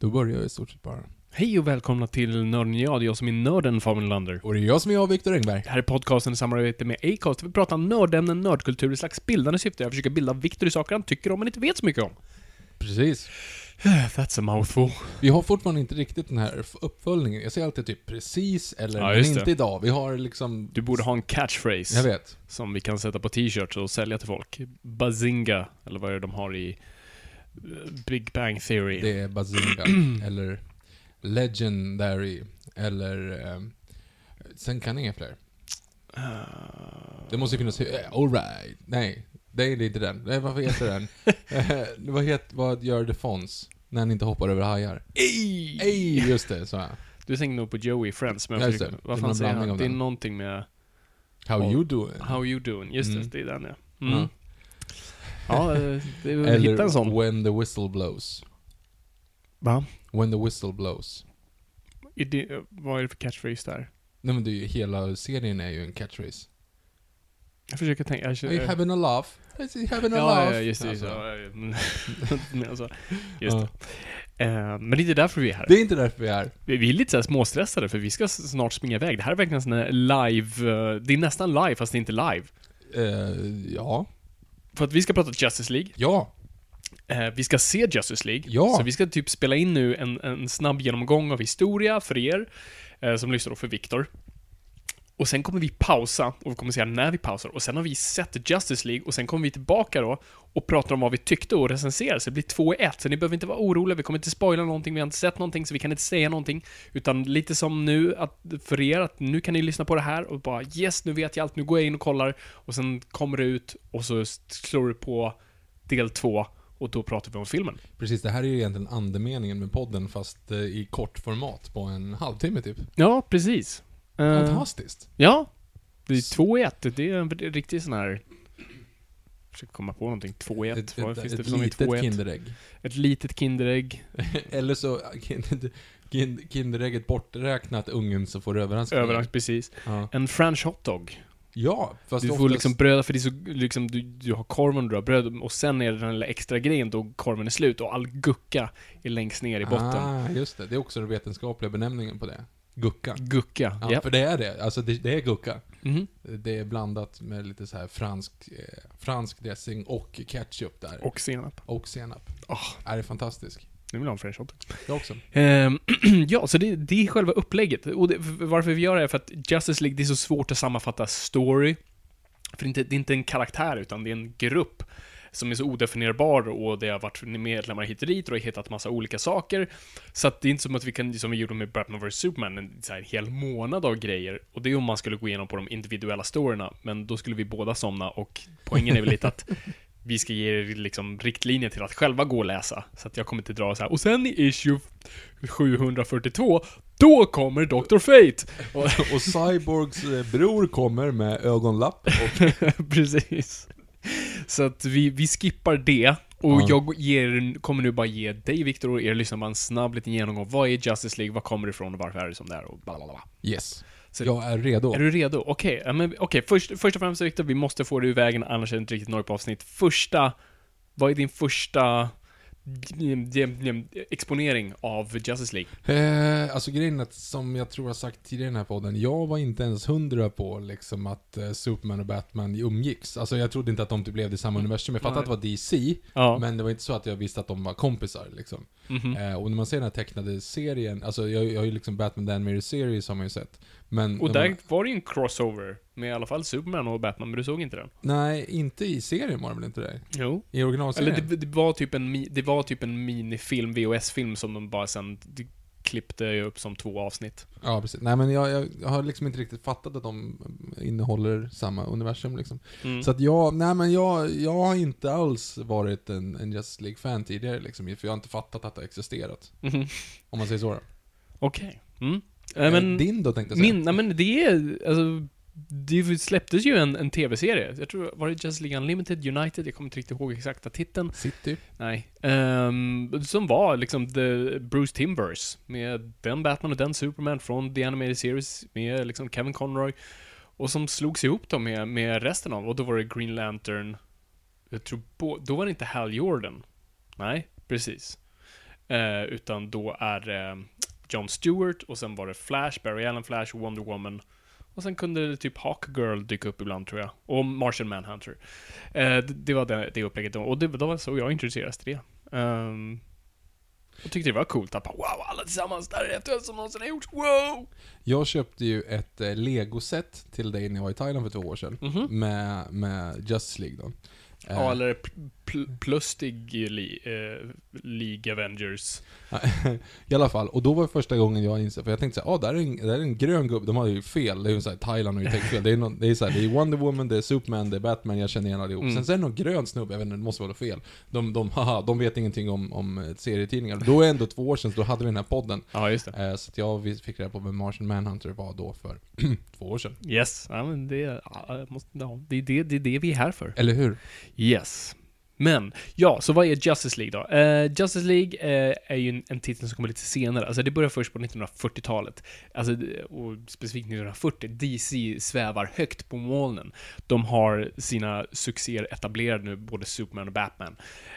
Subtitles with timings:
[0.00, 0.98] Då börjar jag i stort sett bara.
[1.30, 4.40] Hej och välkomna till Nörden jag, det är jag som är nörden Fabian Lander.
[4.42, 5.60] Och det är jag som är jag, Viktor Engberg.
[5.64, 7.42] Det här är podcasten i samarbete med Acast.
[7.42, 9.82] Vi pratar nördämnen, nördkultur i slags bildande syfte.
[9.82, 12.10] Jag försöker bilda Viktor i saker han tycker om men inte vet så mycket om.
[12.78, 13.28] Precis.
[13.82, 14.90] That's a mouthful.
[15.20, 17.42] Vi har fortfarande inte riktigt den här uppföljningen.
[17.42, 19.50] Jag säger alltid typ precis eller Ja, men inte det.
[19.50, 19.80] idag.
[19.82, 20.70] Vi har liksom...
[20.72, 21.96] Du borde ha en catchphrase.
[21.96, 22.38] Jag vet.
[22.48, 24.60] Som vi kan sätta på t-shirts och sälja till folk.
[24.82, 26.78] Bazinga, eller vad är det de har i
[28.06, 29.00] Big Bang Theory.
[29.00, 29.84] Det är Bazinga.
[30.26, 30.60] eller
[31.20, 32.42] Legendary.
[32.76, 33.46] Eller...
[33.54, 33.72] ehm,
[34.56, 35.36] sen kan inga fler.
[37.30, 37.80] Det måste ju finnas...
[37.80, 38.78] eh, Alright.
[38.86, 39.26] Nej.
[39.52, 40.22] Det är inte den.
[40.26, 41.08] Nej, vad heter den?
[41.52, 43.70] Eh, vad, heter, vad gör The Fonz?
[43.88, 45.02] När han inte hoppar över hajar.
[45.14, 45.78] Ey!
[45.80, 46.66] Ej, just det.
[46.66, 46.90] Så här.
[47.26, 49.76] Du tänkte nog på Joey Friends, men Ja, jag försöker, vad fan säger han?
[49.78, 50.64] Det är någonting med
[51.46, 51.70] How Ja.
[51.72, 52.20] you doing?
[52.20, 52.94] How you doing?
[52.94, 53.22] Just Mm.
[53.22, 54.06] det, det är den ja.
[54.06, 54.18] Mm.
[54.18, 54.28] Ja.
[55.52, 57.18] Ja, eh, det hitta en sån.
[57.18, 58.44] When the whistle blows.
[59.58, 59.84] Va?
[60.12, 61.26] When the whistle blows.
[62.14, 63.90] Det, eh, vad är det för catchphrase där?
[64.20, 66.46] Nej men det är ju, hela serien är ju en catchphrase.
[67.70, 69.28] Jag försöker tänka, jag, Are you having a laugh?
[69.58, 70.54] Is he having a ja, laugh?
[70.54, 70.88] ja, just det.
[70.88, 71.18] Just, Alltså.
[72.30, 72.88] ja, men alltså,
[73.40, 73.68] just Ja.
[74.36, 74.44] det.
[74.44, 75.66] Eh, men det är inte därför vi är här.
[75.68, 76.50] Det är inte därför vi är här.
[76.64, 79.16] Vi vi är lite så här småstressade för vi ska snart springa iväg.
[79.18, 82.12] Det här är verkligen sån live, eh, det är nästan live fast det är inte
[82.12, 82.42] live.
[82.94, 84.06] Eh, ja.
[84.80, 85.90] För att vi ska prata Justice League.
[85.96, 86.32] Ja.
[87.08, 88.44] Eh, vi ska se Justice League.
[88.46, 88.74] Ja.
[88.76, 92.48] Så vi ska typ spela in nu en, en snabb genomgång av historia för er,
[93.00, 94.10] eh, som lyssnar och för Viktor.
[95.20, 97.48] Och sen kommer vi pausa, och vi kommer säga när vi pausar.
[97.54, 100.22] Och sen har vi sett Justice League, och sen kommer vi tillbaka då
[100.52, 102.18] och pratar om vad vi tyckte och recenserar.
[102.18, 103.96] Så det blir två i ett, så ni behöver inte vara oroliga.
[103.96, 106.28] Vi kommer inte spoila någonting, vi har inte sett någonting, så vi kan inte säga
[106.28, 106.64] någonting.
[106.92, 110.24] Utan lite som nu, att för er, att nu kan ni lyssna på det här
[110.24, 112.36] och bara yes, nu vet jag allt, nu går jag in och kollar.
[112.40, 115.34] Och sen kommer det ut, och så slår du på
[115.82, 116.46] del två,
[116.78, 117.78] och då pratar vi om filmen.
[117.98, 121.80] Precis, det här är ju egentligen andemeningen med podden fast eh, i kort format på
[121.80, 122.76] en halvtimme typ.
[122.94, 123.82] Ja, precis.
[124.20, 125.08] Eh, Fantastiskt.
[125.16, 125.50] Ja.
[126.06, 126.86] Det är två i ett.
[126.96, 128.22] Det är en riktig sån här...
[128.56, 130.32] Jag försöker komma på någonting.
[130.38, 130.78] Två i ett.
[130.78, 132.00] Ett, Vad ett, finns det ett för som är litet i ett?
[132.02, 132.42] Kinderägg.
[132.82, 134.04] Ett litet Kinderägg.
[134.50, 135.70] Eller så, kind-
[136.10, 138.62] kind- Kinderägget borträknat ungen så får du.
[138.62, 139.70] Överraskning, precis.
[139.86, 140.08] Ja.
[140.12, 141.22] En French hotdog.
[141.54, 144.44] ja, fast Du får oftast- liksom bröd, för det är så, liksom, du, du har
[144.44, 147.50] korven, du har bröd, och sen är det den lilla extra grejen då korven är
[147.50, 148.70] slut, och all gucka
[149.02, 150.02] är längst ner i botten.
[150.02, 150.66] Ah, just det.
[150.66, 152.44] Det är också den vetenskapliga benämningen på det.
[152.80, 153.14] Gucka.
[153.18, 153.78] Gucka.
[153.82, 154.00] Ja, Ja.
[154.00, 154.62] för det är det.
[154.64, 155.60] Alltså det, det är gucka.
[155.82, 156.06] Mhm.
[156.22, 158.64] Det är blandat med lite så här fransk, eh,
[158.98, 161.04] fransk dressing och ketchup där.
[161.04, 161.60] Och senap.
[161.66, 162.30] Och senap.
[162.48, 162.58] Ah.
[162.84, 163.60] Är det fantastiskt.
[163.92, 164.56] Nu vill jag ha en French hotdog.
[164.88, 165.14] Jag också.
[165.32, 165.78] Ehm,
[166.28, 167.86] ja, så det, det är själva upplägget.
[167.86, 170.50] Och det, varför vi gör det är för att Justice League, det är så svårt
[170.50, 171.76] att sammanfatta story.
[172.50, 174.82] För det är inte, det är inte en karaktär, utan det är en grupp
[175.32, 178.90] som är så odefinierbar och det har varit medlemmar hit och dit och hittat massa
[178.90, 179.68] olika saker.
[180.12, 182.14] Så att det är inte som att vi kan, som vi gjorde med Batman vs
[182.14, 184.40] Superman, en så här hel månad av grejer.
[184.52, 187.36] Och det är om man skulle gå igenom på de individuella storyna, men då skulle
[187.36, 189.50] vi båda somna och poängen är väl lite att
[190.02, 192.84] vi ska ge er liksom riktlinjer till att själva gå och läsa.
[192.96, 193.92] Så att jag kommer inte dra så här.
[193.92, 194.80] Och sen i issue
[195.48, 196.64] 742,
[196.98, 197.98] då kommer Dr.
[197.98, 198.52] Fate!
[198.74, 202.90] Och, Och Cyborgs eh, bror kommer med ögonlapp och...
[202.90, 203.68] precis.
[204.46, 206.14] Så att vi, vi skippar det.
[206.42, 206.66] Och Ja.
[206.68, 210.48] jag ger, kommer nu bara ge dig, Viktor, och er lyssnare en snabb liten genomgång.
[210.48, 211.34] Vad är Justice League?
[211.34, 211.94] Vad kommer det ifrån?
[211.94, 212.64] Och varför är det som det är?
[212.64, 212.80] Och.
[213.42, 213.84] Yes.
[214.10, 214.94] Så- Jag är redo.
[214.94, 215.44] Är du redo?
[215.46, 216.42] Okej, men okej.
[216.48, 218.94] Först, först och främst Viktor, vi måste få det ur vägen, annars är det inte
[218.94, 219.62] riktigt något på avsnitt.
[219.62, 220.32] Första,
[220.94, 222.08] vad är din första
[224.10, 225.70] exponering av Justice League?
[226.44, 229.00] Eh, alltså grejen är att, som jag tror jag sagt tidigare i den här podden,
[229.00, 233.16] jag var inte ens hundra på liksom att eh, Superman och Batman umgicks.
[233.16, 234.94] Alltså jag trodde inte att de typ levde i samma universum.
[234.94, 235.34] Jag fattade Nej.
[235.34, 236.38] att det var DC, Ja.
[236.40, 238.66] men det var inte så att jag visste att de var kompisar liksom.
[238.88, 239.16] Mhm.
[239.16, 241.96] Eh, och när man ser den här tecknade serien, alltså jag, jag har ju liksom
[241.96, 243.60] Batman The Animated Series har man ju sett.
[243.92, 247.00] Men Och där man, var det ju en crossover med i alla fall Superman och
[247.00, 247.88] Batman, men du såg inte den?
[248.00, 250.00] Nej, inte i serien var det väl inte det?
[250.10, 250.42] Jo.
[250.50, 251.14] I originalserien?
[251.14, 254.86] Eller det, det, var typ en, det var typ en minifilm, VHS-film, som de bara
[254.86, 255.18] sen
[255.82, 257.46] klippte upp som två avsnitt.
[257.62, 258.00] Ja, precis.
[258.00, 260.38] Nej men jag, jag, jag har liksom inte riktigt fattat att de
[260.80, 262.58] innehåller samma universum liksom.
[262.84, 263.02] Mm.
[263.02, 267.24] Så att jag, nej men jag, jag har inte alls varit en, en Justice League-fan
[267.24, 269.52] tidigare liksom, för jag har inte fattat att det har existerat.
[269.60, 269.86] Mhm.
[270.30, 270.80] Om man säger så då.
[271.38, 271.80] Okej.
[272.00, 272.20] Mm.
[272.56, 273.74] Äh, men, Din då tänkte jag säga.
[273.74, 275.26] min, nej men det är, alltså,
[275.68, 277.74] det släpptes ju en, en tv-serie.
[277.78, 279.66] Jag tror, var det Just League Unlimited, United?
[279.66, 281.12] Jag kommer inte riktigt ihåg exakta titeln.
[281.12, 281.56] City.
[281.78, 282.08] Nej.
[282.22, 285.58] Ehm, som var liksom the Bruce Timbers.
[285.66, 288.66] Med den Batman och den Superman från The Animated Series.
[288.72, 289.92] Med liksom Kevin Conroy.
[290.56, 293.96] Och som slogs ihop då med, med resten av, och då var det Green Lantern.
[294.68, 296.62] Jag tror på, då var det inte Hal Jordan.
[297.16, 298.18] Nej, precis.
[298.88, 300.64] Eh, utan då är det
[301.12, 304.20] John Stewart och sen var det Flash, Barry Allen Flash, Wonder Woman.
[304.74, 307.10] Och sen kunde det typ Hawk Girl dyka upp ibland tror jag.
[307.26, 308.36] Och Martian Manhunter.
[308.94, 310.36] Eh, det, det var det, det upplägget.
[310.36, 311.98] Och det, då var så jag introducerades till
[312.30, 312.36] det.
[312.38, 313.00] Um,
[314.04, 316.46] och tyckte det var coolt att bara, wow, alla tillsammans, det här är det häftigaste
[316.46, 317.66] som någonsin har gjorts, wow!
[318.04, 321.48] Jag köpte ju ett eh, Lego-set till dig när jag var i Thailand för två
[321.48, 321.78] år sedan.
[321.80, 322.18] Mhm.
[322.20, 323.86] Med, med Justice League då.
[323.86, 324.96] Eh, Ja, eller
[325.50, 327.48] pl- pl- plustig li, eh,
[327.82, 329.02] League Avengers.
[330.06, 332.34] I alla fall, och då var det första gången jag insåg, för jag tänkte såhär,
[332.34, 334.54] ah, där är en, där är en grön gubbe, de hade ju fel, det är
[334.54, 335.62] ju såhär, Thailand har ju tänkt fel.
[335.62, 337.80] Det är, någon, det är såhär, det är Wonder Woman, det är Superman, det är
[337.80, 338.82] Batman, jag känner igen allihop.
[338.82, 338.94] Mm.
[338.94, 340.80] Sen så är det någon grön snubbe, jag vet inte, det måste vara fel.
[341.10, 343.82] De, de, haha, de vet ingenting om, om eh, serietidningar.
[343.86, 345.62] Då är det ändå två år sedan, så då hade vi den här podden.
[345.72, 346.28] Ja, just det.
[346.28, 348.98] Eh, så att jag fick reda på vem Martian Manhunter var då för
[349.58, 349.96] två år sedan.
[350.06, 351.20] Yes, ja, men det,
[351.68, 353.54] måste, ja, det, är det, det är det vi är här för.
[353.56, 353.98] Eller hur?
[354.36, 354.96] Yes.
[355.42, 357.36] Men, ja, så vad är Justice League då?
[357.36, 360.46] Eh, Justice League eh, är ju en, en titel som kommer lite senare.
[360.46, 362.24] Alltså det börjar först på 1940-talet.
[362.54, 362.72] Alltså,
[363.10, 364.48] och specifikt 1940.
[364.48, 366.72] DC svävar högt på molnen.
[367.06, 370.76] De har sina succéer etablerade nu, både Superman och Batman.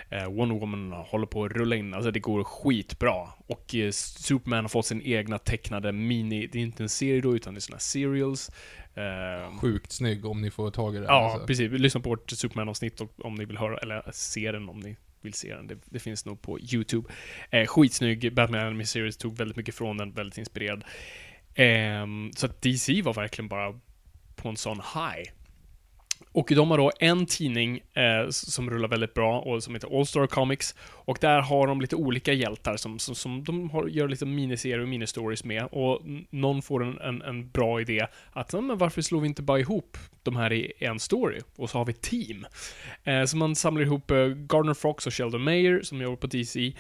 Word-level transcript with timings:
Eh, 0.10 0.32
Wonder 0.32 0.56
Woman 0.56 0.92
håller 0.92 1.26
på 1.26 1.46
att 1.46 1.52
rulla 1.52 1.76
in, 1.76 1.94
alltså 1.94 2.12
det 2.12 2.20
går 2.20 2.44
skitbra. 2.44 3.28
Och 3.48 3.76
eh, 3.76 3.92
Superman 3.92 4.64
har 4.64 4.70
fått 4.70 4.86
sin 4.86 5.02
egna 5.02 5.38
tecknade 5.38 5.92
mini, 5.92 6.48
det 6.48 6.60
är 6.60 6.64
inte 6.64 6.84
en 6.84 6.90
serie 6.90 7.22
då, 7.22 7.36
utan 7.36 7.54
det 7.54 7.58
är 7.58 7.62
såna 7.62 7.76
här 7.76 7.82
serials. 7.82 8.52
Eh, 8.96 9.60
Sjukt 9.60 9.92
snygg 9.92 10.26
om 10.26 10.42
ni 10.42 10.52
får 10.52 10.72
tag 10.72 10.96
i 10.96 11.00
det. 11.00 11.06
Ja, 11.06 11.32
alltså. 11.32 11.48
precis. 11.48 11.72
Lyssna 11.72 12.02
på 12.02 12.10
vårt 12.10 12.32
Superman-avsnitt 12.32 13.02
om 13.18 13.36
ni 13.36 13.46
vill 13.46 13.58
höra, 13.58 13.78
eller 13.78 14.04
se 14.12 14.52
den 14.52 14.70
om 14.70 14.80
ni 14.80 14.96
vill 15.22 15.34
se 15.34 15.56
den. 15.56 15.68
Det, 15.68 15.78
det 15.86 16.00
finns 16.00 16.26
nog 16.26 16.42
på 16.42 16.60
YouTube. 16.60 17.10
Eh, 17.50 17.68
skitsnygg. 17.68 18.34
Batman 18.34 18.62
Anime 18.62 18.86
Series 18.86 19.18
tog 19.18 19.38
väldigt 19.38 19.58
mycket 19.58 19.76
från 19.76 19.98
den, 19.98 20.12
väldigt 20.12 20.38
inspirerad. 20.38 20.84
Ehm, 21.56 22.32
så 22.36 22.46
att 22.46 22.62
DC 22.62 23.02
var 23.02 23.14
verkligen 23.14 23.50
bara 23.50 23.80
på 24.36 24.50
en 24.50 24.58
sån 24.58 24.78
high. 24.78 25.32
Och 26.34 26.52
de 26.56 26.72
har 26.72 26.78
då 26.78 26.92
en 27.00 27.26
tidning 27.26 27.82
eh, 27.94 28.30
som 28.30 28.70
rullar 28.70 28.88
väldigt 28.88 29.14
bra 29.14 29.40
och 29.40 29.64
som 29.64 29.74
heter 29.74 30.00
All 30.00 30.06
Star 30.06 30.28
Comics. 30.28 30.76
Och 30.82 31.18
där 31.22 31.42
har 31.42 31.68
de 31.68 31.82
lite 31.82 31.96
olika 31.96 32.34
hjältar 32.34 32.78
som, 32.78 33.00
som, 33.00 33.16
som 33.16 33.44
de 33.44 33.70
har, 33.70 33.88
gör 33.88 34.08
lite 34.08 34.26
miniserier 34.26 34.80
och 34.80 34.88
ministories 34.88 35.44
med. 35.44 35.68
Och 35.72 36.02
någon 36.30 36.62
får 36.62 36.84
en, 36.84 37.00
en, 37.00 37.22
en 37.22 37.50
bra 37.50 37.82
idé 37.82 38.08
att, 38.32 38.54
men 38.54 38.78
varför 38.78 39.02
slår 39.02 39.22
vi 39.22 39.28
inte 39.28 39.42
bara 39.42 39.60
ihop 39.60 39.98
de 40.24 40.36
här 40.36 40.54
i 40.54 40.74
en 40.80 41.00
story? 41.00 41.40
Och 41.56 41.70
så 41.70 41.78
har 41.78 41.86
vi 41.86 41.92
ett 41.92 42.02
team. 42.02 42.46
Eh, 43.04 43.26
så 43.26 43.38
man 43.38 43.56
samlar 43.56 43.84
ihop 43.84 44.12
eh, 44.12 44.26
Gardner 44.26 44.74
Fox 44.74 45.08
och 45.08 45.14
Sheldon 45.14 45.44
Mayer 45.44 45.82
som 45.82 46.02
jobbar 46.02 46.16
på 46.18 46.28
DC. 46.28 46.74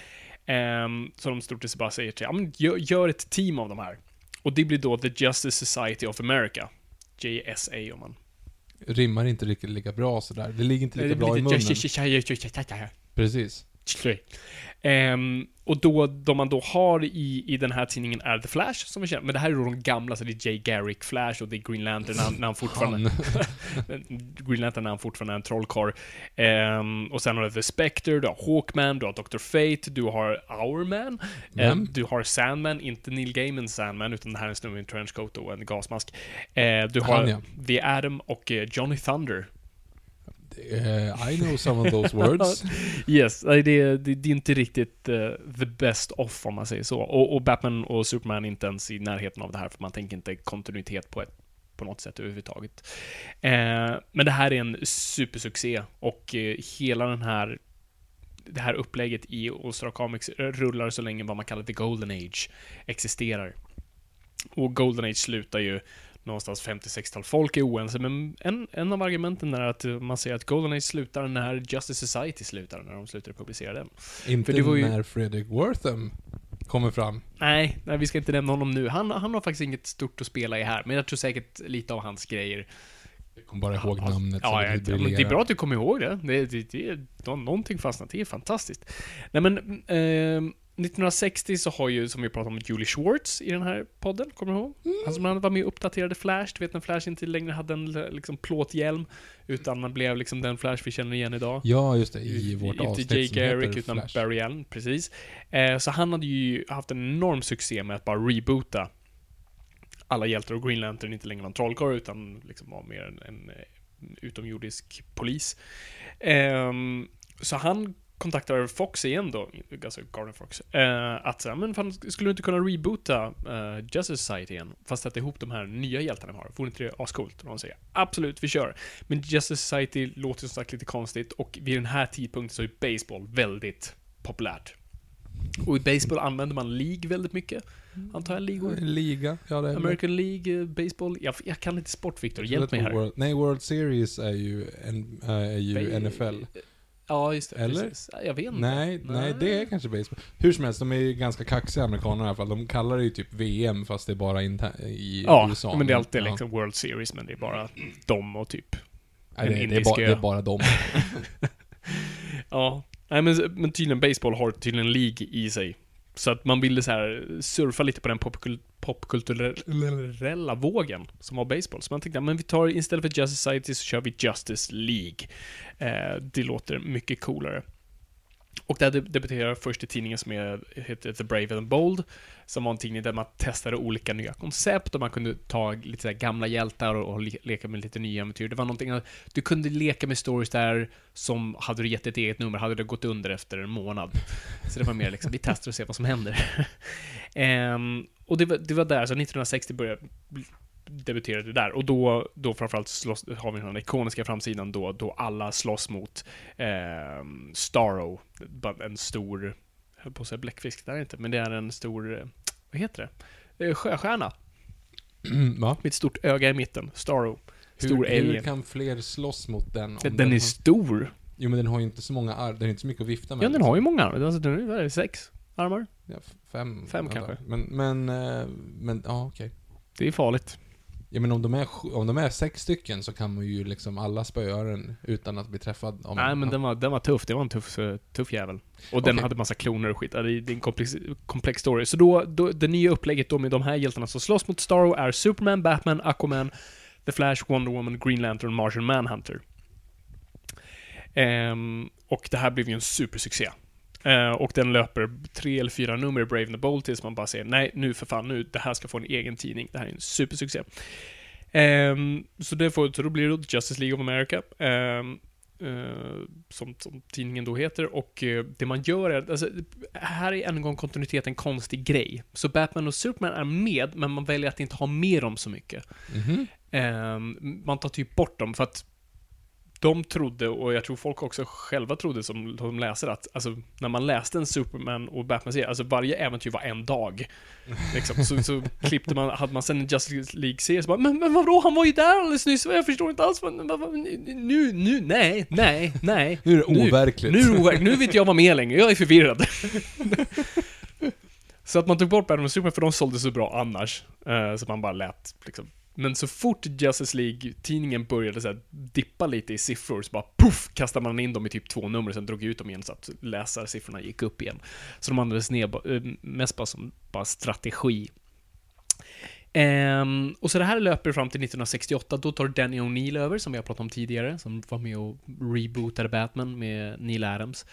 Ehm, 0.45 1.11
så 1.15 1.29
de 1.29 1.41
stort 1.41 1.63
sett 1.63 1.75
bara 1.75 1.91
säger 1.91 2.11
till, 2.11 2.23
ja 2.23 2.31
men 2.31 2.53
gör, 2.57 2.77
gör 2.77 3.09
ett 3.09 3.29
team 3.29 3.59
av 3.59 3.69
de 3.69 3.79
här. 3.79 3.97
Och 4.41 4.53
det 4.53 4.65
blir 4.65 4.77
då 4.77 4.97
The 4.97 5.11
Justice 5.15 5.65
Society 5.65 6.07
of 6.07 6.19
America. 6.19 6.69
JSA 7.19 7.93
om 7.93 7.99
man 7.99 8.15
Rimmar 8.87 9.25
inte 9.25 9.45
riktigt 9.45 9.69
lika 9.69 9.91
bra 9.91 10.21
sådär. 10.21 10.53
Det 10.57 10.63
ligger 10.63 10.83
inte 10.83 10.97
lika 10.99 11.15
bra 11.15 11.27
i 11.37 11.41
munnen. 11.43 11.59
Precis. 13.15 13.65
Ehm, 14.83 15.47
och 15.65 15.81
då, 15.81 16.07
de 16.07 16.37
man 16.37 16.49
då 16.49 16.59
har 16.59 17.03
i, 17.03 17.43
i 17.47 17.57
den 17.57 17.71
här 17.71 17.85
tidningen 17.85 18.21
är 18.21 18.39
The 18.39 18.47
Flash, 18.47 18.85
som 18.85 19.01
vi 19.01 19.07
känner. 19.07 19.23
Men 19.23 19.33
det 19.33 19.39
här 19.39 19.51
är 19.51 19.55
då 19.55 19.63
de 19.63 19.81
gamla, 19.81 20.15
så 20.15 20.23
det 20.23 20.31
är 20.31 20.47
Jay 20.47 20.57
Garrick 20.57 21.03
Flash 21.03 21.41
och 21.41 21.49
det 21.49 21.55
är 21.55 21.71
Green 21.71 21.83
Lantern 21.83 22.15
när 22.15 22.23
han, 22.23 22.33
när 22.33 22.47
han 22.47 22.55
fortfarande... 22.55 23.09
Green 24.47 24.61
Lantern 24.61 24.83
när 24.83 24.89
han 24.91 24.99
fortfarande 24.99 25.33
är 25.33 25.35
en 25.35 25.41
trollkarl. 25.41 25.91
Ehm, 26.35 27.07
och 27.07 27.21
sen 27.21 27.37
har 27.37 27.43
du 27.43 27.51
The 27.51 27.63
Spectre, 27.63 28.19
du 28.19 28.27
har 28.27 28.37
Hawkman, 28.45 28.99
du 28.99 29.05
har 29.05 29.13
Dr. 29.13 29.37
Fate, 29.37 29.91
du 29.91 30.03
har 30.03 30.43
Hourman, 30.47 31.19
Vem? 31.53 31.71
ehm, 31.71 31.87
du 31.91 32.03
har 32.03 32.23
Sandman, 32.23 32.81
inte 32.81 33.11
Neil 33.11 33.33
Gaimans 33.33 33.75
Sandman, 33.75 34.13
utan 34.13 34.33
det 34.33 34.39
här 34.39 34.45
är 34.45 34.49
en 34.49 34.55
snubbe 34.55 34.75
i 34.75 34.79
en 34.79 34.85
trenchcoat 34.85 35.37
och 35.37 35.53
en 35.53 35.65
gasmask. 35.65 36.13
Eh, 36.53 36.85
du 36.85 37.01
har 37.01 37.17
Han, 37.17 37.29
ja. 37.29 37.41
The 37.67 37.81
Atom 37.81 38.19
och 38.19 38.51
eh, 38.51 38.67
Johnny 38.71 38.97
Thunder. 38.97 39.45
Uh, 40.57 41.31
I 41.31 41.37
know 41.37 41.57
some 41.57 41.81
of 41.81 41.91
those 41.91 42.17
words. 42.17 42.63
Yes, 43.07 43.41
det, 43.41 43.61
det, 43.61 43.97
det 43.97 44.29
är 44.29 44.35
inte 44.35 44.53
riktigt 44.53 45.09
uh, 45.09 45.29
the 45.59 45.65
best 45.65 46.11
off 46.11 46.45
om 46.45 46.53
man 46.53 46.65
säger 46.65 46.83
så. 46.83 46.99
Och, 46.99 47.35
och 47.35 47.41
Batman 47.41 47.83
och 47.83 48.07
Superman 48.07 48.45
är 48.45 48.49
inte 48.49 48.67
ens 48.67 48.91
i 48.91 48.99
närheten 48.99 49.43
av 49.43 49.51
det 49.51 49.57
här, 49.57 49.69
för 49.69 49.81
man 49.81 49.91
tänker 49.91 50.17
inte 50.17 50.35
kontinuitet 50.35 51.09
på, 51.09 51.21
ett, 51.21 51.37
på 51.75 51.85
något 51.85 52.01
sätt 52.01 52.19
överhuvudtaget. 52.19 52.87
Uh, 53.45 53.99
men 54.11 54.25
det 54.25 54.31
här 54.31 54.53
är 54.53 54.59
en 54.59 54.77
supersuccé 54.83 55.81
och 55.99 56.35
hela 56.77 57.05
den 57.05 57.21
här 57.21 57.57
det 58.45 58.61
här 58.61 58.73
upplägget 58.73 59.25
i 59.29 59.49
All-Star 59.49 59.91
Comics 59.91 60.29
rullar 60.37 60.89
så 60.89 61.01
länge 61.01 61.23
vad 61.23 61.37
man 61.37 61.45
kallar 61.45 61.63
The 61.63 61.73
Golden 61.73 62.11
Age 62.11 62.49
existerar. 62.85 63.55
Och 64.49 64.75
Golden 64.75 65.05
Age 65.05 65.17
slutar 65.17 65.59
ju 65.59 65.79
någonstans 66.25 66.67
50-60-tal. 66.67 67.23
Folk 67.23 67.57
är 67.57 67.61
oense, 67.61 67.99
men 67.99 68.35
en, 68.39 68.67
en 68.71 68.93
av 68.93 69.03
argumenten 69.03 69.53
är 69.53 69.61
att 69.61 69.85
man 70.01 70.17
säger 70.17 70.35
att 70.35 70.43
Golden 70.45 70.73
Age 70.73 70.83
slutar 70.83 71.27
när 71.27 71.55
Justice 71.67 72.07
Society 72.07 72.43
slutar, 72.43 72.83
när 72.83 72.93
de 72.93 73.07
slutar 73.07 73.33
publicera 73.33 73.73
den. 73.73 73.89
inte 74.27 74.51
det 74.51 74.57
ju- 74.57 74.89
när 74.89 75.03
Fredrik 75.03 75.47
Wortham 75.47 76.11
kommer 76.67 76.91
fram. 76.91 77.21
Nej, 77.37 77.77
nej, 77.85 77.97
vi 77.97 78.07
ska 78.07 78.17
inte 78.17 78.31
nämna 78.31 78.53
honom 78.53 78.71
nu. 78.71 78.87
Han, 78.87 79.11
han 79.11 79.33
har 79.33 79.41
faktiskt 79.41 79.61
inget 79.61 79.87
stort 79.87 80.21
att 80.21 80.27
spela 80.27 80.59
i 80.59 80.63
här, 80.63 80.83
men 80.85 80.95
jag 80.95 81.07
tror 81.07 81.17
säkert 81.17 81.59
lite 81.59 81.93
av 81.93 81.99
hans 81.99 82.25
grejer. 82.25 82.67
Jag 83.35 83.45
kommer 83.45 83.61
bara 83.61 83.75
ihåg 83.75 83.99
namnet. 83.99 84.39
Ja, 84.43 84.61
det 84.61 84.67
ja, 84.91 84.97
men 84.97 85.03
det 85.13 85.21
är 85.21 85.29
bra 85.29 85.41
att 85.41 85.47
du 85.47 85.55
kommer 85.55 85.75
ihåg 85.75 85.99
det. 85.99 86.19
det, 86.23 86.45
det, 86.45 86.71
det 86.71 86.99
nå- 87.25 87.35
någonting 87.35 87.77
fastnat. 87.77 88.09
Det 88.09 88.21
är 88.21 88.25
fantastiskt. 88.25 88.85
Nej, 89.31 89.41
men... 89.41 89.57
Eh, 89.87 90.53
1960 90.75 91.57
så 91.57 91.69
har 91.69 91.89
ju, 91.89 92.09
som 92.09 92.21
vi 92.21 92.29
pratade 92.29 92.55
om, 92.55 92.59
Julie 92.65 92.85
Schwartz 92.85 93.41
i 93.41 93.51
den 93.51 93.61
här 93.61 93.85
podden, 93.99 94.29
kommer 94.33 94.53
du 94.53 94.59
ihåg? 94.59 94.73
Mm. 94.85 94.97
Han 95.05 95.13
som 95.13 95.25
han 95.25 95.39
var 95.39 95.49
med 95.49 95.61
och 95.61 95.67
uppdaterade 95.67 96.15
Flash, 96.15 96.53
du 96.57 96.65
vet 96.65 96.73
när 96.73 96.81
Flash 96.81 97.07
inte 97.07 97.25
längre 97.25 97.51
hade 97.51 97.73
en 97.73 97.91
liksom, 97.91 98.37
plåthjälm, 98.37 99.05
utan 99.47 99.79
man 99.79 99.93
blev 99.93 100.17
liksom 100.17 100.41
den 100.41 100.57
Flash 100.57 100.83
vi 100.85 100.91
känner 100.91 101.15
igen 101.15 101.33
idag. 101.33 101.61
Ja, 101.63 101.97
just 101.97 102.13
det. 102.13 102.19
I 102.19 102.55
vårt 102.55 102.75
inte 102.75 102.87
avsnitt 102.87 103.11
Jay 103.11 103.27
som 103.27 103.37
heter 103.37 103.55
Garrick 103.55 103.77
utan 103.77 103.95
Flash. 103.95 104.15
Barry 104.15 104.39
Allen, 104.39 104.65
precis. 104.65 105.11
Eh, 105.49 105.77
så 105.77 105.91
han 105.91 106.11
hade 106.11 106.25
ju 106.25 106.65
haft 106.67 106.91
en 106.91 107.15
enorm 107.15 107.41
succé 107.41 107.83
med 107.83 107.95
att 107.95 108.05
bara 108.05 108.17
reboota 108.17 108.89
alla 110.07 110.25
hjältar 110.25 110.55
och 110.55 110.63
Green 110.63 110.79
Lantern 110.79 111.13
inte 111.13 111.27
längre 111.27 111.41
var 111.41 111.49
en 111.49 111.53
trollkarl 111.53 111.95
utan 111.95 112.41
liksom 112.47 112.69
var 112.69 112.83
mer 112.83 113.01
en, 113.01 113.19
en 113.27 113.49
eh, 113.49 113.55
utomjordisk 114.21 115.03
polis. 115.15 115.57
Ehm, 116.19 117.07
så 117.41 117.55
han 117.55 117.93
kontaktar 118.17 118.67
Fox 118.67 119.05
igen 119.05 119.31
då, 119.31 119.49
alltså 119.83 120.01
Garden 120.11 120.33
Fox, 120.33 120.61
eh, 120.61 121.27
att 121.27 121.45
men 121.57 121.73
fan, 121.73 121.93
skulle 121.93 122.27
du 122.27 122.29
inte 122.29 122.41
kunna 122.43 122.57
reboota 122.57 123.25
eh, 123.25 123.85
Justice 123.91 124.17
Society 124.17 124.53
igen? 124.53 124.73
Fast 124.85 125.03
sätta 125.03 125.19
ihop 125.19 125.39
de 125.39 125.51
här 125.51 125.65
nya 125.65 126.01
hjältarna 126.01 126.33
vi 126.33 126.37
har. 126.37 126.51
Vore 126.55 126.67
inte 126.67 126.83
det 126.83 126.91
ascoolt? 126.97 127.41
Och 127.41 127.47
de 127.47 127.59
säger 127.59 127.77
absolut, 127.93 128.43
vi 128.43 128.47
kör. 128.47 128.75
Men 129.01 129.21
Justice 129.21 129.63
Society 129.63 130.11
låter 130.15 130.39
som 130.39 130.49
sagt 130.49 130.71
lite 130.71 130.85
konstigt 130.85 131.31
och 131.31 131.59
vid 131.61 131.77
den 131.77 131.85
här 131.85 132.05
tidpunkten 132.05 132.55
så 132.55 132.63
är 132.63 132.69
baseball 132.79 133.27
väldigt 133.27 133.95
populärt. 134.23 134.75
Och 135.67 135.77
i 135.77 135.79
baseball 135.79 136.19
använder 136.19 136.55
man 136.55 136.77
League 136.77 137.09
väldigt 137.09 137.33
mycket. 137.33 137.63
Antar 138.13 138.33
jag 138.33 138.43
ligor? 138.43 138.75
Liga, 138.75 139.37
ja 139.47 139.61
det 139.61 139.69
är 139.71 139.75
American 139.75 140.15
League, 140.15 140.59
eh, 140.59 140.65
baseball. 140.65 141.17
Jag, 141.21 141.35
jag 141.45 141.59
kan 141.59 141.77
inte 141.77 141.89
sport, 141.89 142.23
Victor. 142.23 142.45
Hjälp 142.45 142.71
mig 142.71 142.81
här. 142.81 142.91
World, 142.91 143.13
nej, 143.15 143.33
World 143.33 143.61
Series 143.61 144.19
är 144.19 144.31
ju, 144.31 144.65
en, 144.83 145.19
är 145.23 145.57
ju 145.57 145.91
Ba- 145.91 145.99
NFL. 146.09 146.45
Ja, 147.07 147.33
just 147.33 147.49
det. 147.49 147.55
Eller? 147.55 147.81
Precis. 147.89 148.09
Jag 148.25 148.33
vet 148.33 148.45
inte. 148.45 148.59
Nej, 148.59 149.01
nej, 149.03 149.33
det 149.39 149.61
är 149.61 149.65
kanske 149.65 149.89
baseball. 149.89 150.19
Hur 150.37 150.51
som 150.53 150.63
helst, 150.63 150.79
de 150.79 150.91
är 150.91 150.95
ju 150.95 151.13
ganska 151.13 151.43
kaxiga 151.45 151.83
amerikaner 151.83 152.23
i 152.23 152.27
alla 152.27 152.35
fall. 152.35 152.49
De 152.49 152.67
kallar 152.67 152.97
det 152.97 153.03
ju 153.03 153.09
typ 153.09 153.33
VM 153.33 153.85
fast 153.85 154.07
det 154.07 154.13
är 154.13 154.15
bara 154.15 154.43
i 154.43 155.23
Ja, 155.27 155.47
USA. 155.49 155.77
men 155.77 155.87
det 155.87 155.93
är 155.93 155.97
alltid 155.97 156.21
Ja. 156.21 156.25
liksom 156.29 156.49
World 156.49 156.75
Series, 156.75 157.13
men 157.13 157.25
det 157.25 157.33
är 157.33 157.37
bara 157.37 157.69
dem 158.05 158.35
och 158.35 158.49
typ... 158.49 158.75
Nej, 159.37 159.47
en 159.47 159.53
det, 159.53 159.65
det, 159.65 159.75
är 159.75 159.83
bara, 159.83 159.95
det 159.95 160.11
är 160.11 160.15
bara 160.15 160.41
dem. 160.41 160.59
Ja. 162.49 162.83
Nej, 163.07 163.21
men, 163.21 163.35
men 163.55 163.71
tydligen 163.71 163.99
baseball 163.99 164.33
har 164.35 164.51
tydligen 164.51 164.91
League 164.91 165.27
i 165.31 165.49
sig. 165.49 165.75
Så 166.15 166.31
att 166.31 166.45
man 166.45 166.61
ville 166.61 166.81
så 166.83 166.91
här 166.91 167.27
surfa 167.41 167.83
lite 167.83 168.01
på 168.01 168.07
den 168.07 168.19
popkul- 168.19 168.59
popkulturella 168.79 170.55
vågen 170.55 171.07
som 171.19 171.37
var 171.37 171.45
baseball. 171.45 171.81
Så 171.81 171.93
man 171.93 172.01
tänkte, 172.01 172.17
ja, 172.17 172.21
men 172.21 172.37
vi 172.37 172.43
tar 172.43 172.67
istället 172.77 173.01
för 173.13 173.21
Justice 173.21 173.43
Society 173.43 173.73
så 173.73 173.83
kör 173.83 174.01
vi 174.01 174.13
Justice 174.19 174.73
League. 174.75 175.27
Eh, 175.77 176.15
det 176.21 176.43
låter 176.43 176.79
mycket 176.79 177.21
coolare. 177.21 177.61
Och 178.65 178.77
där 178.79 178.91
deb- 178.91 179.09
debuterade 179.09 179.55
först 179.55 179.83
i 179.83 179.87
tidningen 179.87 180.17
som 180.17 180.31
heter 180.75 181.13
The 181.13 181.23
Brave 181.23 181.41
and 181.41 181.49
the 181.49 181.61
Bold, 181.69 182.03
som 182.45 182.63
var 182.63 182.71
en 182.71 182.77
tidning 182.77 183.03
där 183.03 183.13
man 183.13 183.25
testade 183.37 183.75
olika 183.77 184.13
nya 184.13 184.33
koncept 184.33 184.95
och 184.95 185.01
man 185.01 185.09
kunde 185.09 185.35
ta 185.47 185.71
lite 185.71 186.01
så 186.01 186.11
gamla 186.13 186.47
hjältar 186.47 186.95
och, 186.95 187.13
och 187.13 187.21
leka 187.21 187.67
med 187.67 187.81
lite 187.83 187.99
nya 187.99 188.21
äventyr. 188.21 188.47
Det 188.49 188.55
var 188.55 188.65
någonting, 188.65 188.89
att- 188.89 189.05
du 189.33 189.41
kunde 189.41 189.69
leka 189.69 190.07
med 190.07 190.17
stories 190.17 190.49
där 190.49 190.89
som, 191.13 191.55
hade 191.59 191.81
du 191.83 191.87
gett 191.89 192.07
ett 192.07 192.17
eget 192.17 192.39
nummer, 192.39 192.57
hade 192.59 192.75
det 192.75 192.83
gått 192.83 193.05
under 193.05 193.29
efter 193.29 193.57
en 193.57 193.69
månad. 193.69 194.11
Så 194.69 194.79
det 194.79 194.85
var 194.85 194.93
mer 194.93 195.11
liksom, 195.11 195.31
vi 195.31 195.37
testar 195.37 195.71
och 195.71 195.75
ser 195.75 195.85
vad 195.85 195.95
som 195.95 196.05
händer. 196.05 196.45
um, 197.75 198.07
och 198.25 198.37
det 198.37 198.45
var, 198.45 198.57
det 198.57 198.73
var 198.73 198.85
där, 198.85 199.05
så 199.05 199.13
1960 199.13 199.73
började 199.73 200.01
debuterade 200.93 201.53
där. 201.53 201.71
Och 201.71 201.85
då, 201.85 202.29
då 202.33 202.53
framförallt 202.53 202.87
slåss, 202.87 203.25
har 203.37 203.51
vi 203.51 203.59
den 203.59 203.77
ikoniska 203.77 204.25
framsidan 204.25 204.71
då, 204.71 204.91
då 204.91 205.11
alla 205.11 205.51
slåss 205.51 205.89
mot 205.89 206.25
eh, 206.57 206.67
Starro. 207.53 208.21
En 208.79 208.97
stor, 208.97 209.45
jag 209.95 210.03
höll 210.03 210.13
på 210.13 210.21
att 210.21 210.27
säga 210.27 210.39
bläckfisk, 210.39 210.85
det 210.85 210.91
är 210.91 210.99
inte, 210.99 211.17
men 211.17 211.31
det 211.31 211.37
är 211.37 211.51
en 211.51 211.71
stor, 211.71 212.19
eh, 212.19 212.25
vad 212.71 212.81
heter 212.81 213.09
det? 213.57 213.67
Eh, 213.67 213.73
Sjöstjärna. 213.75 214.31
Va? 215.57 215.77
Med 215.81 215.85
ett 215.89 215.93
stort 215.93 216.17
öga 216.23 216.49
i 216.49 216.53
mitten. 216.53 216.91
Starro. 216.93 217.39
Stor 217.77 217.89
Hur, 217.89 217.95
hur 217.95 218.05
alien. 218.05 218.43
kan 218.43 218.63
fler 218.63 219.01
slåss 219.01 219.47
mot 219.47 219.73
den? 219.73 219.97
Den, 220.01 220.17
den 220.17 220.27
är 220.27 220.31
har, 220.31 220.39
stor. 220.39 221.13
Jo 221.37 221.49
men 221.49 221.57
den 221.57 221.67
har 221.67 221.79
ju 221.79 221.85
inte 221.85 222.01
så 222.01 222.13
många 222.13 222.33
armar, 222.33 222.53
den 222.53 222.61
har 222.61 222.67
inte 222.67 222.81
så 222.81 222.87
mycket 222.87 223.01
att 223.01 223.07
vifta 223.07 223.35
med. 223.35 223.43
Ja, 223.43 223.47
den 223.47 223.51
liksom. 223.51 223.67
har 223.67 223.75
ju 223.75 223.81
många 223.81 224.03
armar. 224.03 224.25
Alltså, 224.25 224.39
den 224.39 224.69
är, 224.69 224.73
är 224.73 224.89
sex 224.89 225.31
armar. 225.55 225.85
Ja, 226.05 226.15
fem. 226.51 226.87
Fem 226.87 227.09
kanske. 227.09 227.37
Men, 227.45 227.61
men, 227.61 228.09
eh, 228.09 228.47
men 228.79 229.03
ja 229.05 229.25
okej. 229.25 229.51
Det 229.97 230.07
är 230.07 230.11
farligt. 230.11 230.57
Ja 231.15 231.19
men 231.19 231.31
om 231.31 231.41
de, 231.41 231.53
är, 231.53 231.67
om 231.95 232.07
de 232.07 232.17
är 232.17 232.29
sex 232.29 232.61
stycken 232.61 233.03
så 233.03 233.13
kan 233.13 233.35
man 233.35 233.45
ju 233.45 233.63
liksom 233.63 233.97
alla 233.97 234.23
spöa 234.23 234.63
den 234.63 234.95
utan 235.03 235.37
att 235.37 235.47
bli 235.47 235.59
träffad. 235.59 236.05
Om, 236.05 236.17
Nej, 236.17 236.35
men 236.35 236.49
den 236.49 236.61
var, 236.61 236.75
den 236.75 236.91
var 236.91 236.99
tuff. 236.99 237.25
Det 237.25 237.33
var 237.33 237.41
en 237.41 237.49
tuff, 237.49 237.79
eh, 237.79 237.97
tuff 237.97 238.33
jävel. 238.33 238.59
Och 238.91 239.01
den 239.01 239.15
Okej. 239.15 239.21
hade 239.23 239.35
massa 239.35 239.55
kloner 239.55 239.89
och 239.89 239.97
skit. 239.97 240.11
Det 240.11 240.19
är, 240.19 240.51
en 240.51 240.59
komplex, 240.59 240.95
komplex 241.25 241.61
story. 241.61 241.85
Så 241.85 241.97
då, 241.97 242.23
då, 242.23 242.51
det 242.51 242.67
nya 242.67 242.91
upplägget 242.91 243.29
då 243.29 243.37
med 243.37 243.51
de 243.51 243.61
här 243.61 243.75
hjältarna 243.75 244.07
som 244.07 244.21
slåss 244.21 244.47
mot 244.47 244.59
Starro 244.59 244.93
är 244.93 245.11
Superman, 245.11 245.63
Batman, 245.63 246.01
Aquaman, 246.03 246.51
The 247.05 247.11
Flash, 247.11 247.43
Wonder 247.47 247.71
Woman, 247.71 247.99
Green 247.99 248.21
Lantern, 248.21 248.53
Martian 248.53 248.85
Manhunter. 248.85 249.39
Ehm, 251.13 251.89
och 252.07 252.27
det 252.31 252.37
här 252.37 252.51
blev 252.51 252.69
ju 252.69 252.73
en 252.73 252.81
supersuccé. 252.81 253.49
Eh, 254.03 254.31
och 254.31 254.51
den 254.55 254.73
löper 254.73 255.09
tre 255.33 255.59
eller 255.59 255.71
fyra 255.71 255.95
nummer 255.95 256.21
i 256.21 256.25
Brave 256.25 256.45
and 256.45 256.53
the 256.53 256.57
Bold 256.57 256.83
tills 256.83 257.03
man 257.03 257.15
bara 257.15 257.27
säger 257.27 257.45
nej, 257.45 257.71
nu 257.73 257.93
för 257.93 258.05
fan, 258.05 258.27
nu, 258.27 258.43
det 258.43 258.59
här 258.59 258.73
ska 258.73 258.87
få 258.87 258.97
en 258.97 259.05
egen 259.05 259.35
tidning. 259.35 259.67
Det 259.71 259.77
här 259.77 259.85
är 259.85 259.91
en 259.91 260.01
supersuccé. 260.01 260.61
Ehm, 261.51 262.23
så, 262.39 262.55
det 262.55 262.71
får, 262.71 262.91
så 262.95 263.01
då 263.01 263.09
blir 263.09 263.29
det 263.29 263.53
Justice 263.53 263.79
League 263.79 263.95
of 263.95 263.99
America. 263.99 264.41
ehm, 264.59 265.19
eh, 265.59 266.27
som, 266.49 266.75
som 266.79 267.01
tidningen 267.11 267.45
då 267.45 267.55
heter. 267.55 267.95
Och 267.95 268.23
eh, 268.23 268.45
det 268.57 268.65
man 268.65 268.81
gör 268.81 269.09
är, 269.09 269.31
alltså, 269.31 269.49
här 269.93 270.33
är 270.33 270.49
än 270.49 270.55
en 270.55 270.61
gång 270.61 270.75
kontinuitet 270.75 271.27
en 271.27 271.35
konstig 271.35 271.83
grej. 271.83 272.23
Så 272.33 272.49
Batman 272.49 272.87
och 272.87 272.95
Superman 272.95 273.33
är 273.33 273.43
med, 273.43 273.95
men 273.95 274.11
man 274.11 274.25
väljer 274.25 274.49
att 274.49 274.59
inte 274.59 274.75
ha 274.75 274.87
med 274.87 275.21
dem 275.21 275.37
så 275.37 275.49
mycket. 275.49 275.83
Mhm. 276.15 276.47
Ehm, 276.71 277.61
man 277.65 277.77
tar 277.77 277.89
typ 277.89 278.15
bort 278.15 278.39
dem 278.39 278.53
för 278.53 278.63
att 278.63 278.85
de 279.83 280.03
trodde, 280.03 280.47
och 280.47 280.73
jag 280.73 280.83
tror 280.83 280.95
folk 280.95 281.23
också 281.23 281.43
själva 281.47 281.95
trodde 281.95 282.23
som, 282.23 282.57
som 282.57 282.79
läser 282.79 283.07
att, 283.07 283.27
alltså, 283.33 283.57
när 283.81 283.89
man 283.89 284.05
läste 284.05 284.37
en 284.37 284.45
Superman 284.45 285.07
och 285.07 285.25
Batman-serie, 285.25 285.67
alltså 285.67 285.83
varje 285.83 286.15
äventyr 286.15 286.51
var 286.51 286.61
en 286.61 286.85
dag. 286.85 287.27
Liksom. 287.95 288.23
Så, 288.25 288.43
så 288.43 288.63
klippte 288.81 289.15
man, 289.15 289.29
hade 289.29 289.53
man 289.53 289.63
sen 289.63 289.79
en 289.81 289.87
Justice 289.87 290.37
League-serie 290.37 290.83
så 290.83 290.87
bara, 290.87 290.97
men, 290.97 291.19
men 291.19 291.33
vadå, 291.33 291.59
han 291.63 291.75
var 291.75 291.85
ju 291.85 291.91
där 291.91 292.19
alldeles 292.19 292.45
nyss, 292.45 292.65
jag 292.65 292.85
förstår 292.85 293.09
inte 293.09 293.23
alls, 293.23 293.41
vad, 293.41 293.67
vad, 293.67 293.79
vad, 293.79 293.93
nu, 293.93 294.71
nu, 294.73 295.01
nej, 295.01 295.45
nej, 295.49 295.93
nej. 296.01 296.39
Nu 296.43 296.53
är 296.53 296.57
det 296.57 296.73
Nu- 296.73 296.87
overkligt. 296.87 297.33
Nu 297.33 297.39
är 297.39 297.53
det 297.53 297.59
overkligt, 297.59 297.97
nu 297.97 298.03
inte 298.03 298.17
jag 298.17 298.25
vara 298.25 298.35
med 298.35 298.57
längre, 298.57 298.79
jag 298.79 298.91
är 298.91 298.95
förvirrad. 298.95 299.45
så 301.63 301.79
att 301.79 301.87
man 301.87 301.97
tog 301.97 302.09
bort 302.09 302.27
Batman 302.27 302.45
och 302.45 302.51
Superman 302.51 302.71
för 302.71 302.81
de 302.81 302.91
sålde 302.91 303.19
så 303.19 303.31
bra 303.31 303.59
annars. 303.61 304.03
Eh, 304.25 304.55
så 304.55 304.65
man 304.67 304.81
bara 304.81 304.93
lät 304.93 305.35
liksom. 305.45 305.69
Men 305.95 306.15
så 306.15 306.27
fort 306.27 306.65
Justice 306.65 307.17
League-tidningen 307.17 308.05
började 308.05 308.41
så 308.41 308.47
här, 308.47 308.59
dippa 308.69 309.27
lite 309.27 309.53
i 309.53 309.57
siffror 309.57 310.01
så 310.01 310.11
bara 310.11 310.23
poff, 310.23 310.69
kastade 310.73 311.03
man 311.03 311.19
in 311.19 311.33
dem 311.33 311.45
i 311.45 311.49
typ 311.49 311.69
två 311.69 311.89
nummer 311.89 312.09
och 312.09 312.15
sen 312.15 312.25
drog 312.25 312.43
ut 312.43 312.57
dem 312.57 312.69
igen 312.69 312.83
så 312.83 312.93
att 312.93 313.09
läsarsiffrorna 313.19 314.01
gick 314.01 314.21
upp 314.21 314.41
igen. 314.41 314.59
Så 314.99 315.11
de 315.11 315.19
användes 315.19 315.51
ner, 315.51 315.93
eh, 315.93 316.01
mest 316.21 316.55
bara 316.55 316.65
som 316.65 316.91
bara 317.11 317.25
strategi. 317.25 318.09
Um, 319.55 320.35
och 320.39 320.51
så 320.51 320.59
det 320.59 320.65
här 320.65 320.79
löper 320.79 321.11
fram 321.11 321.29
till 321.29 321.39
1968, 321.43 322.17
då 322.17 322.31
tar 322.31 322.47
Danny 322.47 322.79
O'Neill 322.79 323.19
över, 323.19 323.37
som 323.37 323.51
vi 323.51 323.57
har 323.57 323.63
pratat 323.63 323.79
om 323.79 323.89
tidigare, 323.89 324.39
som 324.39 324.63
var 324.69 324.77
med 324.77 324.97
och 324.97 325.17
rebootade 325.55 326.09
Batman 326.09 326.59
med 326.59 327.01
Neil 327.01 327.23
Adams. 327.23 327.65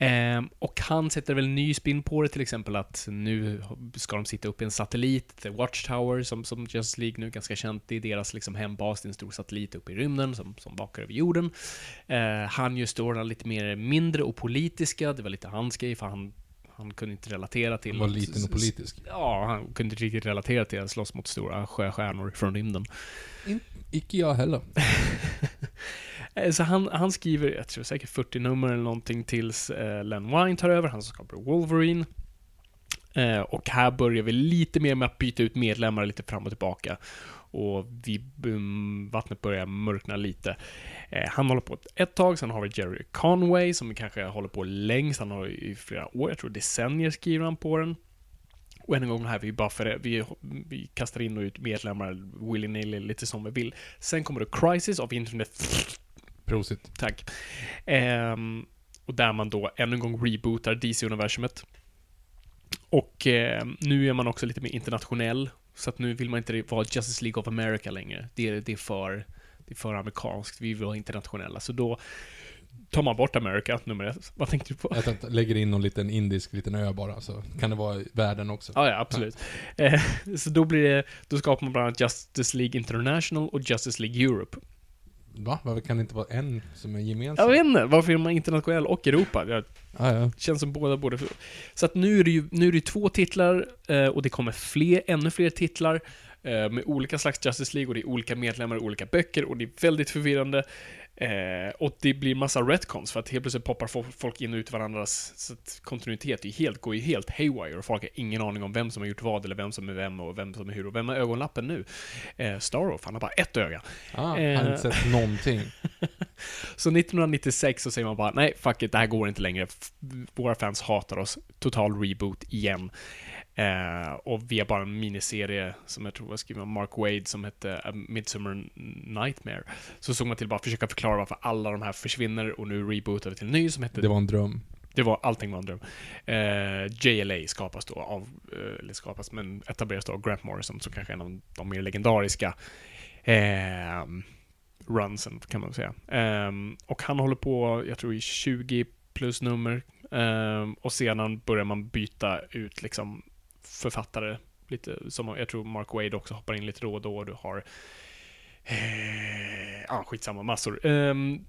Um, 0.00 0.50
och 0.58 0.80
han 0.80 1.10
sätter 1.10 1.34
väl 1.34 1.48
ny 1.48 1.74
spin 1.74 2.02
på 2.02 2.22
det, 2.22 2.28
till 2.28 2.40
exempel 2.40 2.76
att 2.76 3.06
nu 3.10 3.62
ska 3.94 4.16
de 4.16 4.24
sitta 4.24 4.48
upp 4.48 4.62
i 4.62 4.64
en 4.64 4.70
satellit, 4.70 5.36
The 5.36 5.50
Watchtower, 5.50 6.22
som, 6.22 6.44
som 6.44 6.66
Justice 6.70 7.00
League 7.00 7.14
nu 7.18 7.26
är 7.26 7.30
ganska 7.30 7.56
känt, 7.56 7.82
det 7.86 7.96
är 7.96 8.00
deras 8.00 8.34
liksom 8.34 8.54
hembas, 8.54 9.00
det 9.00 9.06
är 9.06 9.10
en 9.10 9.14
stor 9.14 9.30
satellit 9.30 9.74
uppe 9.74 9.92
i 9.92 9.94
rymden 9.94 10.34
som, 10.34 10.54
som 10.58 10.76
vakar 10.76 11.02
över 11.02 11.12
jorden. 11.12 11.44
Uh, 12.10 12.48
han 12.48 12.76
gör 12.76 12.86
storyn 12.86 13.28
lite 13.28 13.48
mer 13.48 13.76
mindre 13.76 14.22
och 14.22 14.36
politiska, 14.36 15.12
det 15.12 15.22
var 15.22 15.30
lite 15.30 15.48
hans 15.48 15.76
grej, 15.76 15.94
för 15.94 16.06
han 16.06 16.32
han 16.78 16.94
kunde 16.94 17.12
inte 17.12 17.30
relatera 17.30 17.78
till... 17.78 17.92
Han 17.92 18.00
var 18.00 18.06
att- 18.06 18.12
liten 18.12 18.44
och 18.44 18.50
politisk. 18.50 18.96
Ja, 19.06 19.46
han 19.46 19.74
kunde 19.74 19.94
inte 19.94 20.04
riktigt 20.04 20.26
relatera 20.26 20.64
till 20.64 20.80
att 20.80 20.90
slåss 20.90 21.14
mot 21.14 21.26
stora 21.26 21.66
sjöstjärnor 21.66 22.30
från 22.30 22.54
rymden. 22.54 22.84
Icke 23.90 24.16
jag 24.16 24.34
heller. 24.34 24.60
Så 26.52 26.62
han, 26.62 26.88
han 26.92 27.12
skriver, 27.12 27.50
jag 27.50 27.68
tror 27.68 27.84
säkert 27.84 28.08
40 28.08 28.38
nummer 28.38 28.68
eller 28.68 28.82
någonting 28.82 29.24
tills 29.24 29.70
eh, 29.70 30.04
Len 30.04 30.30
Wein 30.30 30.56
tar 30.56 30.70
över, 30.70 30.88
han 30.88 31.02
som 31.02 31.14
skapar 31.14 31.36
Wolverine. 31.36 32.04
Eh, 33.14 33.40
och 33.40 33.68
här 33.68 33.90
börjar 33.90 34.22
vi 34.22 34.32
lite 34.32 34.80
mer 34.80 34.94
med 34.94 35.06
att 35.06 35.18
byta 35.18 35.42
ut 35.42 35.54
medlemmar 35.54 36.06
lite 36.06 36.22
fram 36.22 36.44
och 36.44 36.50
tillbaka. 36.50 36.96
Och 37.50 37.86
vi, 38.04 38.24
um, 38.44 39.10
vattnet 39.10 39.40
börjar 39.40 39.66
mörkna 39.66 40.16
lite. 40.16 40.56
Eh, 41.10 41.28
han 41.28 41.48
håller 41.48 41.60
på 41.60 41.74
ett, 41.74 41.86
ett 41.94 42.14
tag, 42.14 42.38
sen 42.38 42.50
har 42.50 42.60
vi 42.60 42.70
Jerry 42.74 43.04
Conway 43.10 43.74
som 43.74 43.94
kanske 43.94 44.24
håller 44.24 44.48
på 44.48 44.64
längst. 44.64 45.20
Han 45.20 45.30
har 45.30 45.46
i 45.46 45.74
flera 45.74 46.16
år, 46.16 46.30
jag 46.30 46.38
tror 46.38 46.50
decennier 46.50 47.10
skriver 47.10 47.44
han 47.44 47.56
på 47.56 47.76
den. 47.76 47.96
Och 48.88 48.96
än 48.96 49.02
en 49.02 49.08
gång 49.08 49.24
här, 49.24 49.38
vi 49.38 49.52
bara 49.52 49.70
för, 49.70 49.98
vi, 50.02 50.24
vi 50.40 50.86
kastar 50.94 51.20
in 51.20 51.36
och 51.36 51.42
ut 51.42 51.58
medlemmar 51.58 52.12
willy-nilly, 52.52 53.00
lite 53.00 53.26
som 53.26 53.44
vi 53.44 53.50
vill. 53.50 53.74
Sen 53.98 54.24
kommer 54.24 54.40
det 54.40 54.46
Crisis 54.52 54.98
of 54.98 55.12
Internet 55.12 55.50
Prosit. 56.44 56.98
Tack. 56.98 57.30
Ehm, 57.86 58.66
och 59.04 59.14
där 59.14 59.32
man 59.32 59.50
då 59.50 59.70
ännu 59.76 59.94
en 59.94 60.00
gång 60.00 60.26
rebootar 60.26 60.74
DC-universumet. 60.74 61.64
Och 62.90 63.26
eh, 63.26 63.66
nu 63.80 64.08
är 64.08 64.12
man 64.12 64.26
också 64.26 64.46
lite 64.46 64.60
mer 64.60 64.70
internationell, 64.70 65.50
så 65.78 65.90
att 65.90 65.98
nu 65.98 66.14
vill 66.14 66.30
man 66.30 66.38
inte 66.38 66.62
vara 66.68 66.84
Justice 66.90 67.24
League 67.24 67.40
of 67.40 67.48
America 67.48 67.90
längre. 67.90 68.28
Det 68.34 68.48
är, 68.48 68.60
det 68.60 68.72
är, 68.72 68.76
för, 68.76 69.26
det 69.58 69.72
är 69.72 69.74
för 69.74 69.94
amerikanskt, 69.94 70.60
vi 70.60 70.74
vill 70.74 70.84
vara 70.84 70.96
internationella. 70.96 71.60
Så 71.60 71.72
då 71.72 71.98
tar 72.90 73.02
man 73.02 73.16
bort 73.16 73.36
America, 73.36 73.80
nummer 73.84 74.04
ett. 74.04 74.32
Vad 74.34 74.48
tänkte 74.48 74.72
du 74.72 74.76
på? 74.78 74.92
Jag 74.94 75.04
tänkte, 75.04 75.28
lägger 75.28 75.54
in 75.54 75.70
någon 75.70 75.82
liten 75.82 76.10
indisk 76.10 76.52
liten 76.52 76.74
ö 76.74 76.92
bara, 76.92 77.20
så 77.20 77.42
kan 77.60 77.70
det 77.70 77.76
vara 77.76 78.04
världen 78.12 78.50
också. 78.50 78.72
Ja, 78.74 78.88
ja, 78.88 79.00
absolut. 79.00 79.38
Eh, 79.76 80.00
så 80.36 80.50
då 80.50 80.64
blir 80.64 80.82
det, 80.82 81.04
då 81.28 81.38
skapar 81.38 81.66
man 81.66 81.72
bland 81.72 81.86
annat 81.86 82.00
Justice 82.00 82.56
League 82.56 82.78
International 82.80 83.48
och 83.48 83.60
Justice 83.60 84.02
League 84.02 84.24
Europe. 84.24 84.58
Va? 85.40 85.58
Varför 85.62 85.80
kan 85.80 85.96
det 85.96 86.00
inte 86.00 86.14
vara 86.14 86.26
en 86.30 86.62
som 86.74 86.94
är 86.94 87.00
gemensam? 87.00 87.46
Jag 87.46 87.52
vet 87.52 87.66
inte, 87.66 87.84
varför 87.84 88.12
är 88.12 88.16
man 88.16 88.32
internationell 88.32 88.86
och 88.86 89.06
Europa? 89.06 89.44
Det 89.44 89.64
ja. 89.98 90.30
känns 90.36 90.60
som 90.60 90.72
båda 90.72 90.96
borde... 90.96 91.18
Så 91.74 91.86
att 91.86 91.94
nu 91.94 92.20
är 92.20 92.24
det 92.24 92.30
ju 92.30 92.44
nu 92.50 92.68
är 92.68 92.72
det 92.72 92.80
två 92.80 93.08
titlar, 93.08 93.66
eh, 93.88 94.06
och 94.06 94.22
det 94.22 94.28
kommer 94.28 94.52
fler, 94.52 95.02
ännu 95.06 95.30
fler 95.30 95.50
titlar, 95.50 96.00
eh, 96.42 96.70
med 96.70 96.82
olika 96.86 97.18
slags 97.18 97.46
Justice 97.46 97.76
League, 97.76 97.88
och 97.88 97.94
det 97.94 98.00
är 98.00 98.06
olika 98.06 98.36
medlemmar 98.36 98.76
och 98.76 98.82
olika 98.82 99.06
böcker, 99.06 99.44
och 99.44 99.56
det 99.56 99.64
är 99.64 99.70
väldigt 99.82 100.10
förvirrande. 100.10 100.64
Eh, 101.20 101.70
och 101.78 101.96
det 102.00 102.14
blir 102.14 102.34
massa 102.34 102.60
retcons, 102.60 103.12
för 103.12 103.20
att 103.20 103.28
helt 103.28 103.42
plötsligt 103.42 103.64
poppar 103.64 103.86
fo- 103.86 104.04
folk 104.18 104.40
in 104.40 104.52
och 104.52 104.56
ut 104.56 104.72
varandras 104.72 105.32
så 105.36 105.52
att 105.52 105.80
kontinuitet 105.84 106.44
är 106.44 106.48
helt, 106.50 106.80
går 106.80 106.94
ju 106.94 107.00
helt 107.00 107.30
haywire, 107.30 107.78
och 107.78 107.84
folk 107.84 108.02
har 108.02 108.10
ingen 108.14 108.42
aning 108.42 108.62
om 108.62 108.72
vem 108.72 108.90
som 108.90 109.02
har 109.02 109.08
gjort 109.08 109.22
vad, 109.22 109.44
eller 109.44 109.54
vem 109.56 109.72
som 109.72 109.88
är 109.88 109.92
vem, 109.92 110.20
och 110.20 110.38
vem 110.38 110.54
som 110.54 110.68
är 110.68 110.74
hur, 110.74 110.86
och 110.86 110.96
vem 110.96 111.08
har 111.08 111.16
ögonlappen 111.16 111.66
nu? 111.66 111.84
Eh, 112.36 112.58
Starro, 112.58 112.98
han 113.02 113.14
har 113.14 113.20
bara 113.20 113.30
ett 113.30 113.56
öga. 113.56 113.82
Ah, 114.14 114.22
har 114.26 114.38
Eh. 114.38 114.60
inte 114.60 114.78
sett 114.78 115.12
någonting. 115.12 115.60
Så 116.76 116.90
1996 116.90 117.82
så 117.82 117.90
säger 117.90 118.06
man 118.06 118.16
bara 118.16 118.30
nej, 118.30 118.52
fuck 118.58 118.82
it, 118.82 118.92
det 118.92 118.98
här 118.98 119.06
går 119.06 119.28
inte 119.28 119.42
längre. 119.42 119.66
Våra 120.34 120.54
fans 120.54 120.80
hatar 120.82 121.18
oss. 121.18 121.38
Total 121.58 122.00
reboot 122.02 122.44
igen. 122.52 122.90
Eh, 123.58 124.12
och 124.12 124.52
vi 124.52 124.58
har 124.58 124.66
bara 124.66 124.82
en 124.82 125.00
miniserie 125.00 125.74
som 125.86 126.04
jag 126.04 126.14
tror 126.14 126.26
var 126.26 126.36
skriven 126.36 126.60
av 126.60 126.66
Mark 126.68 126.90
Wade 126.96 127.24
som 127.24 127.44
hette 127.44 127.80
A 127.84 127.92
Midsummer 127.94 128.64
Nightmare. 129.24 129.62
Så 130.00 130.14
såg 130.14 130.26
man 130.26 130.36
till 130.36 130.48
bara 130.48 130.58
försöka 130.58 130.86
förklara 130.88 131.16
varför 131.16 131.36
alla 131.40 131.70
de 131.70 131.82
här 131.82 131.92
försvinner 131.92 132.60
och 132.60 132.68
nu 132.68 132.82
rebootar 132.90 133.30
vi 133.30 133.36
till 133.36 133.46
en 133.46 133.52
ny 133.52 133.70
som 133.70 133.82
hette 133.82 134.00
Det 134.00 134.08
var 134.08 134.16
en 134.16 134.26
dröm. 134.26 134.60
det 134.94 135.02
var, 135.02 135.20
allting 135.22 135.50
var 135.50 135.58
en 135.58 135.66
dröm. 135.66 135.80
Eh, 136.24 137.06
JLA 137.06 137.46
skapas 137.46 137.84
då 137.84 137.94
av, 137.94 138.28
eh, 138.52 138.78
eller 138.78 138.92
skapas, 138.92 139.32
men 139.32 139.62
etableras 139.66 140.04
då 140.04 140.12
av 140.12 140.20
Grant 140.22 140.44
Morrison, 140.44 140.80
som 140.80 140.92
kanske 140.92 141.12
är 141.12 141.14
en 141.14 141.20
av 141.20 141.40
de 141.56 141.68
mer 141.68 141.82
legendariska 141.82 142.54
eh, 143.24 144.06
runsen, 144.86 145.40
kan 145.48 145.60
man 145.60 145.72
säga. 145.72 145.94
Eh, 146.08 146.52
och 146.86 147.02
han 147.02 147.18
håller 147.18 147.36
på, 147.36 147.84
jag 147.88 147.98
tror 147.98 148.14
i 148.14 148.20
20 148.20 148.84
plus 149.12 149.42
nummer, 149.42 149.82
eh, 150.10 150.66
och 150.80 150.92
sedan 150.92 151.38
börjar 151.38 151.64
man 151.64 151.88
byta 151.88 152.40
ut 152.50 152.82
liksom 152.82 153.22
författare, 153.78 154.36
lite 154.68 155.10
som, 155.10 155.28
jag 155.28 155.48
tror 155.48 155.64
Mark 155.64 155.94
Wade 155.94 156.16
också 156.16 156.34
hoppar 156.34 156.54
in 156.54 156.66
lite 156.66 156.80
då 156.80 156.94
och 156.94 157.00
då, 157.00 157.24
du 157.24 157.32
har 157.32 157.64
eh, 158.64 159.82
ja, 159.88 160.04
skitsamma, 160.06 160.42
massor. 160.42 160.86
Um, 160.86 161.44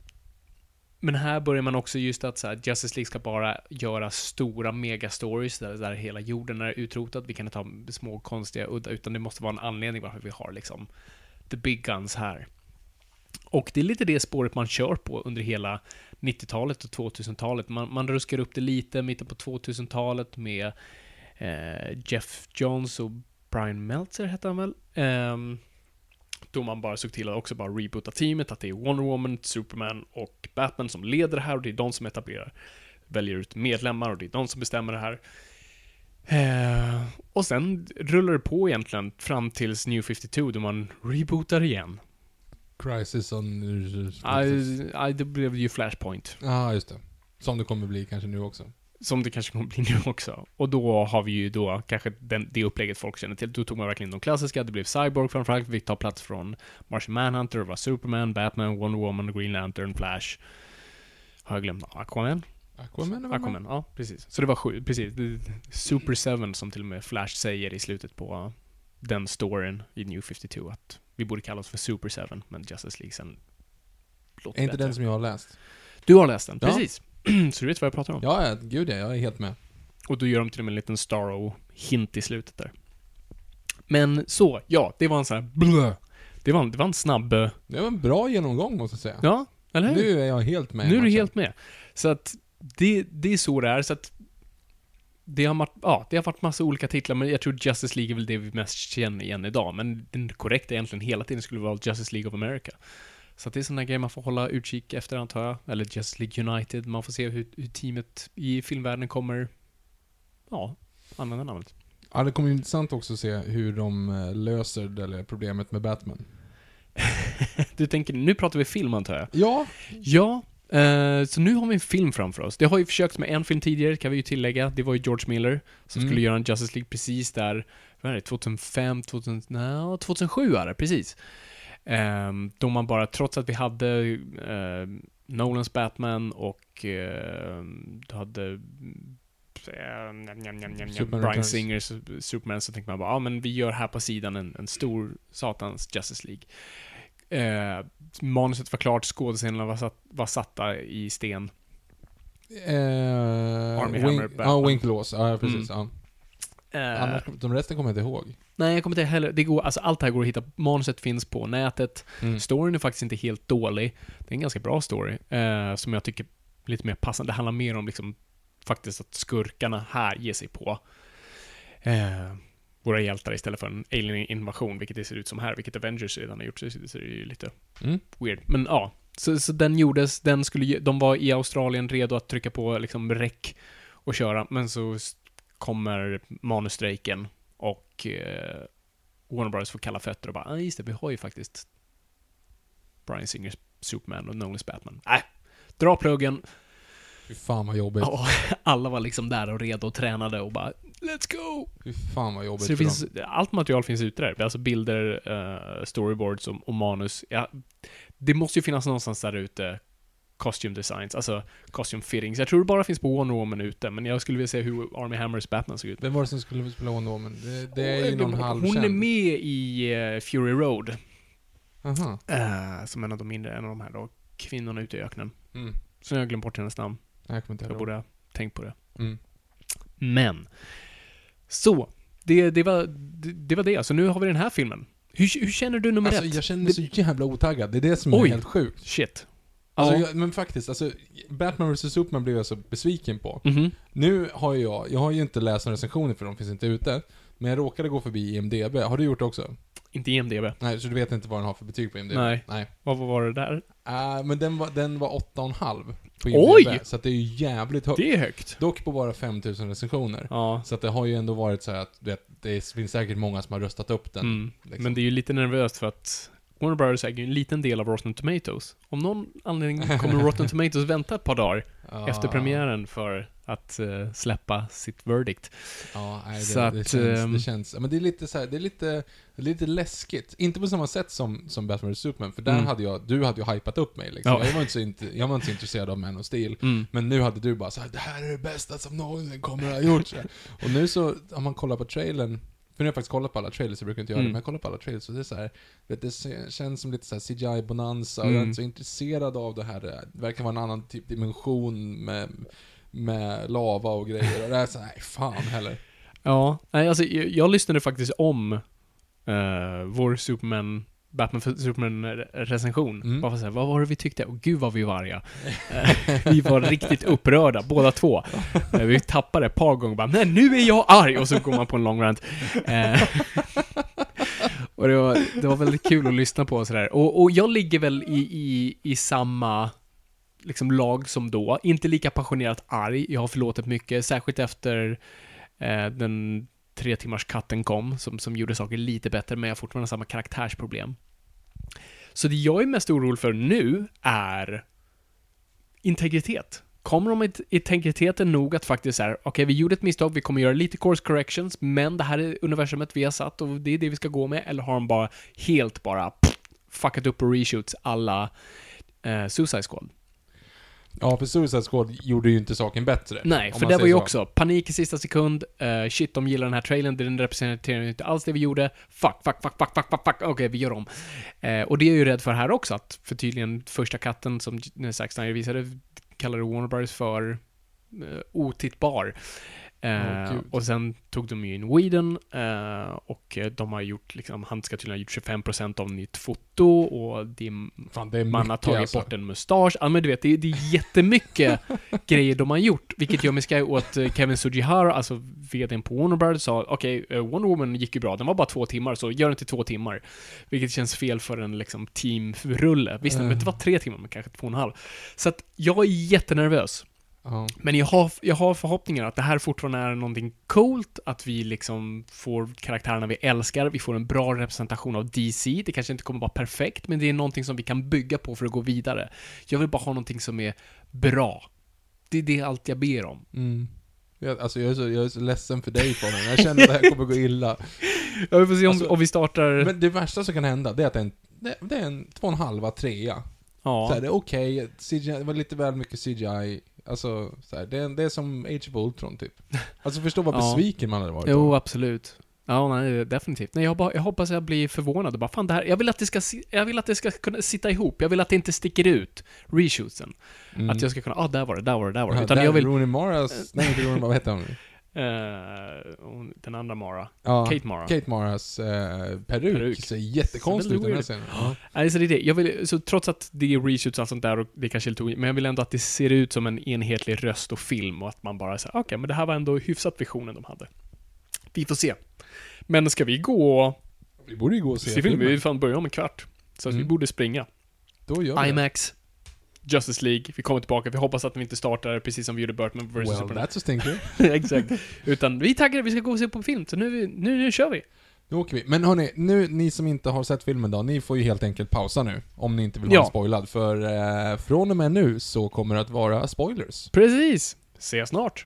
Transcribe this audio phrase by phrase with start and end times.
[1.00, 4.72] men här börjar man också just att så här, Justice League ska bara göra stora
[4.72, 7.28] megastories där, där hela jorden är utrotad.
[7.28, 10.30] Vi kan inte ha små konstiga udda, utan det måste vara en anledning varför vi
[10.34, 10.88] har liksom
[11.50, 12.48] the big guns här.
[13.46, 15.82] Och det är lite det spåret man kör på under hela
[16.20, 17.70] 90-talet och 2000-talet.
[17.70, 20.72] Man, man ruskar upp det lite mitten på 2000-talet med
[22.06, 23.12] Jeff Jones och
[23.50, 24.74] Brian Meltzer hette han väl?
[24.94, 25.58] Ehm,
[26.52, 29.38] då man bara såg till att också bara reboota teamet, att det är Wonder Woman,
[29.42, 32.54] Superman och Batman som leder det här och det är de som etablerar,
[33.08, 35.20] väljer ut medlemmar och det är de som bestämmer det här.
[36.26, 42.00] Eh, och sen rullar det på egentligen fram tills New 52 då man rebootar igen.
[42.78, 43.64] Crisis on...
[44.94, 46.38] Aj, det blev ju Flashpoint.
[46.42, 46.96] Ja, just det.
[47.40, 48.72] Som det kommer bli kanske nu också.
[49.02, 50.46] Som det kanske kommer bli nu också.
[50.58, 53.52] Och då har vi ju då kanske den, det upplägget folk känner till.
[53.54, 54.64] Då tog man verkligen de klassiska.
[54.64, 56.56] Det blev Cyborg framförallt, fick ta plats från
[56.88, 60.40] Martian Manhunter, det var Superman, Batman, Wonder Woman, Green Lantern, Flash.
[61.44, 61.84] Har jag glömt?
[61.84, 62.46] Aquaman?
[62.78, 63.34] Aquaman med?
[63.34, 64.26] Aquaman, ja precis.
[64.30, 65.14] Så det var sju, precis.
[65.72, 66.16] Super
[66.48, 68.54] 7 som till och med Flash säger i slutet på
[69.00, 72.98] den storyn i New 52 att vi borde kalla oss för Super 7, men Justice
[73.00, 73.40] League sen
[74.44, 74.86] låter Är inte bättre.
[74.86, 75.58] den som jag har läst?
[76.06, 76.68] Du har läst den, Ja.
[76.68, 77.02] precis.
[77.54, 78.20] så du vet vad jag pratar om.
[78.24, 79.54] Ja, ja, gud ja, jag är helt med.
[80.08, 82.72] Och då gör de till och med en liten Starro-hint i slutet där.
[83.88, 85.94] Men så, ja, det var en sån här blö.
[86.44, 87.34] Det var en, det var en snabb...
[87.34, 89.16] eh, Det var en bra genomgång måste jag säga.
[89.24, 89.96] Ja, eller hur?
[89.96, 90.90] Nu är jag helt med.
[90.90, 91.54] nu är du helt med.
[91.94, 92.36] Så att
[92.78, 94.12] det, det är så det är, så att
[95.26, 98.14] det har, varit, ja, det har varit massa olika titlar, men jag tror Justice League
[98.14, 99.76] är väl det vi mest känner igen idag.
[99.76, 102.72] Men den korrekta egentligen hela tiden skulle vara Justice League of America.
[103.40, 105.58] Så det är sådana grejer man får hålla utkik efter antar jag.
[105.66, 106.86] Eller Justice League United.
[106.86, 109.48] Man får se hur, hur teamet i filmvärlden kommer,
[110.52, 110.76] ja,
[111.16, 111.74] använda namnet.
[112.14, 115.72] Ja, det kommer ju intressant också att se hur de eh, löser det där problemet
[115.72, 116.26] med Batman.
[117.78, 119.28] Du tänker, nu pratar vi film antar jag?
[119.32, 119.66] Ja,
[120.02, 120.42] Ja,
[120.80, 122.58] eh, så nu har vi en film framför oss.
[122.58, 124.70] Det har ju försökt med en film tidigare, kan vi ju tillägga.
[124.70, 126.10] Det var ju George Miller som Mm.
[126.10, 127.66] skulle göra en Justice League precis där,
[128.02, 131.18] vad är det, 2005, 2000, nej, 2007 är det, precis.
[131.86, 133.88] Ehm, då man bara, trots att vi hade
[134.48, 134.88] eh,
[135.26, 137.64] Nolans Batman och eh,
[138.08, 138.60] du hade
[140.94, 141.44] Superman Brian.
[141.44, 144.68] Singers Superman, så tänkte man bara, ja men vi gör här på sidan en, en
[144.68, 146.44] stor satans Justice League.
[147.30, 147.86] Eh,
[148.22, 151.52] manuset var klart, skådespelarna var, satt, var satta i sten.
[152.68, 152.74] eh,
[153.80, 154.68] Army Wink- Hammer, Ja, Batman.
[154.68, 155.14] Winkleås.
[155.14, 155.70] Ja, precis.
[155.70, 155.80] Mm.
[155.80, 155.88] Ja.
[156.72, 158.36] Eh, Annars, de resten kommer jag inte ihåg.
[158.56, 161.02] nej, jag kommer inte heller, det går, alltså allt det här går att hitta, manuset
[161.02, 162.06] finns på nätet.
[162.22, 162.40] Mm.
[162.40, 163.98] Storyn är faktiskt inte helt dålig.
[164.20, 166.24] Det är en ganska bra story, eh, som jag tycker
[166.66, 167.30] är lite mer passande.
[167.32, 168.16] Det handlar mer om liksom,
[168.66, 170.80] faktiskt att skurkarna här ger sig på
[171.82, 172.36] eh,
[172.84, 176.40] våra hjältar istället för en alien-invasion, vilket det ser ut som här, vilket Avengers redan
[176.40, 177.50] har gjort, så det ser ju lite
[177.84, 178.00] Mm.
[178.20, 178.40] weird.
[178.46, 182.50] Men ja, så, så den gjordes, den skulle, de var i Australien redo att trycka
[182.52, 183.56] på liksom räck
[183.92, 184.98] och köra, men så
[185.60, 188.62] kommer manusstrejken och eh,
[189.28, 191.68] Warner Brothers får kalla fötter och bara, ah, just det, vi har ju faktiskt
[193.06, 195.02] Brian Singers Superman och Nolans Batman.
[195.06, 195.24] Nej,
[195.78, 196.42] dra pluggen.
[197.28, 198.04] Fy fan vad jobbigt.
[198.04, 198.20] Och
[198.64, 201.70] alla var liksom där och redo och tränade och bara Let's go!
[201.84, 203.26] Fy fan vad jobbigt Så det för finns, dem.
[203.28, 204.42] allt material finns ute där.
[204.42, 207.26] Alltså bilder, eh, storyboards och, och manus.
[207.30, 207.50] Ja,
[208.18, 209.80] det måste ju finnas någonstans där ute
[210.40, 212.40] costume designs, alltså costume fittings.
[212.40, 215.04] Jag tror det bara finns på Wonder Woman ute, men jag skulle vilja se hur
[215.04, 216.04] Army Hammers Batman såg ut.
[216.04, 217.36] Vem var det som skulle spela Wonder Woman?
[217.44, 218.86] Det, det är ju någon Hon halvkänd.
[218.86, 220.98] är med i eh, Fury Road,
[221.82, 222.20] Aha.
[222.28, 225.32] eh, som en av de mindre, en av de här då, kvinnorna ute i öknen.
[225.56, 225.74] Mm.
[226.02, 226.98] Så nu har jag glömt bort hennes namn.
[227.28, 228.74] Jag kommer inte Jag borde ha tänkt på det.
[229.00, 229.18] Mm.
[229.96, 230.48] Men.
[231.48, 231.90] Så.
[232.24, 233.86] Det, det, var, det, det var det.
[233.86, 234.86] Så nu har vi den här filmen.
[235.14, 236.34] Hur, hur känner du nummer Alltså ett?
[236.34, 237.72] jag känner mig så jävla otaggad.
[237.72, 238.30] Det är det som är Oj.
[238.30, 238.80] helt sjukt.
[238.88, 239.28] Shit.
[239.80, 240.08] Alltså, Ja.
[240.08, 240.92] jag, men faktiskt, alltså,
[241.30, 243.42] Batman vs Superman blev jag så besviken på.
[243.44, 243.72] Mhm.
[243.94, 247.02] Nu har jag, jag har ju inte läst några recensioner för de finns inte ute.
[247.38, 248.76] Men jag råkade gå förbi IMDB.
[248.76, 249.56] Har du gjort det också?
[249.92, 250.46] Inte IMDB.
[250.60, 252.16] Nej, så du vet inte vad den har för betyg på IMDB?
[252.16, 252.44] Nej.
[252.48, 252.68] Nej.
[252.84, 253.62] Vad vad var det där?
[253.88, 256.50] Äh, men den var, den var 8,5 på IMDB.
[256.50, 256.80] Oj!
[256.84, 257.98] Så att det är ju jävligt högt.
[257.98, 258.60] Det är högt.
[258.60, 260.28] Dock på bara 5000 recensioner.
[260.30, 260.62] Ja.
[260.66, 263.18] Så att det har ju ändå varit så här att du vet, det finns säkert
[263.18, 264.24] många som har röstat upp den.
[264.26, 264.52] Mm.
[264.64, 264.84] liksom.
[264.84, 267.80] Men det är ju lite nervöst för att Warner Brothers äger ju en liten del
[267.80, 268.76] av Rotten Tomatoes.
[268.90, 272.10] Om någon anledning kommer Rotten Tomatoes vänta ett par dagar Ja.
[272.10, 275.52] efter premiären för att eh, släppa sitt verdict.
[275.94, 277.74] Ja, nej, det, Så det, att, känns, ehm, det känns...
[277.74, 279.04] ja, Men det är lite så här, det är lite,
[279.36, 280.36] det lite läskigt.
[280.38, 282.66] Inte på samma sätt som, som Batman vs Superman, för där Mm.
[282.66, 284.32] hade jag, du hade ju hypat upp mig liksom.
[284.32, 284.46] Ja.
[284.46, 286.56] Jag, var inte så inte, jag var inte så intresserad av Man of Steel.
[286.62, 286.88] Mm.
[286.92, 289.64] Men nu hade du bara så här, det här är det bästa som någonsin kommer
[289.68, 290.14] att ha gjorts.
[290.64, 292.40] och nu så, om man kollar på trailern,
[292.80, 294.32] för nu har jag faktiskt kollat på alla trailers, jag brukar inte göra det, Mm.
[294.32, 295.50] men jag kollar på alla trailers och det är så här,
[295.88, 296.12] vet, det
[296.52, 298.36] känns som lite så här CGI-bonanza, och Mm.
[298.36, 302.06] jag är inte så intresserad av det här, det verkar vara en annan typ dimension
[302.06, 302.30] med,
[302.92, 305.78] med lava och grejer, och det är så här, nej fan heller.
[306.24, 308.54] Ja, nej, alltså jag, jag lyssnade faktiskt om
[309.26, 313.02] eh, vår Superman Batman för Superman-recension.
[313.02, 313.22] Mm.
[313.22, 314.26] Bara för att säga, vad var det vi tyckte?
[314.26, 315.22] Och gud vad vi var arga.
[316.26, 318.24] Vi var riktigt upprörda, båda två.
[318.74, 321.18] Eh, vi tappade ett par gånger bara, nej nu är jag arg!
[321.18, 322.24] Och så går man på en lång rant.
[322.66, 323.02] Eh,
[324.76, 326.94] och det var, det var väldigt kul att lyssna på och sådär.
[326.94, 329.70] Och, och jag ligger väl i, i, i samma
[330.44, 331.60] liksom lag som då.
[331.64, 333.06] Inte lika passionerat arg.
[333.10, 335.00] Jag har förlåtit mycket, särskilt efter
[335.60, 336.48] eh, den
[336.80, 340.06] tre timmars katten kom, som, som gjorde saker lite bättre, men jag har fortfarande samma
[340.06, 340.96] karaktärsproblem.
[342.14, 344.66] Så det jag är mest orolig för nu är
[345.82, 346.64] integritet.
[346.84, 350.42] Kommer de med integriteten nog att faktiskt säga, okej, vi gjorde ett misstag, vi kommer
[350.42, 353.78] göra lite course corrections, men det här är universumet vi har satt och det är
[353.78, 356.40] det vi ska gå med, eller har de bara helt bara pff,
[356.70, 358.30] fuckat upp och reshoots alla
[359.02, 359.90] eh, Suicide Squad?
[361.02, 363.22] Ja, för Suicide Squad gjorde ju inte saken bättre.
[363.24, 363.98] Nej, för det var ju så.
[363.98, 368.06] också panik i sista sekund, eh, shit, de gillar den här trailern, den representerar inte
[368.06, 370.86] alls det vi gjorde, fuck, fuck, fuck, fuck, fuck, fuck, fuck, okej, vi gör om.
[371.40, 374.40] Eh, och det är jag ju rädd för här också, att för tydligen första katten
[374.40, 374.60] som
[374.92, 375.66] Zack Snyder visade
[376.18, 377.38] kallade Warner Brothers för
[377.92, 379.16] eh, otittbar.
[379.82, 380.44] Eh, gud.
[380.52, 384.64] och sen tog de ju in Whedon eh, och eh, de har gjort, liksom, han
[384.64, 387.52] ska tydligen ha gjort 25% av nytt foto och det
[387.92, 389.00] Fan, det man har tagit alltså.
[389.00, 389.76] bort en mustasch.
[389.80, 391.60] Ja, men du vet, det är, det är jättemycket
[392.08, 392.94] grejer de har gjort.
[392.98, 397.06] Vilket gör mig skraj åt eh, Kevin Sujihara, alltså VDn på Warner Brothers, sa okej,
[397.10, 399.46] eh, Wonder Woman gick ju bra, den var bara två timmar, så gör den till
[399.46, 400.02] två timmar.
[400.50, 403.00] Vilket känns fel för en liksom teamrulle.
[403.02, 404.72] Visst, behöver inte vara tre timmar, men kanske två och en halv.
[405.16, 406.86] Så att jag är jättenervös.
[407.24, 407.48] Ja.
[407.58, 411.44] Men jag har, jag har förhoppningar att det här fortfarande är någonting coolt, att vi
[411.44, 415.64] liksom får karaktärerna vi älskar, vi får en bra representation av DC.
[415.66, 418.36] Det kanske inte kommer vara perfekt, men det är någonting som vi kan bygga på
[418.36, 419.10] för att gå vidare.
[419.48, 420.54] Jag vill bara ha någonting som är
[420.92, 421.44] bra.
[422.10, 423.26] Det är det allt jag ber om.
[423.34, 423.68] Mm.
[424.20, 426.30] Jag, alltså jag är, så, jag är så ledsen för dig Fabian.
[426.30, 427.58] Jag känner att det här kommer gå illa.
[428.32, 429.66] Ja, vi får se om, Alltså, om vi startar...
[429.66, 431.86] Men det värsta som kan hända, det är att det är en, det, det är
[431.86, 433.24] en två och en halva, trea.
[433.64, 433.88] ja.
[433.88, 436.62] Så här, det är okej, CGI, det var lite väl mycket CGI.
[436.90, 439.34] Alltså, så här, det, är, det är som Age of Ultron typ.
[439.82, 440.56] Alltså förstå vad Ja.
[440.56, 441.56] besviken man hade varit Jo, då.
[441.56, 442.16] absolut.
[442.46, 443.54] Ja, nej, definitivt.
[443.56, 445.90] Nej, jag, bara, jag hoppas jag blir förvånad och bara, fan det här, jag vill
[445.90, 448.02] att det ska, si- jag vill att det ska kunna sitta ihop.
[448.02, 450.14] Jag vill att det inte sticker ut, reshootsen.
[450.56, 450.70] Mm.
[450.70, 452.18] Att jag ska kunna, ah, där var det, där var det, där var det.
[452.18, 454.46] Ja, Utan där, jag vill, Rooney Maras, nej inte Rooney Mara, vad heter hon?
[456.00, 457.08] Hon- den andra Mara.
[457.24, 457.88] Ja, Kate Mara.
[457.88, 459.86] Kate Maras eh, peruk, Peruk.
[459.86, 461.24] ser jättekonstig ut i den här scenen.
[461.32, 461.56] Ja.
[461.74, 462.20] Nej, så det är det.
[462.22, 464.90] Jag vill, så trots att det är reshoots och allt sånt där och det kanske
[464.90, 467.60] är lite men jag vill ändå att det ser ut som en enhetlig röst och
[467.60, 470.44] film och att man bara säger, okej, men det här var ändå hyfsat visionen de
[470.44, 470.68] hade.
[471.54, 471.94] Vi får se.
[472.62, 473.80] Men ska vi gå
[474.26, 475.12] Vi borde ju gå och se, se film?
[475.14, 475.28] filmen.
[475.28, 476.26] Vi fan börjar om en kvart.
[476.58, 476.88] Så att vi Mm.
[476.88, 477.46] borde springa.
[478.06, 478.50] Då gör vi.
[478.50, 478.94] IMAX,
[479.66, 480.90] Justice League, vi kommer tillbaka.
[480.90, 482.96] Vi hoppas att vi inte startar precis som vi gjorde Burtman vs.
[482.96, 483.44] Well, Superman.
[483.44, 484.00] that's a stinker.
[484.34, 484.72] Exakt.
[485.06, 486.66] Utan vi är taggade, vi ska gå och se på film.
[486.66, 487.82] Så nu, nu, nu kör vi.
[488.32, 488.64] Nu åker vi.
[488.68, 491.70] Men hörni, nu, ni som inte har sett filmen då, ni får ju helt enkelt
[491.70, 492.22] pausa nu.
[492.36, 493.02] Om ni inte vill ha Ja.
[493.02, 493.50] den spoilad.
[493.50, 493.76] För
[494.32, 496.90] eh, från och med nu så kommer det att vara spoilers.
[496.90, 497.58] Precis.
[497.78, 498.46] Ses snart.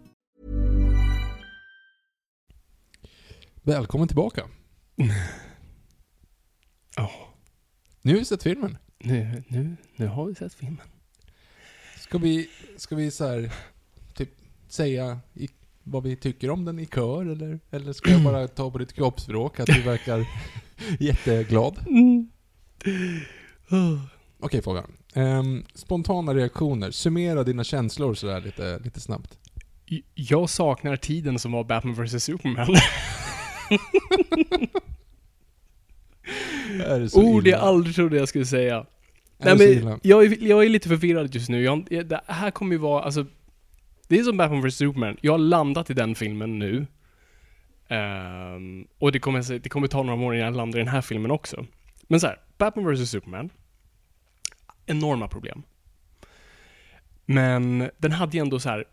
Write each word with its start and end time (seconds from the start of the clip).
Välkommen 3.63 4.07
tillbaka. 4.07 4.43
Ja, 6.95 7.11
Nu 8.01 8.11
har 8.13 8.19
vi 8.19 8.25
sett 8.25 8.43
filmen. 8.43 8.77
nu, 8.99 9.43
nu, 9.47 9.75
nu 9.95 10.07
har 10.07 10.25
vi 10.25 10.35
sett 10.35 10.53
filmen. 10.53 10.81
Ska 11.99 12.17
vi, 12.17 12.49
ska 12.77 12.95
vi 12.95 13.11
så 13.11 13.27
här, 13.27 13.51
typ 14.13 14.29
säga 14.67 15.19
i, 15.33 15.49
vad 15.83 16.03
vi 16.03 16.15
tycker 16.15 16.49
om 16.49 16.65
den 16.65 16.79
i 16.79 16.85
kör 16.85 17.25
eller, 17.25 17.59
eller 17.71 17.93
ska 17.93 18.11
jag 18.11 18.23
bara 18.23 18.47
ta 18.47 18.71
på 18.71 18.77
ditt 18.77 18.93
kroppsspråk 18.93 19.59
att 19.59 19.65
du 19.65 19.81
verkar 19.85 20.25
jätteglad? 20.99 21.79
Okej 24.39 24.61
Fabian. 24.61 24.91
Ehm, 25.13 25.65
spontana 25.73 26.33
reaktioner. 26.33 26.91
Summera 26.91 27.43
dina 27.43 27.63
känslor 27.63 28.13
sådär 28.13 28.41
lite, 28.41 28.79
lite 28.79 28.99
snabbt. 28.99 29.37
Jag 30.15 30.49
saknar 30.49 30.95
tiden 30.95 31.39
som 31.39 31.51
var 31.51 31.63
Batman 31.63 31.93
vs 32.05 32.23
Superman. 32.23 32.67
Är 36.85 37.17
Ord 37.17 37.47
jag 37.47 37.59
aldrig 37.59 37.95
trodde 37.95 38.17
jag 38.17 38.29
skulle 38.29 38.45
säga. 38.45 38.85
Nej, 39.37 39.81
men 39.83 39.99
jag, 40.03 40.25
är, 40.25 40.43
jag 40.43 40.65
är 40.65 40.69
lite 40.69 40.89
förvirrad 40.89 41.35
just 41.35 41.49
nu. 41.49 41.63
Jag, 41.63 41.85
det 42.05 42.21
här 42.27 42.51
kommer 42.51 42.71
ju 42.71 42.77
vara, 42.77 43.03
alltså... 43.03 43.25
Det 44.07 44.19
är 44.19 44.23
som 44.23 44.37
Batman 44.37 44.61
vs 44.61 44.75
Superman. 44.75 45.17
Jag 45.21 45.31
har 45.31 45.39
landat 45.39 45.89
i 45.89 45.93
den 45.93 46.15
filmen 46.15 46.59
nu. 46.59 46.87
Ehm, 47.87 48.87
och 48.99 49.11
det 49.11 49.19
kommer, 49.19 49.59
det 49.59 49.69
kommer 49.69 49.87
ta 49.87 50.03
några 50.03 50.15
månader 50.15 50.37
innan 50.37 50.45
jag 50.47 50.57
landar 50.57 50.79
i 50.79 50.83
den 50.83 50.91
här 50.91 51.01
filmen 51.01 51.31
också. 51.31 51.65
Men 52.07 52.19
så 52.19 52.27
här, 52.27 52.39
Batman 52.57 52.95
vs 52.95 53.09
Superman. 53.09 53.49
Enorma 54.85 55.27
problem. 55.27 55.63
Men 57.25 57.89
den 57.97 58.11
hade 58.11 58.37
ju 58.37 58.41
ändå 58.41 58.59
så 58.59 58.69
här. 58.69 58.85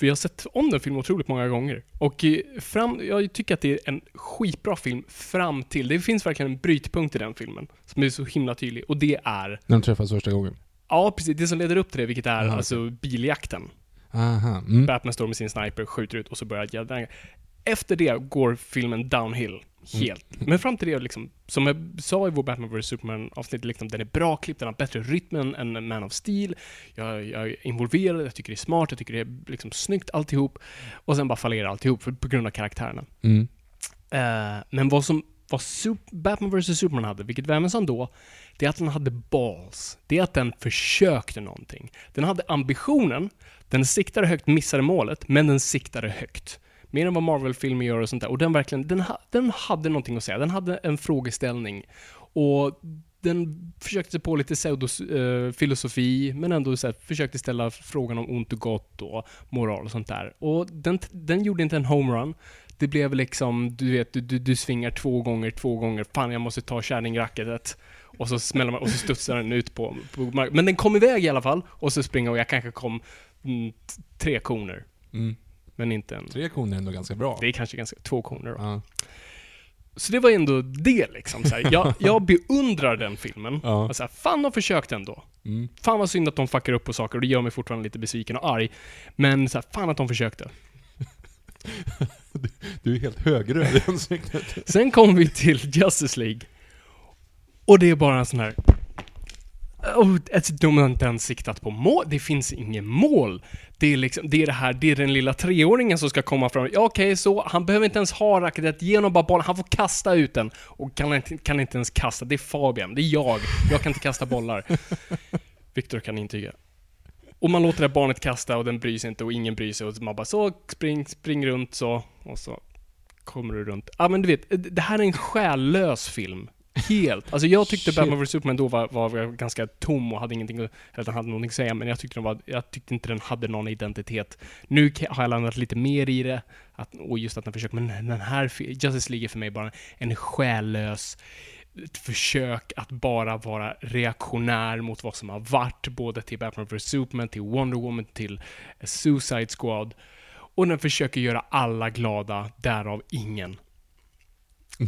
Jag 0.00 0.08
har 0.10 0.16
sett 0.16 0.46
om 0.52 0.70
den 0.70 0.80
filmen 0.80 1.00
otroligt 1.00 1.28
många 1.28 1.48
gånger. 1.48 1.84
Och 1.98 2.24
eh, 2.24 2.40
fram, 2.60 3.00
jag 3.02 3.32
tycker 3.32 3.54
att 3.54 3.60
det 3.60 3.72
är 3.72 3.78
en 3.84 4.00
skitbra 4.14 4.76
film 4.76 5.04
fram 5.08 5.62
till, 5.62 5.88
det 5.88 6.00
finns 6.00 6.26
verkligen 6.26 6.52
en 6.52 6.58
brytpunkt 6.58 7.16
i 7.16 7.18
den 7.18 7.34
filmen. 7.34 7.66
Som 7.86 8.02
är 8.02 8.08
så 8.08 8.24
himla 8.24 8.54
tydlig. 8.54 8.84
Och 8.88 8.96
det 8.96 9.20
är, 9.24 9.48
När 9.66 9.76
de 9.76 9.82
träffas 9.82 10.10
första 10.10 10.30
gången? 10.30 10.56
ja 10.88 11.10
precis, 11.16 11.36
det 11.36 11.46
som 11.48 11.58
leder 11.58 11.76
upp 11.76 11.90
till 11.90 12.00
det, 12.00 12.06
vilket 12.06 12.26
är 12.26 12.44
Jaha, 12.44 12.56
alltså 12.56 12.90
biljakten. 12.90 13.62
Aha. 14.10 14.58
Mm. 14.58 14.86
Batman 14.86 15.12
står 15.12 15.26
med 15.26 15.36
sin 15.36 15.50
sniper, 15.50 15.86
skjuter 15.86 16.18
ut 16.18 16.28
och 16.28 16.38
så 16.38 16.44
börjar 16.44 16.68
jävla... 16.72 17.06
Efter 17.64 17.96
det 17.96 18.28
går 18.28 18.54
filmen 18.56 19.08
downhill. 19.08 19.60
Helt. 19.92 20.26
Men 20.46 20.58
fram 20.58 20.76
till 20.76 20.88
det, 20.88 20.98
liksom, 20.98 21.30
som 21.46 21.66
jag 21.66 21.90
sa 21.98 22.26
i 22.28 22.30
vår 22.30 22.42
Batman 22.42 22.78
vs 22.78 22.86
Superman 22.86 23.30
avsnitt, 23.34 23.64
liksom, 23.64 23.88
den 23.88 24.00
är 24.00 24.04
bra 24.04 24.36
klippt, 24.36 24.60
den 24.60 24.66
har 24.66 24.74
bättre 24.74 25.00
rytm 25.00 25.54
än 25.54 25.88
Man 25.88 26.04
of 26.04 26.12
Steel. 26.12 26.54
Jag, 26.94 27.24
jag 27.24 27.48
är 27.48 27.66
involverad, 27.66 28.26
jag 28.26 28.34
tycker 28.34 28.50
det 28.50 28.54
är 28.54 28.56
smart, 28.56 28.90
jag 28.90 28.98
tycker 28.98 29.14
det 29.14 29.20
är 29.20 29.50
liksom 29.50 29.72
snyggt 29.72 30.10
alltihop. 30.12 30.58
Och 30.94 31.16
sen 31.16 31.28
bara 31.28 31.36
fallerar 31.36 31.68
alltihop 31.68 32.02
för, 32.02 32.12
på 32.12 32.28
grund 32.28 32.46
av 32.46 32.50
karaktärerna. 32.50 33.04
Mm. 33.22 33.48
Eh, 34.10 34.64
men 34.70 34.88
vad 34.88 35.04
som 35.04 35.22
vad 35.50 35.60
Sup- 35.60 36.10
Batman 36.10 36.50
vs 36.50 36.78
Superman 36.78 37.04
hade, 37.04 37.24
vilket 37.24 37.50
även 37.50 37.70
sa 37.70 37.80
då, 37.80 38.08
det 38.58 38.66
är 38.66 38.70
att 38.70 38.76
den 38.76 38.88
hade 38.88 39.10
balls. 39.10 39.98
Det 40.06 40.18
är 40.18 40.22
att 40.22 40.34
den 40.34 40.52
försökte 40.58 41.40
någonting. 41.40 41.92
Den 42.14 42.24
hade 42.24 42.42
ambitionen, 42.48 43.30
den 43.68 43.86
siktade 43.86 44.26
högt, 44.26 44.46
missade 44.46 44.82
målet, 44.82 45.28
men 45.28 45.46
den 45.46 45.60
siktade 45.60 46.08
högt. 46.08 46.60
Mer 46.94 47.06
än 47.06 47.14
vad 47.14 47.22
Marvel-filmer 47.22 47.86
gör 47.86 48.00
och 48.00 48.08
sånt 48.08 48.22
där. 48.22 48.30
Och 48.30 48.38
den 48.38 48.52
verkligen, 48.52 48.88
den, 48.88 49.00
ha, 49.00 49.18
den 49.30 49.52
hade 49.54 49.88
någonting 49.88 50.16
att 50.16 50.24
säga. 50.24 50.38
Den 50.38 50.50
hade 50.50 50.76
en 50.76 50.98
frågeställning. 50.98 51.84
Och 52.32 52.80
den 53.20 53.72
försökte 53.80 54.10
sig 54.10 54.20
på 54.20 54.36
lite 54.36 54.54
pseudofilosofi, 54.54 56.30
eh, 56.30 56.36
men 56.36 56.52
ändå 56.52 56.76
så 56.76 56.86
här, 56.86 56.94
försökte 57.00 57.38
ställa 57.38 57.70
frågan 57.70 58.18
om 58.18 58.30
ont 58.30 58.52
och 58.52 58.58
gott 58.58 59.02
och 59.02 59.28
moral 59.48 59.84
och 59.84 59.90
sånt 59.90 60.08
där. 60.08 60.34
Och 60.38 60.66
den, 60.66 60.98
den 61.10 61.42
gjorde 61.42 61.62
inte 61.62 61.76
en 61.76 61.84
homerun. 61.84 62.34
Det 62.78 62.88
blev 62.88 63.14
liksom, 63.14 63.76
du 63.76 63.92
vet, 63.92 64.12
du, 64.12 64.20
du, 64.20 64.38
du 64.38 64.56
svingar 64.56 64.90
två 64.90 65.22
gånger, 65.22 65.50
två 65.50 65.76
gånger. 65.76 66.04
Fan, 66.14 66.32
jag 66.32 66.40
måste 66.40 66.60
ta 66.60 66.82
kärringracketet. 66.82 67.78
Och 68.18 68.28
så 68.28 68.38
smäller 68.38 68.72
man, 68.72 68.80
och 68.80 68.90
så 68.90 68.98
studsar 68.98 69.36
den 69.36 69.52
ut 69.52 69.74
på, 69.74 69.96
på 70.14 70.20
marken. 70.20 70.56
Men 70.56 70.64
den 70.64 70.76
kom 70.76 70.96
iväg 70.96 71.24
i 71.24 71.28
alla 71.28 71.42
fall. 71.42 71.62
Och 71.68 71.92
så 71.92 72.02
springer 72.02 72.30
och 72.30 72.38
jag 72.38 72.48
kanske 72.48 72.70
kom 72.70 73.00
mm, 73.44 73.72
tre 74.18 74.38
koner. 74.38 74.84
Mm. 75.12 75.36
Men 75.76 75.92
inte 75.92 76.16
en... 76.16 76.28
Tre 76.28 76.48
koner 76.48 76.76
är 76.76 76.78
ändå 76.78 76.92
ganska 76.92 77.14
bra. 77.14 77.38
Det 77.40 77.46
är 77.48 77.52
kanske 77.52 77.76
ganska, 77.76 77.96
två 78.02 78.22
koner 78.22 78.50
då. 78.50 78.56
Ja. 78.58 78.82
Så 79.96 80.12
det 80.12 80.18
var 80.18 80.30
ändå 80.30 80.62
det 80.62 81.12
liksom. 81.12 81.44
Så 81.44 81.54
här. 81.54 81.68
Jag, 81.72 81.94
jag 81.98 82.22
beundrar 82.22 82.96
den 82.96 83.16
filmen. 83.16 83.60
Ja. 83.62 83.88
Och 83.88 83.96
så 83.96 84.02
här, 84.02 84.10
fan 84.10 84.42
de 84.42 84.52
försökte 84.52 84.94
ändå. 84.94 85.24
Mm. 85.44 85.68
Fan 85.80 85.98
vad 85.98 86.10
synd 86.10 86.28
att 86.28 86.36
de 86.36 86.48
fuckar 86.48 86.72
upp 86.72 86.84
på 86.84 86.92
saker 86.92 87.18
och 87.18 87.20
det 87.20 87.26
gör 87.26 87.40
mig 87.40 87.50
fortfarande 87.50 87.84
lite 87.84 87.98
besviken 87.98 88.36
och 88.36 88.50
arg. 88.50 88.70
Men 89.16 89.48
så 89.48 89.58
här, 89.58 89.64
fan 89.72 89.90
att 89.90 89.96
de 89.96 90.08
försökte. 90.08 90.50
Du 92.82 92.94
är 92.96 93.00
helt 93.00 93.18
högröd 93.18 93.76
i 93.76 93.82
ansiktet. 93.86 94.58
Sen 94.66 94.90
kom 94.90 95.14
vi 95.14 95.28
till 95.28 95.76
Justice 95.76 96.20
League. 96.20 96.40
Och 97.64 97.78
det 97.78 97.90
är 97.90 97.94
bara 97.94 98.18
en 98.18 98.26
sån 98.26 98.40
här... 98.40 98.54
Oh, 99.96 100.16
alltså, 100.34 100.52
de 100.52 100.78
har 100.78 100.86
inte 100.86 101.04
ens 101.04 101.24
siktat 101.24 101.60
på 101.60 101.70
mål. 101.70 102.04
Det 102.08 102.18
finns 102.18 102.52
inget 102.52 102.84
mål. 102.84 103.42
Det 103.78 103.92
är 103.92 103.96
liksom, 103.96 104.30
det 104.30 104.42
är 104.42 104.46
det 104.46 104.52
här, 104.52 104.72
det 104.72 104.90
är 104.90 104.96
den 104.96 105.12
lilla 105.12 105.34
treåringen 105.34 105.98
som 105.98 106.10
ska 106.10 106.22
komma 106.22 106.48
fram. 106.48 106.68
Ja, 106.72 106.80
okej, 106.80 107.16
så 107.16 107.44
han 107.46 107.66
behöver 107.66 107.84
inte 107.84 107.98
ens 107.98 108.12
ha 108.12 108.40
racketet, 108.40 108.82
ge 108.82 108.96
honom 108.96 109.12
bara 109.12 109.24
bollen, 109.24 109.44
han 109.46 109.56
får 109.56 109.64
kasta 109.68 110.14
ut 110.14 110.34
den. 110.34 110.50
Och 110.56 110.94
kan 110.94 111.14
inte, 111.14 111.38
kan 111.38 111.60
inte 111.60 111.78
ens 111.78 111.90
kasta, 111.90 112.24
det 112.24 112.34
är 112.34 112.38
Fabian, 112.38 112.94
det 112.94 113.02
är 113.02 113.12
jag. 113.12 113.40
Jag 113.70 113.80
kan 113.80 113.90
inte 113.90 114.00
kasta 114.00 114.26
bollar. 114.26 114.64
Viktor 115.74 116.00
kan 116.00 116.18
intyga. 116.18 116.52
Och 117.38 117.50
man 117.50 117.62
låter 117.62 117.78
det 117.78 117.88
här 117.88 117.94
barnet 117.94 118.20
kasta 118.20 118.56
och 118.56 118.64
den 118.64 118.78
bryr 118.78 118.98
sig 118.98 119.08
inte 119.08 119.24
och 119.24 119.32
ingen 119.32 119.54
bryr 119.54 119.72
sig 119.72 119.86
och 119.86 120.02
man 120.02 120.16
bara 120.16 120.24
så, 120.24 120.52
spring, 120.68 121.06
spring 121.06 121.46
runt 121.46 121.74
så, 121.74 122.02
och 122.22 122.38
så 122.38 122.60
kommer 123.24 123.54
du 123.54 123.64
runt. 123.64 123.90
Ja 123.98 124.08
men 124.08 124.22
du 124.22 124.28
vet, 124.28 124.42
det 124.48 124.82
här 124.82 124.98
är 124.98 125.02
en 125.02 125.12
själlös 125.12 126.08
film. 126.08 126.48
Helt. 126.88 127.32
Alltså 127.32 127.46
jag 127.46 127.68
tyckte 127.68 127.90
Shit. 127.92 127.96
Batman 127.96 128.20
vs 128.24 128.30
Superman 128.30 128.56
då 128.56 128.68
var, 128.68 128.88
var 128.88 129.26
ganska 129.32 129.66
tom 129.66 130.12
och 130.12 130.20
hade 130.20 130.34
ingenting, 130.34 130.64
att- 130.64 130.70
eller 130.94 131.04
den 131.04 131.14
hade 131.14 131.28
någonting 131.28 131.48
att 131.48 131.54
säga, 131.54 131.74
men 131.74 131.88
jag 131.88 131.98
tyckte, 131.98 132.14
den 132.16 132.24
var, 132.24 132.38
jag 132.44 132.70
tyckte 132.70 132.94
inte 132.94 133.08
den 133.08 133.20
hade 133.20 133.48
någon 133.48 133.68
identitet. 133.68 134.38
Nu 134.68 134.92
har 135.10 135.22
jag 135.22 135.30
landat 135.30 135.56
lite 135.56 135.76
mer 135.76 136.10
i 136.10 136.22
det, 136.22 136.42
att, 136.74 136.94
och 136.94 137.18
just 137.18 137.38
att 137.38 137.44
den 137.44 137.52
försöker, 137.52 137.74
men 137.74 138.06
den 138.06 138.20
här, 138.20 138.52
Justice 138.60 139.10
League 139.12 139.26
är 139.26 139.28
för 139.28 139.38
mig 139.38 139.50
bara 139.50 139.70
en 139.98 140.16
själlös 140.16 141.18
ett 141.84 141.98
försök 141.98 142.72
att 142.76 142.90
bara 142.90 143.36
vara 143.36 143.74
reaktionär 143.80 144.80
mot 144.80 145.04
vad 145.04 145.14
som 145.14 145.28
har 145.28 145.40
varit, 145.40 145.88
både 145.88 146.22
till 146.22 146.38
Batman 146.38 146.66
vs 146.66 146.82
Superman, 146.84 147.28
till 147.28 147.42
Wonder 147.42 147.78
Woman, 147.78 148.04
till 148.04 148.40
Suicide 148.82 149.46
Squad. 149.58 149.94
Och 150.56 150.68
den 150.68 150.78
försöker 150.78 151.20
göra 151.20 151.44
alla 151.48 151.90
glada, 151.90 152.50
därav 152.56 153.02
ingen. 153.10 153.56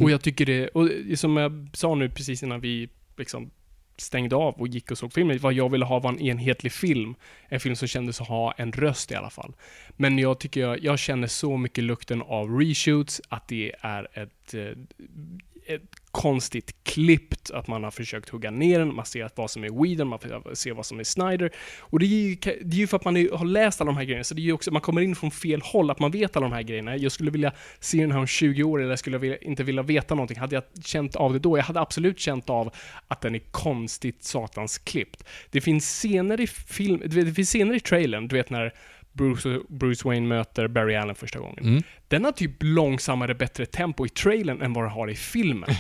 Och 0.01 0.11
jag 0.11 0.23
tycker 0.23 0.47
det, 0.47 0.69
och 0.69 0.89
som 1.19 1.37
jag 1.37 1.69
sa 1.73 1.95
nu 1.95 2.09
precis 2.09 2.43
innan 2.43 2.61
vi 2.61 2.89
liksom 3.17 3.51
stängde 3.99 4.37
av 4.37 4.55
och 4.55 4.69
gick 4.69 4.91
och 4.91 4.99
såg 4.99 5.13
filmen, 5.13 5.39
vad 5.39 5.53
jag 5.53 5.69
ville 5.69 5.85
ha 5.85 5.99
var 5.99 6.11
en 6.11 6.21
enhetlig 6.21 6.73
film. 6.73 7.15
En 7.49 7.61
film 7.61 7.77
som 7.77 7.89
kändes 7.89 8.21
att 8.21 8.29
ha 8.29 8.53
en 8.53 8.73
röst 8.73 9.13
i 9.13 9.15
alla 9.15 9.31
fall. 9.31 9.55
Men 9.97 10.19
jag 10.19 10.41
tycker 10.41 10.61
jag, 10.61 10.85
jag 10.85 10.99
känner 10.99 11.27
så 11.27 11.57
mycket 11.57 11.85
lukten 11.85 12.23
av 12.23 12.61
reshoots 12.61 13.21
att 13.29 13.49
det 13.49 13.73
är 13.81 14.09
ett, 14.13 14.55
eh, 14.55 15.75
ett 15.75 16.06
konstigt 16.17 16.75
klippt, 16.83 17.51
att 17.51 17.67
man 17.67 17.85
har 17.85 17.91
försökt 17.91 18.29
hugga 18.29 18.51
ner 18.51 18.79
den, 18.79 18.95
man 18.95 19.07
ser 19.07 19.31
vad 19.35 19.51
som 19.51 19.65
är 19.65 19.83
Whedon, 19.83 20.09
man 20.09 20.19
ser 20.55 20.73
vad 20.73 20.87
som 20.87 21.01
är 21.01 21.05
Snyder. 21.05 21.51
Och 21.81 21.99
det 21.99 22.07
är 22.07 22.09
ju, 22.09 22.37
det 22.65 22.77
är 22.77 22.79
ju 22.79 22.87
för 22.87 22.97
att 22.97 23.05
man 23.05 23.17
är, 23.17 23.37
har 23.37 23.45
läst 23.45 23.81
alla 23.81 23.89
de 23.89 23.97
här 23.97 24.05
grejerna, 24.05 24.25
så 24.25 24.35
det 24.35 24.41
är 24.41 24.43
ju 24.43 24.53
också, 24.53 24.71
man 24.71 24.83
kommer 24.83 25.01
in 25.01 25.17
från 25.17 25.31
fel 25.31 25.61
håll, 25.63 25.91
att 25.91 25.99
man 25.99 26.11
vet 26.11 26.37
alla 26.37 26.49
de 26.49 26.53
här 26.53 26.63
grejerna. 26.63 26.97
Jag 26.97 27.13
skulle 27.13 27.31
vilja 27.31 27.53
se 27.81 28.01
den 28.01 28.13
här 28.13 28.19
om 28.19 28.27
20 28.27 28.63
år, 28.63 28.79
eller 28.81 28.91
jag 28.91 28.99
skulle 28.99 29.19
vilja, 29.19 29.37
inte 29.37 29.63
vilja 29.63 29.83
veta 29.83 30.15
någonting. 30.15 30.39
Hade 30.39 30.55
jag 30.55 30.65
känt 30.85 31.17
av 31.17 31.33
det 31.33 31.39
då? 31.39 31.59
Jag 31.59 31.65
hade 31.65 31.81
absolut 31.81 32.19
känt 32.19 32.51
av 32.51 32.75
att 33.09 33.21
den 33.21 33.35
är 33.35 33.43
konstigt 33.51 34.25
satans 34.25 34.79
klippt. 34.79 35.25
Det 35.51 35.61
finns 35.61 35.85
scener 35.85 36.41
i 36.41 36.47
film, 36.47 37.03
det 37.05 37.35
finns 37.35 37.49
scener 37.49 37.75
i 37.75 37.81
trailern, 37.81 38.29
du 38.29 38.37
vet 38.37 38.51
när 38.51 38.73
Bruce, 39.17 39.61
Bruce 39.69 40.09
Wayne 40.09 40.27
möter 40.27 40.69
Barry 40.69 40.95
Allen 40.95 41.15
första 41.15 41.39
gången. 41.39 41.59
Mm. 41.59 41.83
Den 42.09 42.25
har 42.25 42.33
typ 42.33 42.53
långsammare, 42.61 43.35
bättre 43.35 43.67
tempo 43.67 44.07
i 44.07 44.09
trailern 44.09 44.63
än 44.63 44.73
vad 44.73 44.85
det 44.85 44.89
har 44.89 45.11
i 45.11 45.15
filmen. 45.15 45.71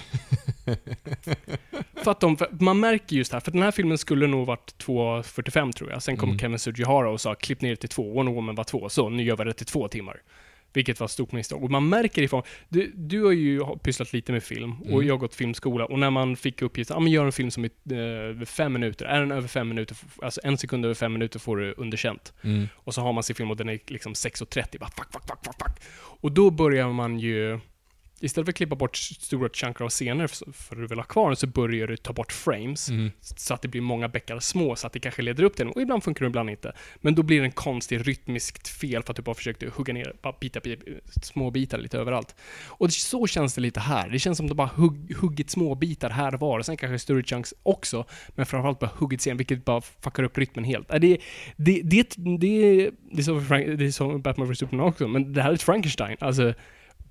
för 2.04 2.10
att 2.10 2.20
de, 2.20 2.36
för 2.36 2.48
man 2.60 2.80
märker 2.80 3.16
just 3.16 3.32
här, 3.32 3.40
för 3.40 3.52
den 3.52 3.62
här 3.62 3.70
filmen 3.70 3.98
skulle 3.98 4.26
nog 4.26 4.46
varit 4.46 4.74
2.45 4.84 5.72
tror 5.72 5.90
jag. 5.90 6.02
Sen 6.02 6.16
kom 6.16 6.28
Mm. 6.28 6.38
Kevin 6.38 6.58
Sugihara 6.58 7.10
och 7.10 7.20
sa 7.20 7.34
klipp 7.34 7.60
ner 7.60 7.70
det 7.70 7.76
till 7.76 7.88
två, 7.88 8.12
Wonder 8.12 8.32
Woman 8.32 8.54
var 8.54 8.64
två, 8.64 8.88
så 8.88 9.08
nu 9.08 9.22
gör 9.22 9.36
vi 9.36 9.44
det 9.44 9.52
till 9.52 9.66
två 9.66 9.88
timmar. 9.88 10.16
Vilket 10.76 11.00
var 11.00 11.08
stort 11.08 11.32
misstag. 11.32 11.64
Och 11.64 11.70
man 11.70 11.88
märker 11.88 12.22
ifrån, 12.22 12.42
du, 12.68 12.92
du 12.94 13.24
har 13.24 13.32
ju 13.32 13.60
pysslat 13.82 14.12
lite 14.12 14.32
med 14.32 14.42
film 14.42 14.72
och 14.80 14.86
Mm. 14.86 15.06
jag 15.06 15.14
har 15.14 15.18
gått 15.18 15.34
filmskola 15.34 15.84
och 15.86 15.98
när 15.98 16.10
man 16.10 16.36
fick 16.36 16.62
uppgiften, 16.62 16.94
ja 16.94 17.00
men 17.00 17.12
gör 17.12 17.24
en 17.26 17.32
film 17.32 17.50
som 17.50 17.64
är 17.64 17.70
eh, 18.40 18.44
fem 18.44 18.72
minuter, 18.72 19.06
är 19.06 19.20
den 19.20 19.32
över 19.32 19.48
fem 19.48 19.68
minuter, 19.68 19.96
alltså 20.22 20.40
en 20.44 20.58
sekund 20.58 20.84
över 20.84 20.94
fem 20.94 21.12
minuter 21.12 21.38
får 21.38 21.56
du 21.56 21.74
underkänt. 21.76 22.32
Mm. 22.42 22.68
Och 22.74 22.94
så 22.94 23.00
har 23.00 23.12
man 23.12 23.22
sin 23.22 23.36
film 23.36 23.50
och 23.50 23.56
den 23.56 23.68
är 23.68 23.78
liksom 23.86 24.12
6.30, 24.12 24.78
bara 24.78 24.90
fuck, 24.90 25.12
fuck, 25.12 25.22
fuck, 25.28 25.44
fuck, 25.44 25.54
fuck. 25.58 25.84
Och 26.20 26.32
då 26.32 26.50
börjar 26.50 26.88
man 26.92 27.18
ju, 27.18 27.60
istället 28.20 28.46
för 28.46 28.52
att 28.52 28.56
klippa 28.56 28.76
bort 28.76 28.96
stora 28.96 29.48
chunkar 29.48 29.84
av 29.84 29.88
scener 29.88 30.26
för 30.26 30.52
för 30.52 30.76
att 30.76 30.80
du 30.82 30.86
vill 30.86 30.98
ha 30.98 31.04
kvar 31.04 31.28
den, 31.28 31.36
så 31.36 31.46
börjar 31.46 31.86
du 31.86 31.96
ta 31.96 32.12
bort 32.12 32.32
frames. 32.32 32.88
Mm. 32.88 33.10
Så 33.20 33.54
att 33.54 33.62
det 33.62 33.68
blir 33.68 33.80
många 33.80 34.08
bäckar 34.08 34.38
små, 34.38 34.76
så 34.76 34.86
att 34.86 34.92
det 34.92 35.00
kanske 35.00 35.22
leder 35.22 35.44
upp 35.44 35.56
till 35.56 35.66
den. 35.66 35.74
Och 35.74 35.82
ibland 35.82 36.04
funkar 36.04 36.24
det, 36.24 36.26
ibland 36.26 36.50
inte. 36.50 36.72
Men 36.96 37.14
då 37.14 37.22
blir 37.22 37.40
det 37.40 37.46
en 37.46 37.52
konstig 37.52 38.08
rytmiskt 38.08 38.68
fel 38.68 39.02
för 39.02 39.10
att 39.10 39.16
du 39.16 39.22
bara 39.22 39.34
försökte 39.34 39.66
hugga 39.76 39.94
ner 39.94 40.14
bara 40.22 40.34
bitar, 40.40 40.60
bitar, 40.60 41.00
små 41.22 41.50
bitar 41.50 41.78
lite 41.78 41.98
överallt. 41.98 42.34
Och 42.66 42.92
så 42.92 43.26
känns 43.26 43.54
det 43.54 43.60
lite 43.60 43.80
här. 43.80 44.08
Det 44.08 44.18
känns 44.18 44.36
som 44.36 44.46
att 44.46 44.50
de 44.50 44.54
bara 44.54 44.70
hugg, 44.74 45.16
huggit 45.16 45.50
små 45.50 45.74
bitar 45.74 46.10
här 46.10 46.34
och 46.34 46.40
var. 46.40 46.58
Och 46.58 46.66
sen 46.66 46.76
kanske 46.76 46.98
större 46.98 47.22
chunks 47.22 47.54
också. 47.62 48.04
Men 48.28 48.46
framförallt 48.46 48.78
bara 48.78 48.90
huggit 48.94 49.20
sen, 49.20 49.36
vilket 49.36 49.64
bara 49.64 49.80
fuckar 49.80 50.22
upp 50.22 50.38
rytmen 50.38 50.64
helt. 50.64 50.90
Äh, 50.90 51.00
Det, 51.00 51.18
det, 51.56 51.80
det, 51.84 52.14
det, 52.16 52.90
det, 53.12 53.20
är 53.20 53.22
för 53.22 53.40
Frank, 53.40 53.78
det 53.78 53.84
är 53.84 53.90
som 53.90 54.22
Batman 54.22 54.52
vs 54.52 54.58
Superman 54.58 54.86
också, 54.86 55.08
men 55.08 55.32
det 55.32 55.42
här 55.42 55.50
är 55.50 55.54
ett 55.54 55.62
Frankenstein. 55.62 56.16
Alltså, 56.20 56.54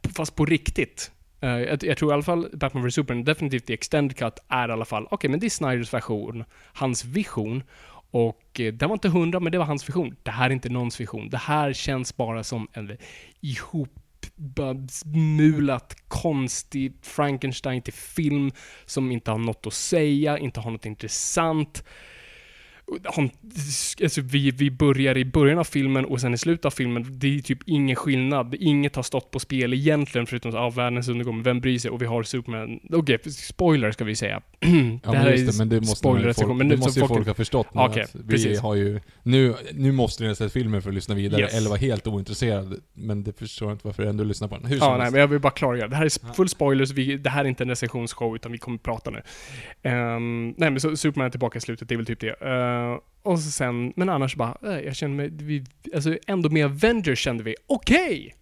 fast 0.09 0.35
på 0.35 0.45
riktigt. 0.45 1.11
Uh, 1.43 1.49
jag, 1.49 1.83
jag 1.83 1.97
tror 1.97 2.11
i 2.11 2.13
alla 2.13 2.23
fall 2.23 2.49
Batman 2.53 2.87
vs 2.87 2.93
Superman, 2.93 3.23
definitivt 3.23 3.69
i 3.69 3.73
Extended 3.73 4.17
Cut, 4.17 4.39
är 4.47 4.69
i 4.69 4.71
alla 4.71 4.85
fall, 4.85 5.07
okej 5.11 5.29
men 5.29 5.39
det 5.39 5.47
är 5.47 5.49
Snyders 5.49 5.93
version, 5.93 6.43
hans 6.73 7.05
vision. 7.05 7.63
Och 8.11 8.59
eh, 8.59 8.73
den 8.73 8.89
var 8.89 8.93
inte 8.95 9.09
hundra, 9.09 9.39
men 9.39 9.51
det 9.51 9.57
var 9.57 9.65
hans 9.65 9.89
vision. 9.89 10.15
Det 10.23 10.31
här 10.31 10.49
är 10.49 10.53
inte 10.53 10.69
någons 10.69 11.01
vision. 11.01 11.29
Det 11.29 11.37
här 11.37 11.73
känns 11.73 12.17
bara 12.17 12.43
som 12.43 12.67
en 12.73 12.97
ihopmulat, 14.61 15.95
konstig 16.07 16.93
Frankenstein 17.01 17.81
till 17.81 17.93
film 17.93 18.51
som 18.85 19.11
inte 19.11 19.31
har 19.31 19.37
något 19.37 19.67
att 19.67 19.73
säga, 19.73 20.37
inte 20.37 20.59
har 20.59 20.71
något 20.71 20.85
intressant. 20.85 21.83
Han, 23.03 23.29
alltså 24.03 24.21
vi, 24.21 24.51
vi 24.51 24.71
börjar 24.71 25.17
i 25.17 25.25
början 25.25 25.59
av 25.59 25.63
filmen 25.63 26.05
och 26.05 26.21
sen 26.21 26.33
i 26.33 26.37
slutet 26.37 26.65
av 26.65 26.69
filmen, 26.71 27.05
det 27.09 27.37
är 27.37 27.41
typ 27.41 27.59
ingen 27.65 27.95
skillnad. 27.95 28.55
Inget 28.59 28.95
har 28.95 29.03
stått 29.03 29.31
på 29.31 29.39
spel 29.39 29.73
egentligen, 29.73 30.27
förutom 30.27 30.49
att 30.51 30.55
ah, 30.57 30.69
världens 30.69 31.07
undergång, 31.09 31.43
vem 31.43 31.59
bryr 31.61 31.79
sig? 31.79 31.91
Och 31.91 32.01
vi 32.01 32.05
har 32.05 32.23
Superman. 32.23 32.79
Okej, 32.93 33.17
spoiler 33.31 33.91
ska 33.91 34.03
vi 34.03 34.15
säga. 34.15 34.41
Ja, 35.03 35.11
men 35.11 35.31
just 35.31 35.51
det, 35.51 35.57
men 35.57 35.69
det 35.69 35.79
måste, 35.81 36.07
ju 36.07 36.33
folk, 36.33 36.47
men 36.47 36.57
det 36.57 36.63
nu- 36.75 36.77
måste 36.77 36.99
ju 36.99 37.07
folk 37.07 37.27
ha 37.27 37.33
förstått 37.33 37.73
nu. 37.73 37.81
Att 37.81 37.97
vi 38.15 38.27
precis. 38.29 38.59
har 38.59 38.75
ju, 38.75 38.99
nu, 39.23 39.53
nu 39.73 39.91
måste 39.91 40.23
ni 40.23 40.29
ha 40.29 40.35
sett 40.35 40.53
filmen 40.53 40.81
för 40.81 40.89
att 40.89 40.95
lyssna 40.95 41.15
vidare, 41.15 41.41
Yes. 41.41 41.53
eller 41.57 41.69
vara 41.69 41.79
helt 41.79 42.07
ointresserad. 42.07 42.79
Men 42.93 43.23
det 43.23 43.39
förstår 43.39 43.67
jag 43.69 43.75
inte 43.75 43.87
varför 43.87 44.03
du 44.03 44.09
ändå 44.09 44.23
lyssnar 44.23 44.47
på 44.47 44.57
den. 44.57 44.65
Hur 44.65 44.77
Ja, 44.77 44.89
nej, 44.91 44.97
helst. 44.99 45.11
men 45.11 45.21
jag 45.21 45.27
vill 45.27 45.39
bara 45.39 45.51
klargöra. 45.53 45.87
Det 45.87 45.95
här 45.95 46.05
är 46.05 46.33
full 46.33 46.49
spoilers. 46.49 46.91
Vi, 46.91 47.17
det 47.17 47.29
här 47.29 47.45
är 47.45 47.47
inte 47.49 47.63
en 47.63 47.69
recensionsshow, 47.69 48.35
utan 48.35 48.51
vi 48.51 48.57
kommer 48.57 48.77
prata 48.77 49.11
nu. 49.11 49.21
Ehm, 49.83 50.53
nej, 50.57 50.71
men 50.71 50.79
så 50.79 50.95
Superman 50.97 51.25
är 51.25 51.29
tillbaka 51.29 51.57
i 51.57 51.61
slutet, 51.61 51.89
det 51.89 51.95
är 51.95 51.97
väl 51.97 52.05
typ 52.05 52.19
det. 52.19 52.35
Uh, 52.75 52.99
och 53.25 53.39
så 53.39 53.51
sen, 53.51 53.93
men 53.95 54.09
annars 54.09 54.35
bara, 54.35 54.57
eh, 54.63 54.79
jag 54.79 54.95
känner 54.95 55.15
mig, 55.15 55.29
vi, 55.31 55.63
alltså 55.95 56.17
ändå 56.27 56.49
med 56.49 56.65
Avengers 56.65 57.19
kände 57.19 57.43
vi, 57.43 57.55
okej! 57.67 58.35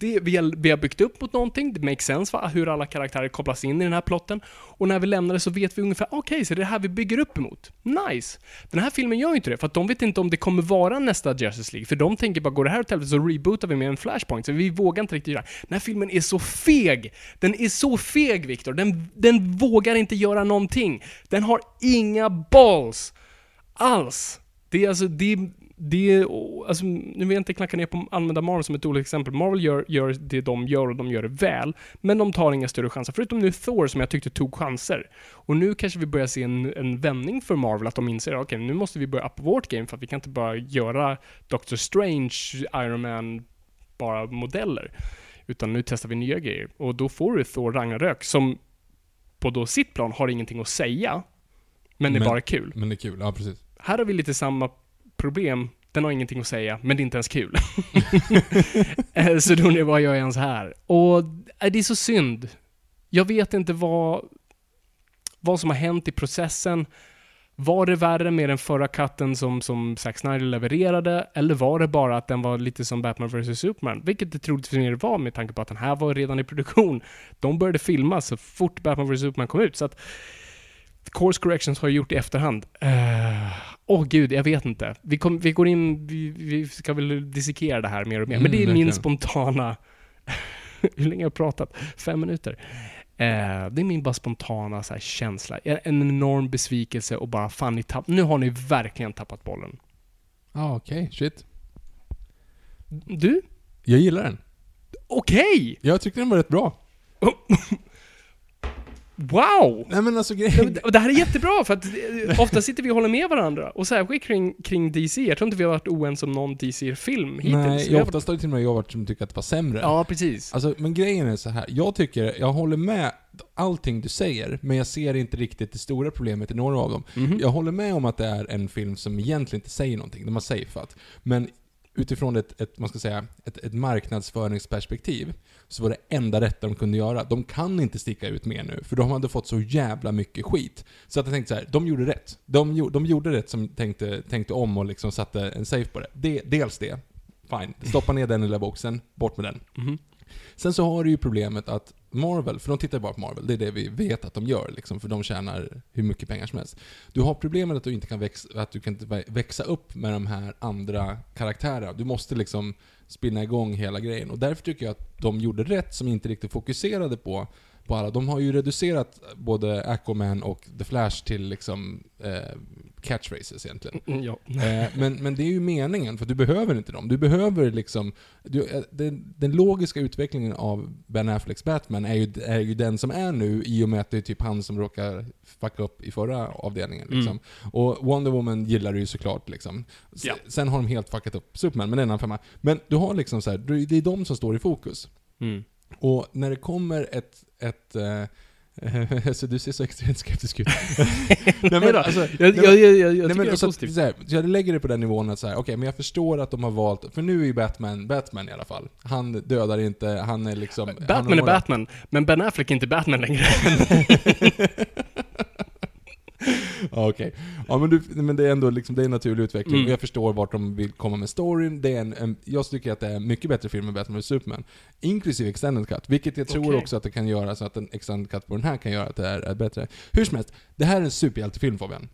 Det, 0.00 0.20
vi, 0.20 0.36
har, 0.36 0.52
vi 0.56 0.70
har 0.70 0.76
byggt 0.76 1.00
upp 1.00 1.20
mot 1.20 1.32
någonting, 1.32 1.72
det 1.72 1.82
makes 1.82 2.04
sense 2.04 2.36
va? 2.36 2.50
hur 2.54 2.68
alla 2.68 2.86
karaktärer 2.86 3.28
kopplas 3.28 3.64
in 3.64 3.80
i 3.80 3.84
den 3.84 3.92
här 3.92 4.00
plotten. 4.00 4.40
Och 4.50 4.88
när 4.88 4.98
vi 4.98 5.06
lämnar 5.06 5.34
det 5.34 5.40
så 5.40 5.50
vet 5.50 5.78
vi 5.78 5.82
ungefär, 5.82 6.06
okej, 6.10 6.44
så 6.44 6.54
det 6.54 6.58
är 6.58 6.64
det 6.64 6.70
här 6.70 6.78
vi 6.78 6.88
bygger 6.88 7.18
upp 7.18 7.38
emot. 7.38 7.72
Nice! 7.82 8.38
Den 8.70 8.80
här 8.80 8.90
filmen 8.90 9.18
gör 9.18 9.30
ju 9.30 9.36
inte 9.36 9.50
det, 9.50 9.56
för 9.56 9.66
att 9.66 9.74
de 9.74 9.86
vet 9.86 10.02
inte 10.02 10.20
om 10.20 10.30
det 10.30 10.36
kommer 10.36 10.62
vara 10.62 10.98
nästa 10.98 11.36
Justice 11.36 11.72
League. 11.72 11.86
För 11.86 11.96
de 11.96 12.16
tänker 12.16 12.40
bara, 12.40 12.50
går 12.50 12.64
det 12.64 12.70
här 12.70 12.80
åt 12.80 12.90
helvete 12.90 13.10
så 13.10 13.18
rebootar 13.18 13.68
vi 13.68 13.76
med 13.76 13.88
en 13.88 13.96
Flashpoint. 13.96 14.46
Så 14.46 14.52
vi 14.52 14.70
vågar 14.70 15.02
inte 15.02 15.14
riktigt 15.14 15.34
göra 15.34 15.42
det. 15.42 15.48
Den 15.68 15.74
här 15.74 15.80
filmen 15.80 16.10
är 16.10 16.20
så 16.20 16.38
feg! 16.38 17.12
Den 17.38 17.54
är 17.54 17.68
så 17.68 17.98
feg, 17.98 18.46
Viktor. 18.46 18.72
Den, 18.72 19.08
den 19.14 19.52
vågar 19.52 19.94
inte 19.94 20.16
göra 20.16 20.44
någonting. 20.44 21.02
Den 21.28 21.42
har 21.42 21.60
inga 21.80 22.30
balls! 22.30 23.12
Alls! 23.78 24.40
Det 24.68 24.84
är 24.84 24.88
alltså, 24.88 25.08
det, 25.08 25.36
det 25.76 26.24
alltså, 26.68 26.84
nu 26.84 27.18
vill 27.24 27.30
jag 27.30 27.40
inte 27.40 27.54
knacka 27.54 27.76
ner 27.76 27.86
på 27.86 28.08
använda 28.10 28.40
Marvel 28.40 28.64
som 28.64 28.74
ett 28.74 28.82
dåligt 28.82 29.00
exempel. 29.00 29.34
Marvel 29.34 29.64
gör, 29.64 29.84
gör 29.88 30.12
det 30.20 30.40
de 30.40 30.68
gör 30.68 30.88
och 30.88 30.96
de 30.96 31.10
gör 31.10 31.22
det 31.22 31.28
väl, 31.28 31.76
men 32.00 32.18
de 32.18 32.32
tar 32.32 32.52
inga 32.52 32.68
större 32.68 32.90
chanser. 32.90 33.12
Förutom 33.12 33.38
nu 33.38 33.52
Thor 33.52 33.86
som 33.86 34.00
jag 34.00 34.10
tyckte 34.10 34.30
tog 34.30 34.54
chanser. 34.54 35.10
Och 35.32 35.56
nu 35.56 35.74
kanske 35.74 35.98
vi 35.98 36.06
börjar 36.06 36.26
se 36.26 36.42
en, 36.42 36.74
en 36.76 37.00
vändning 37.00 37.40
för 37.40 37.56
Marvel, 37.56 37.86
att 37.86 37.94
de 37.94 38.08
inser 38.08 38.36
okej, 38.36 38.58
nu 38.58 38.74
måste 38.74 38.98
vi 38.98 39.06
börja 39.06 39.26
upp 39.26 39.40
vårt 39.40 39.68
game 39.68 39.86
för 39.86 39.96
att 39.96 40.02
vi 40.02 40.06
kan 40.06 40.16
inte 40.16 40.28
bara 40.28 40.56
göra 40.56 41.16
Doctor 41.48 41.76
Strange, 41.76 42.34
Iron 42.74 43.00
Man, 43.00 43.44
bara 43.98 44.26
modeller. 44.26 44.92
Utan 45.46 45.72
nu 45.72 45.82
testar 45.82 46.08
vi 46.08 46.14
nya 46.14 46.38
grejer. 46.38 46.68
Och 46.76 46.94
då 46.94 47.08
får 47.08 47.36
du 47.36 47.44
Thor 47.44 47.72
Ragnarök 47.72 48.24
som 48.24 48.58
på 49.38 49.50
då 49.50 49.66
sitt 49.66 49.94
plan 49.94 50.12
har 50.12 50.28
ingenting 50.28 50.60
att 50.60 50.68
säga, 50.68 51.22
men 51.96 52.12
det 52.12 52.18
är 52.18 52.24
bara 52.24 52.40
kul. 52.40 52.72
Men 52.74 52.88
det 52.88 52.94
är 52.94 52.96
kul, 52.96 53.18
ja 53.20 53.32
precis. 53.32 53.67
Här 53.78 53.98
har 53.98 54.04
vi 54.04 54.12
lite 54.12 54.34
samma 54.34 54.70
problem. 55.16 55.68
Den 55.92 56.04
har 56.04 56.10
ingenting 56.10 56.40
att 56.40 56.46
säga, 56.46 56.78
men 56.82 56.96
det 56.96 57.00
är 57.00 57.04
inte 57.04 57.16
ens 57.16 57.28
kul. 57.28 57.54
Eh, 59.14 59.38
så 59.38 59.54
då 59.54 59.62
undrar 59.62 59.78
jag, 59.78 59.86
vad 59.86 60.00
gör 60.00 60.14
jag 60.14 60.18
ens 60.18 60.36
här? 60.36 60.74
Och 60.86 61.18
eh, 61.58 61.72
det 61.72 61.78
är 61.78 61.82
så 61.82 61.96
synd. 61.96 62.48
Jag 63.10 63.24
vet 63.24 63.54
inte 63.54 63.72
vad, 63.72 64.24
vad 65.40 65.60
som 65.60 65.70
har 65.70 65.76
hänt 65.76 66.08
i 66.08 66.12
processen. 66.12 66.86
Var 67.54 67.86
det 67.86 67.96
värre 67.96 68.30
med 68.30 68.48
den 68.48 68.58
förra 68.58 68.88
katten 68.88 69.36
som, 69.36 69.60
som 69.60 69.96
Zack 69.96 70.18
Snyder 70.18 70.46
levererade? 70.46 71.26
Eller 71.34 71.54
var 71.54 71.78
det 71.78 71.88
bara 71.88 72.16
att 72.16 72.28
den 72.28 72.42
var 72.42 72.58
lite 72.58 72.84
som 72.84 73.02
Batman 73.02 73.28
vs 73.28 73.58
Superman? 73.58 74.02
Vilket 74.04 74.32
det 74.32 74.38
troligtvis 74.38 74.78
mer 74.78 74.92
var 74.92 75.18
med 75.18 75.34
tanke 75.34 75.54
på 75.54 75.62
att 75.62 75.68
den 75.68 75.76
här 75.76 75.96
var 75.96 76.14
redan 76.14 76.38
i 76.38 76.44
produktion. 76.44 77.00
De 77.40 77.58
började 77.58 77.78
filma 77.78 78.20
så 78.20 78.36
fort 78.36 78.80
Batman 78.80 79.14
vs 79.14 79.20
Superman 79.20 79.48
kom 79.48 79.60
ut. 79.60 79.76
Så 79.76 79.84
att 79.84 80.00
Course 81.12 81.40
corrections 81.40 81.80
har 81.80 81.88
gjort 81.88 82.12
i 82.12 82.14
efterhand. 82.14 82.66
Eh, 82.80 83.52
Åh 83.88 84.04
gud, 84.04 84.32
jag 84.32 84.44
vet 84.44 84.64
inte. 84.64 84.94
Vi, 85.02 85.18
kom, 85.18 85.38
vi 85.38 85.52
går 85.52 85.68
in, 85.68 86.06
vi, 86.06 86.30
vi 86.30 86.66
ska 86.68 86.94
väl 86.94 87.30
dissekera 87.30 87.80
det 87.80 87.88
här 87.88 88.04
mer 88.04 88.20
och 88.20 88.28
mer. 88.28 88.36
Men 88.38 88.46
Mm, 88.46 88.52
det 88.52 88.62
är 88.62 88.66
min 88.66 88.86
verkligen. 88.86 88.92
spontana... 88.92 89.76
Hur 90.96 91.04
länge 91.04 91.22
har 91.22 91.26
jag 91.26 91.34
pratat? 91.34 91.76
Fem 91.96 92.20
minuter. 92.20 92.52
Eh, 93.16 93.66
det 93.70 93.82
är 93.82 93.84
min 93.84 94.02
bara 94.02 94.14
spontana 94.14 94.82
så 94.82 94.94
här, 94.94 95.00
känsla. 95.00 95.58
En 95.64 95.78
en 95.84 96.02
enorm 96.08 96.50
besvikelse 96.50 97.16
och 97.16 97.28
bara 97.28 97.48
fan, 97.48 97.74
ni 97.74 97.82
tapp, 97.82 98.08
nu 98.08 98.22
har 98.22 98.38
ni 98.38 98.50
verkligen 98.68 99.12
tappat 99.12 99.44
bollen. 99.44 99.78
Ja, 100.52 100.76
okej, 100.76 101.08
shit. 101.12 101.44
Du? 103.06 103.42
Jag 103.84 104.00
gillar 104.00 104.22
den. 104.22 104.38
Okej! 105.06 105.78
Jag 105.80 106.00
tyckte 106.00 106.20
den 106.20 106.28
var 106.28 106.36
rätt 106.36 106.48
bra. 106.48 106.78
Wow! 109.20 109.86
Nej 109.90 110.02
men 110.02 110.16
alltså 110.18 110.34
grejen... 110.34 110.78
det- 110.92 110.98
här 110.98 111.08
är 111.08 111.14
jättebra, 111.18 111.64
för 111.64 111.74
att 111.74 111.84
eh, 111.84 112.40
ofta 112.40 112.62
sitter 112.62 112.82
vi 112.82 112.90
och 112.90 112.94
håller 112.94 113.08
med 113.08 113.28
varandra. 113.28 113.70
Och 113.70 113.86
särskilt 113.86 114.22
kring, 114.22 114.54
kring 114.64 114.92
DC. 114.92 115.22
Jag 115.22 115.38
tror 115.38 115.46
inte 115.46 115.56
vi 115.56 115.64
har 115.64 115.70
varit 115.70 115.88
oense 115.88 116.26
om 116.26 116.32
någon 116.32 116.56
DC-film 116.56 117.38
hittills. 117.38 117.54
Nej, 117.54 117.92
jag, 117.92 118.02
oftast 118.02 118.26
har 118.28 118.34
det 118.34 118.40
till 118.40 118.48
och 118.48 118.54
med 118.54 118.62
jag 118.62 118.74
varit 118.74 118.92
som 118.92 119.06
tycker 119.06 119.24
att 119.24 119.30
det 119.30 119.36
var 119.36 119.42
sämre. 119.42 119.80
Ja, 119.82 120.04
precis. 120.04 120.52
Alltså, 120.54 120.74
men 120.78 120.94
grejen 120.94 121.26
är 121.28 121.36
så 121.36 121.50
här. 121.50 121.64
jag 121.68 121.94
tycker, 121.94 122.34
jag 122.40 122.52
håller 122.52 122.76
med 122.76 123.12
allting 123.54 124.00
du 124.00 124.08
säger, 124.08 124.58
men 124.62 124.76
jag 124.76 124.86
ser 124.86 125.14
inte 125.14 125.36
riktigt 125.36 125.72
det 125.72 125.78
stora 125.78 126.10
problemet 126.10 126.50
i 126.50 126.54
några 126.54 126.78
av 126.78 126.90
dem. 126.90 127.04
Mhm. 127.14 127.38
Jag 127.40 127.48
håller 127.48 127.72
med 127.72 127.94
om 127.94 128.04
att 128.04 128.16
det 128.16 128.26
är 128.26 128.50
en 128.50 128.68
film 128.68 128.96
som 128.96 129.18
egentligen 129.20 129.60
inte 129.60 129.70
säger 129.70 129.96
någonting, 129.96 130.24
de 130.24 130.34
har 130.36 130.40
safeat. 130.40 130.96
Men 131.22 131.48
utifrån 131.98 132.36
ett, 132.36 132.60
ett, 132.60 132.78
man 132.78 132.88
ska 132.88 132.98
säga, 132.98 133.26
ett, 133.44 133.58
ett 133.58 133.74
marknadsföringsperspektiv, 133.74 135.34
så 135.68 135.82
var 135.82 135.90
det 135.90 135.96
enda 136.08 136.40
rätta 136.40 136.66
de 136.66 136.76
kunde 136.76 136.98
göra. 136.98 137.24
De 137.24 137.44
kan 137.44 137.80
inte 137.80 137.98
sticka 137.98 138.28
ut 138.28 138.44
mer 138.44 138.62
nu, 138.62 138.80
för 138.82 138.96
de 138.96 139.10
hade 139.10 139.28
fått 139.28 139.46
så 139.46 139.60
jävla 139.60 140.12
mycket 140.12 140.44
skit. 140.44 140.84
Så 141.08 141.20
att 141.20 141.26
jag 141.26 141.34
tänkte 141.34 141.48
så 141.48 141.54
här, 141.54 141.68
de 141.70 141.86
gjorde 141.86 142.06
rätt. 142.06 142.38
De, 142.46 142.90
de 142.92 143.06
gjorde 143.06 143.30
rätt 143.30 143.50
som 143.50 143.68
tänkte, 143.68 144.22
tänkte 144.22 144.52
om 144.52 144.78
och 144.78 144.84
liksom 144.84 145.12
satte 145.12 145.48
en 145.48 145.66
safe 145.66 145.90
på 145.90 146.00
det. 146.00 146.08
det. 146.12 146.42
Dels 146.44 146.78
det. 146.78 146.98
Fine. 147.50 147.74
Stoppa 147.82 148.12
ner 148.12 148.26
den 148.26 148.42
lilla 148.42 148.58
boxen, 148.58 149.00
bort 149.14 149.36
med 149.36 149.44
den. 149.44 149.60
Mhm. 149.74 149.98
Sen 150.56 150.72
så 150.72 150.84
har 150.84 151.04
du 151.04 151.10
ju 151.10 151.16
problemet 151.16 151.68
att 151.68 151.94
Marvel, 152.10 152.58
för 152.58 152.68
de 152.68 152.78
tittar 152.78 152.98
bara 152.98 153.12
på 153.12 153.20
Marvel, 153.20 153.46
det 153.46 153.54
är 153.54 153.58
det 153.58 153.70
vi 153.70 153.88
vet 153.88 154.24
att 154.24 154.34
de 154.34 154.46
gör 154.46 154.72
liksom, 154.76 155.00
för 155.00 155.08
de 155.08 155.22
tjänar 155.22 155.82
hur 155.92 156.02
mycket 156.02 156.28
pengar 156.28 156.46
som 156.46 156.58
helst. 156.58 156.76
Du 157.12 157.20
har 157.20 157.34
problemet 157.34 157.76
att 157.76 157.84
du 157.84 157.92
inte 157.92 158.06
kan 158.06 158.20
växa, 158.20 158.48
att 158.54 158.70
du 158.70 158.80
kan 158.80 158.92
inte 158.92 159.24
växa 159.26 159.62
upp 159.62 159.94
med 159.94 160.12
de 160.12 160.26
här 160.26 160.54
andra 160.58 161.18
karaktärerna. 161.34 161.92
Du 161.92 162.04
måste 162.04 162.34
liksom 162.34 162.74
spinna 163.06 163.42
igång 163.42 163.74
hela 163.74 164.00
grejen. 164.00 164.30
Och 164.30 164.38
därför 164.38 164.62
tycker 164.62 164.86
jag 164.86 164.90
att 164.90 165.18
de 165.18 165.40
gjorde 165.40 165.62
rätt 165.62 165.94
som 165.94 166.08
inte 166.08 166.28
riktigt 166.28 166.52
fokuserade 166.52 167.16
på, 167.16 167.46
på 167.86 167.94
alla. 167.94 168.10
De 168.10 168.28
har 168.28 168.38
ju 168.38 168.52
reducerat 168.52 169.20
både 169.36 169.84
Aquaman 169.84 170.42
och 170.42 170.68
The 170.78 170.84
Flash 170.84 171.24
till 171.24 171.48
liksom 171.48 172.04
eh, 172.18 172.56
catchphrases 173.08 173.66
egentligen. 173.66 174.00
Mm, 174.06 174.22
Ja. 174.22 174.38
Eh, 174.48 174.88
men, 174.96 175.14
men 175.22 175.34
det 175.34 175.42
är 175.42 175.46
ju 175.50 175.60
meningen, 175.60 176.18
för 176.18 176.26
du 176.26 176.34
behöver 176.34 176.74
inte 176.74 176.92
dem. 176.92 177.08
Du 177.08 177.16
behöver 177.16 177.70
liksom... 177.70 178.12
Du, 178.44 178.64
eh, 178.66 178.82
den, 178.90 179.34
den 179.36 179.52
logiska 179.52 180.00
utvecklingen 180.00 180.52
av 180.52 180.92
Ben 181.06 181.28
Afflecks 181.28 181.64
Batman 181.64 182.04
är 182.04 182.14
ju, 182.14 182.32
är 182.44 182.60
ju 182.60 182.74
den 182.74 182.98
som 182.98 183.10
är 183.10 183.32
nu, 183.32 183.62
i 183.66 183.84
och 183.84 183.88
med 183.88 184.00
att 184.00 184.10
det 184.10 184.16
är 184.16 184.20
typ 184.20 184.42
han 184.42 184.62
som 184.62 184.78
råkar 184.78 185.26
fucka 185.44 185.82
upp 185.82 186.02
i 186.02 186.10
förra 186.10 186.48
avdelningen. 186.48 187.08
Liksom. 187.10 187.38
Och 187.72 187.98
Wonder 188.06 188.30
Woman 188.30 188.64
gillar 188.64 188.92
du 188.92 188.98
ju 189.00 189.06
såklart. 189.06 189.48
Liksom. 189.48 189.84
S- 190.14 190.24
Ja. 190.24 190.34
Sen 190.48 190.68
har 190.68 190.78
de 190.78 190.86
helt 190.86 191.10
fuckat 191.10 191.34
upp 191.34 191.58
Superman, 191.58 191.90
men 191.90 191.96
det 191.96 192.00
är 192.00 192.02
en 192.02 192.10
annan 192.10 192.18
femma. 192.18 192.38
Men 192.60 192.80
du 192.88 192.96
har 192.96 193.14
liksom 193.14 193.42
så 193.42 193.50
här, 193.50 193.58
det 193.58 193.96
är 193.96 194.02
de 194.02 194.24
som 194.24 194.36
står 194.36 194.56
i 194.56 194.58
fokus. 194.58 195.08
Mm. 195.40 195.64
Och 195.98 196.26
när 196.32 196.50
det 196.50 196.56
kommer 196.56 197.08
ett... 197.12 197.44
ett 197.58 197.96
eh, 198.82 199.26
alltså 199.26 199.46
du 199.46 199.58
ser 199.58 199.72
så 199.72 199.82
extremt 199.84 200.18
skeptisk 200.18 200.60
ut. 200.60 200.68
nej 201.60 201.80
men 201.80 201.96
alltså... 201.96 202.20
Jag, 202.20 202.30
jag, 202.40 202.56
men- 202.56 202.64
jag, 202.64 202.74
jag, 202.74 202.96
jag 202.96 203.06
Nej, 203.08 203.22
tycker 203.22 203.34
men, 203.34 203.46
det 203.46 203.52
är 203.52 203.56
så, 203.56 203.66
att- 203.66 203.68
positivt. 203.68 203.94
så, 203.94 204.00
här, 204.00 204.12
så 204.26 204.34
jag 204.36 204.48
lägger 204.48 204.72
det 204.72 204.80
på 204.80 204.88
den 204.88 205.00
nivån 205.00 205.30
att 205.30 205.38
så 205.38 205.48
här, 205.48 205.56
okej, 205.56 205.76
men 205.76 205.86
jag 205.86 205.96
förstår 205.96 206.40
att 206.40 206.50
de 206.50 206.64
har 206.64 206.70
valt, 206.70 207.04
för 207.14 207.22
nu 207.22 207.40
är 207.40 207.44
ju 207.46 207.52
Batman 207.52 208.06
Batman 208.06 208.48
i 208.48 208.52
alla 208.52 208.64
fall. 208.64 208.88
Han 209.02 209.32
dödar 209.32 209.78
inte, 209.78 210.06
han 210.08 210.46
är 210.46 210.56
liksom... 210.56 210.90
Batman 211.08 211.38
är 211.38 211.42
Batman, 211.42 211.86
men 212.10 212.26
Ben 212.26 212.42
Affleck 212.42 212.70
är 212.70 212.74
inte 212.74 212.86
Batman 212.86 213.20
längre. 213.20 213.46
Ja, 216.92 217.08
okej. 217.08 217.32
Ja, 217.68 217.78
men, 217.78 217.90
du, 217.90 218.02
men 218.22 218.36
det 218.36 218.46
är 218.46 218.52
ändå 218.52 218.70
liksom, 218.70 218.94
det 218.94 219.02
är 219.02 219.04
en 219.04 219.10
naturlig 219.10 219.44
utveckling. 219.44 219.74
Mm. 219.74 219.86
Och 219.86 219.92
jag 219.92 220.00
förstår 220.00 220.32
vart 220.32 220.52
de 220.52 220.76
vill 220.76 220.92
komma 220.92 221.16
med 221.16 221.28
storyn. 221.28 221.80
Det 221.80 221.96
är 221.96 222.00
en, 222.00 222.12
en, 222.12 222.36
jag 222.44 222.70
tycker 222.70 222.92
att 222.92 223.00
det 223.00 223.06
är 223.06 223.16
en 223.16 223.26
mycket 223.26 223.48
bättre 223.48 223.68
film 223.68 223.88
än 223.88 223.94
Batman 223.94 224.18
vs 224.18 224.26
Superman. 224.26 224.64
Inklusive 225.00 225.50
Extended 225.50 225.88
Cut. 225.88 226.04
Vilket 226.06 226.36
jag 226.36 226.48
tror 226.48 226.66
Okej. 226.66 226.78
också 226.78 226.96
att 226.96 227.02
det 227.02 227.10
kan 227.10 227.28
göra, 227.28 227.56
så 227.56 227.64
att 227.64 227.76
en 227.76 227.88
Extended 227.92 228.30
Cut 228.30 228.46
på 228.46 228.56
den 228.56 228.64
här 228.64 228.76
kan 228.76 228.92
göra 228.92 229.08
att 229.08 229.16
det 229.16 229.28
är, 229.28 229.40
är 229.40 229.54
bättre. 229.54 229.86
Hur 230.12 230.24
som 230.24 230.36
helst, 230.36 230.52
det 230.76 230.84
här 230.84 231.00
är 231.00 231.04
en 231.04 231.10
superhjältefilm 231.10 231.78
Fabian. 231.78 232.08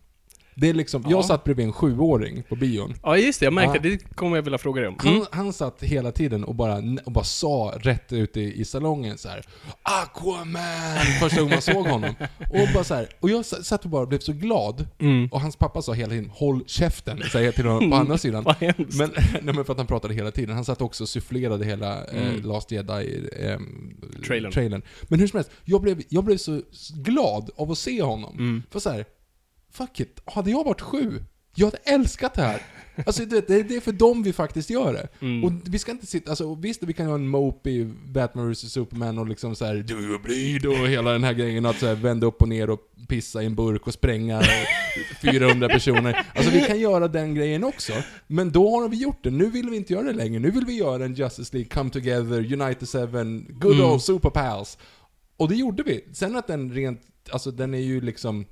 Det 0.57 0.69
är 0.69 0.73
liksom, 0.73 1.01
Ja. 1.05 1.09
jag 1.11 1.25
satt 1.25 1.43
bredvid 1.43 1.65
en 1.65 1.73
sjuåring 1.73 2.43
på 2.49 2.55
bion. 2.55 2.93
ja, 3.03 3.17
just 3.17 3.39
det. 3.39 3.45
Jag 3.45 3.53
märkte 3.53 3.79
det. 3.79 3.89
Det 3.89 4.15
kommer 4.15 4.35
jag 4.35 4.43
vilja 4.43 4.57
fråga 4.57 4.81
dig 4.81 4.87
om. 4.89 4.97
Mm. 5.05 5.13
Han, 5.17 5.27
han 5.45 5.53
satt 5.53 5.83
hela 5.83 6.11
tiden 6.11 6.43
och 6.43 6.55
bara, 6.55 6.81
och 7.05 7.11
bara 7.11 7.23
sa 7.23 7.73
rätt 7.79 8.13
ut 8.13 8.37
i, 8.37 8.61
i 8.61 8.65
salongen 8.65 9.17
så 9.17 9.29
här 9.29 9.45
Aquaman! 9.83 11.05
Första 11.19 11.39
gången 11.41 11.53
man 11.55 11.61
såg 11.61 11.87
honom. 11.87 12.15
Och 12.39 12.67
bara 12.73 12.83
så 12.83 12.93
här, 12.95 13.09
och 13.19 13.29
jag 13.29 13.45
satt 13.45 13.83
och 13.83 13.89
bara 13.89 14.05
blev 14.05 14.19
så 14.19 14.33
glad. 14.33 14.87
Mm. 14.99 15.27
Och 15.31 15.41
hans 15.41 15.55
pappa 15.55 15.81
sa 15.81 15.93
hela 15.93 16.09
tiden 16.09 16.29
'Håll 16.33 16.63
käften' 16.67 17.29
säger 17.31 17.51
till 17.51 17.65
honom 17.65 17.89
på 17.91 17.95
andra 17.97 18.17
sidan. 18.17 18.43
Vad. 18.43 18.55
Men, 18.77 18.77
nej, 19.41 19.53
men 19.53 19.65
för 19.65 19.71
att 19.71 19.77
han 19.77 19.87
pratade 19.87 20.13
hela 20.13 20.31
tiden. 20.31 20.55
Han 20.55 20.65
satt 20.65 20.81
också 20.81 21.03
och 21.03 21.09
sufflerade 21.09 21.65
hela 21.65 22.05
eh, 22.05 22.25
Mm. 22.25 22.41
Last 22.43 22.71
Jedi 22.71 23.29
ehm, 23.39 23.95
Trailern. 24.27 24.51
trailern. 24.51 24.81
Men 25.03 25.19
hur 25.19 25.27
som 25.27 25.37
helst, 25.37 25.51
jag 25.65 25.81
blev, 25.81 26.01
jag 26.09 26.23
blev 26.23 26.37
så 26.37 26.61
glad 26.95 27.49
av 27.57 27.71
att 27.71 27.77
se 27.77 28.01
honom. 28.01 28.33
Mm. 28.39 28.63
För 28.71 28.79
så 28.79 28.89
här, 28.89 29.05
fuck 29.75 29.99
it, 29.99 30.21
hade 30.25 30.51
jag 30.51 30.63
varit 30.63 30.81
sju, 30.81 31.23
jag 31.55 31.67
hade 31.67 31.77
älskat 31.77 32.33
det 32.33 32.41
här. 32.41 32.61
Alltså 33.05 33.25
det, 33.25 33.47
det, 33.47 33.63
det 33.63 33.75
är 33.75 33.81
för 33.81 33.91
dem 33.91 34.23
vi 34.23 34.33
faktiskt 34.33 34.69
gör 34.69 34.93
det. 34.93 35.07
Mm. 35.21 35.43
Och 35.43 35.51
vi 35.65 35.79
ska 35.79 35.91
inte 35.91 36.05
sitta, 36.05 36.29
alltså 36.29 36.55
visst 36.55 36.83
vi 36.83 36.93
kan 36.93 37.05
ha 37.07 37.15
en 37.15 37.27
mopey 37.27 37.85
Batman 38.07 38.51
vs 38.51 38.71
Superman 38.71 39.17
och 39.17 39.27
liksom 39.27 39.55
så 39.55 39.65
här 39.65 39.75
Do 39.75 39.93
you 39.93 40.19
bleed? 40.19 40.65
och 40.65 40.87
hela 40.87 41.11
den 41.11 41.23
här 41.23 41.33
grejen 41.33 41.65
att 41.65 41.79
så 41.79 41.85
här, 41.87 41.95
vända 41.95 42.27
upp 42.27 42.41
och 42.41 42.49
ner 42.49 42.69
och 42.69 42.79
pissa 43.07 43.43
i 43.43 43.45
en 43.45 43.55
burk 43.55 43.87
och 43.87 43.93
spränga 43.93 44.41
400 45.21 45.69
personer. 45.69 46.25
Alltså 46.35 46.51
vi 46.51 46.61
kan 46.61 46.79
göra 46.79 47.07
den 47.07 47.35
grejen 47.35 47.63
också. 47.63 47.93
Men 48.27 48.51
då 48.51 48.81
har 48.81 48.89
vi 48.89 48.97
gjort 48.97 49.23
det, 49.23 49.31
nu 49.31 49.45
vill 49.49 49.69
vi 49.69 49.77
inte 49.77 49.93
göra 49.93 50.03
det 50.03 50.13
längre. 50.13 50.39
Nu 50.39 50.51
vill 50.51 50.65
vi 50.65 50.77
göra 50.77 51.05
en 51.05 51.13
Justice 51.13 51.53
League, 51.53 51.69
Come 51.69 51.89
Together, 51.89 52.53
Unite 52.53 52.85
Seven, 52.85 53.47
Good 53.49 53.75
Mm. 53.75 53.85
Old 53.91 54.01
Super 54.01 54.29
Pals. 54.29 54.77
Och 55.37 55.49
det 55.49 55.55
gjorde 55.55 55.83
vi. 55.83 56.05
Sen 56.13 56.35
att 56.35 56.47
den 56.47 56.73
rent, 56.73 57.01
alltså 57.31 57.51
den 57.51 57.73
är 57.73 57.79
ju 57.79 58.01
liksom, 58.01 58.45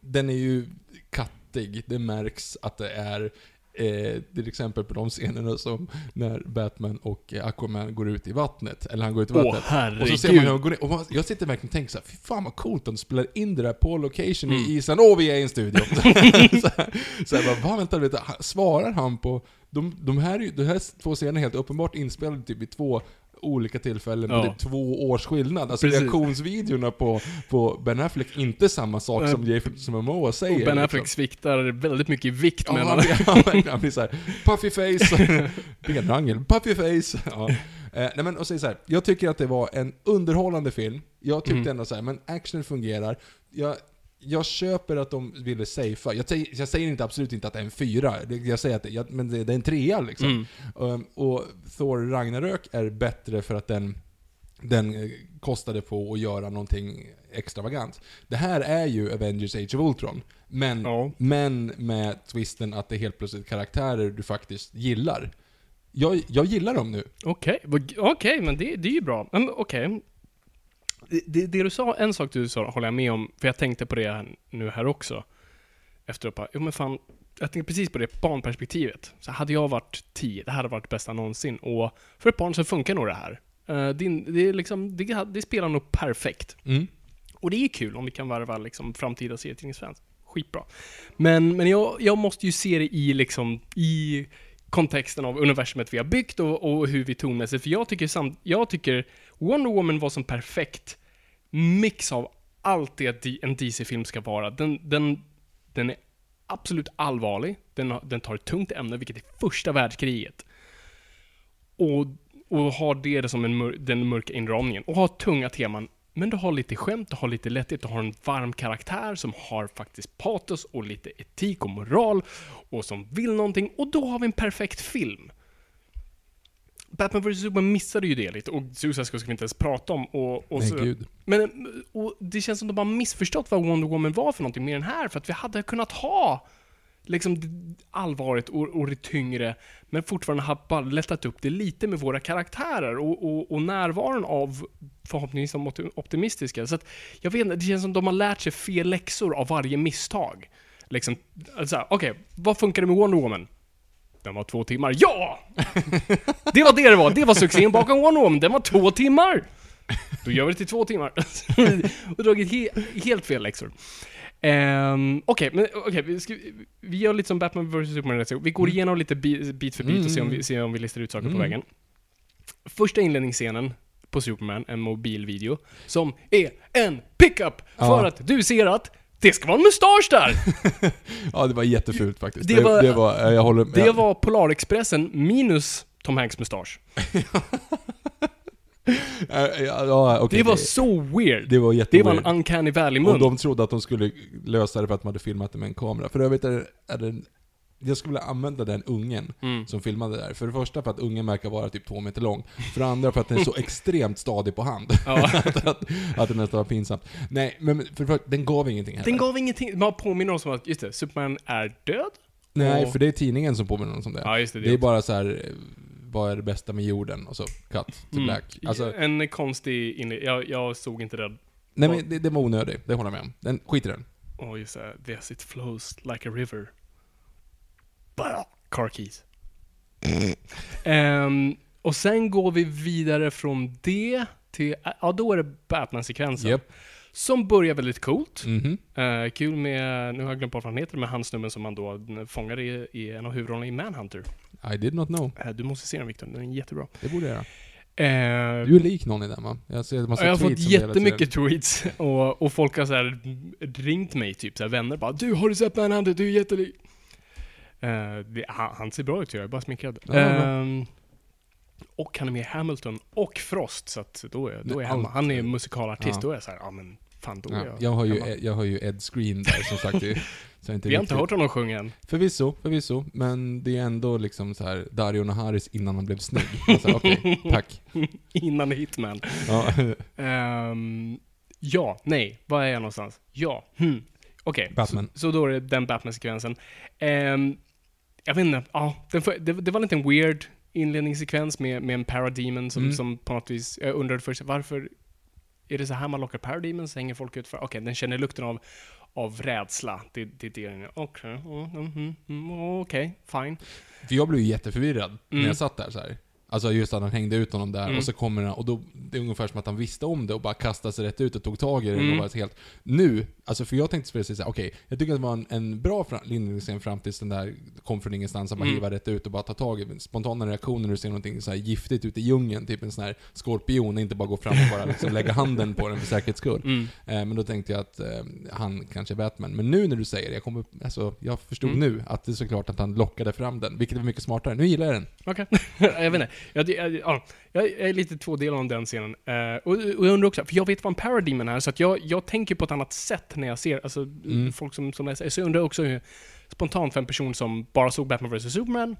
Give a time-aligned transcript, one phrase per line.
[0.00, 0.66] den är ju
[1.10, 1.82] kattig.
[1.86, 3.30] Det märks att det är
[3.76, 8.32] Eh, till exempel på de scenerna som när Batman och eh, Aquaman går ut i
[8.32, 10.02] vattnet, eller han går ut i Åh, vattnet.
[10.02, 10.48] och så ser man hur herregud.
[10.52, 12.56] han går ner, och man, jag sitter verkligen och tänker så här, fy fan vad
[12.56, 14.62] coolt de spelar in det där på location Mm.
[14.64, 15.80] i Island, åh vi är i en studio!
[17.26, 21.14] så här, bara, vad vänta Han- svarar han på, de, de, här, de här två
[21.14, 23.02] scenerna är helt uppenbart inspelade typ i två
[23.42, 24.42] olika tillfällen Ja.
[24.42, 25.70] på typ två års skillnad.
[25.70, 26.00] Alltså Precis.
[26.00, 29.30] reaktionsvideorna på, på Ben Affleck, inte samma sak Nej.
[29.30, 30.54] som Jason Momoa säger.
[30.54, 30.84] Och Ben liksom.
[30.84, 32.88] Affleck sviktar väldigt mycket i vikt Ja, mellan...
[32.98, 34.10] han blir, han blir, han blir såhär,
[34.44, 35.50] puffy face,
[35.86, 37.18] benrangel, puffy face.
[37.30, 37.50] Ja.
[37.92, 41.00] Eh, nej men, och så, så här, jag tycker att det var en underhållande film.
[41.20, 41.68] Jag tyckte Mm.
[41.70, 43.16] ändå så här, men action fungerar.
[43.50, 43.76] Jag,
[44.26, 46.12] jag köper att de ville safea.
[46.14, 48.14] Jag, säger- jag säger inte absolut inte att det är en fyra,
[48.44, 50.28] jag säger att det, jag, men det, det är en trea liksom.
[50.28, 50.46] Mm.
[50.74, 51.42] Um, och
[51.76, 53.98] Thor Ragnarök är bättre för att den,
[54.60, 55.10] den eh,
[55.40, 58.00] kostade på att göra någonting extravagant.
[58.28, 61.10] Det här är ju Avengers Age of Ultron, men, Ja.
[61.16, 65.30] men med twisten att det är helt plötsligt karaktärer du faktiskt gillar.
[65.92, 67.04] Jag, jag gillar dem nu.
[67.24, 69.28] Okej, vad- okej, men det, det är ju bra.
[69.56, 69.88] Okej.
[69.88, 70.00] Det,
[71.08, 73.86] det, det du sa, en sak du sa håller jag med om, för jag tänkte
[73.86, 75.24] på det här, nu här också.
[76.06, 76.98] Efter att bara, jo men fan,
[77.38, 79.14] jag tänkte precis på det barnperspektivet.
[79.20, 81.56] Så hade jag varit 10, det här hade varit det bästa någonsin.
[81.56, 83.40] Och för ett barn så funkar nog det här.
[83.66, 86.56] Eh, det, det, liksom, det, det spelar nog perfekt.
[86.64, 86.86] Mm.
[87.34, 90.02] Och det är kul om vi kan varva liksom framtida serietidningsfans.
[90.24, 90.62] Skitbra.
[91.16, 94.26] Men, men jag, jag måste ju se det i liksom, i
[94.70, 98.40] kontexten av universumet vi har byggt och, och hur vi tonmässigt, för jag tycker, samt,
[98.42, 99.06] jag tycker
[99.38, 100.98] Wonder Woman var som perfekt
[101.50, 102.32] mix av
[102.62, 104.50] allt det en DC-film ska vara.
[104.50, 105.24] Den, den,
[105.72, 105.96] den är
[106.46, 110.46] absolut allvarlig, den, den tar ett tungt ämne, vilket är första världskriget.
[111.76, 112.06] Och
[112.48, 114.82] och har det som en mör- den mörka inramningen.
[114.86, 115.88] Och har tunga teman.
[116.12, 119.32] Men du har lite skämt, du har lite lätthet, du har en varm karaktär som
[119.36, 122.22] har faktiskt patos och lite etik och moral
[122.70, 123.70] och som vill någonting.
[123.78, 125.32] Och då har vi en perfekt film.
[126.96, 129.92] Batman vs Superman missade ju det lite och Suicide Squad ska vi inte ens prata
[129.92, 130.04] om.
[130.06, 131.06] Och, och Nej, så, gud.
[131.24, 131.50] Men
[131.92, 134.82] och det känns som de har missförstått vad Wonder Woman var för någonting mer än
[134.82, 136.46] här, för att vi hade kunnat ha
[137.06, 137.40] liksom
[137.90, 139.54] allvaret och, och det tyngre,
[139.90, 144.24] men fortfarande ha bara lättat upp det lite med våra karaktärer och, och, och närvaron
[144.24, 144.66] av
[145.08, 146.66] förhoppningsvis de opti- optimistiska.
[146.66, 146.86] Så att,
[147.20, 150.50] jag vet inte, det känns som de har lärt sig fel läxor av varje misstag.
[150.88, 151.16] Liksom,
[151.56, 153.48] alltså, okej, vad funkar det med Wonder Woman?
[154.24, 154.94] Den var två timmar.
[154.98, 155.40] Ja!
[156.54, 157.10] Det var det det var.
[157.10, 158.40] Det var succén bakom Wonder Woman.
[158.40, 159.42] Den var två timmar!
[160.24, 161.12] Då gör vi det till två timmar.
[162.18, 162.68] och dragit he
[163.04, 163.72] helt fel läxor.
[164.42, 166.36] Um, Okej, men okej, vi, ska-
[166.80, 168.24] vi gör lite som Batman vs Superman.
[168.42, 170.78] Vi går igenom lite bi- bit för bit och ser om vi, ser om vi
[170.78, 171.62] listar ut saker på vägen.
[172.64, 173.74] Första inledningsscenen
[174.10, 178.06] på Superman, en mobilvideo, som är en pickup för Ja.
[178.06, 178.90] att du ser att
[179.28, 180.34] det ska vara en mustasch där!
[181.32, 182.48] Ja, det var jättefult faktiskt.
[182.48, 186.80] Det var- det var jag håller Det var Polarexpressen minus Tom Hanks mustasch.
[189.28, 191.48] Ja, okej, Det var så weird.
[191.48, 192.06] det var Det jätteweird.
[192.06, 193.12] var en uncanny valley-mun.
[193.12, 194.10] Och de trodde att de skulle
[194.44, 196.08] lösa det för att de hade filmat det med en kamera.
[196.08, 197.14] För övrigt är det, är det
[197.78, 199.66] jag skulle vilja använda den ungen Mm.
[199.66, 200.34] som filmade där.
[200.34, 202.44] För det första för att ungen verkar vara typ två meter lång.
[202.72, 204.92] För det andra för att den är så extremt stadig på hand.
[205.06, 205.24] Ja.
[205.34, 205.84] att, att,
[206.18, 207.02] att det nästan var pinsamt.
[207.30, 209.04] Nej, men för det första, den gav ingenting heller.
[209.10, 212.10] Den gav ingenting, man påminner oss om att, just det, Superman är död.
[212.52, 214.20] Nej, och- för det är tidningen som påminner oss om det.
[214.24, 214.60] Ja, just det.
[214.60, 215.42] det är bara så här.
[216.10, 217.26] vad är det bästa med jorden?
[217.26, 218.24] Och så cut to Mm.
[218.24, 218.58] black.
[218.66, 221.28] Alltså, En konstig inle- jag, jag såg inte det.
[221.74, 223.32] nej men det, det var onödigt, det håller jag med om.
[223.40, 224.04] Den, skit i den.
[224.38, 225.12] Åh, just det.
[225.12, 226.70] Yes, it flows like a river.
[228.68, 229.22] Car keys.
[230.84, 236.50] Ehm, och sen går vi vidare från det till, ja då är det Batman-sekvensen.
[236.50, 236.72] Japp.
[237.12, 238.44] Som börjar väldigt coolt.
[238.46, 238.78] Mhm.
[238.94, 241.62] Eh, kul med, nu har jag glömt bort vad han heter, med han snubben som
[241.62, 244.22] man då fångar i, i en av huvudrollerna i Manhunter.
[244.74, 245.30] I did not know.
[245.44, 246.86] Eh, du måste se den Victor, den är jättebra.
[247.00, 247.44] Det borde jag göra.
[247.96, 249.56] Eh, Du är lik någon i den va?
[249.66, 253.18] Jag ser massa jag har fått jättemycket tweets och, och folk har så här
[253.82, 256.14] ringt mig, typ så här, vänner bara Du, har du sett Manhunter?
[256.14, 256.74] Du är jättelik.
[257.80, 259.98] Eh, det, han, han ser bra ut, jag är bara smickrad.
[260.04, 260.14] Ja.
[260.14, 260.86] Ehm,
[261.96, 265.08] och han är med i Hamilton och Frost, så att då är, då är hemma.
[265.08, 266.20] Han är musikalartist, Ja.
[266.20, 268.20] då är jag så här, ja men fan då är Ja, jag jag, har ju,
[268.20, 268.36] hemma.
[268.42, 270.00] jag har ju Ed Screen där som sagt.
[270.00, 270.22] det-
[270.60, 271.92] Så inte Vi har inte hört honom sjunga än.
[272.08, 273.04] Förvisso, förvisso.
[273.12, 276.44] Men det är ändå liksom så här Dario Naharis innan han blev snygg.
[276.94, 277.82] Okej, tack.
[278.32, 279.20] Innan Hitman.
[279.48, 279.66] Ja.
[280.16, 281.18] Ehm,
[281.60, 283.20] ja, nej, var är jag någonstans?
[283.32, 284.04] Ja, hmm.
[284.44, 285.08] Okej, Batman.
[285.12, 286.56] Så, så då är det den Batman-sekvensen.
[286.98, 287.56] Ehm,
[288.24, 292.70] jag vet inte, ja, får- det, det var en weird inledningssekvens med, med en Parademon
[292.70, 292.94] som, Mm.
[292.94, 294.88] som på något vis, jag undrade först varför
[295.68, 296.94] är det så här man lockar Parademons?
[296.94, 298.58] Hänger folk ut för, okej, den känner lukten av,
[299.14, 300.00] av rädsla.
[300.12, 300.90] Det, det är det är.
[300.94, 302.50] Okej, mm, mm, mm, mm,
[302.80, 303.56] okej, fine.
[304.08, 305.46] För jag blev ju jätteförvirrad när Mm.
[305.46, 306.16] jag satt där så här.
[306.48, 307.96] Alltså just att han hängde ut honom där Mm.
[307.98, 310.34] och så kommer han, och då, det är ungefär som att han visste om det
[310.34, 312.12] och bara kastade sig rätt ut och tog tag i det Mm.
[312.12, 312.56] och var helt...
[312.82, 315.80] Nu, alltså för jag tänkte precis såhär, okej, jag tycker att det var en, en
[315.80, 318.74] bra inledningsscen fram tills den där kom från ingenstans, att bara Mm.
[318.74, 321.54] hiva rätt ut och bara ta tag i spontana reaktioner när du ser någonting så
[321.54, 324.84] giftigt ute i djungeln, typ en sån här skorpion, inte bara gå fram och bara
[324.84, 326.60] liksom lägga handen på den för säkerhets skull.
[326.64, 326.82] Mm.
[327.06, 328.06] Eh, men då tänkte jag att eh,
[328.52, 329.50] han kanske är Batman.
[329.56, 331.80] Men nu när du säger det, jag, kommer, alltså, jag förstod Mm.
[331.80, 334.54] nu att det är såklart att han lockade fram den, vilket var mycket smartare.
[334.54, 335.06] Nu gillar jag den.
[335.24, 335.46] Okej.
[335.78, 336.28] jag vet inte.
[336.52, 337.24] Jag, jag, ja,
[337.54, 339.14] jag är lite tvådelad om den scenen.
[339.24, 341.80] Eh, och, och jag undrar också, för jag vet vad en parademon är, så att
[341.80, 344.52] jag, jag tänker på ett annat sätt när jag ser, alltså Mm.
[344.52, 345.28] folk som, som läser.
[345.28, 346.00] Så jag undrar också hur,
[346.48, 348.96] spontant för en person som bara såg Batman vs Superman,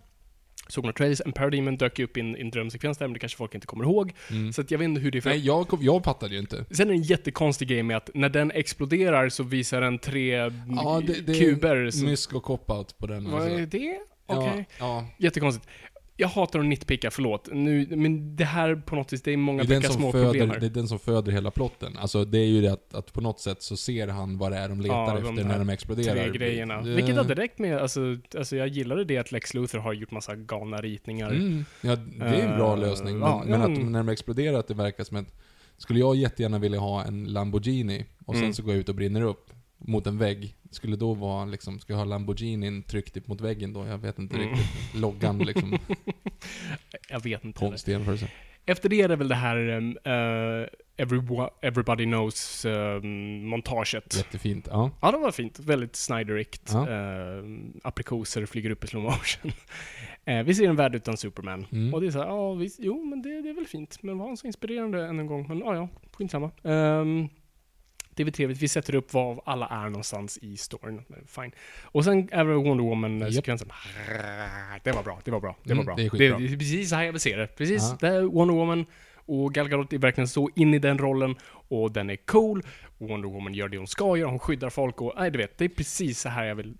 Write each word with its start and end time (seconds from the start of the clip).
såg 0.69 0.85
några 0.85 0.93
trailers, 0.93 1.21
en 1.27 1.33
parademon 1.33 1.77
dök 1.77 1.99
upp 1.99 2.17
i 2.17 2.21
en, 2.21 2.37
en 2.37 2.51
drömsekvens 2.51 2.99
där, 2.99 3.07
men 3.07 3.13
det 3.13 3.19
kanske 3.19 3.39
folk 3.39 3.55
inte 3.55 3.67
kommer 3.67 3.85
ihåg. 3.85 4.13
Så 4.55 4.61
att 4.61 4.71
jag 4.71 4.79
vet 4.79 4.85
inte 4.85 5.01
hur 5.01 5.11
det 5.11 5.19
är 5.19 5.21
för... 5.23 5.31
Nej, 5.31 5.47
jag, 5.47 5.69
kom- 5.69 5.83
jag 5.83 6.05
fattade 6.05 6.35
ju 6.35 6.41
inte. 6.41 6.65
Sen 6.71 6.89
är 6.89 6.93
det 6.93 6.99
en 6.99 7.03
jättekonstig 7.03 7.69
grej 7.69 7.83
med 7.83 7.97
att 7.97 8.11
när 8.15 8.29
den 8.29 8.51
exploderar 8.51 9.29
så 9.29 9.43
visar 9.43 9.81
den 9.81 9.99
tre 9.99 10.31
Ja, 10.69 11.03
det, 11.07 11.27
det 11.27 11.39
kuber. 11.39 11.77
är 11.77 11.91
som- 11.91 12.07
mysk 12.07 12.33
och 12.35 12.45
cop-out 12.45 12.99
på 12.99 13.07
den. 13.07 13.31
Vad 13.31 13.43
är 13.47 13.51
Alltså. 13.51 13.67
det? 13.79 13.99
Okej. 14.27 14.67
Ja, 14.79 14.87
ja. 14.87 15.07
Jättekonstigt. 15.19 15.69
Jag 16.17 16.29
hatar 16.29 16.59
att 16.59 16.65
nitpicka, 16.67 17.11
förlåt. 17.11 17.49
Nu, 17.53 17.87
men 17.97 18.37
det 18.37 18.45
här 18.45 18.75
på 18.77 18.97
något 18.97 19.13
vis, 19.13 19.23
det 19.23 19.33
är 19.33 19.37
många 19.37 19.65
Det, 19.65 19.75
är 19.77 19.81
små 19.81 20.13
problem 20.13 20.33
föder, 20.33 20.47
här. 20.47 20.61
det 20.61 20.67
är 20.67 20.71
den 20.71 20.89
som 20.89 20.99
föder 20.99 21.33
hela 21.33 21.51
plotten. 21.51 21.97
Alltså 21.99 22.25
det 22.25 22.39
är 22.39 22.47
ju 22.47 22.61
det 22.63 22.73
att, 22.73 22.95
att 22.95 23.13
på 23.13 23.21
något 23.21 23.41
sätt 23.41 23.63
så 23.63 23.77
ser 23.77 24.09
han 24.09 24.39
vad 24.39 24.53
det 24.53 24.59
är 24.59 24.69
de 24.69 24.81
letar 24.81 24.95
Ja, 24.95 25.21
de 25.21 25.29
efter 25.31 25.45
när 25.45 25.59
de 25.59 25.69
exploderar. 25.69 26.15
Tre 26.15 26.31
grejerna. 26.39 26.83
Det- 26.83 26.95
Vilket 26.95 27.17
har 27.17 27.25
direkt 27.25 27.59
med, 27.59 27.79
alltså, 27.79 28.01
alltså 28.39 28.57
jag 28.57 28.69
gillade 28.69 29.05
det 29.05 29.17
att 29.19 29.33
Lex 29.33 29.55
Luthor 29.55 29.79
har 29.79 29.93
gjort 29.93 30.11
massa 30.11 30.37
galna 30.37 30.77
ritningar. 30.81 31.31
Mm, 31.31 31.65
ja, 31.81 31.97
det 31.97 32.25
är 32.25 32.49
en 32.49 32.59
bra 32.59 32.73
Eh, 32.73 32.79
lösning. 32.81 33.19
Men, 33.19 33.29
ja, 33.29 33.43
men 33.47 33.63
att 33.63 33.71
när 33.91 33.99
de 33.99 34.09
exploderar, 34.09 34.59
att 34.59 34.69
det 34.69 34.75
verkar 34.75 35.05
som 35.05 35.17
att... 35.17 35.27
Skulle 35.77 35.99
jag 35.99 36.17
jättegärna 36.17 36.59
vilja 36.59 36.79
ha 36.81 37.05
en 37.05 37.25
Lamborghini 37.25 38.05
och 38.27 38.35
sen 38.35 38.43
Mm. 38.43 38.55
så 38.55 38.63
går 38.63 38.73
jag 38.73 38.81
ut 38.81 38.89
och 38.89 38.95
brinner 38.95 39.23
upp 39.23 39.51
mot 39.87 40.07
en 40.07 40.19
vägg. 40.19 40.55
Skulle 40.71 40.97
då 40.97 41.15
vara 41.15 41.45
liksom, 41.45 41.79
jag 41.87 41.97
ha 41.97 42.05
Lamborghinin 42.05 42.83
tryckt 42.83 43.17
upp 43.17 43.29
mot 43.29 43.41
väggen 43.41 43.73
då? 43.73 43.87
Jag 43.87 43.99
vet 43.99 44.19
inte 44.19 44.37
Mm. 44.37 44.49
riktigt. 44.49 44.95
Loggan 44.95 45.39
liksom. 45.39 45.79
Jag 47.09 47.23
vet 47.23 47.45
inte. 47.45 47.59
Konstig 47.59 47.93
jämförelse. 47.93 48.29
Efter 48.67 48.89
det 48.89 49.01
är 49.03 49.09
det 49.09 49.17
väl 49.17 49.29
det 49.29 49.35
här, 49.35 49.57
um, 49.69 49.97
Everyone, 50.97 51.49
Everybody 51.63 52.05
Knows-montaget. 52.05 54.17
Jättefint. 54.17 54.69
Ja. 54.71 54.91
Ja, 55.03 55.11
det 55.13 55.19
var 55.19 55.31
fint. 55.31 55.59
Väldigt 55.59 55.97
Snyderikt. 55.97 56.71
Ja. 56.73 56.91
Eh, 56.91 57.45
aprikoser 57.83 58.47
flyger 58.47 58.71
upp 58.71 58.85
i 58.85 58.87
slow 58.87 59.03
motion. 59.03 59.53
eh, 60.25 60.43
vi 60.43 60.55
ser 60.55 60.69
en 60.69 60.77
värld 60.77 60.95
utan 60.95 61.17
Superman. 61.17 61.67
Mm. 61.73 61.95
Och 61.95 62.01
det 62.01 62.07
är 62.07 62.11
så 62.11 62.19
här, 62.19 62.27
ja 62.27 62.53
visst, 62.55 62.79
jo 62.83 63.05
men 63.05 63.23
det, 63.23 63.43
det 63.43 63.49
är 63.51 63.55
väl 63.55 63.67
fint. 63.67 63.99
Men 64.03 64.19
var 64.19 64.27
han 64.27 64.37
så 64.37 64.47
inspirerande 64.47 65.07
än 65.07 65.21
en 65.21 65.27
gång? 65.27 65.49
Men 65.49 65.59
ja, 65.59 65.75
ja, 65.75 65.89
skitsamma. 66.13 66.51
Um, 66.63 67.29
det 68.17 68.23
är 68.23 68.25
väl 68.25 68.33
trevligt. 68.35 68.59
Vi 68.63 68.69
sätter 68.69 68.95
upp 68.95 69.13
var 69.15 69.43
alla 69.47 69.67
är 69.69 69.85
någonstans 69.89 70.39
i 70.43 70.57
storyn. 70.57 71.03
Fine. 71.27 71.51
Och 71.85 72.05
sen 72.05 72.29
är 72.33 72.45
det 72.45 72.55
Wonder 72.55 72.85
Woman-sekvensen. 72.85 73.69
Det 74.85 74.93
var 74.93 75.03
bra, 75.03 75.21
det 75.25 75.31
var 75.31 75.41
bra, 75.41 75.57
det 75.63 75.75
var 75.75 75.83
Mm, 75.83 75.87
bra. 75.87 75.95
det 75.97 76.05
är 76.05 76.09
skitbra. 76.11 76.39
det 76.39 76.45
är 76.55 76.57
precis 76.59 76.89
så 76.91 76.97
här 76.97 77.03
jag 77.05 77.13
vill 77.13 77.21
se 77.21 77.37
det. 77.37 77.47
Precis, 77.47 77.83
Ja. 77.83 77.97
det 78.01 78.09
är 78.17 78.23
Wonder 78.23 78.55
Woman. 78.55 78.87
Och 79.27 79.55
Gal 79.55 79.69
Gadot 79.69 79.93
är 79.93 79.99
verkligen 79.99 80.29
så 80.29 80.51
in 80.57 80.75
i 80.75 80.79
den 80.79 80.99
rollen. 80.99 81.35
Och 81.69 81.93
den 81.93 82.11
är 82.11 82.17
cool. 82.17 82.63
Wonder 82.99 83.29
Woman 83.29 83.55
gör 83.55 83.69
det 83.69 83.77
hon 83.79 83.87
ska 83.87 84.17
göra. 84.17 84.31
Hon 84.31 84.39
skyddar 84.39 84.71
folk 84.71 85.01
och, 85.01 85.13
nej 85.17 85.31
du 85.31 85.39
vet, 85.39 85.59
det 85.59 85.65
är 85.65 85.69
precis 85.69 86.21
så 86.21 86.29
här 86.29 86.45
jag 86.45 86.55
vill... 86.55 86.75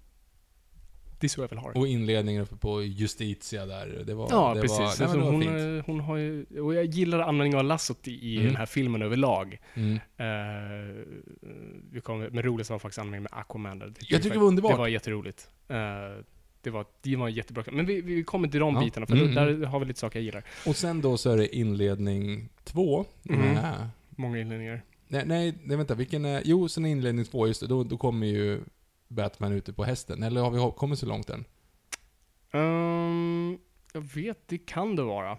Det 1.21 1.27
är 1.27 1.29
så 1.29 1.41
jag 1.41 1.49
vill 1.49 1.59
ha 1.59 1.73
det. 1.73 1.79
Och 1.79 1.89
inledningen 1.89 2.43
uppe 2.43 2.57
på 2.57 2.83
Justitia 2.83 3.67
där. 3.67 4.03
Det 4.07 4.15
var... 4.15 4.29
Ja, 4.31 4.55
det 4.55 4.61
precis. 4.61 4.79
Var, 4.79 4.85
alltså, 4.87 5.07
det 5.07 5.19
var 5.19 5.31
hon, 5.31 5.43
fint. 5.43 5.55
eh, 5.55 5.87
hon 5.87 6.01
har 6.01 6.17
ju, 6.17 6.47
och 6.61 6.75
jag 6.75 6.85
gillar 6.85 7.19
användningen 7.19 7.59
av 7.59 7.65
lassot 7.65 8.09
i, 8.09 8.35
Mm. 8.37 8.47
den 8.47 8.57
här 8.57 8.67
filmen 8.67 9.03
överlag. 9.03 9.59
Mm. 9.75 9.93
Uh, 9.95 11.05
vi 11.93 12.01
kom, 12.01 12.19
men 12.21 12.43
roligast 12.43 12.71
var 12.71 12.79
faktiskt 12.79 12.99
användningen 12.99 13.23
med 13.33 13.41
Aquaman. 13.41 13.79
där. 13.79 13.93
Jag 14.09 14.23
tycker 14.23 14.35
det 14.35 14.41
var 14.41 14.49
underbart. 14.49 14.73
Det 14.73 14.79
var 14.79 14.89
jätteroligt. 14.89 15.49
Eh, 15.69 15.77
det 16.63 16.71
var, 16.71 16.87
det 17.03 17.17
var 17.17 17.29
jättebra. 17.29 17.65
Men 17.73 17.87
vi, 17.87 18.01
vi 18.01 18.25
kommer 18.25 18.49
till 18.49 18.61
de 18.61 18.75
Ja. 18.75 18.81
bitarna, 18.81 19.07
för 19.07 19.15
Mm, 19.17 19.35
då, 19.35 19.41
mm. 19.41 19.61
där 19.61 19.67
har 19.67 19.81
vi 19.81 19.87
lite 19.87 20.01
saker 20.01 20.19
jag 20.19 20.25
gillar. 20.25 20.45
Och 20.67 20.77
sen 20.77 21.01
då 21.01 21.17
så 21.17 21.31
är 21.31 21.37
det 21.37 21.57
inledning 21.57 22.49
två. 22.65 23.05
Mm. 23.29 23.57
Många 24.11 24.39
inledningar. 24.41 24.83
Nej, 25.09 25.23
nej, 25.27 25.55
nej, 25.63 25.77
vänta. 25.77 25.95
Vilken 25.95 26.25
är... 26.25 26.43
Jo, 26.45 26.69
sen 26.69 26.85
är 26.85 26.91
inledning 26.91 27.25
två, 27.25 27.47
just 27.47 27.61
det. 27.61 27.67
Då, 27.67 27.85
då 27.85 27.97
kommer 27.97 28.27
ju 28.27 28.61
Batman 29.15 29.53
ute 29.53 29.73
på 29.73 29.85
hästen. 29.85 30.23
Eller 30.23 30.41
har 30.41 30.51
vi 30.51 30.73
kommit 30.77 30.99
så 30.99 31.07
långt 31.07 31.31
än? 31.31 31.45
Ehm, 32.53 33.59
jag 33.93 34.01
vet, 34.01 34.39
det 34.49 34.59
kan 34.59 34.97
det 34.97 35.03
vara. 35.03 35.39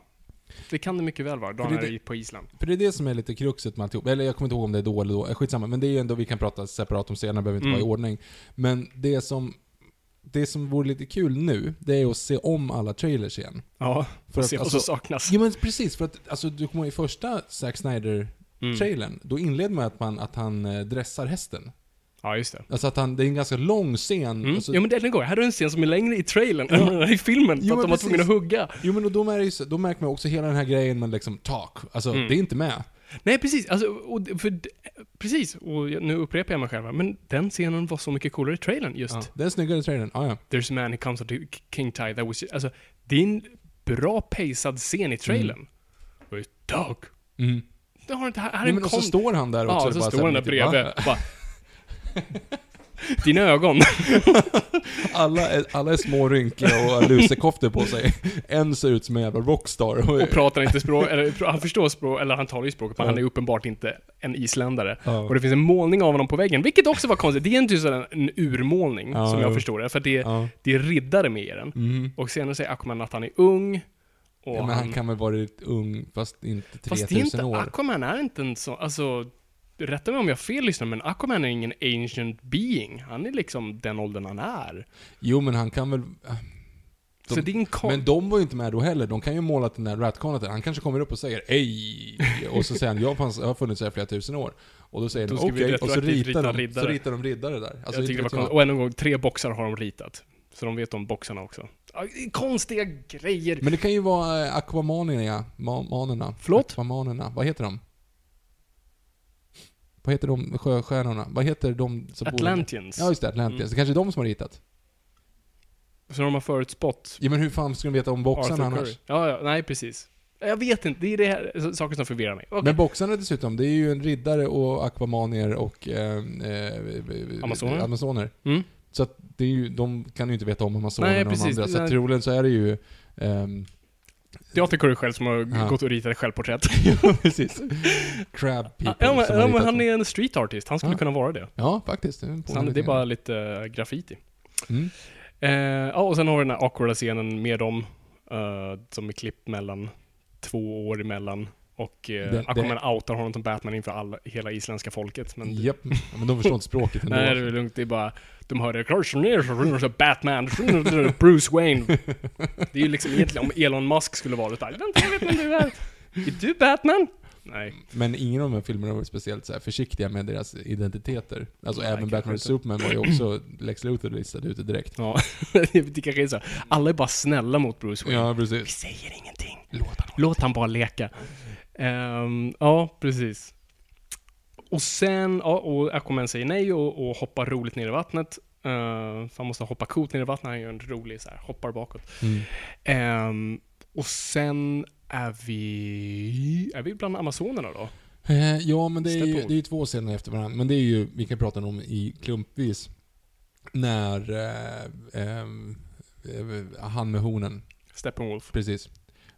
Det 0.70 0.78
kan 0.78 0.98
det 0.98 1.04
mycket 1.04 1.26
väl 1.26 1.40
vara. 1.40 1.54
Då 1.54 1.64
han 1.64 1.74
det- 1.76 1.88
är 1.88 1.92
i- 1.94 2.00
på 2.00 2.16
Island. 2.16 2.48
För 2.60 2.66
det 2.68 2.74
är 2.74 2.78
det 2.78 2.92
som 2.92 3.08
är 3.08 3.14
lite 3.14 3.36
kruxet 3.36 3.78
med 3.78 3.84
alltihop. 3.84 4.08
Eller 4.08 4.24
jag 4.26 4.36
kommer 4.36 4.46
inte 4.46 4.56
ihåg 4.56 4.64
om 4.64 4.72
det 4.72 4.78
är 4.80 4.84
då 4.84 5.02
eller 5.02 5.14
då. 5.14 5.28
Eh, 5.28 5.34
Skitsamma. 5.36 5.68
Men 5.68 5.80
det 5.80 5.88
är 5.88 5.92
ju 5.92 5.98
ändå, 6.00 6.16
vi 6.16 6.26
kan 6.26 6.38
prata 6.38 6.68
separat 6.68 7.10
om 7.10 7.16
senare, 7.16 7.44
behöver 7.44 7.58
inte 7.58 7.68
Mm. 7.68 7.80
vara 7.80 7.90
i 7.90 7.92
ordning. 7.94 8.18
Men 8.56 8.88
det 8.96 9.22
som... 9.22 9.54
Det 10.28 10.46
som 10.46 10.70
vore 10.70 10.88
lite 10.88 11.06
kul 11.06 11.38
nu, 11.38 11.74
det 11.80 12.02
är 12.02 12.06
att 12.12 12.18
se 12.18 12.38
om 12.38 12.72
alla 12.72 12.94
trailers 12.94 13.40
igen. 13.40 13.62
Ja, 13.78 14.06
För 14.30 14.42
att, 14.42 14.48
se 14.48 14.58
vad 14.58 14.66
alltså- 14.66 14.80
som 14.80 14.96
saknas. 14.96 15.30
Jo 15.32 15.42
men 15.42 15.52
precis, 15.52 15.96
för 15.98 16.06
att 16.06 16.30
alltså, 16.30 16.50
du 16.50 16.68
kommer 16.68 16.84
ihåg 16.84 16.88
i 16.88 16.92
första 16.92 17.42
Zack 17.50 17.78
Snyder-trailern, 17.78 19.10
Mm. 19.12 19.20
då 19.24 19.40
inleder 19.40 19.76
man 19.76 19.86
att, 19.86 20.00
man 20.00 20.20
att 20.20 20.36
han 20.36 20.66
eh, 20.66 20.80
dressar 20.86 21.26
hästen. 21.26 21.72
Ja, 22.26 22.38
just 22.38 22.54
det. 22.54 22.64
Alltså 22.70 22.88
att 22.88 22.98
han, 22.98 23.16
det 23.16 23.24
är 23.24 23.28
en 23.28 23.36
ganska 23.36 23.58
lång 23.58 23.98
scen. 23.98 24.24
Mm. 24.44 24.56
Alltså, 24.56 24.74
ja 24.74 24.82
men 24.82 24.90
det 24.90 25.10
går. 25.10 25.22
Här 25.22 25.38
är 25.38 25.42
en 25.42 25.52
scen 25.52 25.72
som 25.72 25.84
är 25.84 25.88
längre 25.88 26.16
i 26.16 26.24
trailern 26.24 26.70
än 26.70 26.86
den 26.86 27.10
i 27.10 27.18
filmen. 27.18 27.60
Jo, 27.62 27.76
för 27.76 27.82
att 27.82 27.82
de 27.82 27.90
var 27.92 27.98
tvungna 27.98 28.22
att 28.22 28.28
hugga. 28.28 28.70
Jo 28.82 28.94
men 28.94 29.14
då, 29.14 29.52
så, 29.52 29.66
då 29.66 29.78
märker 29.78 30.02
man 30.02 30.12
också 30.12 30.28
hela 30.28 30.48
den 30.48 30.56
här 30.56 30.64
grejen 30.64 31.00
med 31.00 31.10
liksom 31.10 31.38
talk. 31.38 31.78
Alltså, 31.92 32.10
Mm. 32.10 32.28
det 32.28 32.36
är 32.36 32.38
inte 32.38 32.56
med. 32.56 32.84
Nej, 33.24 33.38
precis. 33.38 33.70
Alltså, 33.70 33.88
och, 33.88 34.28
för, 34.42 34.60
precis. 35.18 35.56
Och 35.56 36.04
nu 36.04 36.16
upprepar 36.16 36.54
jag 36.54 36.60
mig 36.60 36.70
själv 36.70 36.94
men 36.94 37.18
den 37.28 37.50
scenen 37.50 37.86
var 37.86 37.98
så 37.98 38.12
mycket 38.12 38.34
coolare 38.34 38.56
i 38.56 38.58
trailern 38.58 38.96
just. 38.96 39.16
Ja, 39.16 39.24
det 39.34 39.44
är 39.44 39.50
snyggare 39.50 39.84
trailern. 39.84 40.12
Ah, 40.14 40.26
ja. 40.26 40.38
There's 40.50 40.72
a 40.72 40.76
man 40.76 40.92
who 40.92 40.98
comes 40.98 41.20
to 41.20 41.26
King 41.76 41.92
Tide 41.92 42.16
that 42.16 42.28
was... 42.28 42.44
Alltså, 42.54 42.70
det 43.04 43.16
är 43.16 43.24
en 43.24 43.42
bra 43.86 44.22
pacad 44.22 44.78
scen 44.78 45.14
i 45.14 45.18
trailern. 45.18 45.68
Är 46.32 46.44
Dog. 46.66 46.98
Mm. 47.38 47.62
Det 48.08 48.14
har 48.14 48.28
inte... 48.28 48.40
Här, 48.40 48.52
här 48.52 48.60
är 48.60 48.62
Nej, 48.62 48.70
en 48.70 48.76
men 48.76 48.84
och 48.84 48.90
så 48.92 49.02
står 49.02 49.34
han 49.34 49.52
där 49.52 49.66
också. 49.66 49.76
Ja, 49.76 49.88
och 49.88 49.94
så 49.94 50.00
bara 50.00 50.12
står 50.12 50.24
han 50.24 50.34
där 50.34 50.42
bredvid. 50.42 50.86
Bara, 51.06 51.18
Dina 53.26 53.42
ögon. 53.42 53.82
Alla 55.14 55.50
är, 55.50 55.66
alla 55.72 55.94
är 55.94 55.98
små 55.98 56.30
rynkiga 56.30 56.68
och 56.86 56.92
har 56.92 57.10
lusekoftor 57.10 57.70
på 57.70 57.82
sig. 57.86 58.14
En 58.48 58.76
ser 58.76 58.92
ut 58.92 59.06
som 59.06 59.18
en 59.18 59.24
jävla 59.24 59.40
rockstar. 59.40 60.10
Och 60.10 60.30
pratar 60.30 60.62
inte 60.62 60.80
språk, 60.80 61.08
eller 61.12 61.46
han 61.46 61.62
förstår 61.62 61.90
språk, 61.90 62.22
eller 62.22 62.36
han 62.36 62.48
talar 62.48 62.66
ju 62.66 62.72
språket, 62.72 62.98
men 62.98 63.08
Ja. 63.08 63.12
han 63.12 63.20
är 63.20 63.24
uppenbart 63.24 63.66
inte 63.66 63.98
en 64.20 64.36
isländare. 64.36 64.98
Ja. 65.04 65.20
Och 65.20 65.34
det 65.34 65.40
finns 65.40 65.54
en 65.54 65.60
målning 65.60 66.04
av 66.04 66.12
honom 66.12 66.28
på 66.28 66.36
väggen, 66.36 66.62
vilket 66.62 66.88
också 66.88 67.08
var 67.08 67.16
konstigt. 67.16 67.44
Det 67.44 67.56
är 67.56 67.58
inte 67.62 67.78
sådär 67.78 68.08
en 68.12 68.30
urmålning, 68.36 69.12
Ja, 69.12 69.28
som 69.28 69.42
jag 69.42 69.54
förstår 69.54 69.80
det. 69.80 69.90
För 69.90 70.00
det, 70.00 70.24
det 70.62 70.74
är 70.74 70.80
riddare 70.80 71.30
med 71.30 71.44
i 71.44 71.50
den. 71.50 71.72
Mm. 71.76 72.12
Och 72.18 72.32
senare 72.32 72.56
säger 72.56 72.70
Aquaman 72.72 73.02
att 73.02 73.14
han 73.14 73.24
är 73.24 73.30
ung. 73.36 73.82
Och 74.46 74.56
Ja, 74.56 74.66
men 74.66 74.76
han 74.76 74.94
kan 74.94 75.08
väl 75.08 75.18
vara 75.18 75.48
ung, 75.62 76.06
fast 76.16 76.44
inte 76.44 76.90
Fast 76.90 77.10
det 77.10 77.16
är 77.16 77.20
3000 77.20 77.26
inte, 77.26 77.44
år. 77.44 77.58
Aquaman 77.58 78.04
är 78.04 78.20
inte 78.20 78.42
en 78.42 78.56
sån, 78.56 78.76
alltså... 78.80 79.26
Rätta 79.78 80.12
mig 80.12 80.20
om 80.20 80.28
jag 80.28 80.36
har 80.36 80.38
fel 80.38 80.64
lyssnare, 80.66 80.90
men 80.90 81.02
Aquaman 81.02 81.46
är 81.46 81.50
ingen 81.50 81.74
ancient 81.82 82.42
being. 82.42 83.00
Han 83.02 83.26
är 83.26 83.32
liksom 83.32 83.80
den 83.80 84.00
åldern 84.00 84.26
han 84.26 84.40
är. 84.40 84.86
Jo, 85.20 85.42
men 85.42 85.56
han 85.56 85.72
kan 85.72 85.92
väl... 85.92 86.02
så 87.28 87.40
är 87.40 87.50
en 87.50 87.66
kon... 87.66 87.92
Men 87.92 88.06
de 88.06 88.30
var 88.30 88.38
ju 88.38 88.42
inte 88.42 88.56
med 88.56 88.72
då 88.72 88.80
heller. 88.80 89.08
De 89.08 89.22
kan 89.22 89.34
ju 89.34 89.42
måla 89.42 89.70
den 89.76 89.84
där 89.86 89.98
ratconet. 89.98 90.48
Han 90.48 90.62
kanske 90.62 90.82
kommer 90.82 91.00
upp 91.00 91.12
och 91.12 91.20
säger 91.20 91.42
Ej! 91.48 92.18
Och 92.52 92.66
så 92.66 92.76
säger 92.76 92.94
han 92.94 93.02
jag, 93.02 93.18
fanns, 93.18 93.40
har 93.42 93.54
funnits 93.54 93.82
här 93.82 93.90
flera 93.90 94.06
tusen 94.06 94.36
år. 94.36 94.54
Och 94.80 95.02
då 95.02 95.10
säger 95.10 95.28
de 95.28 95.38
okej, 95.40 95.76
och 95.76 95.90
så 95.90 96.02
ritar 96.02 96.26
rita 96.26 96.42
de, 96.42 96.54
så 96.54 96.58
riddare. 96.58 96.92
ritar 96.92 97.12
de 97.12 97.24
riddare 97.24 97.60
där. 97.60 97.82
Alltså, 97.86 98.02
jag 98.02 98.08
tycker 98.08 98.24
det 98.24 98.36
var. 98.36 98.54
Och 98.54 98.62
än 98.62 98.70
en 98.70 98.78
gång, 98.78 98.92
tre 98.92 99.18
boxar 99.18 99.50
har 99.50 99.64
de 99.64 99.76
ritat. 99.76 100.24
Så 100.54 100.66
de 100.66 100.76
vet 100.76 100.94
om 100.94 101.06
boxarna 101.06 101.42
också. 101.42 101.68
Konstiga 102.32 102.84
grejer. 103.08 103.60
Men 103.62 103.72
det 103.72 103.78
kan 103.78 103.92
ju 103.92 104.00
vara 104.00 104.46
eh, 104.46 104.56
akvamanerna, 104.56 105.46
ma- 105.58 105.90
manerna. 105.90 106.36
Förlåt? 106.40 106.72
Akvamanerna, 106.72 107.32
vad 107.36 107.46
heter 107.46 107.64
de? 107.64 107.80
Vad 110.06 110.14
heter 110.14 110.28
de 110.28 110.58
sjöstjärnorna? 110.58 111.26
Vad 111.30 111.46
heter 111.46 111.72
de 111.74 112.08
som 112.14 112.26
bor 112.26 112.32
där? 112.32 112.52
Atlanteans. 112.52 112.98
Ja 113.00 113.10
just 113.10 113.22
det, 113.22 113.28
Atlanteans. 113.28 113.60
Mm. 113.62 113.70
Det 113.70 113.76
kanske 113.76 113.92
är 113.94 113.96
de 113.96 114.12
som 114.12 114.20
har 114.20 114.26
ritat. 114.26 114.62
Så 116.10 116.22
de 116.22 116.34
har 116.34 116.42
förutspått 116.42 117.18
Ja 117.22 117.30
men 117.30 117.40
hur 117.40 117.50
fan 117.50 117.76
ska 117.76 117.88
de 117.88 117.94
veta 117.94 118.12
om 118.12 118.24
boxarna 118.24 118.66
Arthur 118.66 118.78
annars? 118.78 119.00
Ja, 119.06 119.30
ja, 119.30 119.40
nej 119.44 119.64
precis. 119.64 120.08
Jag 120.40 120.58
vet 120.58 120.86
inte, 120.86 121.02
det 121.02 121.14
är 121.14 121.18
det 121.18 121.26
här 121.26 121.72
saker 121.74 121.96
som 121.96 122.06
förvirrar 122.06 122.36
mig. 122.36 122.46
Okej. 122.50 122.64
Men 122.64 122.76
boxarna 122.76 123.16
dessutom, 123.16 123.58
det 123.58 123.66
är 123.66 123.70
ju 123.74 123.92
en 123.92 124.04
riddare 124.04 124.48
och 124.48 124.86
akvamanier 124.86 125.54
och 125.54 125.88
eh, 125.90 126.18
eh, 126.44 127.44
Amazoner. 127.44 127.80
amazoner. 127.80 128.30
Mm. 128.44 128.64
Så 128.92 129.04
att 129.04 129.16
det 129.18 129.44
är 129.46 129.50
ju, 129.50 129.70
de 129.70 130.04
kan 130.04 130.28
ju 130.28 130.34
inte 130.34 130.46
veta 130.46 130.64
om 130.64 130.76
amazonerna 130.76 131.30
och 131.30 131.38
de 131.38 131.42
andra. 131.42 131.68
Så 131.68 131.80
Nej. 131.80 131.90
troligen 131.90 132.22
så 132.22 132.32
är 132.32 132.44
det 132.44 132.50
ju... 132.50 132.78
ehm, 133.18 133.66
Curry 134.80 134.96
själv 134.96 135.12
som 135.14 135.26
har 135.26 135.48
Ja. 135.56 135.68
gått 135.70 135.84
och 135.84 135.90
ritat 135.90 136.12
ett 136.12 136.18
självporträtt. 136.18 136.62
precis. 137.22 137.62
Crab 138.32 138.78
people 138.78 138.96
Ja, 139.00 139.14
men, 139.30 139.40
ja, 139.40 139.48
men 139.48 139.62
han 139.62 139.82
är 139.82 139.94
en 139.94 140.06
street 140.06 140.38
artist. 140.38 140.68
Han 140.70 140.80
skulle 140.80 140.94
Ja. 140.94 140.98
kunna 140.98 141.12
vara 141.12 141.32
det. 141.32 141.48
Ja, 141.56 141.82
faktiskt. 141.86 142.22
Det 142.22 142.28
är, 142.28 142.56
han, 142.56 142.74
det 142.74 142.80
är 142.80 142.84
bara 142.84 143.06
lite 143.06 143.36
eh, 143.38 143.64
graffiti. 143.66 144.18
Mm. 144.70 144.90
Eh, 145.40 145.96
och 145.96 146.16
sen 146.16 146.28
har 146.28 146.38
vi 146.38 146.44
den 146.44 146.52
här 146.52 146.66
awkwarda 146.66 146.94
scenen 146.94 147.42
med 147.42 147.60
dem, 147.60 147.86
eh, 148.32 148.80
som 148.92 149.08
är 149.10 149.14
klippt 149.14 149.48
mellan 149.48 149.90
två 150.40 150.88
år 150.88 151.02
emellan. 151.02 151.48
Och 151.76 152.10
eh, 152.10 152.32
Det- 152.32 152.44
Aquaman 152.48 152.78
outar 152.94 153.14
honom 153.16 153.34
som 153.34 153.42
Batman 153.42 153.74
inför 153.76 153.92
alla, 153.92 154.18
hela 154.24 154.52
isländska 154.52 154.92
folket. 154.92 155.38
Men 155.38 155.54
Japp, 155.56 155.78
ja, 155.84 155.98
men 156.18 156.28
de 156.28 156.38
förstår 156.38 156.54
inte 156.54 156.66
språket 156.66 157.04
ändå. 157.04 157.16
Nej, 157.16 157.36
det 157.36 157.42
är 157.42 157.52
lugnt. 157.52 157.76
Det 157.76 157.82
är 157.82 157.86
bara... 157.86 158.12
De 158.48 158.60
hörde 158.60 158.84
"Kanske 158.84 159.18
ner 159.18 159.88
Batman, 159.98 160.50
Bruce 161.20 161.50
Wayne. 161.52 161.86
Det 162.72 162.80
är 162.80 162.84
ju 162.84 162.88
liksom 162.88 163.12
egentligen 163.12 163.46
om 163.46 163.52
Elon 163.64 163.88
Musk 163.88 164.16
skulle 164.16 164.36
vara 164.36 164.50
där. 164.56 164.72
Vänta, 164.80 165.00
jag 165.04 165.10
vet 165.10 165.22
vem 165.22 165.36
du 165.36 165.56
är. 165.56 165.72
Är 166.28 166.34
du 166.42 166.54
Batman? 166.60 167.08
Nej. 167.44 167.74
Men 167.92 168.16
ingen 168.16 168.42
av 168.42 168.50
de 168.50 168.56
här 168.56 168.62
filmerna 168.62 168.94
var 168.94 169.04
speciellt 169.04 169.46
så 169.46 169.60
försiktiga 169.60 170.10
med 170.10 170.26
deras 170.26 170.56
identiteter. 170.56 171.48
Alltså 171.66 171.82
Nej, 171.82 171.92
även 171.92 172.10
Batman 172.10 172.22
och 172.34 172.34
inte. 172.36 172.46
Superman 172.48 172.80
var 172.84 172.92
ju 172.92 172.98
också, 172.98 173.40
Lex 173.60 173.84
Luthor 173.84 174.10
listade 174.10 174.48
ut 174.48 174.58
det 174.58 174.64
direkt. 174.64 174.94
Ja, 174.98 175.20
det 175.74 176.02
kanske 176.02 176.24
är 176.24 176.28
så. 176.28 176.40
Alla 176.68 176.90
är 176.90 176.94
bara 176.94 177.08
snälla 177.08 177.60
mot 177.60 177.80
Bruce 177.80 178.06
Wayne. 178.06 178.20
Ja, 178.20 178.34
Vi 178.34 178.40
precis. 178.40 178.70
säger 178.78 179.14
ingenting. 179.24 179.68
Låt 179.70 180.00
han 180.00 180.10
Låt 180.18 180.40
han 180.42 180.54
bara 180.54 180.68
leka. 180.68 181.10
Ehm, 181.80 182.54
ja, 182.60 182.98
precis. 183.00 183.54
Och 184.72 184.82
sen, 184.82 185.42
ja, 185.44 185.58
och 185.58 185.96
Aquaman 185.96 186.28
säger 186.28 186.46
nej 186.46 186.74
och, 186.74 187.10
och 187.10 187.16
hoppar 187.16 187.46
roligt 187.46 187.76
ner 187.76 187.88
i 187.88 187.92
vattnet. 187.92 188.40
Uh, 188.66 188.72
för 189.28 189.38
han 189.38 189.48
måste 189.48 189.64
hoppa 189.64 189.86
coolt 189.86 190.14
ner 190.14 190.22
i 190.22 190.24
vattnet, 190.24 190.50
han 190.50 190.62
gör 190.62 190.70
en 190.70 190.80
rolig 190.80 191.22
så 191.22 191.30
här, 191.30 191.38
hoppar 191.38 191.72
bakåt. 191.72 192.02
Mm. 192.22 192.42
Ehm, 192.84 193.60
och 193.96 194.06
sen 194.06 194.86
är 195.08 195.36
vi... 195.48 196.72
Är 196.76 196.82
vi 196.82 196.94
bland 196.94 197.18
Amazonerna 197.18 197.72
då? 197.72 197.90
Eh, 198.28 198.58
ja, 198.58 198.90
men 198.90 199.04
det 199.04 199.14
är, 199.14 199.26
ju, 199.26 199.34
det 199.34 199.54
är 199.54 199.56
ju 199.56 199.62
två 199.62 199.86
scener 199.86 200.16
efter 200.16 200.32
varandra. 200.32 200.58
Men 200.58 200.68
det 200.68 200.76
är 200.76 200.82
ju, 200.82 201.08
vi 201.16 201.26
kan 201.26 201.38
prata 201.38 201.60
om 201.60 201.82
i 201.82 202.16
klumpvis. 202.22 202.90
När 203.72 204.32
eh, 204.32 205.24
eh, 205.24 205.46
han 206.80 207.12
med 207.12 207.22
hornen, 207.22 207.62
Steppenwolf. 207.94 208.52
precis. 208.52 208.90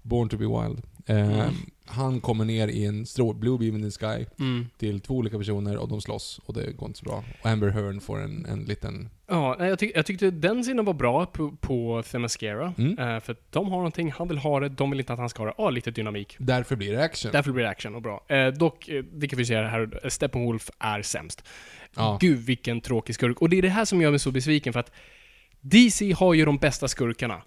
Born 0.02 0.30
to 0.30 0.38
be 0.38 0.46
wild. 0.46 0.82
Eh, 1.08 1.50
Han 1.90 2.20
kommer 2.22 2.46
ner 2.46 2.68
i 2.68 2.86
en 2.86 3.06
strå, 3.06 3.34
blue 3.34 3.58
beam 3.58 3.76
in 3.76 3.92
the 3.92 3.92
sky 4.06 4.26
Mm. 4.40 4.66
till 4.78 5.00
två 5.00 5.14
olika 5.16 5.38
personer 5.38 5.78
och 5.78 5.90
de 5.90 6.02
slåss 6.02 6.40
och 6.46 6.54
det 6.54 6.72
går 6.72 6.88
inte 6.88 7.00
så 7.00 7.06
bra. 7.06 7.24
Och 7.42 7.50
Amber 7.50 7.70
Hearn 7.70 8.02
får 8.02 8.20
en, 8.22 8.46
en 8.46 8.64
liten... 8.64 9.10
Ja, 9.28 9.66
jag, 9.66 9.80
tyck, 9.80 9.92
jag 9.96 10.06
tyckte 10.06 10.32
den 10.32 10.64
scenen 10.64 10.86
var 10.86 10.94
bra 10.94 11.26
på, 11.26 11.52
på 11.52 12.04
Themyscira. 12.12 12.74
Mm. 12.78 13.00
Eh, 13.00 13.20
för 13.20 13.32
att 13.34 13.52
de 13.52 13.66
har 13.70 13.78
någonting, 13.78 14.12
han 14.12 14.28
vill 14.28 14.38
ha 14.38 14.60
det, 14.60 14.70
de 14.70 14.90
vill 14.92 15.00
inte 15.00 15.14
att 15.14 15.20
han 15.20 15.30
ska 15.30 15.42
ha 15.44 15.48
det. 15.48 15.54
Ja, 15.58 15.70
lite 15.70 15.92
dynamik. 15.92 16.36
Därför 16.40 16.76
blir 16.76 16.92
det 16.94 17.04
action. 17.04 17.32
Därför 17.32 17.52
blir 17.52 17.64
det 17.64 17.70
action 17.70 17.96
och 17.96 18.02
bra. 18.02 18.26
Eh, 18.30 18.48
dock, 18.48 18.88
eh, 18.90 19.04
det 19.14 19.28
kan 19.28 19.38
vi 19.38 19.46
säga 19.46 19.68
här, 19.68 20.10
Steppenwolf 20.10 20.70
är 20.80 21.02
sämst. 21.02 21.44
Ja. 21.96 22.18
Gud 22.22 22.40
vilken 22.40 22.82
tråkig 22.82 23.16
skurk. 23.16 23.42
Och 23.42 23.50
det 23.50 23.58
är 23.58 23.62
det 23.62 23.70
här 23.70 23.86
som 23.86 24.02
gör 24.02 24.10
mig 24.12 24.20
så 24.20 24.32
besviken 24.32 24.74
för 24.74 24.80
att 24.80 24.92
DC 25.62 26.12
har 26.12 26.34
ju 26.34 26.46
de 26.46 26.58
bästa 26.58 26.88
skurkarna. 26.88 27.42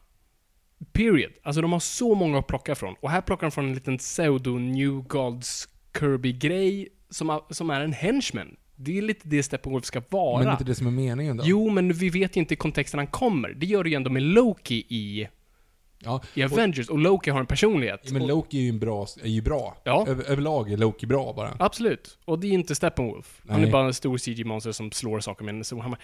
Period. 0.92 1.32
Alltså 1.42 1.62
de 1.62 1.72
har 1.72 1.80
så 1.80 2.14
många 2.14 2.38
att 2.38 2.46
plocka 2.46 2.74
från. 2.74 2.94
Och 3.00 3.10
här 3.10 3.20
plockar 3.20 3.46
de 3.46 3.50
från 3.50 3.66
en 3.66 3.74
liten 3.74 3.98
pseudo 3.98 4.58
New 4.58 4.90
Gods 4.90 5.68
Kirby-grej 5.98 6.88
som, 7.10 7.40
som 7.50 7.70
är 7.70 7.80
en 7.80 7.92
henchman. 7.92 8.56
Det 8.76 8.98
är 8.98 9.02
lite 9.02 9.28
det 9.28 9.42
Steppenwolf 9.42 9.84
ska 9.84 10.02
vara. 10.08 10.38
Men 10.38 10.46
det 10.46 10.50
är 10.50 10.52
inte 10.52 10.64
det 10.64 10.74
som 10.74 10.86
är 10.86 10.90
meningen 10.90 11.36
då? 11.36 11.44
Jo, 11.46 11.70
men 11.70 11.92
vi 11.92 12.10
vet 12.10 12.36
ju 12.36 12.40
inte 12.40 12.56
kontexten 12.56 12.98
han 12.98 13.06
kommer. 13.06 13.48
Det 13.48 13.66
gör 13.66 13.84
det 13.84 13.90
ju 13.90 13.96
ändå 13.96 14.10
med 14.10 14.22
Loki 14.22 14.86
i, 14.88 15.28
Ja. 16.04 16.22
i 16.34 16.42
Avengers, 16.42 16.88
och 16.88 16.98
Loki 16.98 17.30
har 17.30 17.40
en 17.40 17.46
personlighet. 17.46 18.00
Ja, 18.04 18.12
Men 18.12 18.22
Och- 18.22 18.28
Loki 18.28 18.58
är 18.58 18.62
ju, 18.62 18.68
en 18.68 18.78
bra, 18.78 19.06
är 19.22 19.28
ju 19.28 19.42
bra. 19.42 19.76
Ja. 19.84 20.04
Över, 20.08 20.24
överlag 20.24 20.72
är 20.72 20.76
Loki 20.76 21.06
bra 21.06 21.32
bara. 21.36 21.56
Absolut. 21.58 22.18
Och 22.24 22.38
det 22.38 22.46
är 22.46 22.52
inte 22.52 22.74
Steppenwolf. 22.74 23.40
Han 23.48 23.60
Nej. 23.60 23.68
är 23.68 23.72
bara 23.72 23.86
en 23.86 23.94
stor 23.94 24.18
CG-monster 24.18 24.72
som 24.72 24.92
slår 24.92 25.20
saker 25.20 25.44
med 25.44 25.54
en 25.54 25.64
stor 25.64 25.80
hammare. 25.80 26.00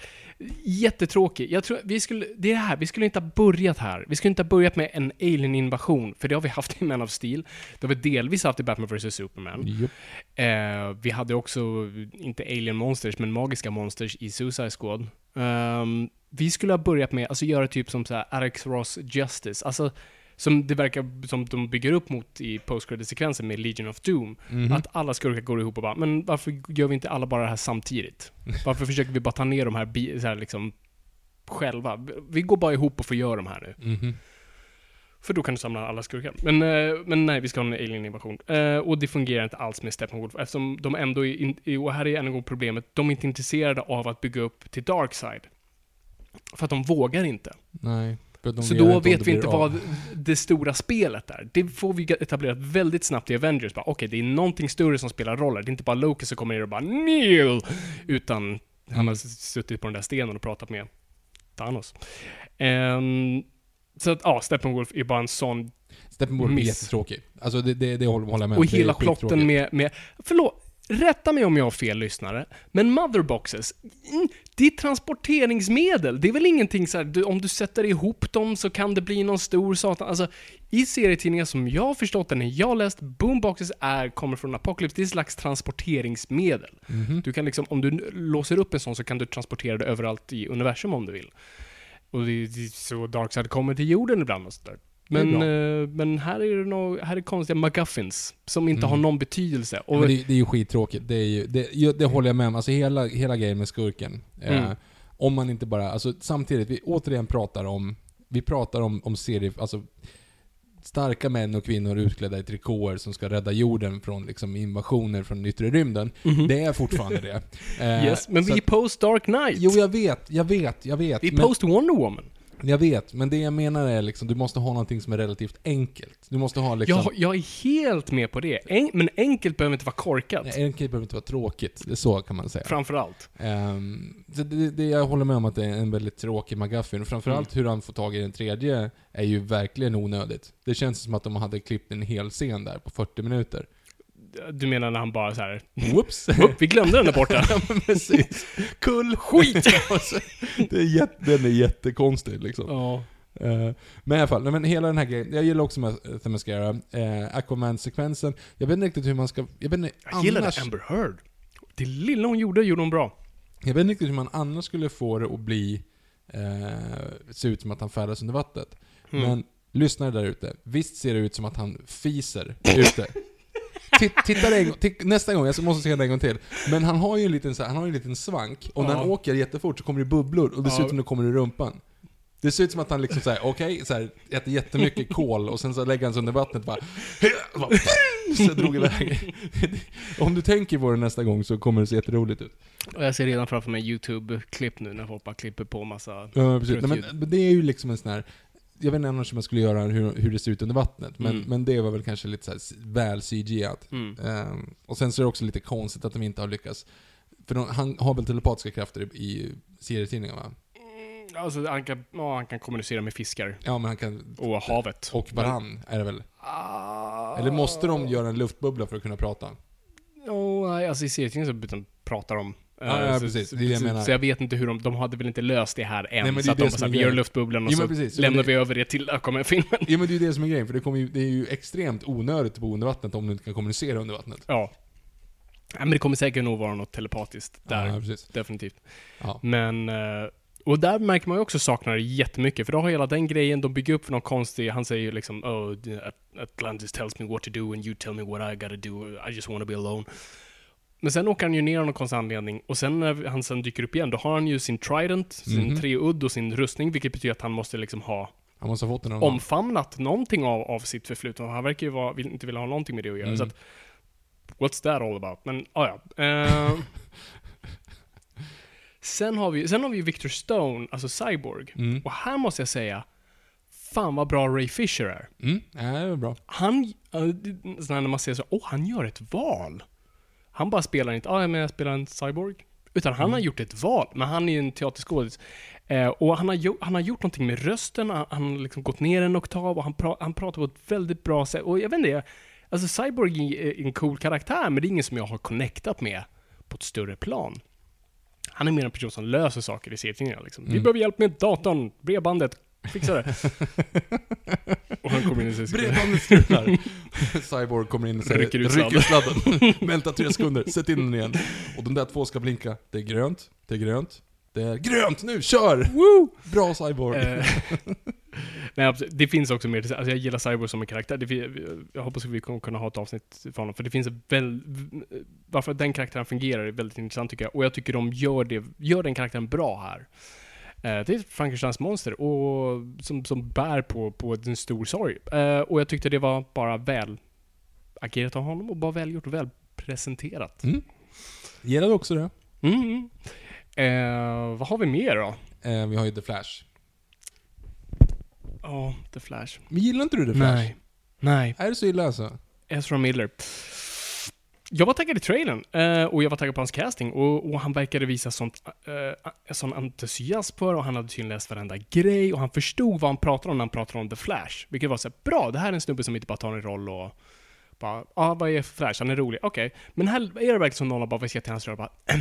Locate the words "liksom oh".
245.10-245.74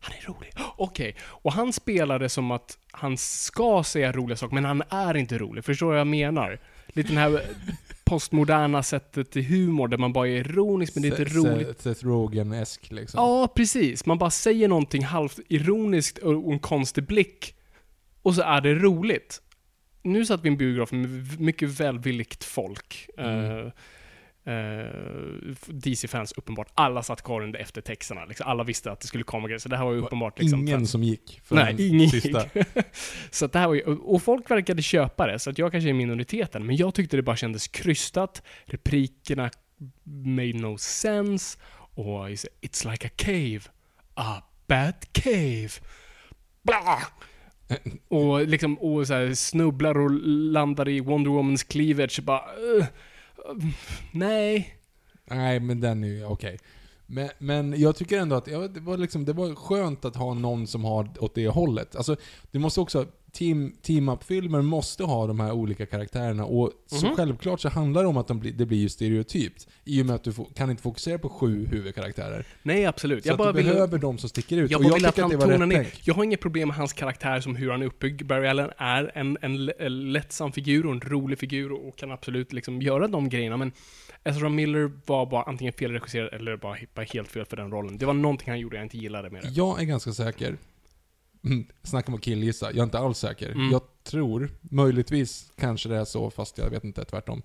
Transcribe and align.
han 0.00 0.14
är 0.18 0.26
rolig. 0.26 0.52
Okej. 0.76 1.16
Och 1.22 1.52
han 1.52 1.72
spelade 1.72 2.28
som 2.28 2.50
att 2.50 2.78
han 2.90 3.16
ska 3.16 3.82
säga 3.82 4.12
roliga 4.12 4.36
saker, 4.36 4.54
men 4.54 4.64
han 4.64 4.82
är 4.88 5.16
inte 5.16 5.38
rolig. 5.38 5.64
Förstår 5.64 5.86
du 5.86 5.90
vad 5.90 6.00
jag 6.00 6.06
menar? 6.06 6.58
Lite 6.86 7.08
den 7.08 7.18
här 7.18 7.42
postmoderna 8.04 8.82
sättet 8.82 9.30
till 9.30 9.44
humor 9.44 9.88
där 9.88 9.98
man 9.98 10.12
bara 10.12 10.28
är 10.28 10.36
ironisk 10.36 10.94
men 10.94 11.02
det 11.02 11.08
är 11.08 11.20
inte 11.20 11.24
roligt. 11.24 11.80
Seth 11.80 12.04
Rogen-esk 12.04 12.92
liksom. 12.92 13.18
Ja, 13.20 13.48
precis. 13.54 14.06
Man 14.06 14.18
bara 14.18 14.30
säger 14.30 14.68
någonting 14.68 15.04
halvt 15.04 15.40
ironiskt 15.48 16.18
och 16.18 16.52
en 16.52 16.58
konstig 16.58 17.06
blick. 17.06 17.54
Och 18.22 18.34
så 18.34 18.42
är 18.42 18.60
det 18.60 18.74
roligt. 18.74 19.40
Nu 20.02 20.26
satt 20.26 20.42
vi 20.42 20.48
i 20.48 20.52
en 20.52 20.58
biograf 20.58 20.92
med 20.92 21.40
mycket 21.40 21.68
välvilligt 21.68 22.44
folk. 22.44 23.08
Mm. 23.18 23.66
Eh, 23.66 23.72
DC-fans 25.66 26.32
uppenbart. 26.32 26.68
Alla 26.74 27.02
satt 27.02 27.22
kvar 27.22 27.40
under 27.42 27.58
eftertexterna. 27.60 28.24
Liksom. 28.24 28.46
Alla 28.46 28.64
visste 28.64 28.92
att 28.92 29.00
det 29.00 29.06
skulle 29.06 29.24
komma 29.24 29.48
grejer. 29.48 29.58
Så 29.58 29.68
det 29.68 29.76
här 29.76 29.84
var 29.84 29.92
ju 29.92 29.98
uppenbart. 30.00 30.38
Liksom, 30.40 30.60
Ingen 30.60 30.78
fans- 30.78 30.90
som 30.90 31.02
gick 31.02 31.40
för 31.44 31.54
Nej, 31.54 31.88
ingen 31.88 32.08
sista. 32.10 32.44
gick. 32.54 32.66
så 33.30 33.44
att 33.44 33.52
det 33.52 33.58
här 33.58 33.66
var 33.66 33.74
ju, 33.74 33.82
och 33.84 34.22
folk 34.22 34.50
verkade 34.50 34.82
köpa 34.82 35.26
det, 35.26 35.38
så 35.38 35.50
att 35.50 35.58
jag 35.58 35.72
kanske 35.72 35.88
är 35.90 35.94
minoriteten, 35.94 36.66
men 36.66 36.76
jag 36.76 36.94
tyckte 36.94 37.16
det 37.16 37.22
bara 37.22 37.36
kändes 37.36 37.68
krystat. 37.68 38.42
Replikerna 38.64 39.50
made 40.04 40.52
no 40.52 40.78
sense. 40.78 41.58
Och 41.94 42.28
it's 42.28 42.90
like 42.90 43.06
a 43.06 43.10
cave. 43.16 43.60
A 44.14 44.42
bad 44.66 44.94
cave. 45.12 45.68
Blah! 46.62 47.02
Och 48.08 48.46
liksom, 48.48 48.78
och 48.78 49.06
så 49.06 49.14
här, 49.14 49.34
snubblar 49.34 49.98
och 49.98 50.10
landar 50.26 50.88
i 50.88 51.00
Wonder 51.00 51.30
Womans 51.30 51.62
cleavage. 51.62 52.20
Bara, 52.22 52.42
uh, 52.78 52.84
nej. 54.12 54.76
Nej, 55.24 55.60
men 55.60 55.80
den 55.80 56.04
är 56.04 56.08
ju 56.08 56.24
okej. 56.24 56.54
Okay. 56.54 56.58
Men, 57.06 57.30
men 57.38 57.80
jag 57.80 57.96
tycker 57.96 58.18
ändå 58.18 58.36
att 58.36 58.46
ja, 58.46 58.68
det, 58.68 58.80
var 58.80 58.96
liksom, 58.96 59.24
det 59.24 59.32
var 59.32 59.54
skönt 59.54 60.04
att 60.04 60.16
ha 60.16 60.34
någon 60.34 60.66
som 60.66 60.84
har 60.84 61.10
åt 61.18 61.34
det 61.34 61.48
hållet. 61.48 61.96
Alltså, 61.96 62.16
det 62.50 62.58
måste 62.58 62.80
också... 62.80 63.06
Team, 63.34 63.72
team-up-filmer 63.82 64.62
måste 64.62 65.04
ha 65.04 65.26
de 65.26 65.40
här 65.40 65.52
olika 65.52 65.86
karaktärerna 65.86 66.44
och 66.44 66.70
så 66.86 67.06
Mhm. 67.06 67.16
självklart 67.16 67.60
så 67.60 67.68
handlar 67.68 68.02
det 68.02 68.08
om 68.08 68.16
att 68.16 68.28
de 68.28 68.40
blir, 68.40 68.52
det 68.52 68.66
blir 68.66 68.78
ju 68.78 68.88
stereotypt. 68.88 69.68
I 69.84 70.02
och 70.02 70.06
med 70.06 70.14
att 70.14 70.24
du 70.24 70.32
kan 70.54 70.70
inte 70.70 70.82
fokusera 70.82 71.18
på 71.18 71.28
sju 71.28 71.66
huvudkaraktärer. 71.66 72.46
Nej, 72.62 72.86
absolut. 72.86 73.22
Så 73.24 73.28
jag 73.30 73.38
bara 73.38 73.52
du 73.52 73.58
ville- 73.58 73.72
behöver 73.72 73.98
de 73.98 74.18
som 74.18 74.28
sticker 74.28 74.56
ut. 74.56 74.70
Jag 74.70 74.80
och 74.80 74.86
jag 74.86 74.94
vill 74.94 75.06
att 75.06 75.18
att 75.18 75.30
det 75.30 75.36
var 75.36 75.46
rätt 75.46 75.70
tänk. 75.70 76.00
Jag 76.04 76.14
har 76.14 76.24
inget 76.24 76.40
problem 76.40 76.68
med 76.68 76.76
hans 76.76 76.92
karaktär 76.92 77.40
som 77.40 77.56
hur 77.56 77.70
han 77.70 77.82
är 77.82 77.86
uppbyggd. 77.86 78.26
Barry 78.26 78.46
Allen 78.46 78.70
är 78.78 79.10
en, 79.14 79.38
en, 79.42 79.70
en 79.78 80.12
lättsam 80.12 80.52
figur 80.52 80.86
och 80.86 80.92
en 80.92 81.00
rolig 81.00 81.38
figur 81.38 81.72
och 81.72 81.96
kan 81.98 82.10
absolut 82.12 82.52
liksom 82.52 82.82
göra 82.82 83.08
de 83.08 83.28
grejerna. 83.28 83.56
Men 83.56 83.72
Ezra 84.24 84.48
Miller 84.48 84.92
var 85.06 85.26
bara 85.26 85.42
antingen 85.42 85.72
felregisserad 85.72 86.34
eller 86.34 86.56
bara, 86.56 86.76
bara 86.94 87.06
helt 87.12 87.28
fel 87.28 87.44
för 87.44 87.56
den 87.56 87.70
rollen. 87.70 87.98
Det 87.98 88.06
var 88.06 88.14
någonting 88.14 88.48
han 88.48 88.60
gjorde 88.60 88.76
jag 88.76 88.84
inte 88.84 88.98
gillade 88.98 89.30
med 89.30 89.42
det. 89.42 89.48
Jag 89.48 89.80
är 89.80 89.84
ganska 89.84 90.12
säker. 90.12 90.56
Mm, 91.44 91.66
Snacka 91.82 92.08
om 92.08 92.14
att 92.14 92.22
killgissa. 92.22 92.66
Jag 92.66 92.78
är 92.78 92.82
inte 92.82 92.98
alls 92.98 93.18
säker. 93.18 93.50
Mm. 93.50 93.70
Jag 93.70 93.82
tror, 94.02 94.50
möjligtvis 94.60 95.52
kanske 95.56 95.88
det 95.88 95.96
är 95.96 96.04
så, 96.04 96.30
fast 96.30 96.58
jag 96.58 96.70
vet 96.70 96.84
inte, 96.84 97.04
tvärtom. 97.04 97.42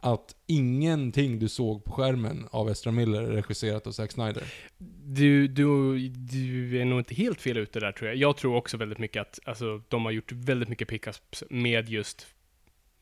Att 0.00 0.34
ingenting 0.46 1.38
du 1.38 1.48
såg 1.48 1.84
på 1.84 1.92
skärmen 1.92 2.46
av 2.50 2.70
Ezra 2.70 2.92
Miller 2.92 3.22
är 3.22 3.30
regisserat 3.32 3.86
av 3.86 3.92
Zack 3.92 4.12
Snyder. 4.12 4.42
Du, 5.04 5.48
du, 5.48 5.98
du 6.08 6.80
är 6.80 6.84
nog 6.84 7.00
inte 7.00 7.14
helt 7.14 7.40
fel 7.40 7.56
ute 7.56 7.80
där 7.80 7.92
tror 7.92 8.08
jag. 8.08 8.16
Jag 8.16 8.36
tror 8.36 8.56
också 8.56 8.76
väldigt 8.76 8.98
mycket 8.98 9.22
att 9.22 9.38
alltså, 9.44 9.82
de 9.88 10.04
har 10.04 10.12
gjort 10.12 10.32
väldigt 10.32 10.68
mycket 10.68 10.88
pickups 10.88 11.44
med 11.50 11.88
just 11.88 12.26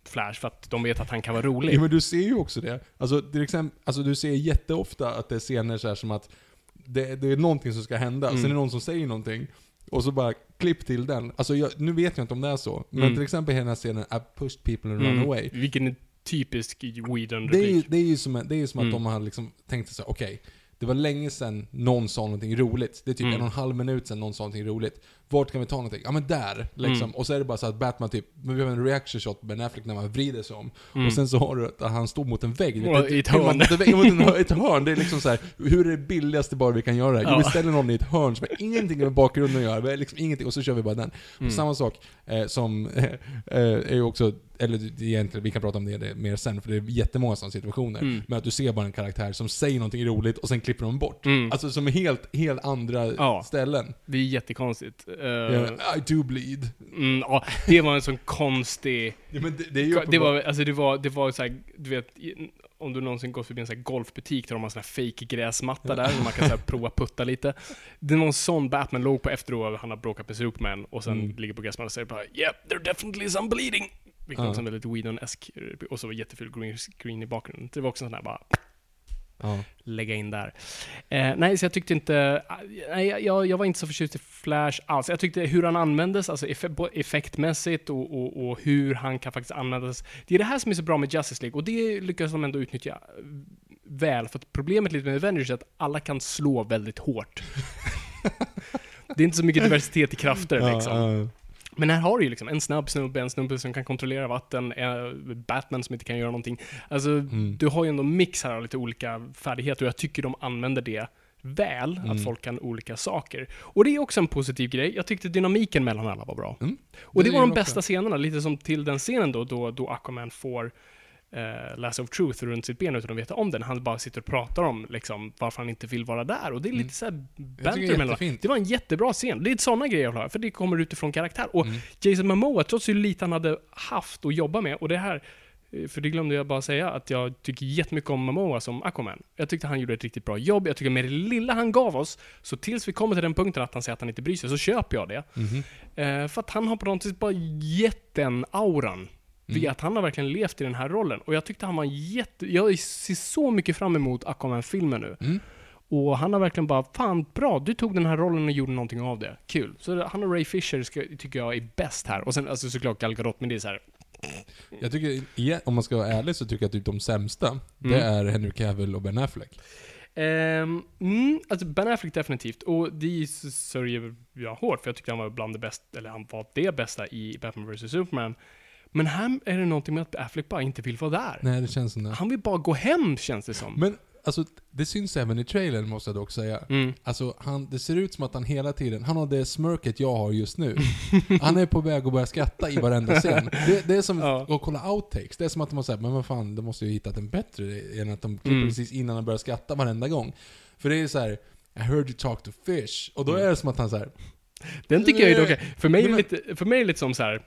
Flash 0.05 0.41
för 0.41 0.49
att 0.49 0.71
de 0.71 0.83
vet 0.83 1.01
att 1.01 1.11
han 1.11 1.23
kan 1.23 1.35
vara 1.35 1.47
rolig. 1.47 1.75
Ja, 1.75 1.81
men 1.81 1.91
du 1.91 2.01
ser 2.01 2.17
ju 2.23 2.35
också 2.35 2.61
det. 2.61 2.81
Alltså, 2.99 3.23
till 3.23 3.43
exempel, 3.43 3.79
alltså 3.85 4.03
du 4.03 4.15
ser 4.15 4.31
jätteofta 4.31 5.15
att 5.15 5.29
det 5.29 5.35
är 5.35 5.39
scener 5.39 5.77
så 5.79 5.97
som 5.97 6.11
att 6.11 6.31
det, 6.75 7.17
det 7.17 7.29
är 7.29 7.37
någonting 7.37 7.73
som 7.73 7.83
ska 7.83 7.97
hända, 7.97 8.29
Mm. 8.29 8.43
sen 8.43 8.51
är 8.51 8.55
det 8.55 8.61
någon 8.61 8.71
som 8.71 8.81
säger 8.81 9.07
någonting, 9.07 9.47
och 9.91 10.05
så 10.05 10.13
bara 10.13 10.33
klipp 10.59 10.87
till 10.87 11.07
den. 11.07 11.33
Alltså 11.37 11.57
jag, 11.57 11.71
nu 11.81 11.93
vet 11.93 12.17
jag 12.17 12.25
inte 12.25 12.35
om 12.35 12.41
det 12.41 12.49
är 12.49 12.57
så, 12.57 12.85
men 12.91 13.03
Mm. 13.03 13.15
till 13.15 13.23
exempel 13.23 13.55
här 13.55 13.75
scenen, 13.75 14.05
I 14.05 14.19
pushed 14.39 14.63
people 14.65 14.91
and 14.91 15.01
run 15.01 15.11
Mm. 15.11 15.25
away. 15.25 15.51
Vilken 15.53 15.87
är 15.87 15.95
typisk 16.25 16.81
Det 16.81 16.87
är, 16.87 16.91
ju- 16.91 17.03
Whedon-replik. 17.15 17.87
det 17.89 17.97
är 17.97 18.03
ju 18.03 18.17
som, 18.17 18.33
det 18.49 18.55
är 18.55 18.59
ju 18.59 18.67
som 18.67 18.79
att 18.79 18.83
Mm. 18.85 18.93
de 18.93 19.07
har 19.07 19.21
liksom 19.21 19.53
tänkt 19.69 19.89
sig 19.93 20.05
okej, 20.09 20.43
det 20.79 20.87
var 20.87 20.95
länge 20.95 21.31
sedan 21.31 21.67
någon 21.71 22.09
sa 22.09 22.21
någonting 22.23 22.57
roligt. 22.57 23.03
Det 23.05 23.11
är 23.11 23.15
typ 23.15 23.21
Mm. 23.25 23.35
en 23.35 23.41
och 23.41 23.47
en 23.47 23.53
halv 23.53 23.75
minut 23.77 24.07
sedan 24.07 24.21
någon 24.21 24.35
sa 24.35 24.45
någonting 24.45 24.65
roligt. 24.67 25.01
Vart 25.31 25.51
kan 25.53 25.61
vi 25.61 25.67
ta 25.67 25.77
någonting? 25.77 26.01
Ja 26.05 26.13
men 26.13 26.27
där! 26.27 26.67
Liksom. 26.75 27.03
Mm. 27.03 27.11
Och 27.11 27.27
så 27.27 27.33
är 27.35 27.39
det 27.39 27.45
bara 27.45 27.59
så 27.59 27.67
att 27.67 27.79
Batman 27.79 28.09
typ, 28.09 28.25
men 28.43 28.57
vi 28.57 28.63
har 28.63 28.71
en 28.71 28.85
reaction 28.85 29.21
shot 29.21 29.43
med 29.43 29.57
Ben 29.59 29.67
Affleck 29.67 29.85
när 29.85 29.95
man 29.95 30.09
vrider 30.09 30.43
sig 30.43 30.57
om. 30.57 30.71
Mm. 30.95 31.07
Och 31.07 31.13
sen 31.13 31.29
så 31.29 31.39
har 31.39 31.57
du 31.57 31.67
att 31.67 31.91
han 31.93 32.09
står 32.09 32.25
mot 32.25 32.45
en 32.45 32.53
vägg. 32.53 32.89
Och 32.89 33.11
i 33.11 33.19
ett 33.19 33.35
Hur 33.35 33.39
man- 33.39 33.47
hörn. 33.47 33.59
mot 33.59 33.71
en 33.71 33.77
vägg, 33.79 33.97
mot 33.97 34.07
en 34.07 34.21
hör- 34.21 34.41
ett 34.41 34.51
hörn. 34.51 34.85
Det 34.85 34.93
är 34.93 34.97
liksom 34.97 35.21
så 35.21 35.29
här, 35.29 35.39
hur 35.59 35.87
är 35.87 35.91
det 35.91 35.97
billigaste 35.97 36.57
bara 36.57 36.71
vi 36.73 36.83
kan 36.83 36.97
göra 36.97 37.13
det 37.13 37.19
här? 37.19 37.25
Jo, 37.25 37.31
Ja. 37.31 37.39
vi 37.39 37.45
ställer 37.45 37.73
någon 37.73 37.91
i 37.91 37.95
ett 37.95 38.03
hörn 38.03 38.37
som 38.37 38.47
har 38.51 38.63
ingenting 38.63 38.99
med 38.99 39.13
bakgrunden 39.13 39.57
att 39.57 39.63
göra. 39.63 39.97
Liksom 39.97 40.19
ingenting, 40.19 40.47
och 40.47 40.55
så 40.55 40.63
kör 40.63 40.73
vi 40.75 40.83
bara 40.83 40.95
den. 40.95 41.11
Mm. 41.41 41.51
Samma 41.53 41.75
sak 41.75 41.95
eh, 42.27 42.47
som 42.47 42.87
eh, 42.87 43.05
är 43.47 43.95
ju 43.95 44.03
också, 44.03 44.33
eller 44.59 45.03
egentligen, 45.03 45.45
vi 45.45 45.51
kan 45.51 45.63
prata 45.63 45.79
om 45.79 45.85
det, 45.85 46.15
mer 46.17 46.37
sen, 46.37 46.61
för 46.63 46.71
det 46.71 46.77
är 46.77 46.83
jättemånga 46.91 47.37
sådana 47.37 47.51
situationer. 47.53 48.01
Mm. 48.01 48.23
Men 48.29 48.39
att 48.39 48.45
du 48.45 48.51
ser 48.51 48.73
bara 48.73 48.87
en 48.87 48.93
karaktär 48.93 49.33
som 49.33 49.49
säger 49.49 49.79
någonting 49.79 50.05
roligt 50.07 50.39
och 50.39 50.49
sen 50.49 50.61
klipper 50.61 50.85
de 50.85 50.99
bort. 50.99 51.27
Mm. 51.27 51.53
Alltså 51.53 51.71
som 51.71 51.87
helt, 51.87 52.37
helt 52.37 52.65
andra 52.65 53.07
Ja. 53.07 53.43
ställen. 53.47 53.95
Det 54.07 54.19
är 54.19 54.23
jättekonstigt. 54.23 55.09
Eh, 55.21 55.27
Ja, 55.29 55.97
I 55.97 56.01
do 56.15 56.23
bleed. 56.23 56.69
mm, 56.97 57.21
ja, 57.21 57.45
det 57.67 57.81
var 57.81 57.95
en 57.95 58.03
sån 58.03 58.19
konstig... 58.25 59.15
Ja, 59.31 59.41
men 59.41 59.57
det, 59.57 59.65
det 59.71 59.81
är 59.81 59.85
ju 59.85 60.01
Det 60.11 60.19
var, 60.19 60.41
alltså 60.41 60.65
det 60.65 60.73
var, 60.73 60.99
det 60.99 61.09
var 61.09 61.31
så 61.31 61.43
här, 61.43 61.57
du 61.77 61.91
vet, 61.91 62.09
om 62.79 62.93
du 62.93 63.01
någonsin 63.01 63.33
gått 63.33 63.47
förbi 63.47 63.61
en 63.61 63.67
sån 63.67 63.77
här 63.77 63.83
golfbutik 63.83 64.49
där 64.49 64.55
de 64.55 64.61
har 64.63 64.67
en 64.67 64.71
sån 64.71 64.81
här 64.81 65.11
fake 65.11 65.25
gräsmatta 65.25 65.95
där, 65.95 66.05
och 66.19 66.25
man 66.25 66.33
kan 66.33 66.49
så 66.49 66.57
här 66.57 66.63
prova 66.67 66.91
putta 66.91 67.25
lite. 67.25 67.55
Det 67.99 68.17
var 68.17 68.27
en 68.27 68.33
sån 68.33 68.69
Batman 68.69 69.03
låg 69.03 69.23
på 69.23 69.31
efter 69.31 69.53
då 69.53 69.77
han 69.77 69.91
har 69.91 69.97
bråkat 69.97 70.29
med 70.29 70.37
Superman, 70.37 70.85
och 70.91 71.05
sen 71.05 71.13
Mm. 71.21 71.37
ligger 71.37 71.55
på 71.55 71.63
gräsmattan 71.63 71.87
och 71.87 71.93
säger 71.93 72.07
bara 72.07 72.25
“Yep, 72.25 72.69
there 72.69 72.81
definitely 72.85 73.29
some 73.31 73.49
bleeding”. 73.49 73.93
Vilket 74.27 74.45
Ja. 74.45 74.49
också 74.51 74.61
är 74.61 74.65
väldigt 74.65 74.85
Whedon-esk, 74.85 75.51
och 75.91 76.01
så 76.01 76.07
var 76.07 76.15
jätteful 76.15 76.51
green 76.53 76.77
screen 76.77 77.23
i 77.23 77.27
bakgrunden. 77.27 77.69
Det 77.73 77.81
var 77.81 77.89
också 77.89 78.05
en 78.05 78.11
sån 78.11 78.15
här 78.15 78.23
bara, 78.23 78.43
Ja. 79.43 79.59
lägga 79.85 80.15
in 80.15 80.31
där. 80.31 80.55
Eh, 81.09 81.35
nej, 81.37 81.59
så 81.59 81.65
jag 81.65 81.73
tyckte 81.73 81.93
inte... 81.93 82.43
Nej, 82.91 83.07
jag, 83.07 83.47
jag 83.47 83.59
var 83.59 83.65
inte 83.65 83.79
så 83.79 83.87
förtjust 83.87 84.15
i 84.15 84.19
Flash 84.19 84.81
alls. 84.87 85.09
Jag 85.09 85.21
tyckte 85.21 85.41
hur 85.41 85.63
han 85.63 85.77
användes, 85.77 86.31
alltså 86.31 86.47
eff 86.47 86.65
effektmässigt 86.93 87.91
och, 87.91 88.15
och, 88.15 88.49
och 88.49 88.59
hur 88.63 88.95
han 88.95 89.19
kan 89.19 89.33
faktiskt 89.33 89.53
användas. 89.53 90.05
Det 90.27 90.35
är 90.35 90.39
det 90.39 90.45
här 90.45 90.59
som 90.59 90.71
är 90.71 90.75
så 90.75 90.83
bra 90.83 90.99
med 90.99 91.15
Justice 91.15 91.43
League 91.43 91.59
och 91.59 91.65
det 91.65 92.01
lyckas 92.01 92.33
de 92.33 92.45
ändå 92.45 92.59
utnyttja 92.59 92.91
eh, 92.91 93.25
väl. 93.85 94.29
För 94.29 94.39
att 94.39 94.53
problemet 94.53 94.93
lite 94.93 95.07
med 95.07 95.17
Avengers 95.17 95.51
är 95.51 95.55
att 95.55 95.65
alla 95.77 96.01
kan 96.01 96.21
slå 96.21 96.65
väldigt 96.65 96.99
hårt. 96.99 97.43
det 99.17 99.23
är 99.23 99.25
inte 99.25 99.37
så 99.37 99.45
mycket 99.45 99.63
diversitet 99.63 100.13
i 100.13 100.17
krafter 100.17 100.75
liksom. 100.75 100.97
Ja, 100.97 101.29
Men 101.81 101.91
här 101.91 102.01
har 102.01 102.19
du 102.19 102.25
ju 102.25 102.31
liksom 102.31 102.49
en 102.49 102.61
snabb 102.61 102.91
snubbe, 102.91 103.21
en 103.21 103.31
snubbe 103.31 103.59
som 103.59 103.73
kan 103.73 103.85
kontrollera 103.85 104.29
vatten, 104.29 104.73
eh, 104.73 105.13
Batman 105.47 105.83
som 105.85 105.93
inte 105.95 106.05
kan 106.05 106.19
göra 106.19 106.31
någonting. 106.31 106.59
Alltså, 106.89 107.11
Mm. 107.11 107.57
du 107.57 107.67
har 107.67 107.85
ju 107.85 107.89
ändå 107.89 108.03
mix 108.03 108.45
här 108.45 108.53
av 108.55 108.63
lite 108.63 108.77
olika 108.77 109.29
färdigheter 109.35 109.85
och 109.85 109.89
jag 109.89 109.97
tycker 109.97 110.23
de 110.23 110.35
använder 110.41 110.83
det 110.83 111.07
väl, 111.43 111.97
Mm. 111.97 112.11
att 112.11 112.25
folk 112.25 112.43
kan 112.43 112.59
olika 112.59 112.97
saker. 112.97 113.47
Och 113.61 113.85
det 113.85 113.91
är 113.95 113.99
också 113.99 114.21
en 114.21 114.27
positiv 114.27 114.71
grej. 114.71 114.93
Jag 114.97 115.07
tyckte 115.07 115.29
dynamiken 115.29 115.85
mellan 115.85 116.07
alla 116.07 116.25
var 116.25 116.35
bra. 116.35 116.57
Mm. 116.61 116.77
Och 117.03 117.25
det 117.25 117.31
Det 117.31 117.35
var 117.35 117.41
de 117.41 117.51
bästa 117.51 117.79
också. 117.79 117.87
scenerna, 117.93 118.17
lite 118.17 118.41
som 118.41 118.57
till 118.57 118.85
den 118.85 118.99
scenen 118.99 119.33
då, 119.33 119.45
då, 119.45 119.71
då 119.71 119.89
Aquaman 119.89 120.31
får 120.31 120.71
eh, 121.33 121.79
Lasso 121.79 122.03
of 122.03 122.11
Truth 122.11 122.45
runt 122.45 122.65
sitt 122.67 122.79
ben 122.79 122.97
utan 122.97 123.11
att 123.11 123.17
veta 123.17 123.35
om 123.35 123.51
den. 123.51 123.63
Han 123.63 123.83
bara 123.83 123.99
sitter 123.99 124.21
och 124.21 124.25
pratar 124.27 124.63
om 124.63 124.87
liksom, 124.91 125.33
varför 125.39 125.59
han 125.63 125.69
inte 125.71 125.87
vill 125.87 126.05
vara 126.05 126.25
där. 126.25 126.53
Och 126.53 126.63
det 126.63 126.69
är 126.69 126.73
lite 126.73 126.95
såhär 126.95 127.13
Mm. 127.13 127.27
det 127.37 127.63
är 127.63 127.65
banter 127.65 127.99
mellan. 127.99 128.17
Det 128.43 128.49
var 128.49 128.57
en 128.57 128.65
jättebra 128.65 129.13
scen. 129.13 129.43
Det 129.43 129.51
är 129.53 129.57
sådana 129.57 129.89
grejer 129.89 130.05
jag 130.05 130.13
vill 130.13 130.21
ha, 130.23 130.29
för 130.29 130.39
det 130.39 130.51
kommer 130.51 130.79
utifrån 130.81 131.13
karaktär. 131.13 131.47
Och 131.57 131.67
Mm. 131.67 131.79
Jason 132.01 132.27
Momoa, 132.27 132.65
trots 132.65 132.89
hur 132.89 132.95
lite 132.95 133.25
han 133.25 133.33
hade 133.33 133.59
haft 133.71 134.25
att 134.25 134.35
jobba 134.35 134.61
med, 134.61 134.75
och 134.77 134.89
det 134.89 134.99
här 134.99 135.23
eh, 135.73 135.89
för 135.89 136.01
det 136.01 136.11
glömde 136.11 136.35
jag 136.35 136.47
bara 136.47 136.63
säga, 136.63 136.91
att 136.91 137.11
jag 137.11 137.43
tycker 137.43 137.67
jättemycket 137.67 138.11
om 138.11 138.21
Momoa 138.21 138.61
som 138.61 138.83
Aquaman. 138.83 139.23
Jag 139.37 139.49
tyckte 139.49 139.67
han 139.67 139.81
gjorde 139.81 139.95
ett 139.95 140.05
riktigt 140.05 140.25
bra 140.25 140.39
jobb, 140.39 140.67
jag 140.69 140.77
tycker 140.77 140.91
med 140.91 141.05
det 141.05 141.09
lilla 141.11 141.55
han 141.55 141.73
gav 141.73 141.97
oss, 141.97 142.19
så 142.43 142.57
tills 142.57 142.89
vi 142.89 142.93
kommer 142.93 143.15
till 143.15 143.23
den 143.23 143.35
punkten 143.35 143.63
att 143.63 143.75
han 143.75 143.83
säger 143.83 143.95
att 143.95 144.01
han 144.01 144.09
inte 144.09 144.23
bryr 144.23 144.37
sig, 144.37 144.51
så 144.51 144.57
köper 144.57 144.97
jag 144.97 145.09
det. 145.09 145.25
Mhm. 145.35 145.63
Eh, 145.97 146.29
för 146.29 146.41
att 146.41 146.51
han 146.51 146.69
har 146.69 146.77
på 146.77 146.87
något 146.87 147.03
sätt 147.03 147.19
bara 147.19 147.33
gett 147.63 148.15
den 148.15 148.45
auran. 148.51 149.09
Vid 149.55 149.69
att 149.69 149.81
han 149.81 149.97
har 149.97 150.03
verkligen 150.03 150.33
levt 150.33 150.61
i 150.61 150.65
den 150.65 150.75
här 150.75 150.89
rollen. 150.89 151.21
Och 151.21 151.35
jag 151.35 151.45
tyckte 151.45 151.67
han 151.67 151.77
var 151.77 151.85
jätte... 151.85 152.53
Jag 152.55 152.79
ser 152.79 153.15
så 153.15 153.51
mycket 153.51 153.77
fram 153.77 153.97
emot 153.97 154.25
Aquaman-filmen 154.25 155.01
nu. 155.01 155.17
Mm. 155.21 155.41
Och 155.89 156.19
han 156.19 156.33
har 156.33 156.41
verkligen 156.41 156.67
bara, 156.67 156.85
fan 156.95 157.25
bra, 157.35 157.59
du 157.59 157.75
tog 157.75 157.95
den 157.95 158.07
här 158.07 158.17
rollen 158.17 158.45
och 158.45 158.51
gjorde 158.51 158.73
någonting 158.73 159.01
av 159.01 159.19
det. 159.19 159.37
Kul. 159.47 159.75
Så 159.79 159.95
det- 159.95 160.05
han 160.07 160.23
och 160.23 160.33
Ray 160.33 160.45
Fisher 160.45 160.83
ska, 160.83 161.03
tycker 161.19 161.39
jag 161.39 161.57
är 161.57 161.69
bäst 161.77 162.07
här. 162.07 162.21
Och 162.21 162.35
sen 162.35 162.49
alltså 162.49 162.71
såklart 162.71 163.01
Gal 163.01 163.15
Gadot, 163.15 163.41
men 163.41 163.49
det 163.49 163.55
är 163.55 163.59
så 163.59 163.69
här. 163.69 163.79
Jag 164.81 164.93
tycker, 164.93 165.61
om 165.65 165.75
man 165.75 165.83
ska 165.83 165.97
vara 165.97 166.09
ärlig 166.09 166.37
så 166.37 166.45
tycker 166.47 166.63
jag 166.65 166.69
att 166.69 166.73
typ 166.73 166.85
de 166.85 167.01
sämsta, 167.01 167.61
det 167.79 167.95
Mm. 168.03 168.27
är 168.29 168.33
Henry 168.33 168.51
Cavill 168.51 168.95
och 168.95 169.03
Ben 169.03 169.19
Affleck. 169.19 169.61
Ehm, 170.15 170.83
mm, 171.01 171.41
alltså 171.49 171.67
Ben 171.67 171.89
Affleck 171.89 172.15
definitivt. 172.15 172.63
Och 172.63 172.93
det 172.93 173.27
sörjer 173.53 174.15
jag 174.33 174.55
hårt, 174.55 174.81
för 174.83 174.89
jag 174.91 174.97
tyckte 174.97 175.11
han 175.13 175.19
var 175.19 175.31
bland 175.31 175.55
det 175.55 175.59
bästa, 175.59 175.99
eller 175.99 176.11
han 176.11 176.27
var 176.31 176.47
det 176.55 176.77
bästa 176.77 177.07
i 177.09 177.39
Batman 177.41 177.71
vs 177.73 177.91
Superman. 177.91 178.35
Men 178.93 179.07
här 179.07 179.41
är 179.47 179.59
det 179.59 179.67
någonting 179.67 179.95
med 179.95 180.03
att 180.03 180.15
Affleck 180.17 180.49
bara 180.49 180.63
inte 180.63 180.83
vill 180.83 180.97
vara 180.97 181.11
där. 181.11 181.39
Nej, 181.43 181.61
det 181.61 181.69
känns 181.69 181.93
som 181.93 182.03
det. 182.03 182.11
Han 182.11 182.29
vill 182.29 182.39
bara 182.39 182.59
gå 182.59 182.73
hem, 182.73 183.17
känns 183.17 183.47
det 183.47 183.55
som. 183.55 183.75
Men, 183.81 183.99
alltså, 184.25 184.45
det 184.71 184.87
syns 184.87 185.17
även 185.17 185.39
i 185.39 185.45
trailern 185.45 185.89
måste 185.89 186.11
jag 186.11 186.15
dock 186.15 186.31
säga. 186.31 186.59
Mm. 186.69 186.93
Alltså, 187.03 187.35
han, 187.39 187.71
det 187.71 187.79
ser 187.79 187.97
ut 187.97 188.15
som 188.15 188.25
att 188.25 188.35
han 188.35 188.45
hela 188.45 188.73
tiden, 188.73 189.05
han 189.05 189.17
har 189.17 189.27
det 189.27 189.45
smörket 189.45 190.01
jag 190.01 190.17
har 190.17 190.33
just 190.33 190.59
nu. 190.59 190.77
Han 191.41 191.57
är 191.57 191.67
på 191.67 191.81
väg 191.81 192.07
att 192.07 192.13
börja 192.13 192.27
skratta 192.27 192.71
i 192.71 192.77
varenda 192.77 193.21
scen. 193.21 193.51
Det, 193.67 193.89
det 193.89 193.97
är 193.97 194.03
som 194.03 194.19
Ja. 194.19 194.47
att 194.55 194.63
kolla 194.63 194.91
outtakes. 194.93 195.37
Det 195.37 195.45
är 195.45 195.49
som 195.49 195.61
att 195.63 195.69
de 195.71 195.77
har 195.77 195.83
sagt, 195.83 196.03
men 196.03 196.13
vad 196.13 196.27
fan, 196.27 196.55
de 196.57 196.65
måste 196.65 196.85
ju 196.85 196.91
ha 196.91 196.93
hittat 196.93 197.17
en 197.17 197.29
bättre 197.29 197.65
än 198.01 198.13
att 198.13 198.23
de 198.23 198.39
klipper 198.39 198.51
Mm. 198.57 198.69
precis 198.69 198.93
innan 198.93 199.17
han 199.17 199.25
börjar 199.25 199.39
skratta 199.39 199.75
varenda 199.75 200.09
gång. 200.09 200.33
För 200.79 200.89
det 200.91 200.97
är 201.01 201.07
så 201.07 201.19
här. 201.19 201.31
I 201.77 201.81
heard 201.81 202.07
you 202.09 202.13
talk 202.19 202.43
to 202.43 202.51
fish. 202.67 203.11
Och 203.15 203.25
då 203.25 203.33
Mm. 203.33 203.45
är 203.45 203.49
det 203.51 203.57
som 203.57 203.69
att 203.69 203.79
han 203.79 203.91
så 203.91 203.97
här. 203.97 204.11
Den 204.89 205.05
tycker 205.05 205.21
jag 205.21 205.31
är 205.31 205.45
okej. 205.45 205.61
För 205.79 205.89
mig 205.89 206.05
är 206.05 206.17
lite, 206.17 206.57
för 206.57 206.65
mig 206.65 206.77
är 206.79 206.81
det 206.81 206.87
lite 206.87 206.99
som 206.99 207.15
så 207.15 207.23
här. 207.23 207.43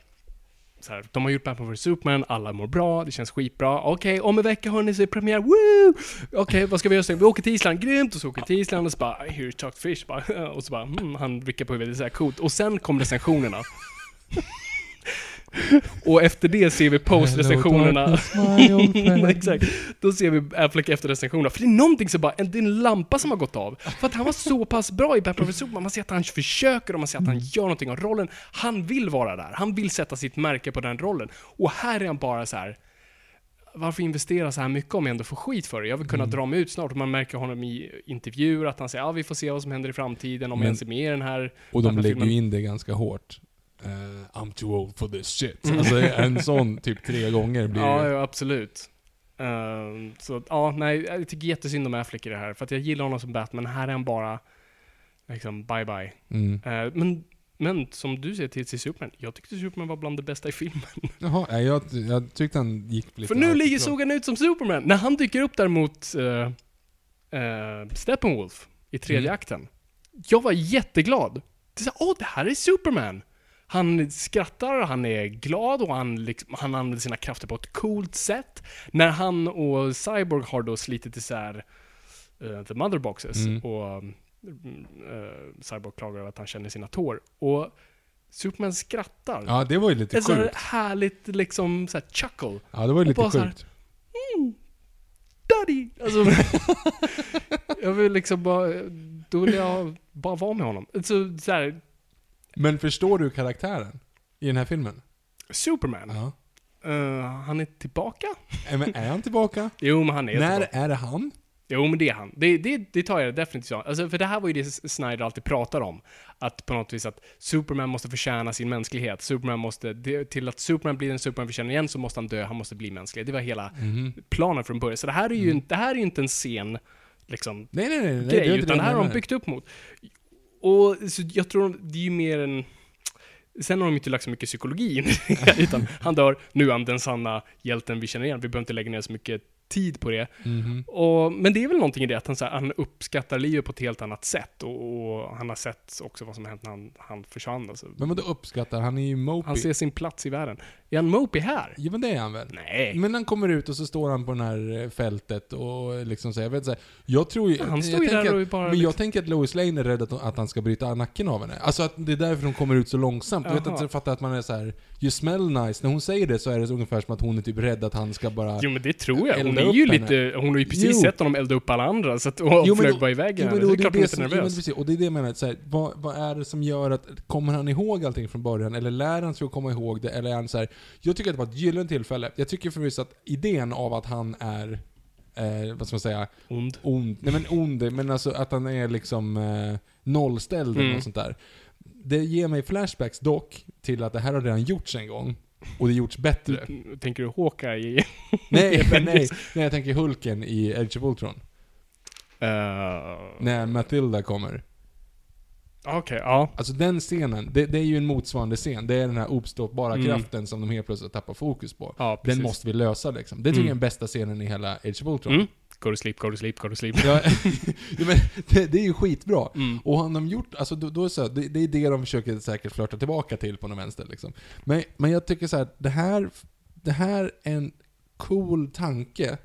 Så 0.84 0.94
här, 0.94 1.04
de 1.12 1.24
har 1.24 1.32
gjort 1.32 1.44
Batman 1.44 1.74
vs 1.74 1.82
Superman, 1.82 2.26
alla 2.28 2.54
mår 2.54 2.68
bra, 2.68 3.04
det 3.06 3.12
känns 3.12 3.32
skitbra. 3.32 3.82
Okej, 3.82 4.22
om 4.22 4.38
en 4.38 4.44
vecka 4.44 4.72
hörni 4.72 4.94
så 4.94 5.02
är 5.02 5.06
det 5.06 5.12
premiär, 5.12 5.40
woo! 5.40 5.94
Okej, 6.42 6.66
vad 6.66 6.80
ska 6.80 6.90
vi 6.90 6.96
göra 6.96 7.04
sen? 7.04 7.20
Vi 7.20 7.26
åker 7.26 7.44
till 7.44 7.54
Island, 7.54 7.82
grymt! 7.82 8.16
Och 8.16 8.22
så 8.22 8.30
åker 8.30 8.42
vi 8.42 8.46
till 8.46 8.60
Island 8.60 8.86
och 8.86 8.92
så 8.92 8.98
bara, 8.98 9.14
here 9.14 9.32
hear 9.32 9.42
you 9.42 9.52
talk 9.52 9.78
fish, 9.78 10.06
bara, 10.08 10.50
och 10.52 10.64
så 10.64 10.72
bara, 10.72 10.82
mm, 10.82 11.16
han 11.16 11.40
vrickar 11.40 11.66
på 11.66 11.74
huvudet, 11.74 11.94
det 11.94 11.96
är 11.96 11.98
så 11.98 12.04
här 12.04 12.10
coolt. 12.10 12.40
Och 12.40 12.52
sen 12.52 12.80
kom 12.80 13.00
recensionerna 13.00 13.58
och 16.06 16.24
efter 16.24 16.48
det 16.48 16.72
ser 16.72 16.90
vi 16.90 17.00
post-recensionerna. 17.00 18.18
Exakt. 19.30 19.64
Då 20.00 20.12
ser 20.12 20.30
vi 20.30 20.56
Affleck 20.56 20.90
efter 20.90 21.10
recensionerna. 21.10 21.50
För 21.50 21.60
det 21.60 21.66
är 21.66 21.70
någonting 21.70 22.10
som 22.10 22.22
bara, 22.22 22.34
det 22.38 22.58
är 22.58 22.62
en 22.62 22.82
lampa 22.82 23.20
som 23.20 23.32
har 23.32 23.38
gått 23.38 23.56
av. 23.56 23.76
För 24.00 24.08
att 24.08 24.14
han 24.14 24.26
var 24.26 24.32
så 24.34 24.66
pass 24.66 24.92
bra 24.92 25.18
i 25.18 25.22
Batman 25.22 25.48
vs 25.48 25.56
Superman. 25.58 25.84
Man 25.84 25.90
ser 25.90 26.02
att 26.02 26.10
han 26.10 26.24
försöker 26.24 26.94
och 26.94 27.00
man 27.00 27.08
ser 27.08 27.18
att 27.20 27.28
han 27.28 27.40
gör 27.40 27.64
någonting 27.64 27.90
av 27.90 27.98
rollen. 28.00 28.28
Han 28.52 28.86
vill 28.86 29.10
vara 29.10 29.36
där. 29.36 29.50
Han 29.54 29.76
vill 29.76 29.90
sätta 29.90 30.16
sitt 30.16 30.36
märke 30.36 30.72
på 30.72 30.82
den 30.82 30.98
rollen. 30.98 31.30
Och 31.58 31.72
här 31.72 32.00
är 32.02 32.06
han 32.08 32.18
bara 32.18 32.46
så 32.46 32.58
här. 32.58 32.78
Varför 33.76 34.04
investera 34.04 34.52
så 34.52 34.62
här 34.62 34.70
mycket 34.70 34.94
om 34.96 35.06
jag 35.06 35.12
ändå 35.12 35.24
får 35.24 35.36
skit 35.36 35.68
för 35.68 35.82
det? 35.82 35.88
Jag 35.88 35.98
vill 35.98 36.08
kunna 36.08 36.26
dra 36.26 36.46
mig 36.46 36.60
ut 36.60 36.72
snart. 36.72 36.96
Man 36.96 37.12
märker 37.12 37.38
honom 37.38 37.64
i 37.64 37.92
intervjuer 38.06 38.66
att 38.66 38.80
han 38.80 38.90
säger 38.90 39.04
ja 39.06 39.12
vi 39.12 39.24
får 39.24 39.36
se 39.36 39.52
vad 39.52 39.62
som 39.62 39.72
händer 39.72 39.90
i 39.90 39.94
framtiden, 39.94 40.52
om 40.52 40.60
Men- 40.60 40.64
jag 40.66 40.68
ens 40.70 40.82
är 40.82 40.86
med 40.86 40.98
i 41.06 41.10
den 41.10 41.22
här 41.22 41.54
Och 41.72 41.84
de 41.84 41.88
lägger 41.98 42.16
Batman-filmen." 42.16 42.28
ju 42.28 42.34
in 42.34 42.50
det 42.50 42.62
ganska 42.62 42.94
hårt. 42.94 43.40
Eh, 43.86 44.40
I'm 44.42 44.52
too 44.54 44.76
old 44.76 44.98
for 44.98 45.08
this 45.08 45.28
shit. 45.28 45.72
Alltså 45.72 46.02
en 46.02 46.44
sån 46.44 46.78
typ 46.78 47.04
tre 47.04 47.32
gånger 47.32 47.68
blir 47.68 47.82
Ja, 47.82 48.08
ja 48.10 48.22
absolut. 48.22 48.90
Ehm, 49.38 50.14
så 50.20 50.44
ja, 50.50 50.72
nej, 50.72 51.04
jag 51.04 51.28
tycker 51.28 51.48
jättesynd 51.48 51.88
om 51.88 51.94
Affleck 51.94 52.26
i 52.26 52.30
det 52.30 52.38
här. 52.38 52.54
För 52.54 52.66
att 52.66 52.72
jag 52.72 52.80
gillar 52.80 53.04
honom 53.04 53.20
som 53.20 53.34
Batman. 53.34 53.66
Här 53.66 53.88
är 53.88 53.92
han 53.92 54.04
bara 54.04 54.40
liksom 55.28 55.66
bye 55.66 55.86
bye. 55.86 56.14
Mm. 56.32 56.54
Eh, 56.66 56.94
men, 56.94 57.24
men 57.58 57.88
som 57.92 58.22
du 58.22 58.36
säger 58.36 58.50
till, 58.50 58.66
till 58.66 58.80
Superman, 58.80 59.12
jag 59.18 59.34
tyckte 59.36 59.56
Superman 59.56 59.88
var 59.88 59.98
bland 59.98 60.18
det 60.18 60.24
bästa 60.24 60.50
i 60.50 60.52
filmen. 60.52 60.82
Jaha, 61.20 61.62
jag, 61.62 61.84
jag 61.92 62.34
tyckte 62.34 62.58
han 62.58 62.88
gick 62.90 63.18
lite 63.18 63.28
För 63.28 63.36
nu 63.40 63.56
ligger 63.56 63.80
såg 63.80 64.00
han 64.00 64.12
ut 64.12 64.26
som 64.26 64.36
Superman. 64.36 64.84
När 64.86 64.96
han 64.96 65.16
dyker 65.16 65.42
upp 65.42 65.58
där 65.58 65.68
mot 65.68 66.16
uh, 66.16 66.50
Steppenwolf 67.94 68.68
i 68.92 68.98
tredje 68.98 69.30
Mm. 69.30 69.34
akten. 69.34 69.68
Jag 70.30 70.42
var 70.42 70.52
jätteglad. 70.52 71.42
Det 71.74 71.82
är 71.82 71.84
så, 71.84 71.92
åh, 72.00 72.16
det 72.20 72.26
här 72.26 72.46
är 72.46 72.56
Superman! 72.56 73.24
Han 73.74 74.12
skrattar, 74.12 74.82
han 74.82 75.06
är 75.06 75.26
glad 75.26 75.82
och 75.82 75.96
han, 75.96 76.24
liksom, 76.26 76.56
han 76.60 76.76
använder 76.76 77.00
sina 77.00 77.18
krafter 77.18 77.48
på 77.48 77.56
ett 77.56 77.74
coolt 77.74 78.16
sätt. 78.16 78.64
När 78.92 79.08
han 79.10 79.48
och 79.48 79.96
Cyborg 79.96 80.44
har 80.48 80.62
då 80.64 80.78
slitit 80.78 81.18
isär 81.18 81.66
uh, 82.44 82.64
the 82.64 82.74
mother 82.74 82.98
boxes 82.98 83.38
Mm. 83.46 83.62
och 83.62 84.04
uh, 84.04 85.30
Cyborg 85.62 85.94
klagar 85.98 86.20
över 86.20 86.30
att 86.30 86.38
han 86.38 86.48
känner 86.48 86.70
sina 86.70 86.88
tår. 86.88 87.22
Och 87.40 87.70
Superman 88.30 88.74
skrattar. 88.74 89.44
Ja, 89.48 89.64
det 89.70 89.78
var 89.78 89.90
ju 89.90 89.96
lite 89.96 90.18
Ett 90.18 90.26
sjukt. 90.28 90.56
härligt 90.56 91.28
liksom 91.28 91.88
så 91.88 91.98
här 91.98 92.06
chuckle. 92.12 92.60
Ja, 92.72 92.88
det 92.88 92.94
var 92.94 93.02
ju 93.02 93.08
lite 93.08 93.32
så 93.32 93.40
här- 93.40 93.46
sjukt. 93.48 93.66
Daddy! 95.48 95.90
Alltså, 96.04 96.26
jag 97.82 97.92
vill 97.92 98.12
liksom 98.14 98.44
bara, 98.44 98.68
då 99.30 99.40
vill 99.40 99.54
jag 99.54 99.98
bara 100.12 100.36
vara 100.36 100.54
med 100.54 100.66
honom. 100.68 100.86
Så, 100.94 101.38
så 101.42 101.52
här, 101.52 101.82
Men 102.56 102.80
förstår 102.80 103.18
du 103.20 103.30
karaktären 103.30 104.00
i 104.40 104.48
den 104.48 104.58
här 104.58 104.66
filmen? 104.66 105.02
Superman, 105.50 106.12
Ja. 106.16 106.32
eh, 106.92 107.26
han 107.26 107.60
är 107.60 107.66
tillbaka? 107.66 108.28
Är, 108.70 108.78
men 108.78 108.96
är 108.96 109.10
han 109.10 109.22
tillbaka? 109.22 109.70
Jo, 109.82 110.04
men 110.04 110.16
han 110.16 110.30
är 110.30 110.40
När 110.40 110.52
tillbaka. 110.60 110.78
är 110.78 110.88
det 110.90 110.96
han? 110.96 111.32
Jo, 111.68 111.88
men 111.88 112.00
det 112.00 112.10
är 112.10 112.14
han. 112.14 112.32
Det, 112.38 112.58
det, 112.58 112.78
det 112.94 113.04
tar 113.04 113.20
jag 113.20 113.36
definitivt 113.36 113.68
så. 113.68 113.82
Alltså, 113.82 114.10
för 114.10 114.18
det 114.18 114.26
här 114.26 114.40
var 114.40 114.48
ju 114.48 114.54
det 114.54 114.64
Snyder 114.66 115.26
alltid 115.26 115.44
pratar 115.44 115.82
om. 115.82 116.02
Att 116.40 116.66
på 116.66 116.74
något 116.74 116.94
vis 116.94 117.06
att 117.06 117.20
Superman 117.40 117.90
måste 117.90 118.10
förtjäna 118.10 118.54
sin 118.54 118.70
mänsklighet. 118.70 119.22
Superman 119.22 119.60
måste, 119.60 119.94
det, 119.94 120.26
till 120.26 120.50
att 120.50 120.60
Superman 120.60 120.98
blir 120.98 121.12
en 121.12 121.20
Superman 121.20 121.52
känner 121.52 121.72
igen 121.72 121.88
så 121.88 122.00
måste 122.00 122.20
han 122.20 122.28
dö, 122.28 122.44
han 122.44 122.56
måste 122.56 122.76
bli 122.76 122.92
mänsklig. 122.92 123.26
Det 123.26 123.32
var 123.32 123.40
hela 123.40 123.72
Mhm. 123.80 124.14
planen 124.30 124.64
från 124.64 124.80
början. 124.80 124.98
Så 124.98 125.08
det 125.08 125.14
här 125.14 125.30
är 125.30 125.36
ju, 125.36 125.52
inte, 125.52 125.68
det 125.68 125.76
här 125.76 125.92
är 125.92 125.96
ju 125.96 126.02
inte 126.02 126.22
en 126.22 126.30
sen, 126.30 126.78
liksom, 127.28 127.68
Nej, 127.72 127.90
nej, 127.90 128.00
nej. 128.02 128.14
nej 128.16 128.26
grej, 128.26 128.40
är 128.40 128.44
inte 128.54 128.58
utan 128.66 128.78
det 128.78 128.84
här 128.84 128.94
har 128.94 129.04
de 129.04 129.14
byggt 129.14 129.32
upp 129.32 129.48
mot. 129.48 129.66
Och 130.64 131.12
så 131.12 131.22
jag 131.34 131.50
tror 131.50 131.78
det 131.82 132.00
är 132.00 132.04
ju 132.04 132.10
mer 132.10 132.40
en... 132.40 132.64
Sen 133.62 133.82
har 133.82 133.88
de 133.88 133.96
inte 133.96 134.10
lagt 134.10 134.24
så 134.24 134.30
mycket 134.30 134.48
psykologi 134.48 134.98
in 134.98 135.06
i 135.06 135.36
det, 135.46 135.56
utan 135.64 135.88
han 136.02 136.16
dör, 136.16 136.38
nu 136.52 136.68
är 136.68 136.72
han 136.72 136.86
den 136.86 137.00
sanna 137.00 137.42
hjälten 137.62 138.00
vi 138.00 138.08
känner 138.08 138.26
igen. 138.26 138.40
Vi 138.40 138.48
behöver 138.48 138.62
inte 138.62 138.74
lägga 138.74 138.92
ner 138.92 139.02
så 139.02 139.12
mycket 139.12 139.42
tid 139.74 140.00
på 140.00 140.10
det. 140.10 140.28
Mhm. 140.44 140.84
Och, 140.88 141.34
men 141.34 141.54
det 141.54 141.64
är 141.64 141.68
väl 141.68 141.78
någonting 141.78 142.04
i 142.04 142.08
det 142.08 142.18
att 142.18 142.28
han, 142.28 142.36
så 142.36 142.46
här, 142.46 142.52
han 142.52 142.72
uppskattar 142.72 143.40
livet 143.40 143.66
på 143.66 143.72
ett 143.72 143.80
helt 143.80 144.02
annat 144.02 144.26
sätt. 144.26 144.64
Och, 144.64 144.76
och 144.82 145.38
han 145.38 145.50
har 145.50 145.56
sett 145.56 146.00
också 146.04 146.26
vad 146.26 146.36
som 146.36 146.46
hänt 146.46 146.64
när 146.64 146.70
han, 146.70 146.92
han 146.98 147.24
försvann. 147.24 147.70
Alltså. 147.70 147.86
Men 147.98 148.10
vadå 148.10 148.22
uppskattar? 148.24 148.82
Han 148.82 148.98
är 148.98 149.08
ju 149.08 149.16
mopey. 149.16 149.48
Han 149.48 149.58
ser 149.58 149.74
sin 149.74 149.92
plats 149.92 150.26
i 150.26 150.30
världen. 150.30 150.58
Är 150.90 150.98
han 150.98 151.10
mopey 151.10 151.42
här? 151.42 151.74
Ja 151.78 151.92
men 151.92 152.02
det 152.02 152.10
är 152.10 152.20
han 152.20 152.34
väl? 152.34 152.48
Nej. 152.52 152.94
Men 152.96 153.14
han 153.14 153.26
kommer 153.26 153.50
ut 153.50 153.70
och 153.70 153.76
så 153.76 153.86
står 153.86 154.10
han 154.10 154.26
på 154.26 154.34
det 154.34 154.44
här 154.44 154.84
eh, 154.84 154.90
fältet 154.90 155.54
och 155.54 156.06
liksom 156.06 156.34
säger, 156.34 156.46
jag 156.46 156.52
vet 156.52 156.66
så 156.66 156.72
här, 156.72 156.80
jag 157.06 157.30
tror 157.30 157.52
ju... 157.52 157.64
Han 157.64 157.84
står 157.84 158.04
ju 158.04 158.10
där 158.10 158.36
och 158.36 158.42
att, 158.42 158.50
bara 158.50 158.62
Men 158.62 158.72
liksom- 158.72 158.84
jag 158.84 158.98
tänker 158.98 159.20
att 159.22 159.28
Lois 159.28 159.56
Lane 159.56 159.80
är 159.80 159.84
rädd 159.84 160.02
att, 160.02 160.24
att 160.24 160.38
han 160.38 160.48
ska 160.48 160.62
bryta 160.62 160.96
nacken 160.96 161.28
av 161.28 161.42
henne. 161.42 161.54
Alltså 161.62 161.84
att 161.84 161.94
det 161.96 162.12
är 162.12 162.18
därför 162.18 162.44
de 162.44 162.54
kommer 162.54 162.76
ut 162.76 162.90
så 162.90 162.98
långsamt. 162.98 163.46
Jag 163.46 163.54
vet 163.54 163.66
Jaha. 163.66 163.74
inte, 163.74 163.84
jag 163.84 163.92
fattar 163.92 164.14
att 164.14 164.22
man 164.22 164.34
är 164.34 164.42
så 164.42 164.54
här. 164.54 164.74
you 165.02 165.12
smell 165.12 165.50
nice. 165.50 165.80
När 165.84 165.92
hon 165.92 166.02
säger 166.02 166.28
det 166.28 166.40
så 166.40 166.50
är 166.52 166.60
det 166.60 166.68
så 166.68 166.74
ungefär 166.74 167.02
som 167.02 167.14
att 167.14 167.22
hon 167.22 167.38
är 167.38 167.42
typ 167.42 167.58
rädd 167.58 167.84
att 167.84 167.94
han 167.94 168.14
ska 168.14 168.30
bara... 168.30 168.60
Jo 168.62 168.70
men 168.70 168.82
det 168.82 168.94
tror 168.94 169.28
jag. 169.28 169.38
Hon 169.44 169.58
är 169.70 169.74
ju 169.74 169.86
lite, 169.86 170.34
hon 170.36 170.50
har 170.50 170.58
ju 170.58 170.66
precis 170.66 170.92
Jo. 170.96 171.02
sett 171.02 171.20
honom 171.20 171.36
elda 171.36 171.56
upp 171.56 171.70
alla 171.70 171.84
andra 171.84 172.20
så 172.20 172.30
att, 172.30 172.42
och 172.42 172.64
Jo, 172.66 172.76
flög 172.76 173.00
bara 173.00 173.12
iväg 173.12 173.36
Jo, 173.40 173.46
men 173.46 173.60
då, 173.60 173.68
det 173.68 173.74
är 173.74 173.78
klart 173.78 173.94
det 173.94 174.00
hon 174.00 174.04
är 174.04 174.08
lite 174.08 174.16
jo, 174.22 174.28
men 174.30 174.38
nervös. 174.38 174.56
precis, 174.56 174.74
och 174.74 174.86
det 174.86 174.94
är 174.94 174.98
det 174.98 175.04
jag 175.04 175.14
menar, 175.14 175.34
så 175.34 175.46
här, 175.46 175.58
vad, 175.70 175.94
vad 175.96 176.16
är 176.16 176.36
det 176.36 176.46
som 176.46 176.64
gör 176.64 176.92
att, 176.92 177.08
kommer 177.28 177.54
han 177.54 177.68
ihåg 177.68 178.06
allting 178.06 178.30
från 178.30 178.44
början? 178.44 178.76
Eller 178.76 178.92
lär 178.92 179.22
han 179.22 179.34
sig 179.34 179.46
att 179.46 179.52
komma 179.52 179.72
ihåg 179.72 180.02
det? 180.02 180.10
Eller 180.10 180.30
är 180.30 180.36
han 180.36 180.48
så 180.48 180.58
här, 180.58 180.68
jag 181.02 181.16
tycker 181.16 181.30
att 181.30 181.38
det 181.38 181.44
var 181.46 181.52
ett 181.52 181.58
gyllene 181.58 181.88
tillfälle. 181.90 182.32
Jag 182.36 182.48
tycker 182.48 182.70
förvisso 182.72 183.02
att 183.02 183.12
idén 183.26 183.74
av 183.74 183.94
att 183.94 184.06
han 184.06 184.36
är, 184.40 184.80
eh, 185.36 185.76
vad 185.76 185.88
ska 185.88 185.96
man 185.96 186.00
säga, 186.00 186.28
Ond. 186.48 186.78
ond, 186.82 187.18
nej 187.20 187.34
men 187.34 187.46
ond, 187.60 187.92
men 187.94 188.12
alltså 188.12 188.32
att 188.32 188.52
han 188.52 188.68
är 188.68 188.88
liksom 188.88 189.38
eh, 189.38 189.80
nollställd 190.04 190.70
eller 190.76 190.82
Mm. 190.82 190.94
något 190.96 191.04
sånt 191.04 191.16
där. 191.16 191.36
Det 192.06 192.18
ger 192.18 192.48
mig 192.48 192.62
flashbacks 192.62 193.20
dock 193.20 193.66
till 193.82 194.04
att 194.04 194.14
det 194.14 194.20
här 194.20 194.34
har 194.34 194.42
redan 194.42 194.62
gjorts 194.64 194.96
en 194.96 195.08
gång. 195.08 195.36
Och 195.80 195.88
det 195.88 195.94
gjorts 195.94 196.18
bättre. 196.18 196.68
Tänker 197.00 197.24
du 197.24 197.32
Hawkeye? 197.38 198.06
nej, 198.50 198.88
nej, 198.92 199.04
nej, 199.06 199.64
jag 199.64 199.72
tänker 199.72 199.94
Hulken 199.94 200.44
i 200.44 200.76
Age 200.76 200.98
of 200.98 201.04
Ultron. 201.04 201.36
Uh, 202.42 202.50
När 203.40 203.66
Matilda 203.66 204.22
kommer. 204.22 204.64
Okej, 205.86 206.18
ja. 206.24 206.50
Alltså 206.56 206.74
den 206.74 207.00
scenen, 207.00 207.50
det, 207.54 207.66
det 207.66 207.80
är 207.80 207.84
ju 207.84 207.98
en 207.98 208.06
motsvarande 208.06 208.56
scen. 208.56 208.88
Det 208.88 208.96
är 208.96 209.08
den 209.08 209.18
här 209.18 209.32
ostoppbara 209.32 209.94
Mm. 209.94 210.06
kraften 210.06 210.48
som 210.48 210.62
de 210.62 210.70
helt 210.70 210.86
plötsligt 210.86 211.14
tappar 211.14 211.34
fokus 211.34 211.74
på. 211.74 211.96
Ja, 211.98 212.22
den 212.24 212.42
måste 212.42 212.68
vi 212.68 212.74
lösa 212.74 213.12
liksom. 213.12 213.44
Det 213.44 213.50
tycker 213.50 213.60
Mm. 213.60 213.68
jag 213.68 213.72
är 213.72 213.76
den 213.76 213.80
bästa 213.80 214.08
scenen 214.08 214.42
i 214.42 214.46
hela 214.46 214.74
Age 214.76 215.02
of 215.02 215.08
Ultron. 215.08 215.34
Mm. 215.34 215.48
Go 215.84 215.92
to 215.92 215.98
sleep, 215.98 216.20
go 216.20 216.32
to 216.32 216.38
sleep, 216.38 216.60
go 216.60 216.70
to 216.70 216.76
sleep. 216.76 216.96
Ja, 217.06 217.22
men 217.98 218.18
det, 218.50 218.72
det 218.72 218.80
är 218.80 218.84
ju 218.84 218.94
skitbra. 218.94 219.50
Mm. 219.56 219.80
Och 219.84 219.98
har 219.98 220.10
de 220.10 220.28
gjort, 220.28 220.56
alltså 220.56 220.76
då, 220.76 220.90
då 220.90 221.02
är 221.02 221.04
det, 221.04 221.10
så 221.10 221.22
här, 221.22 221.30
det, 221.30 221.48
det 221.48 221.60
är 221.60 221.68
det 221.68 221.90
de 221.90 222.02
försöker 222.02 222.40
säkert 222.40 222.74
flörta 222.74 222.98
tillbaka 222.98 223.38
till 223.38 223.58
på 223.58 223.68
något 223.68 223.78
vänster 223.78 224.06
liksom. 224.10 224.34
Men, 224.64 224.84
men 224.98 225.12
jag 225.12 225.28
tycker 225.28 225.48
så 225.48 225.58
här, 225.58 225.68
det 225.78 225.90
här, 225.90 226.30
det 226.74 226.92
här 226.92 227.32
är 227.44 227.54
en 227.54 227.72
cool 228.18 228.72
tanke. 228.72 229.38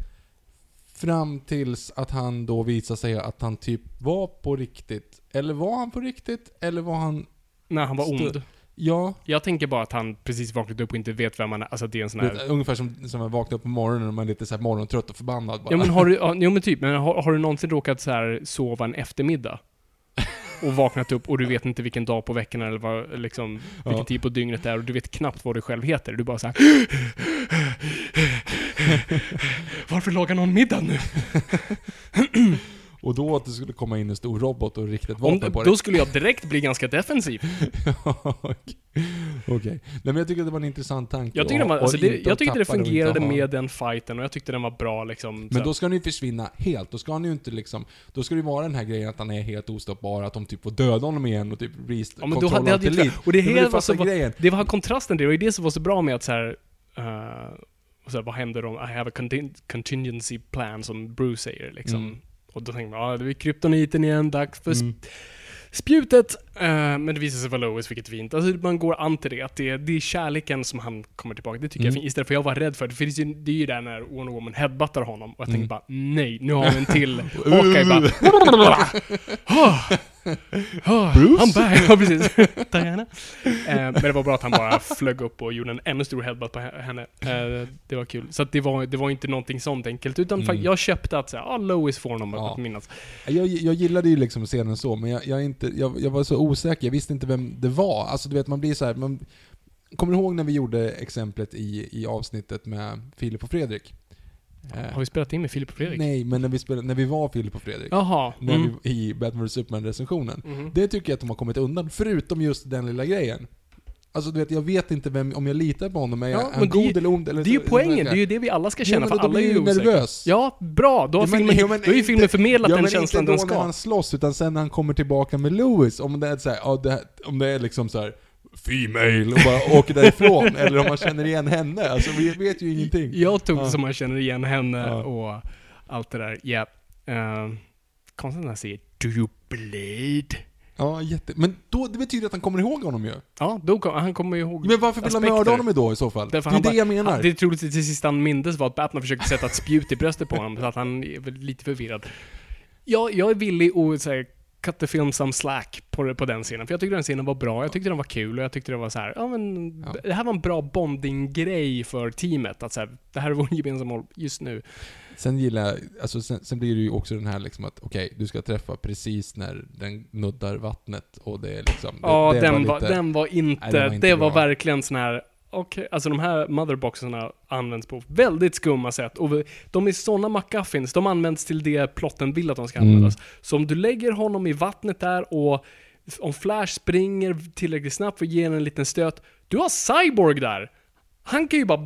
Fram 0.95 1.41
tills 1.41 1.93
att 1.97 2.11
han 2.11 2.47
då 2.47 2.63
visar 2.63 2.97
sig 2.97 3.19
att 3.19 3.43
han 3.43 3.57
typ 3.57 3.83
var 3.99 4.27
på 4.27 4.57
riktigt. 4.57 5.21
Eller 5.33 5.55
var 5.55 5.79
han 5.79 5.91
på 5.91 6.01
riktigt? 6.01 6.51
Eller 6.61 6.83
var 6.83 6.97
han... 6.97 7.27
När 7.69 7.87
han 7.87 7.97
var 7.97 8.11
ond. 8.11 8.43
Ja, 8.81 9.15
Jag 9.25 9.43
tänker 9.43 9.67
bara 9.67 9.83
att 9.83 9.93
han 9.93 10.15
precis 10.15 10.55
vaknat 10.55 10.81
upp 10.81 10.91
och 10.91 10.97
inte 10.97 11.13
vet 11.13 11.41
vem 11.41 11.53
han 11.53 11.63
är. 11.63 11.69
Alltså 11.71 11.87
det 11.87 11.99
är 11.99 12.03
en 12.03 12.11
sån 12.11 12.21
här... 12.21 12.31
vet, 12.33 12.49
ungefär 12.49 12.75
som, 12.75 13.09
som 13.09 13.23
att 13.23 13.33
vakna 13.33 13.57
upp 13.57 13.63
på 13.63 13.69
morgonen 13.69 14.09
och 14.09 14.15
man 14.15 14.25
är 14.25 14.29
lite 14.29 14.47
så 14.47 14.55
här 14.55 14.63
morgontrött 14.63 15.11
och 15.11 15.17
förbannad 15.17 15.61
bara. 15.63 15.71
Ja 15.73 15.77
men 15.77 15.91
har 15.91 16.05
du, 16.05 16.15
ja, 16.15 16.35
jo 16.37 16.51
men 16.51 16.63
typ, 16.63 16.81
men 16.81 16.95
har, 16.97 17.23
har 17.23 17.33
du 17.33 17.39
någonsin 17.39 17.71
råkat 17.71 18.01
så 18.01 18.11
här 18.11 18.41
sova 18.45 18.85
en 18.85 18.95
eftermiddag? 18.95 19.59
Och 20.63 20.77
vaknat 20.77 21.13
upp 21.13 21.29
och 21.29 21.39
du 21.39 21.47
vet 21.47 21.65
inte 21.65 21.83
vilken 21.83 22.05
dag 22.05 22.25
på 22.25 22.33
veckan 22.33 22.63
eller 22.63 22.79
vad, 22.79 23.21
liksom, 23.21 23.55
vilken 23.75 23.93
Ja. 23.99 24.05
tid 24.05 24.23
på 24.23 24.29
dygnet 24.29 24.63
det 24.63 24.71
är 24.71 24.79
och 24.79 24.85
du 24.85 24.93
vet 24.93 25.11
knappt 25.11 25.45
vad 25.45 25.57
du 25.57 25.61
själv 25.61 25.83
heter. 25.83 26.13
Du 26.13 26.25
bara 26.25 26.39
så 26.39 26.47
här. 26.47 26.57
Varför 29.89 30.11
lagar 30.11 30.35
någon 30.35 30.53
middag 30.55 30.81
nu? 30.81 30.99
Och 33.01 33.15
då 33.15 33.37
att 33.37 33.45
det 33.45 33.51
skulle 33.51 33.73
komma 33.73 33.99
in 33.99 34.11
en 34.11 34.17
stor 34.17 34.39
robot 34.41 34.79
och 34.79 34.89
rikta 34.89 35.13
ett 35.13 35.23
Om, 35.23 35.35
vapen 35.35 35.53
på 35.53 35.63
dig. 35.63 35.71
då 35.73 35.77
skulle 35.77 35.99
jag 35.99 36.09
direkt 36.13 36.45
bli 36.45 36.61
ganska 36.61 36.89
defensiv. 36.89 37.43
Okej. 38.25 38.77
Okej. 39.47 39.81
Nej 39.93 40.01
men 40.03 40.17
jag 40.17 40.29
tycker 40.29 40.45
det 40.45 40.51
var 40.51 40.59
en 40.61 40.65
intressant 40.65 41.11
tanke. 41.11 41.39
Jag 41.39 41.49
tyckte, 41.49 41.63
och- 41.63 41.69
var, 41.69 41.77
och 41.77 41.83
alltså 41.83 41.97
det, 41.99 42.07
jag 42.07 42.33
att 42.33 42.39
tyckte 42.39 42.59
det 42.59 42.65
fungerade 42.65 43.21
med 43.21 43.51
den 43.51 43.69
fighten 43.69 44.19
och 44.19 44.25
jag 44.25 44.33
tyckte 44.33 44.53
den 44.53 44.63
var 44.63 44.71
bra 44.71 45.05
liksom. 45.05 45.49
Men 45.51 45.63
då 45.63 45.75
ska 45.75 45.87
han 45.87 45.93
ju 45.93 46.01
försvinna 46.01 46.51
helt. 46.57 46.91
Då 46.91 46.99
ska 46.99 47.13
han 47.13 47.25
ju 47.25 47.33
inte 47.33 47.51
liksom... 47.51 47.85
Då 48.13 48.23
ska 48.23 48.35
det 48.35 48.39
ju 48.39 48.47
vara 48.47 48.63
den 48.63 48.75
här 48.75 48.85
grejen 48.85 49.09
att 49.09 49.19
han 49.19 49.31
är 49.31 49.43
helt 49.43 49.71
ostoppbar, 49.71 50.23
att 50.23 50.33
de 50.35 50.47
typ 50.47 50.63
får 50.63 50.71
döda 50.71 51.07
honom 51.07 51.27
igen 51.27 51.53
och 51.53 51.59
typ 51.59 51.71
rest 51.89 52.15
Ja, 52.21 52.27
men 52.27 52.41
då 52.41 52.49
hade, 52.49 52.65
det 52.65 52.71
hade 52.71 52.87
inte, 52.87 53.13
och 53.25 53.33
det 53.33 53.43
du 53.43 53.69
var 53.69 53.81
så, 53.81 53.95
grejen. 53.95 54.33
det 54.39 54.51
var 54.51 54.65
kontrasten 54.65 55.17
det, 55.17 55.25
och 55.27 55.31
det 55.31 55.37
är 55.37 55.39
det 55.39 55.53
som 55.53 55.65
var 55.65 55.71
så 55.71 55.81
bra 55.81 56.03
med 56.03 56.15
att 56.15 56.23
så 56.23 56.33
här, 56.33 56.57
och 58.05 58.11
så 58.13 58.19
här 58.19 58.23
vad 58.23 58.35
händer 58.35 58.65
om 58.65 58.75
I 58.75 58.93
have 58.93 59.09
a 59.11 59.13
contin- 59.15 59.55
contingency 59.73 60.39
plan 60.39 60.83
som 60.85 61.15
Bruce 61.15 61.43
säger 61.43 61.73
liksom. 61.73 62.03
Mm. 62.07 62.19
Och 62.53 62.63
då 62.63 62.73
tänker 62.73 62.91
man, 62.91 63.11
ja 63.11 63.17
det 63.17 63.31
är 63.31 63.33
kryptoniten 63.33 64.05
igen, 64.05 64.31
dags 64.31 64.61
för 64.61 64.73
Mm. 64.73 64.93
sp- 64.93 65.07
spjutet. 65.71 66.37
Eh, 66.61 66.69
men 66.99 67.07
det 67.07 67.21
visar 67.21 67.39
sig 67.39 67.49
vara 67.51 67.61
Lois, 67.61 67.91
vilket 67.91 68.07
är 68.07 68.11
fint. 68.11 68.35
Alltså 68.35 68.51
man 68.63 68.79
går 68.79 69.01
an 69.01 69.17
till 69.17 69.31
det, 69.31 69.43
att 69.43 69.57
det 69.57 69.69
är, 69.71 69.79
det 69.79 69.97
är 69.97 70.01
kärleken 70.01 70.65
som 70.65 70.79
han 70.79 71.05
kommer 71.17 71.35
tillbaka. 71.35 71.59
Det 71.59 71.69
tycker 71.69 71.85
jag 71.85 71.87
är 71.87 71.93
Mm. 71.93 72.01
fint. 72.03 72.07
Istället 72.07 72.27
för 72.29 72.35
jag 72.35 72.43
var 72.43 72.55
rädd 72.55 72.77
för 72.77 72.89
det, 72.89 72.95
för 72.95 73.05
det 73.05 73.19
är 73.19 73.25
ju, 73.27 73.35
det 73.35 73.51
är 73.51 73.55
ju 73.57 73.67
där 73.67 73.81
när 73.81 74.01
Wonder 74.01 74.33
Woman 74.33 74.55
headbuttar 74.55 75.03
honom. 75.03 75.31
Och 75.31 75.41
jag 75.41 75.47
tänker 75.47 75.59
Mm. 75.59 75.69
bara, 75.69 75.83
nej, 75.89 76.39
nu 76.41 76.53
har 76.53 76.71
vi 76.71 76.77
en 76.79 76.85
till. 76.87 77.21
Hawkeye 77.47 77.85
bara, 77.85 78.77
"Åh, 80.25 80.35
åh, 80.87 81.13
I'm 81.17 81.55
back. 81.55 81.81
Ja, 81.89 81.97
precis. 81.97 82.31
Diana. 82.71 83.07
Eh, 83.45 83.75
men 83.77 83.93
det 84.03 84.13
var 84.13 84.23
bra 84.23 84.35
att 84.35 84.43
han 84.43 84.51
bara 84.51 84.81
flög 84.81 85.21
upp 85.21 85.43
och 85.43 85.53
gjorde 85.53 85.71
en 85.71 85.81
ännu 85.85 86.05
stor 86.05 86.23
headbutt 86.23 86.53
på 86.53 86.59
henne. 86.61 87.03
Eh, 87.03 87.69
det 87.87 87.97
var 87.97 88.05
kul. 88.05 88.27
Så 88.31 88.45
det, 88.45 88.61
var, 88.61 88.87
det 88.87 88.97
var 88.97 89.11
inte 89.11 89.29
någonting 89.29 89.61
sånt 89.61 89.87
enkelt, 89.87 90.19
utan 90.19 90.43
Mm. 90.43 90.63
jag 90.63 90.79
köpte 90.79 91.19
att 91.19 91.31
säga, 91.31 91.43
ah, 91.43 91.57
Lois 91.57 91.99
får 91.99 92.11
honom 92.11 92.33
Ja. 92.33 92.53
att 92.53 92.59
minnas. 92.59 92.89
Jag, 93.27 93.47
jag 93.47 93.75
gillade 93.75 94.09
ju 94.09 94.17
liksom 94.17 94.47
scenen 94.47 94.77
så, 94.77 94.97
men 94.97 95.11
jag, 95.11 95.27
jag, 95.27 95.45
inte, 95.45 95.67
jag, 95.77 96.01
jag 96.01 96.11
var 96.11 96.25
så 96.25 96.37
osäker. 96.39 96.87
Jag 96.87 96.93
visste 96.93 97.13
inte 97.13 97.27
vem 97.27 97.55
det 97.61 97.69
var. 97.69 98.07
Alltså 98.07 98.29
du 98.29 98.37
vet, 98.37 98.47
man 98.47 98.61
blir 98.61 98.75
så 98.75 98.85
här, 98.85 98.95
man, 98.95 99.19
Kommer 99.97 100.13
du 100.13 100.19
ihåg 100.19 100.35
när 100.35 100.45
vi 100.45 100.53
gjorde 100.53 100.91
exemplet 100.91 101.55
i, 101.55 101.89
i 101.93 102.07
avsnittet 102.07 102.67
med 102.67 103.01
Filip 103.17 103.45
och 103.45 103.51
Fredrik? 103.51 103.95
Har 104.93 105.01
vi 105.01 105.07
spelat 105.07 105.33
in 105.33 105.41
med 105.41 105.51
Filip 105.51 105.69
och 105.71 105.77
Fredrik? 105.77 105.99
Nej, 105.99 106.25
men 106.25 106.43
när 106.43 106.49
vi, 106.49 106.59
spelade, 106.59 106.87
när 106.87 106.95
vi 106.95 107.05
var 107.05 107.29
Filip 107.29 107.55
och 107.55 107.63
Fredrik. 107.63 107.89
Jaha. 107.91 108.33
Mm. 108.43 108.71
vi, 108.83 108.91
I 108.91 109.15
Batman 109.15 109.45
vs 109.47 109.53
Superman-recensionen. 109.53 110.43
Mhm. 110.45 110.71
Det 110.75 110.89
tycker 110.89 111.11
jag 111.13 111.15
att 111.15 111.21
de 111.21 111.29
har 111.29 111.37
kommit 111.37 111.57
undan, 111.57 111.91
förutom 111.91 112.41
just 112.43 112.71
den 112.71 112.87
lilla 112.87 113.05
grejen. 113.05 113.47
Alltså 114.13 114.31
du 114.31 114.39
vet, 114.41 114.51
jag 114.51 114.63
vet 114.63 114.91
inte 114.91 115.11
vem, 115.11 115.33
om 115.37 115.47
jag 115.47 115.57
litar 115.57 115.89
på 115.91 115.99
honom, 115.99 116.23
är 116.23 116.29
Ja, 116.29 116.51
han 116.53 116.61
det 116.61 116.67
är 116.67 116.71
god 116.87 116.97
eller 116.97 117.09
ond? 117.09 117.29
Eller 117.29 117.45
Det 117.45 117.51
är 117.51 117.53
ju 117.53 117.61
poängen, 117.61 118.05
det 118.05 118.11
är 118.11 118.17
ju 118.17 118.27
det 118.27 118.39
vi 118.39 118.51
alla 118.51 118.71
ska 118.71 118.85
känna, 118.85 119.01
men 119.01 119.09
för 119.09 119.19
alla 119.19 119.41
är 119.41 119.45
ju 119.45 119.61
nervös. 119.61 120.25
Ja, 120.27 120.59
bra. 120.61 121.07
Då 121.07 121.19
har, 121.19 121.27
Ja, 121.27 121.31
men- 121.31 121.39
filmen, 121.39 121.57
ja, 121.59 121.67
men 121.67 121.81
då 121.81 121.87
har 121.87 121.93
ju 121.93 121.99
inte- 121.99 122.07
filmen 122.07 122.29
förmedlat 122.29 122.71
ja, 122.71 122.77
den 122.77 122.87
känslan 122.87 123.03
inte 123.03 123.17
den 123.17 123.27
då 123.27 123.33
när 123.33 123.55
ska. 123.55 123.63
han 123.63 123.73
slåss, 123.73 124.15
utan 124.15 124.35
sen 124.35 124.55
när 124.55 124.61
han 124.61 124.71
kommer 124.71 124.95
tillbaka 124.95 125.39
med 125.39 125.53
Lewis. 125.53 126.01
Om 126.01 126.21
det 126.21 126.29
är 126.29 126.37
så 126.37 126.49
här, 126.51 126.59
ja, 126.65 126.81
det 126.83 126.91
här, 126.91 127.01
om 127.25 127.39
det 127.39 127.47
är 127.49 127.59
liksom 127.59 127.89
så 127.89 128.01
här 128.01 128.15
Female 128.67 129.27
och 129.27 129.41
bara 129.45 129.79
åker 129.79 129.95
därifrån, 129.95 130.47
eller 130.57 130.79
om 130.79 130.87
man 130.87 130.97
känner 130.97 131.25
igen 131.25 131.47
henne. 131.47 131.89
Alltså 131.89 132.11
vi 132.19 132.31
vet 132.31 132.63
ju 132.63 132.73
ingenting. 132.73 133.11
Jag 133.15 133.45
tog 133.45 133.59
det 133.59 133.63
Ja. 133.63 133.71
som 133.71 133.81
man 133.81 133.93
känner 133.93 134.17
igen 134.17 134.45
henne 134.45 134.79
Ja. 134.79 135.03
och 135.05 135.43
allt 135.87 136.11
det 136.11 136.19
där. 136.19 136.39
Ja. 136.43 136.67
Uh, 137.09 137.55
konstigt 138.17 138.41
när 138.41 138.47
han 138.49 138.57
säger 138.57 138.79
'Do 138.99 139.09
you 139.09 139.29
bleed?' 139.49 140.35
Ja, 140.81 141.03
jätte... 141.03 141.33
Men 141.37 141.57
då, 141.71 141.87
det 141.87 141.99
betyder 141.99 142.27
att 142.27 142.33
han 142.33 142.41
kommer 142.41 142.59
ihåg 142.59 142.83
honom 142.85 143.05
ju. 143.05 143.13
Ja, 143.41 143.61
då 143.65 143.79
kom, 143.79 143.95
han 143.95 144.15
kommer 144.15 144.37
ihåg 144.37 144.67
Men 144.67 144.81
varför 144.81 145.01
vill 145.03 145.13
han 145.13 145.23
mörda 145.23 145.51
honom 145.51 145.73
då 145.75 145.93
i 145.93 145.97
så 145.97 146.11
fall? 146.11 146.29
Därför 146.29 146.51
det 146.51 146.57
är 146.57 146.59
det 146.59 146.63
bara- 146.63 146.75
jag 146.75 146.87
menar. 146.89 147.13
Han, 147.13 147.23
det 147.23 147.35
troligtvis 147.35 147.75
till 147.75 147.87
sist 147.87 148.05
han 148.05 148.23
mindes 148.23 148.57
var 148.59 148.67
att 148.67 148.75
Batman 148.75 149.03
försökte 149.03 149.29
sätta 149.29 149.47
ett 149.47 149.55
spjut 149.55 149.93
i 149.93 149.97
bröstet 149.97 150.29
på 150.29 150.37
honom, 150.37 150.57
så 150.57 150.65
att 150.65 150.75
han 150.75 151.05
är 151.05 151.31
lite 151.31 151.65
förvirrad. 151.65 152.07
Jag, 152.85 153.15
jag 153.15 153.31
är 153.31 153.35
villig 153.35 153.71
att 153.79 154.03
säga 154.03 154.25
cut 154.61 154.79
the 154.79 154.87
film 154.87 155.13
some 155.13 155.33
slack 155.33 155.83
på, 155.91 156.15
på 156.15 156.25
den 156.25 156.43
scenen, 156.43 156.67
för 156.67 156.73
jag 156.75 156.81
tyckte 156.81 156.95
den 156.97 157.03
scenen 157.03 157.25
var 157.25 157.35
bra, 157.35 157.65
jag 157.65 157.73
tyckte 157.73 157.89
den 157.91 157.97
var 157.97 158.05
kul 158.05 158.39
och 158.39 158.45
jag 158.45 158.53
tyckte 158.53 158.73
det 158.73 158.77
var 158.79 158.89
så 158.89 158.99
här, 158.99 159.13
ja 159.17 159.27
men 159.29 159.69
Ja. 159.87 159.95
det 160.05 160.13
här 160.13 160.25
var 160.25 160.33
en 160.35 160.41
bra 160.41 160.63
bonding-grej 160.63 161.85
för 161.85 162.11
teamet, 162.11 162.63
att 162.63 162.73
så 162.73 162.81
här, 162.81 162.97
det 163.13 163.21
här 163.21 163.31
är 163.31 163.35
vår 163.35 163.49
gemensamma 163.55 163.95
mål 163.95 164.05
just 164.17 164.41
nu. 164.41 164.63
Sen 165.17 165.39
gillar 165.39 165.63
jag, 165.67 165.77
alltså 166.03 166.21
sen, 166.23 166.45
sen 166.45 166.59
blir 166.59 166.75
det 166.75 166.81
ju 166.81 166.91
också 166.91 167.15
den 167.15 167.27
här 167.27 167.39
liksom 167.39 167.65
att 167.65 167.79
okej, 167.83 168.13
du 168.17 168.27
ska 168.27 168.43
träffa 168.43 168.77
precis 168.77 169.37
när 169.37 169.65
den 169.79 170.07
nuddar 170.11 170.57
vattnet 170.57 171.19
och 171.23 171.41
det 171.41 171.51
är 171.53 171.57
liksom... 171.63 171.95
Det, 171.95 172.01
Ja, 172.09 172.33
det 172.33 172.41
den, 172.41 172.53
var 172.55 172.65
var, 172.65 172.81
lite- 172.81 172.93
den 172.95 173.13
var 173.13 173.27
inte, 173.27 173.61
Nej, 173.65 173.73
den 173.73 173.87
var 173.89 173.95
inte 173.95 174.07
det 174.07 174.15
var 174.15 174.31
bra. 174.31 174.41
verkligen 174.47 174.83
sån 174.83 174.97
här, 174.97 175.23
okej, 175.51 175.89
alltså 175.91 176.09
de 176.09 176.19
här 176.19 176.49
motherboxarna 176.49 177.33
används 177.49 177.87
på 177.87 178.03
väldigt 178.07 178.55
skumma 178.55 178.93
sätt 178.93 179.19
och 179.19 179.31
de 179.71 179.89
är 179.89 179.93
såna 179.93 180.29
McGuffins, 180.29 180.93
de 180.93 181.07
används 181.07 181.45
till 181.45 181.63
det 181.63 181.95
plotten 181.95 182.33
vill 182.33 182.51
att 182.51 182.57
de 182.57 182.69
ska 182.69 182.79
Mm. 182.79 182.89
användas. 182.89 183.19
Så 183.41 183.57
om 183.57 183.67
du 183.67 183.75
lägger 183.75 184.13
honom 184.13 184.47
i 184.47 184.53
vattnet 184.53 185.01
där 185.01 185.35
och 185.35 185.65
om 186.21 186.33
Flash 186.33 186.73
springer 186.73 187.37
tillräckligt 187.55 187.93
snabbt 187.93 188.19
för 188.19 188.25
att 188.27 188.33
ge 188.33 188.45
en 188.45 188.53
en 188.55 188.65
liten 188.65 188.87
stöt, 188.87 189.23
du 189.49 189.57
har 189.59 189.69
Cyborg 189.69 190.41
där! 190.41 190.71
Han 191.23 191.49
kan 191.49 191.59
ju 191.59 191.65
bara 191.65 191.81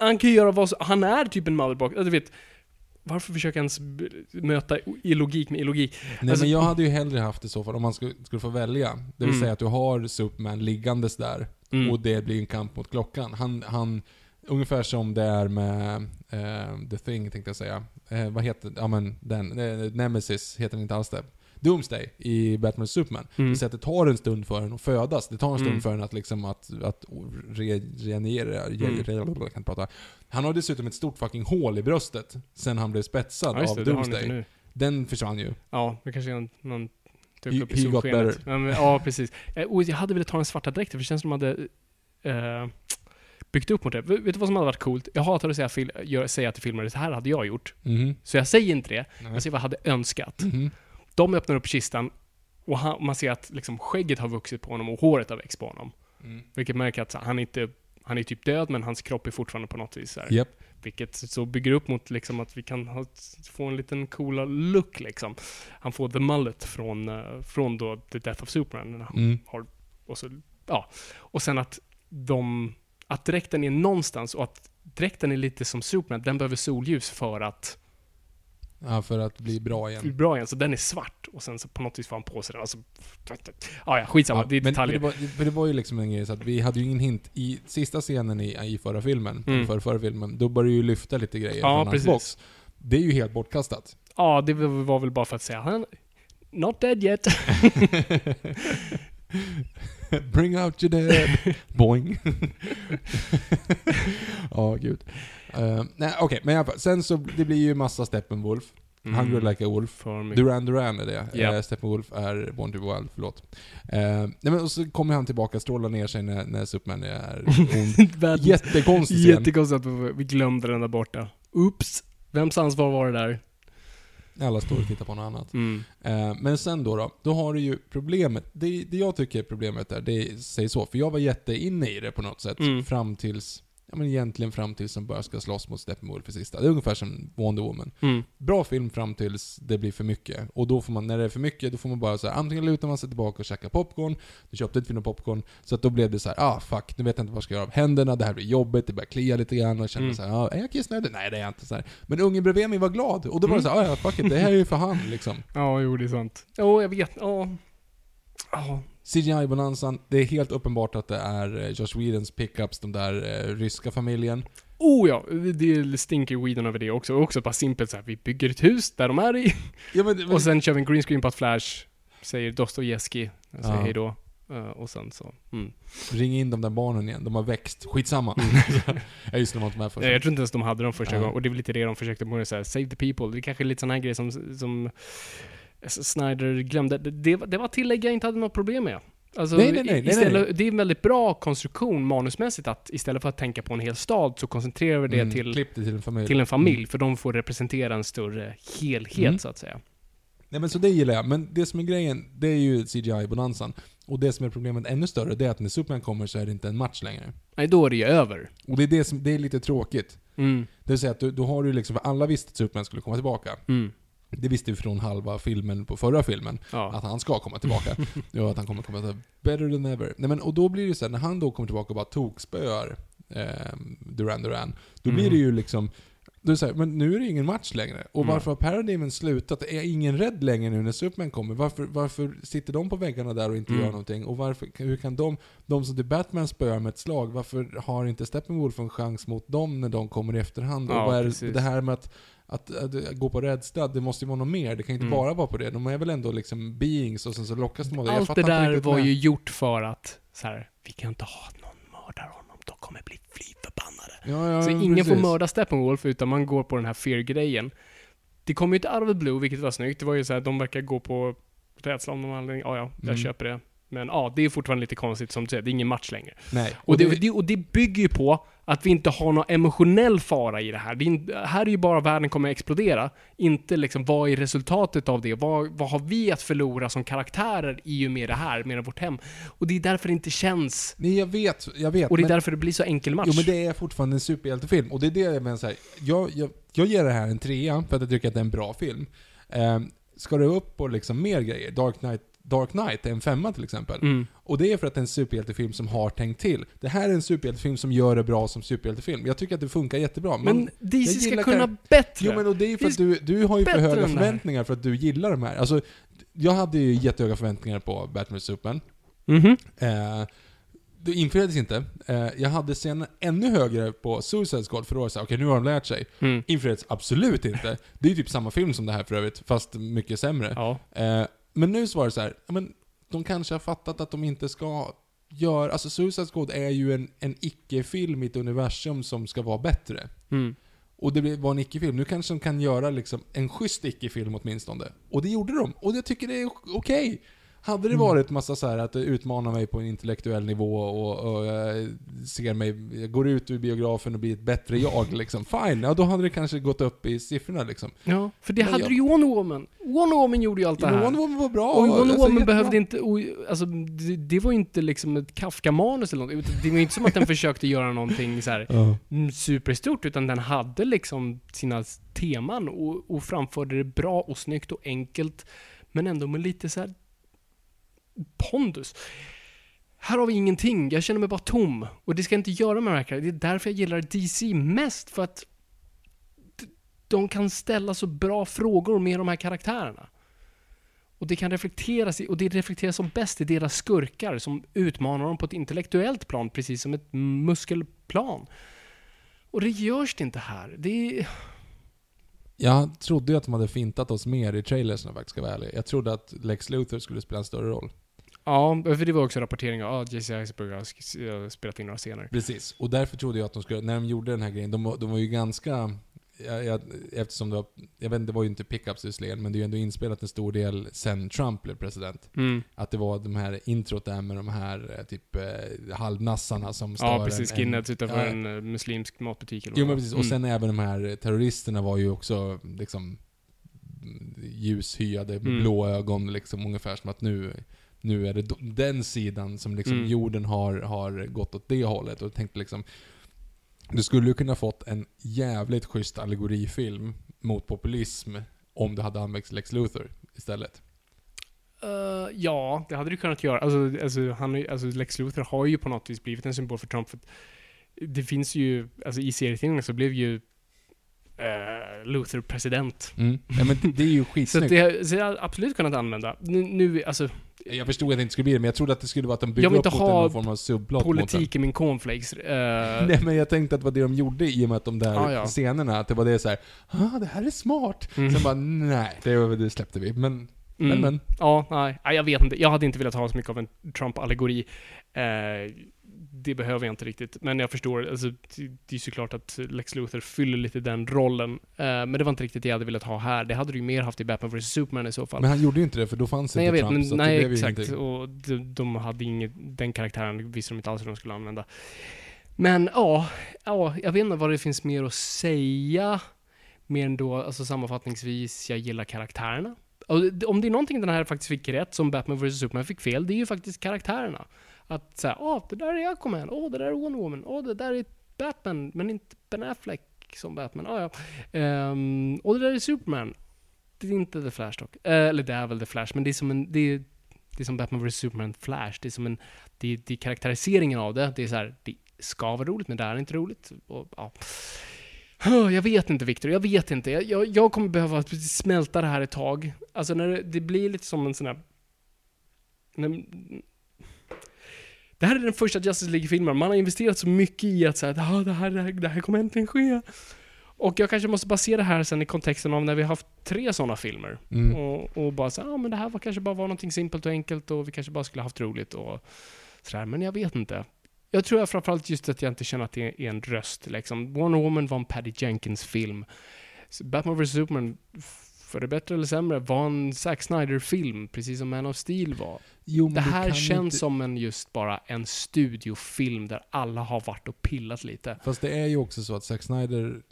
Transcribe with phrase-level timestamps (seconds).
[0.00, 2.32] han kan ju göra vad som, han är typ en motherbox, alltså, du vet,
[3.04, 3.80] varför försöka ens
[4.32, 5.94] möta illogik med illogik?
[6.20, 8.40] Nej Alltså- men jag hade ju hellre haft det så fall om man skulle, skulle
[8.40, 8.88] få välja.
[9.16, 9.40] Det vill Mm.
[9.40, 11.90] säga att du har Superman liggandes där Mm.
[11.90, 13.34] och det blir en kamp mot klockan.
[13.34, 14.02] Han, han,
[14.46, 15.96] ungefär som det är med
[16.30, 17.84] eh, The Thing tänkte jag säga.
[18.08, 19.58] Eh, vad heter Ja men den.
[19.58, 21.22] Eh, Nemesis heter den inte alls det.
[21.60, 23.26] Doomsday i Batman och Superman.
[23.36, 23.56] Mm.
[23.56, 25.28] Säger att det tar en stund för den att födas.
[25.28, 25.80] Det tar en stund Mm.
[25.80, 27.04] för den att liksom att, att
[27.48, 28.64] re, regenerera.
[28.68, 29.34] Re, Mm.
[29.34, 29.86] re, kan prata.
[30.28, 33.76] Han har dessutom ett stort fucking hål i bröstet sen han blev spetsad Ja, av
[33.76, 34.44] det, Doomsday.
[34.72, 35.54] Den försvann ju.
[35.70, 36.88] Ja, det kanske är någon, någon
[37.42, 38.38] dök He- upp i solskenet.
[38.46, 39.32] Ja, men, ja, precis.
[39.54, 41.68] Eh, Och jag hade velat ta den svarta dräkten, för det känns som de hade
[42.22, 42.66] eh,
[43.52, 44.00] byggt upp mot det.
[44.00, 45.08] Vet du vad som hade varit coolt?
[45.14, 47.74] Jag hatar att säga, fil- gör, säga till filmer, det här hade jag gjort.
[47.82, 48.16] Mhm.
[48.22, 49.04] Så jag säger inte det.
[49.22, 49.32] Nej.
[49.32, 50.42] Jag säger vad jag hade önskat.
[50.42, 50.70] Mhm.
[51.14, 52.10] De öppnar upp kistan
[52.64, 55.58] och han, man ser att liksom, skägget har vuxit på honom och håret har växt
[55.58, 55.92] på honom.
[56.24, 56.42] Mm.
[56.54, 57.68] Vilket märker att han inte
[58.04, 60.32] han är typ död, men hans kropp är fortfarande på något vis så här.
[60.32, 60.48] Japp.
[60.82, 63.04] Vilket så bygger upp mot liksom att vi kan ha,
[63.52, 65.34] få en liten coola look liksom.
[65.70, 69.06] Han får the mullet från, eh, från då The Death of Superman.
[69.16, 69.38] Mm.
[69.46, 69.66] Har,
[70.06, 70.90] och, så, ja.
[71.16, 71.78] och sen att
[72.08, 72.74] de,
[73.06, 77.40] att dräkten är någonstans och att dräkten är lite som Superman, den behöver solljus för
[77.40, 77.78] att
[78.86, 80.16] Ja, för att bli bra igen.
[80.16, 80.46] bra igen.
[80.46, 82.60] Så den är svart och sen så på något vis får han på sig den.
[82.60, 82.78] Alltså,
[83.86, 84.40] ja, ja, skitsamma.
[84.40, 85.00] Ja, det är men, detaljer.
[85.00, 86.86] men det, var, för det var ju liksom en grej så att vi hade ju
[86.86, 89.66] ingen hint i sista scenen i, i förra filmen, Mm.
[89.66, 92.06] för förra filmen, då började ju lyfta lite grejer Ja, från hans precis.
[92.06, 92.38] box.
[92.78, 93.96] Det är ju helt bortkastat.
[94.16, 95.84] Ja, det var väl bara för att säga han
[96.50, 97.26] Not dead yet.
[100.32, 101.54] Bring out your dead.
[101.68, 102.18] Boing.
[104.50, 105.04] Ja, gud.
[105.58, 106.78] Uh, nej, okej, men i alla fall.
[106.78, 108.64] Sen så, det blir ju massa Steppenwolf.
[109.04, 110.04] Hungry like a wolf.
[110.36, 111.28] Duran Duran är det.
[111.34, 111.56] Ja.
[111.56, 113.42] Uh, Steppenwolf är Born to be Wild, förlåt.
[113.92, 117.44] Uh, nej men och så kommer han tillbaka, strålar ner sig när, när Superman är
[117.46, 118.40] ond.
[118.46, 119.30] Jättekonstig scen.
[119.30, 121.28] Jättekonstigt att vi glömde den där borta.
[121.52, 122.04] Oops.
[122.30, 123.40] Vems ansvar var det där?
[124.40, 125.54] Alla står och tittar på något annat.
[125.54, 125.84] Mm.
[126.00, 128.44] Eh, Men sen då, då, då har du ju problemet.
[128.52, 132.00] Det, det jag tycker är problemet är, det säger så, för jag var jätteinne i
[132.00, 132.60] det på något sätt.
[132.60, 132.84] Mm.
[132.84, 133.62] Fram tills,
[133.92, 136.60] ja men egentligen fram tills de börjar ska slåss mot Steppenwolf i sista.
[136.60, 137.90] Det är ungefär som Wonder Woman.
[138.00, 138.22] Mm.
[138.38, 140.48] Bra film fram tills det blir för mycket.
[140.54, 142.34] Och då får man, när det är för mycket, då får man bara så här,
[142.34, 144.16] antingen lutar man sig tillbaka och käkar popcorn,
[144.50, 147.04] du köpte ett film popcorn, så att då blev det så här, ah fuck, nu
[147.04, 149.06] vet jag inte vad jag ska göra av händerna, det här blir jobbigt, det börjar
[149.06, 150.16] klia lite grann och jag känner Mm.
[150.16, 151.12] så här, ah, är jag kissnödig?
[151.12, 151.66] Nej det är jag inte.
[151.66, 151.84] Så här.
[152.02, 153.62] Men ungen bredvid mig var glad, och då var det Mm.
[153.62, 155.36] så här, ah, ja fuck it, det här är ju för han liksom.
[155.54, 156.46] Ja, jo, det är sant.
[156.56, 157.10] Ja, jag vet.
[157.20, 157.48] Ja.
[158.52, 158.82] Ja.
[159.04, 163.56] CGI-bonanzan, det är helt uppenbart att det är eh, Josh Whedons pickups, de där eh,
[163.56, 164.44] ryska familjen.
[164.78, 165.24] Oh ja,
[165.54, 167.14] det stinker Whedon över det också.
[167.14, 169.54] Också bara simpelt så här, vi bygger ett hus där de är i.
[169.94, 171.86] Ja, men, men, Och sen kör vi en green screen på att Flash
[172.22, 173.80] säger Dostojevskij, säger Ja.
[173.80, 174.14] hej då.
[174.50, 175.72] Eh, och sen så, mm.
[176.12, 177.86] ring in de där barnen igen, de har växt.
[177.86, 178.36] Skitsamma.
[179.32, 180.06] ja just det, de var inte med först.
[180.06, 181.20] Ja, Jag tror inte ens de hade dem första Ja.
[181.20, 181.34] gången.
[181.34, 183.32] Och det är väl lite det de försökte på, här, save the people.
[183.32, 184.90] Det är kanske är lite sån här grej som, som
[185.86, 186.98] Snyder glömde.
[186.98, 189.00] Det, det, var- tillägg jag inte hade något problem med.
[189.36, 190.56] Alltså, Nej, nej, nej, istället.
[190.58, 193.96] Det är en väldigt bra konstruktion manusmässigt att istället för att tänka på en hel
[193.96, 196.26] stad så koncentrerar vi det Mm, till, det till en familj.
[196.26, 199.38] till en familj, för de får representera en större helhet Mm.
[199.38, 199.80] så att säga.
[200.48, 203.72] Nej men så det gillar jag, men det som är grejen, det är ju CGI-bonanzan.
[204.06, 206.46] Och det som är problemet ännu större, det är att när Superman kommer så är
[206.46, 207.32] det inte en match längre.
[207.56, 208.50] Nej, då är det ju över.
[208.68, 210.18] Och det är det som, det är lite tråkigt.
[210.36, 210.66] Mm.
[210.84, 213.02] Det vill säga att du, då har du liksom, för alla visste att Superman skulle
[213.02, 213.50] komma tillbaka.
[214.38, 216.58] Det visste vi från halva filmen på förra filmen.
[216.72, 216.92] Ja.
[216.94, 217.96] Att han ska komma tillbaka.
[218.30, 219.18] ja, att han kommer komma tillbaka.
[219.40, 220.14] Better than ever.
[220.18, 222.04] Nej men, och då blir det så här, när han då kommer tillbaka och bara
[222.04, 222.96] tokspöar
[223.28, 223.46] eh,
[224.00, 224.74] Duran Duran.
[225.02, 225.32] Då blir Mm.
[225.32, 225.90] det ju liksom,
[226.40, 228.06] då är så här, men nu är det ingen match längre.
[228.12, 228.34] Och Mm.
[228.34, 229.62] varför har Paradigmen slutat?
[229.62, 231.54] Är ingen rädd längre nu när Superman kommer?
[231.54, 233.84] Varför, varför sitter de på väggarna där och inte Mm.
[233.84, 234.24] gör någonting?
[234.26, 235.36] Och varför, hur kan de,
[235.66, 239.48] de som till Batman spöar med ett slag, varför har inte Steppenwolf en chans mot
[239.48, 240.90] dem när de kommer i efterhand?
[240.90, 241.54] Ja, och vad är precis.
[241.54, 242.12] det här med att
[242.54, 244.76] att, att gå på rädsla, det måste ju vara något mer.
[244.76, 245.18] Det kan inte Mm.
[245.18, 245.70] bara vara på det.
[245.70, 248.12] De är väl ändå liksom beings och sen så lockas de av det.
[248.12, 249.04] Allt det där var med.
[249.06, 252.72] ju gjort för att, så här, vi kan inte ha att någon mördar honom, de
[252.80, 254.46] kommer bli fly förbannade.
[254.48, 255.12] Ja, ja, Så ingen precis.
[255.12, 257.70] får mörda Steppenwolf, utan man går på den här fear-grejen.
[258.44, 260.00] Det kommer ju inte out of the blue, vilket var snyggt.
[260.00, 261.34] Det var ju så här, de verkar gå på
[261.82, 262.62] rädsla om någon anledning.
[262.66, 263.16] Ja, ja, jag Mm.
[263.16, 263.60] köper det.
[263.88, 266.34] Men ja, det är fortfarande lite konstigt som du säger, det är ingen match längre.
[266.52, 266.76] Nej.
[266.78, 270.60] Och det, det, och det bygger ju på att vi inte har någon emotionell fara
[270.60, 270.94] i det här.
[270.94, 273.10] Det är, in- här är ju bara världen kommer att explodera.
[273.36, 275.34] Inte liksom, vad är resultatet av det?
[275.34, 278.98] Vad, vad har vi att förlora som karaktärer i och med det här, med vårt
[278.98, 279.18] hem?
[279.46, 280.94] Och det är därför det inte känns.
[280.98, 282.10] Nej, jag vet, jag vet.
[282.10, 283.28] Och det är men, därför det blir så enkel match.
[283.28, 284.92] Jo men det är fortfarande en superhjältefilm.
[284.92, 287.96] Och det är det jag menar jag, jag, jag ger det här en trea för
[287.96, 289.06] att jag tycker att det är en bra film.
[289.48, 293.52] Ehm, ska det upp på liksom mer grejer, Dark Knight, Dark Knight är en femma
[293.52, 294.02] till exempel.
[294.02, 294.26] Mm.
[294.32, 296.64] Och det är för att det är en superhjältefilm som har tänkt till.
[296.80, 299.26] Det här är en superhjältefilm som gör det bra som superhjältefilm.
[299.26, 300.30] Jag tycker att det funkar jättebra.
[300.30, 302.26] Man- Men DC ska kunna kar- bättre.
[302.26, 304.64] Jo men och det är ju för att du, du har ju för höga förväntningar
[304.64, 305.56] för att du gillar de här.
[305.56, 305.80] Alltså,
[306.32, 308.80] jag hade ju jättehöga förväntningar på Batman och Superman.
[309.24, 309.56] Mhm.
[309.78, 310.26] Eh,
[311.04, 311.84] det infriades inte.
[312.06, 315.26] Eh, jag hade sen ännu högre på Suicide Squad för då var det så här,
[315.26, 316.04] okej nu har de lärt sig.
[316.20, 316.42] Mm.
[316.46, 317.76] Infriades absolut inte.
[317.98, 320.52] Det är ju typ samma film som det här för övrigt, fast mycket sämre.
[320.56, 320.78] Ja.
[320.92, 322.72] Eh, men nu så var det så här, men
[323.08, 324.94] de kanske har fattat att de inte ska
[325.28, 325.72] göra...
[325.72, 330.08] Alltså Suicide Squad är ju en, en icke-film i ett universum som ska vara bättre.
[330.30, 330.54] Mm.
[330.96, 331.96] Och det var en icke-film.
[331.96, 334.92] Nu kanske de kan göra liksom en schysst icke-film åtminstone.
[335.10, 335.72] Och det gjorde de.
[335.72, 337.22] Och jag tycker det är okej.
[337.64, 341.34] Hade det varit massa så här att det utmanar mig på en intellektuell nivå och,
[341.36, 341.88] och jag
[342.28, 345.44] ser mig, jag går ut ur biografen och blir ett bättre jag liksom.
[345.44, 347.90] Fine, ja då hade det kanske gått upp i siffrorna liksom.
[348.04, 349.66] Ja, för det Men hade jag- du ju Wonder Woman.
[349.84, 351.04] Wonder Woman gjorde ju allt det här.
[351.04, 351.72] Wonder Woman var bra.
[351.72, 352.54] Och Wonder alltså, Woman jättebra.
[352.54, 356.62] behövde inte, och, alltså, det, det var inte liksom ett Kafka-manus eller något.
[356.62, 358.66] Det var ju inte som att den försökte göra någonting så här
[359.10, 361.84] mm, superstort, utan den hade liksom sina
[362.14, 365.46] teman och, och framförde det bra och snyggt och enkelt,
[365.92, 366.94] men ändå med lite så här
[368.36, 368.94] pondus.
[369.96, 371.86] Här har vi ingenting, jag känner mig bara tom.
[372.04, 373.38] Och det ska jag inte göra med de här karaktärerna.
[373.38, 375.46] Det är därför jag gillar DC mest, för att
[377.08, 380.08] de kan ställa så bra frågor med de här karaktärerna.
[381.18, 385.24] Och det kan reflekteras i, och det reflekteras som bäst i deras skurkar som utmanar
[385.24, 388.46] dem på ett intellektuellt plan, precis som ett muskelplan.
[389.50, 390.74] Och det görs det inte här.
[390.78, 391.28] Det är...
[392.56, 395.42] Jag trodde ju att de hade fintat oss mer i trailers om jag faktiskt ska
[395.42, 395.70] vara ärlig.
[395.74, 397.90] Jag trodde att Lex Luthor skulle spela en större roll.
[398.44, 399.86] Ja, för det var också rapporteringar.
[399.86, 402.28] Ja, Jesse Eisenberg har spelat in några scener.
[402.32, 402.74] Precis.
[402.78, 404.96] Och därför trodde jag att de skulle, när de gjorde den här grejen, de, var-
[404.98, 405.90] de var ju ganska...
[406.46, 406.80] Jag, jag,
[407.12, 407.66] eftersom det var,
[407.98, 410.28] jag vet det var ju inte pickups visserligen, men det är ju ändå inspelat en
[410.28, 412.30] stor del sen Trump blev president.
[412.36, 412.62] Mm.
[412.74, 416.96] Att det var de här introt där med de här eh, typ eh, halvnassarna som
[416.96, 417.52] stör Ja, precis.
[417.52, 420.18] Skinheads utanför ja, en eh, muslimsk matbutik eller Jo men precis, var.
[420.18, 423.18] och sen även de här terroristerna var ju också liksom
[424.02, 425.60] mm, ljushyade Mm.
[425.60, 427.52] blå ögon liksom ungefär som att nu,
[428.02, 430.08] nu är det den sidan som liksom Mm.
[430.10, 432.84] jorden har, har gått åt det hållet och tänkte liksom
[433.90, 438.36] du skulle ju kunna fått en jävligt schysst allegorifilm mot populism
[438.74, 440.82] om du hade använt Lex Luthor istället.
[441.82, 441.88] Eh,
[442.34, 443.58] ja, det hade du kunnat göra.
[443.58, 446.86] Alltså, alltså, han, alltså Lex Luthor har ju på något vis blivit en symbol för
[446.86, 447.08] Trump.
[447.08, 447.18] För
[448.00, 450.40] det finns ju, alltså i serietidningarna så blev ju
[451.42, 453.12] uh, Luthor president.
[453.16, 454.68] Ja, men det- det är ju Så, skitsnyggt.
[454.70, 456.36] det, så jag hade absolut kunnat använda.
[456.40, 457.28] Nu, nu alltså,
[457.66, 459.34] Jag förstod att det inte skulle bli det, men jag trodde att det skulle vara
[459.34, 462.32] att de Jag byggde upp mot någon form av subplot politik är min cornflakes.
[462.32, 464.84] Eh, Nej men jag tänkte att det var det de gjorde i och med att
[464.84, 465.46] de där Ah, ja.
[465.46, 466.58] scenerna, att det var det så här,
[466.88, 468.08] ah det här är smart.
[468.16, 468.30] Mm.
[468.32, 470.12] Sen bara, nej, det, det släppte vi.
[470.12, 470.20] Men,
[470.76, 471.00] men, Mm.
[471.00, 471.20] men.
[471.38, 471.98] Ja, nej.
[472.04, 472.16] nej.
[472.16, 472.60] Jag vet inte.
[472.62, 474.64] Jag hade inte velat ha så mycket av en Trump-allegori.
[475.14, 475.22] Eh,
[476.34, 477.36] det behöver jag inte riktigt.
[477.40, 478.30] Men jag förstår, alltså,
[478.86, 481.52] det, är såklart att Lex Luthor fyller lite den rollen.
[481.52, 483.44] Eh, men det var inte riktigt det jag hade velat ha här.
[483.44, 485.40] Det hade du ju mer haft i Batman vs Superman i så fall.
[485.40, 487.18] men han gjorde ju inte det för då fanns nej, inte Trump, men så att
[487.18, 487.78] det nej, blev ju exakt.
[487.78, 487.98] ingenting.
[487.98, 491.64] Och de, de hade inget, den karaktären visste de inte alls hur de skulle använda.
[492.56, 493.28] Men ja,
[493.64, 496.20] ja, jag vet inte vad det finns mer att säga.
[496.86, 499.76] Mer än då, alltså sammanfattningsvis, jag gillar karaktärerna.
[500.46, 503.26] Om det är någonting den här faktiskt fick rätt, som Batman vs Superman fick fel,
[503.26, 504.46] det är ju faktiskt karaktärerna.
[504.94, 507.74] Att säga, åh, det där är Aquaman, åh, det där är Wonder Woman, åh, det
[507.74, 508.04] där är
[508.38, 511.10] Batman, men inte Ben Affleck som Batman, ah, ja.
[511.52, 513.34] Ehm, um, och det där är Superman.
[513.98, 514.96] Det är inte The Flash dock.
[515.02, 517.04] Eh, eller det är väl The Flash, men det är som en, det är,
[517.56, 518.98] det är som Batman vs Superman Flash.
[519.02, 519.36] Det är som en,
[519.78, 521.32] det är, det är karaktäriseringen av det.
[521.36, 523.72] Det är så här, det ska vara roligt, men det är inte roligt.
[523.86, 524.32] Och, ja.
[525.70, 527.10] Jag vet inte Viktor, jag vet inte.
[527.10, 529.72] Jag, jag, jag kommer behöva smälta det här ett tag.
[529.92, 531.60] Alltså när det, det blir lite som en sån här...
[532.94, 533.24] När,
[535.22, 536.56] det här är den första Justice League-filmen.
[536.56, 539.08] Man har investerat så mycket i att säga att ah, det, här, det, här, det
[539.08, 540.00] här kommer äntligen ske.
[540.60, 543.08] Och jag kanske måste bara se det här sen i kontexten av när vi har
[543.08, 544.38] haft tre sådana filmer.
[544.50, 544.76] Mm.
[544.76, 547.32] Och, och bara säga, ah, men det här var kanske bara var någonting simpelt och
[547.32, 549.24] enkelt och vi kanske bara skulle haft roligt och
[549.82, 550.06] sådär.
[550.06, 550.84] Men jag vet inte.
[551.30, 554.34] Jag tror jag framförallt just att jag inte känner att det är en röst liksom.
[554.34, 556.24] Wonder Woman var en Patty Jenkins-film.
[557.02, 557.96] Batman vs Superman,
[558.72, 562.58] för det bättre eller sämre, var en Zack Snyder-film, precis som Man of Steel var.
[562.84, 567.48] Jo, Det här känns inte- som en just bara en studiofilm där alla har varit
[567.48, 568.38] och pillat lite.
[568.44, 570.22] Fast det är ju också så att Zack Snyder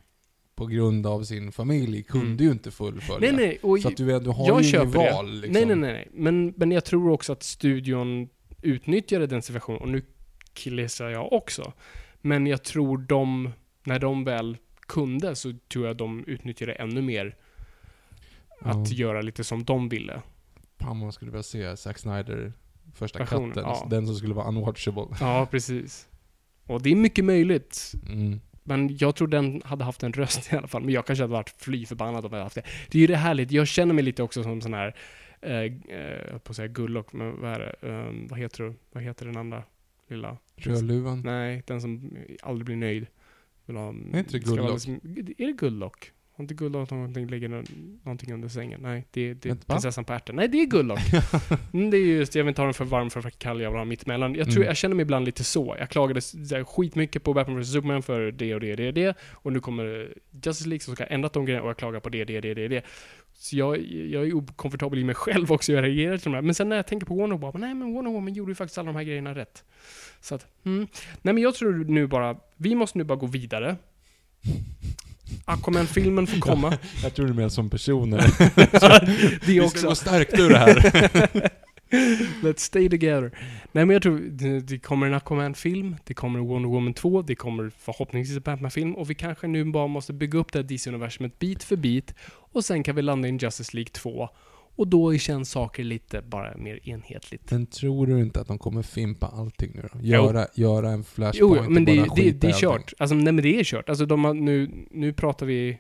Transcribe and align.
på 0.54 0.66
grund 0.66 1.06
av 1.06 1.22
sin 1.22 1.52
familj 1.52 2.02
kunde 2.02 2.26
Mm. 2.26 2.44
ju 2.44 2.50
inte 2.50 2.70
fullfölja. 2.70 3.32
Nej, 3.32 3.46
nej, 3.46 3.58
och 3.62 3.80
Så 3.80 3.88
att 3.88 3.96
du, 3.96 4.20
du 4.20 4.30
har 4.30 4.46
jag 4.48 4.62
ju 4.62 4.70
köper 4.70 4.84
inget 4.84 4.92
det. 5.08 5.12
val 5.12 5.30
liksom. 5.40 5.52
Nej, 5.52 5.64
nej, 5.66 5.76
nej, 5.76 5.92
nej. 5.92 6.08
Men, 6.12 6.54
men 6.56 6.70
jag 6.72 6.84
tror 6.84 7.10
också 7.10 7.32
att 7.32 7.42
studion 7.42 8.28
utnyttjade 8.62 9.26
den 9.26 9.42
situationen, 9.42 9.80
och 9.80 9.88
nu 9.88 10.02
killgissar 10.52 11.08
jag 11.08 11.32
också. 11.32 11.72
Men 12.20 12.46
jag 12.46 12.62
tror 12.62 12.98
de, 12.98 13.50
när 13.84 13.98
de 13.98 14.24
väl 14.24 14.56
kunde, 14.80 15.34
så 15.36 15.52
tror 15.72 15.86
jag 15.86 15.96
de 15.96 16.24
utnyttjade 16.26 16.72
ännu 16.72 17.02
mer 17.02 17.36
att 18.60 18.90
göra 18.92 19.20
lite 19.22 19.44
som 19.44 19.64
de 19.64 19.88
ville. 19.88 20.22
Fan 20.80 20.96
man 20.96 21.12
skulle 21.12 21.30
vilja 21.30 21.42
se 21.42 21.76
Zack 21.76 21.98
Snyder 21.98 22.52
första 22.94 23.18
Version, 23.18 23.48
katten. 23.48 23.62
ja. 23.66 23.86
Den 23.90 24.06
som 24.06 24.16
skulle 24.16 24.34
vara 24.34 24.48
unwatchable. 24.48 25.06
Ja, 25.20 25.46
precis. 25.50 26.08
Och 26.66 26.82
det 26.82 26.90
är 26.90 26.96
mycket 26.96 27.24
möjligt. 27.24 27.92
Mm. 28.08 28.40
Men 28.62 28.96
jag 28.96 29.16
tror 29.16 29.28
den 29.28 29.62
hade 29.64 29.84
haft 29.84 30.02
en 30.02 30.12
röst 30.12 30.52
i 30.52 30.56
alla 30.56 30.66
fall. 30.68 30.82
Men 30.82 30.94
jag 30.94 31.06
kanske 31.06 31.22
hade 31.22 31.32
varit 31.32 31.54
fly 31.58 31.86
förbannad 31.86 32.24
om 32.24 32.30
jag 32.30 32.30
hade 32.30 32.42
haft 32.44 32.54
det. 32.54 32.62
Det 32.90 32.98
är 32.98 33.00
ju 33.00 33.06
det 33.06 33.16
härligt. 33.16 33.50
Jag 33.50 33.66
känner 33.68 33.94
mig 33.94 34.04
lite 34.04 34.22
också 34.22 34.42
som 34.42 34.60
sån 34.60 34.74
här, 34.74 34.96
eh, 35.40 35.50
eh, 35.52 35.62
jag 35.88 36.30
höll 36.30 36.40
på 36.40 36.50
att 36.50 36.56
säga 36.56 36.68
Gullock, 36.68 37.12
men 37.12 37.40
vad 37.40 37.50
är 37.52 37.58
det? 37.58 37.88
Eh, 37.88 38.28
vad 38.30 38.38
heter 38.38 38.64
du? 38.64 38.74
Vad 38.92 39.02
heter 39.02 39.26
den 39.26 39.36
andra? 39.36 39.62
lilla. 40.08 40.36
Rödluvan. 40.56 41.20
Nej, 41.24 41.62
den 41.66 41.80
som 41.80 42.16
aldrig 42.42 42.66
blir 42.66 42.76
nöjd. 42.76 43.06
Vill 43.66 43.76
ha, 43.76 43.88
Är 43.88 44.18
inte 44.18 44.22
det 44.22 44.28
ska 44.40 44.50
vara 44.50 44.60
Goldlock? 44.60 44.86
liksom- 44.86 45.34
Är 45.38 45.46
det 45.46 45.52
Guldlock? 45.52 46.12
Har 46.40 46.42
inte 46.44 46.54
Guldlock 46.54 46.90
någonting, 46.90 47.26
ligger 47.26 47.48
nå- 47.48 47.62
någonting 48.04 48.32
under 48.32 48.48
sängen? 48.48 48.80
Nej, 48.82 49.06
det, 49.10 49.34
det 49.34 49.48
är 49.50 49.54
prinsessan 49.54 50.04
på 50.04 50.12
ärten. 50.12 50.36
Nej, 50.36 50.48
det 50.48 50.60
är 50.62 50.66
Guldlock. 50.66 50.98
mm, 51.72 51.90
det 51.90 51.96
är 51.96 52.00
just, 52.00 52.34
jag 52.34 52.44
vill 52.44 52.48
inte 52.48 52.60
ha 52.60 52.66
den 52.66 52.74
för 52.74 52.84
varm 52.84 53.10
för 53.10 53.20
för 53.20 53.30
kall, 53.30 53.60
jag 53.60 53.70
vill 53.70 53.78
ha 53.78 53.84
mittemellan. 53.84 54.34
Jag 54.34 54.46
tror, 54.46 54.56
Mm. 54.56 54.66
jag 54.66 54.76
känner 54.76 54.96
mig 54.96 55.02
ibland 55.02 55.24
lite 55.24 55.44
så. 55.44 55.76
Jag 55.78 55.88
klagade 55.90 56.20
så 56.20 56.64
skitmycket 56.64 57.22
på 57.24 57.34
Batman 57.34 57.60
vs 57.60 57.72
Superman 57.72 58.02
för 58.02 58.30
det 58.32 58.54
och 58.54 58.60
det 58.60 58.70
och 58.70 58.76
det 58.76 58.88
och 58.88 58.94
det. 58.94 59.16
Och 59.32 59.52
nu 59.52 59.60
kommer 59.60 60.14
Justice 60.44 60.68
League 60.68 60.80
som 60.80 60.94
ska 60.94 61.04
ha 61.04 61.08
ändrat 61.08 61.32
de 61.32 61.44
grejerna 61.44 61.62
och 61.64 61.68
jag 61.70 61.76
klagar 61.76 62.00
på 62.00 62.08
det, 62.08 62.24
det, 62.24 62.40
det, 62.40 62.54
det, 62.54 62.68
det. 62.68 62.84
Så 63.34 63.56
jag, 63.56 63.78
jag 63.92 64.26
är 64.26 64.34
okomfortabel 64.34 64.98
i 64.98 65.04
mig 65.04 65.14
själv 65.14 65.52
också, 65.52 65.72
jag 65.72 65.84
reagerar 65.84 66.16
till 66.16 66.24
de 66.30 66.34
här. 66.34 66.42
Men 66.42 66.54
sen 66.54 66.68
när 66.68 66.76
jag 66.76 66.86
tänker 66.86 67.06
på 67.06 67.14
Wonder 67.14 67.36
Woman, 67.36 67.60
nej 67.60 67.74
men 67.74 67.92
Wonder 67.94 68.10
Woman 68.12 68.34
gjorde 68.34 68.50
ju 68.50 68.54
faktiskt 68.54 68.78
alla 68.78 68.86
de 68.86 68.96
här 68.96 69.04
grejerna 69.04 69.34
rätt. 69.34 69.64
Så 70.20 70.34
att, 70.34 70.46
mm. 70.64 70.86
Nej 71.22 71.34
men 71.34 71.42
jag 71.42 71.54
tror 71.54 71.72
nu 71.84 72.06
bara, 72.06 72.36
vi 72.56 72.74
måste 72.74 72.98
nu 72.98 73.04
bara 73.04 73.18
gå 73.18 73.26
vidare. 73.26 73.76
Aquaman-filmen 75.44 76.26
får 76.26 76.40
komma. 76.40 76.78
Jag 77.02 77.14
tror 77.14 77.26
du 77.26 77.34
menar 77.34 77.48
som 77.48 77.70
personer. 77.70 78.20
Vi 79.46 79.56
ska 79.56 79.66
också. 79.66 79.86
gå 79.86 79.94
stärkt 79.94 80.38
ur 80.38 80.48
det 80.48 80.58
här. 80.58 81.50
Let's 82.42 82.58
stay 82.58 82.88
together. 82.88 83.30
Nej 83.72 83.86
men 83.86 83.90
jag 83.90 84.02
tror 84.02 84.18
det, 84.18 84.60
det 84.60 84.78
kommer 84.78 85.06
en 85.06 85.14
Aquaman-film, 85.14 85.96
det 86.04 86.14
kommer 86.14 86.38
en 86.38 86.46
Wonder 86.46 86.68
Woman 86.68 86.94
2, 86.94 87.22
det 87.22 87.34
kommer 87.34 87.70
förhoppningsvis 87.78 88.36
en 88.36 88.42
Batman-film 88.42 88.94
och 88.94 89.10
vi 89.10 89.14
kanske 89.14 89.46
nu 89.46 89.64
bara 89.64 89.86
måste 89.86 90.12
bygga 90.12 90.38
upp 90.38 90.52
det 90.52 90.58
här 90.58 90.64
DC-universumet 90.64 91.38
bit 91.38 91.64
för 91.64 91.76
bit 91.76 92.14
och 92.52 92.64
sen 92.64 92.82
kan 92.82 92.96
vi 92.96 93.02
landa 93.02 93.28
i 93.28 93.30
en 93.30 93.38
Justice 93.38 93.76
League 93.76 93.90
2 93.92 94.28
och 94.80 94.88
då 94.88 95.18
känns 95.18 95.50
saker 95.50 95.84
lite 95.84 96.22
bara 96.22 96.56
mer 96.56 96.88
enhetligt. 96.88 97.50
Men 97.50 97.66
tror 97.66 98.06
du 98.06 98.20
inte 98.20 98.40
att 98.40 98.48
de 98.48 98.58
kommer 98.58 98.82
fimpa 98.82 99.26
allting 99.26 99.72
nu 99.74 99.88
då? 99.92 99.98
Göra, 100.02 100.46
göra 100.54 100.90
en 100.90 101.04
flashpoint 101.04 101.60
jo, 101.64 101.70
men 101.70 101.82
och 101.82 101.86
det, 101.86 101.96
bara 101.96 102.14
det, 102.14 102.30
det 102.30 102.46
är 102.46 102.52
allting? 102.52 102.68
kört. 102.68 102.92
Alltså, 102.98 103.14
nej 103.14 103.32
men 103.32 103.42
det 103.42 103.60
är 103.60 103.64
kört. 103.64 103.88
Alltså 103.88 104.06
de 104.06 104.24
har, 104.24 104.34
nu, 104.34 104.70
nu 104.90 105.12
pratar 105.12 105.46
vi 105.46 105.78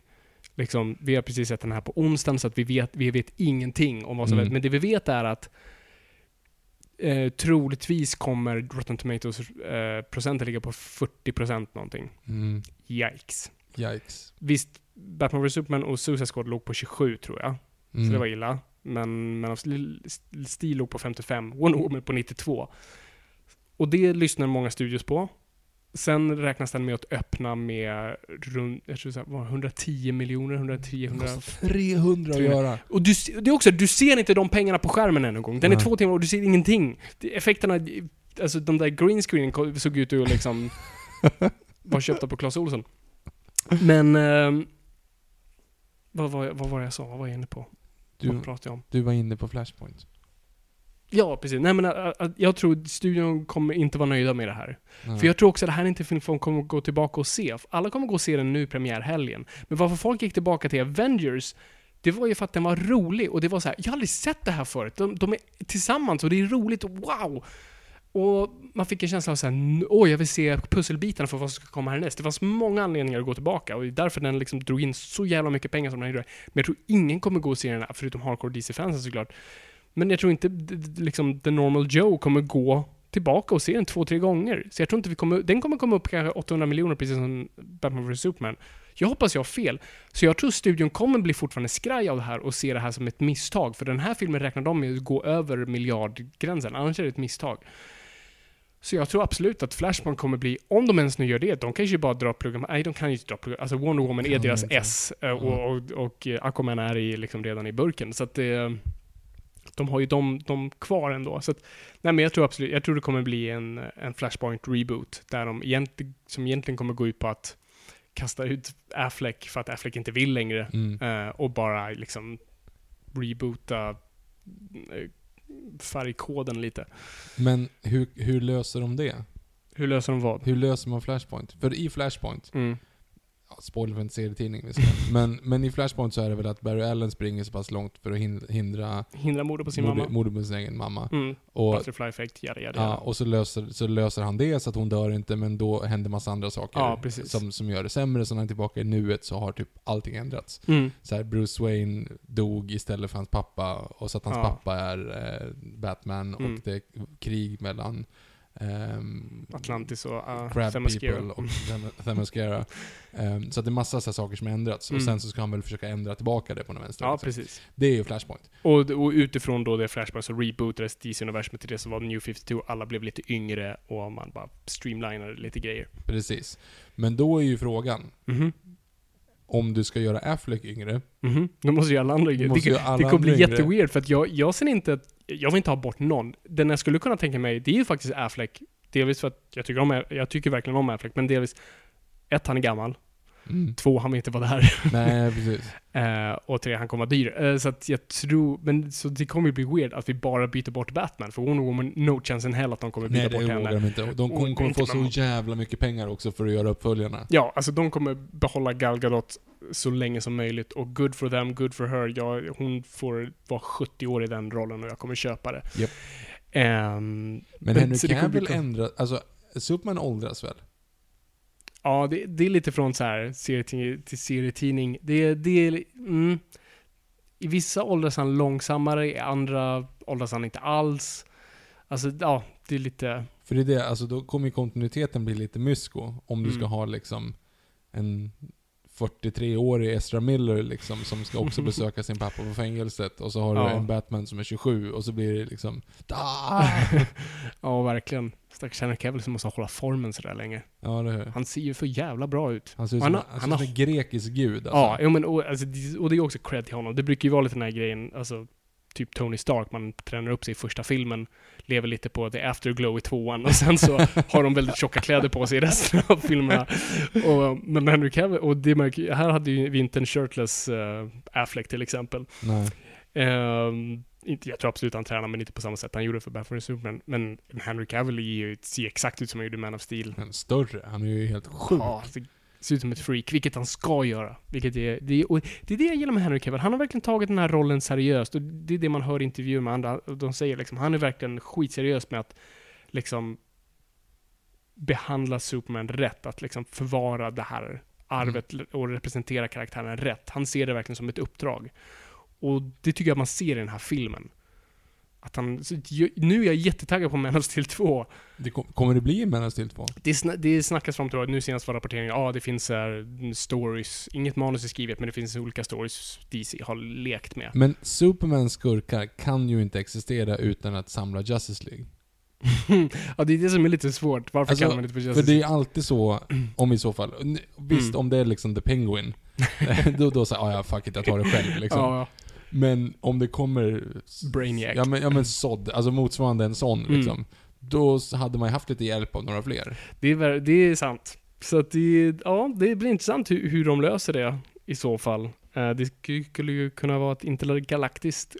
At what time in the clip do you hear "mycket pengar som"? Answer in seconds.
75.50-76.00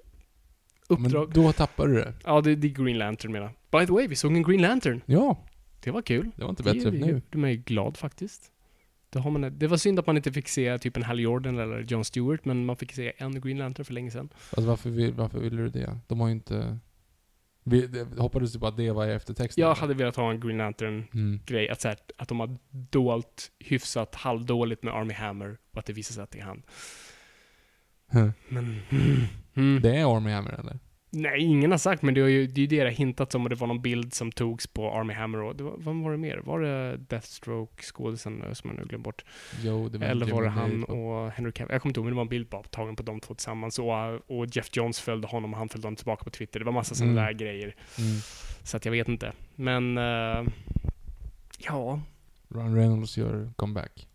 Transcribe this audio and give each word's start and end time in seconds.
uppdrag. 0.89 1.29
Men 1.35 1.43
då 1.45 1.53
tappar 1.53 1.87
du 1.89 1.95
det. 1.95 2.13
Ja, 2.25 2.41
det, 2.41 2.55
det 2.57 2.67
är 2.69 2.85
Green 2.85 2.99
Lantern 2.99 3.33
menar 3.33 3.51
By 3.73 3.87
the 3.87 3.93
way, 3.93 4.07
vi 4.07 4.17
såg 4.17 4.37
en 4.37 4.43
Green 4.43 4.63
Lantern. 4.63 5.01
Ja, 5.07 5.45
Det 5.81 5.91
var 5.91 6.03
kul. 6.03 6.31
det 6.37 6.43
var 6.43 6.51
inte 6.51 6.63
bättre 6.63 6.91
det, 6.91 6.99
nu. 6.99 7.07
gjorde 7.13 7.39
mig 7.39 7.57
glad 7.57 7.97
faktiskt. 7.97 8.43
Det, 9.11 9.19
har 9.19 9.31
man, 9.31 9.59
det 9.59 9.67
var 9.67 9.77
synd 9.77 9.99
att 9.99 10.07
man 10.07 10.17
inte 10.17 10.33
fick 10.33 10.49
se 10.49 10.79
typ 10.79 10.97
en 10.97 11.03
Hal 11.03 11.21
Jordan 11.21 11.59
eller 11.59 11.81
John 11.81 12.05
Stewart, 12.05 12.45
men 12.45 12.65
man 12.67 12.77
fick 12.77 12.93
se 12.93 13.13
en 13.17 13.41
Green 13.41 13.59
Lantern 13.59 13.85
för 13.85 13.95
länge 13.95 14.11
sedan. 14.11 14.29
Alltså 14.51 14.69
varför, 14.69 14.91
vill, 14.91 15.13
varför 15.13 15.39
ville 15.41 15.63
du 15.63 15.69
det? 15.69 15.99
De 16.07 16.21
har 16.21 16.29
ju 16.29 16.33
inte... 16.33 16.79
Vi, 17.65 18.05
hoppades 18.19 18.53
du 18.53 18.59
på 18.59 18.67
att 18.67 18.77
det 18.77 18.91
var 18.91 19.07
i 19.07 19.13
eftertexten? 19.13 19.63
Jag 19.63 19.75
hade 19.75 19.95
velat 19.95 20.17
ha 20.17 20.31
en 20.31 20.41
Green 20.41 20.59
Lantern-grej, 20.59 21.65
Mm. 21.65 21.73
att, 21.73 21.81
så 21.81 21.89
här, 21.89 21.97
att 22.17 22.29
de 22.29 22.41
har 22.41 22.57
dolt 22.71 23.51
hyfsat 23.59 24.15
halvdåligt 24.15 24.83
med 24.83 24.95
Army 24.95 25.15
Hammer 25.15 25.59
och 25.73 25.79
att 25.79 25.87
det 25.87 25.93
visar 25.93 26.13
sig 26.15 26.23
att 26.23 26.31
det 26.31 26.39
är 26.39 26.45
han. 26.45 26.63
Huh. 28.13 28.31
Men... 28.49 28.81
Mm. 29.55 29.83
Det 29.83 29.97
är 29.97 30.17
Army 30.17 30.31
Hammer 30.31 30.53
eller? 30.61 30.79
Nej, 31.13 31.41
ingen 31.41 31.71
har 31.71 31.79
sagt, 31.79 32.03
men 32.03 32.15
det 32.15 32.21
är 32.21 32.27
ju 32.27 32.47
det, 32.47 32.63
är 32.63 32.67
det 32.67 32.85
det 32.85 32.91
hintats 32.91 33.35
om 33.35 33.43
och 33.43 33.49
det 33.51 33.57
var 33.57 33.67
någon 33.67 33.83
bild 33.83 34.15
som 34.15 34.33
togs 34.33 34.67
på 34.67 34.93
Army 34.93 35.15
Hammer 35.15 35.43
och 35.43 35.57
det 35.57 35.65
var, 35.65 35.75
vad 35.77 35.97
var 35.97 36.11
det 36.11 36.17
mer? 36.17 36.37
Var 36.37 36.61
det 36.61 36.97
Deathstroke, 36.97 37.83
skådisen 37.83 38.43
eh, 38.43 38.53
som 38.53 38.71
jag 38.71 38.79
nu 38.79 38.85
glömt 38.85 39.05
bort? 39.05 39.25
Jo, 39.63 39.89
det 39.89 39.99
var 39.99 40.07
Eller 40.07 40.27
var 40.27 40.43
det 40.43 40.49
han 40.49 40.85
och 40.85 41.31
Henry 41.31 41.53
Cavill? 41.53 41.73
Jag 41.73 41.83
kommer 41.83 41.91
inte 41.91 42.01
ihåg, 42.01 42.05
men 42.05 42.13
det 42.13 42.17
var 42.17 42.23
en 42.23 42.29
bild 42.29 42.49
bara 42.49 42.63
tagen 42.63 42.97
på 42.97 43.03
de 43.03 43.21
två 43.21 43.35
tillsammans. 43.35 43.79
Och, 43.79 44.13
uh, 44.13 44.21
och 44.27 44.47
Jeff 44.57 44.69
Jones 44.77 45.01
följde 45.01 45.29
honom 45.29 45.53
och 45.53 45.59
han 45.59 45.69
följde 45.69 45.87
honom 45.87 45.97
tillbaka 45.97 46.25
på 46.25 46.31
Twitter. 46.31 46.59
Det 46.61 46.65
var 46.67 46.73
massa 46.73 46.95
sådana 46.95 47.13
Mm. 47.13 47.25
där 47.25 47.45
grejer. 47.45 47.77
Mm. 47.99 48.21
Så 48.63 48.77
att 48.77 48.85
jag 48.85 48.93
vet 48.93 49.09
inte. 49.09 49.33
Men, 49.55 49.99
eh, 49.99 50.45
ja. 51.59 52.01
Ryan 52.49 52.77
Reynolds 52.77 53.17
gör 53.19 53.53
comeback. 53.57 54.09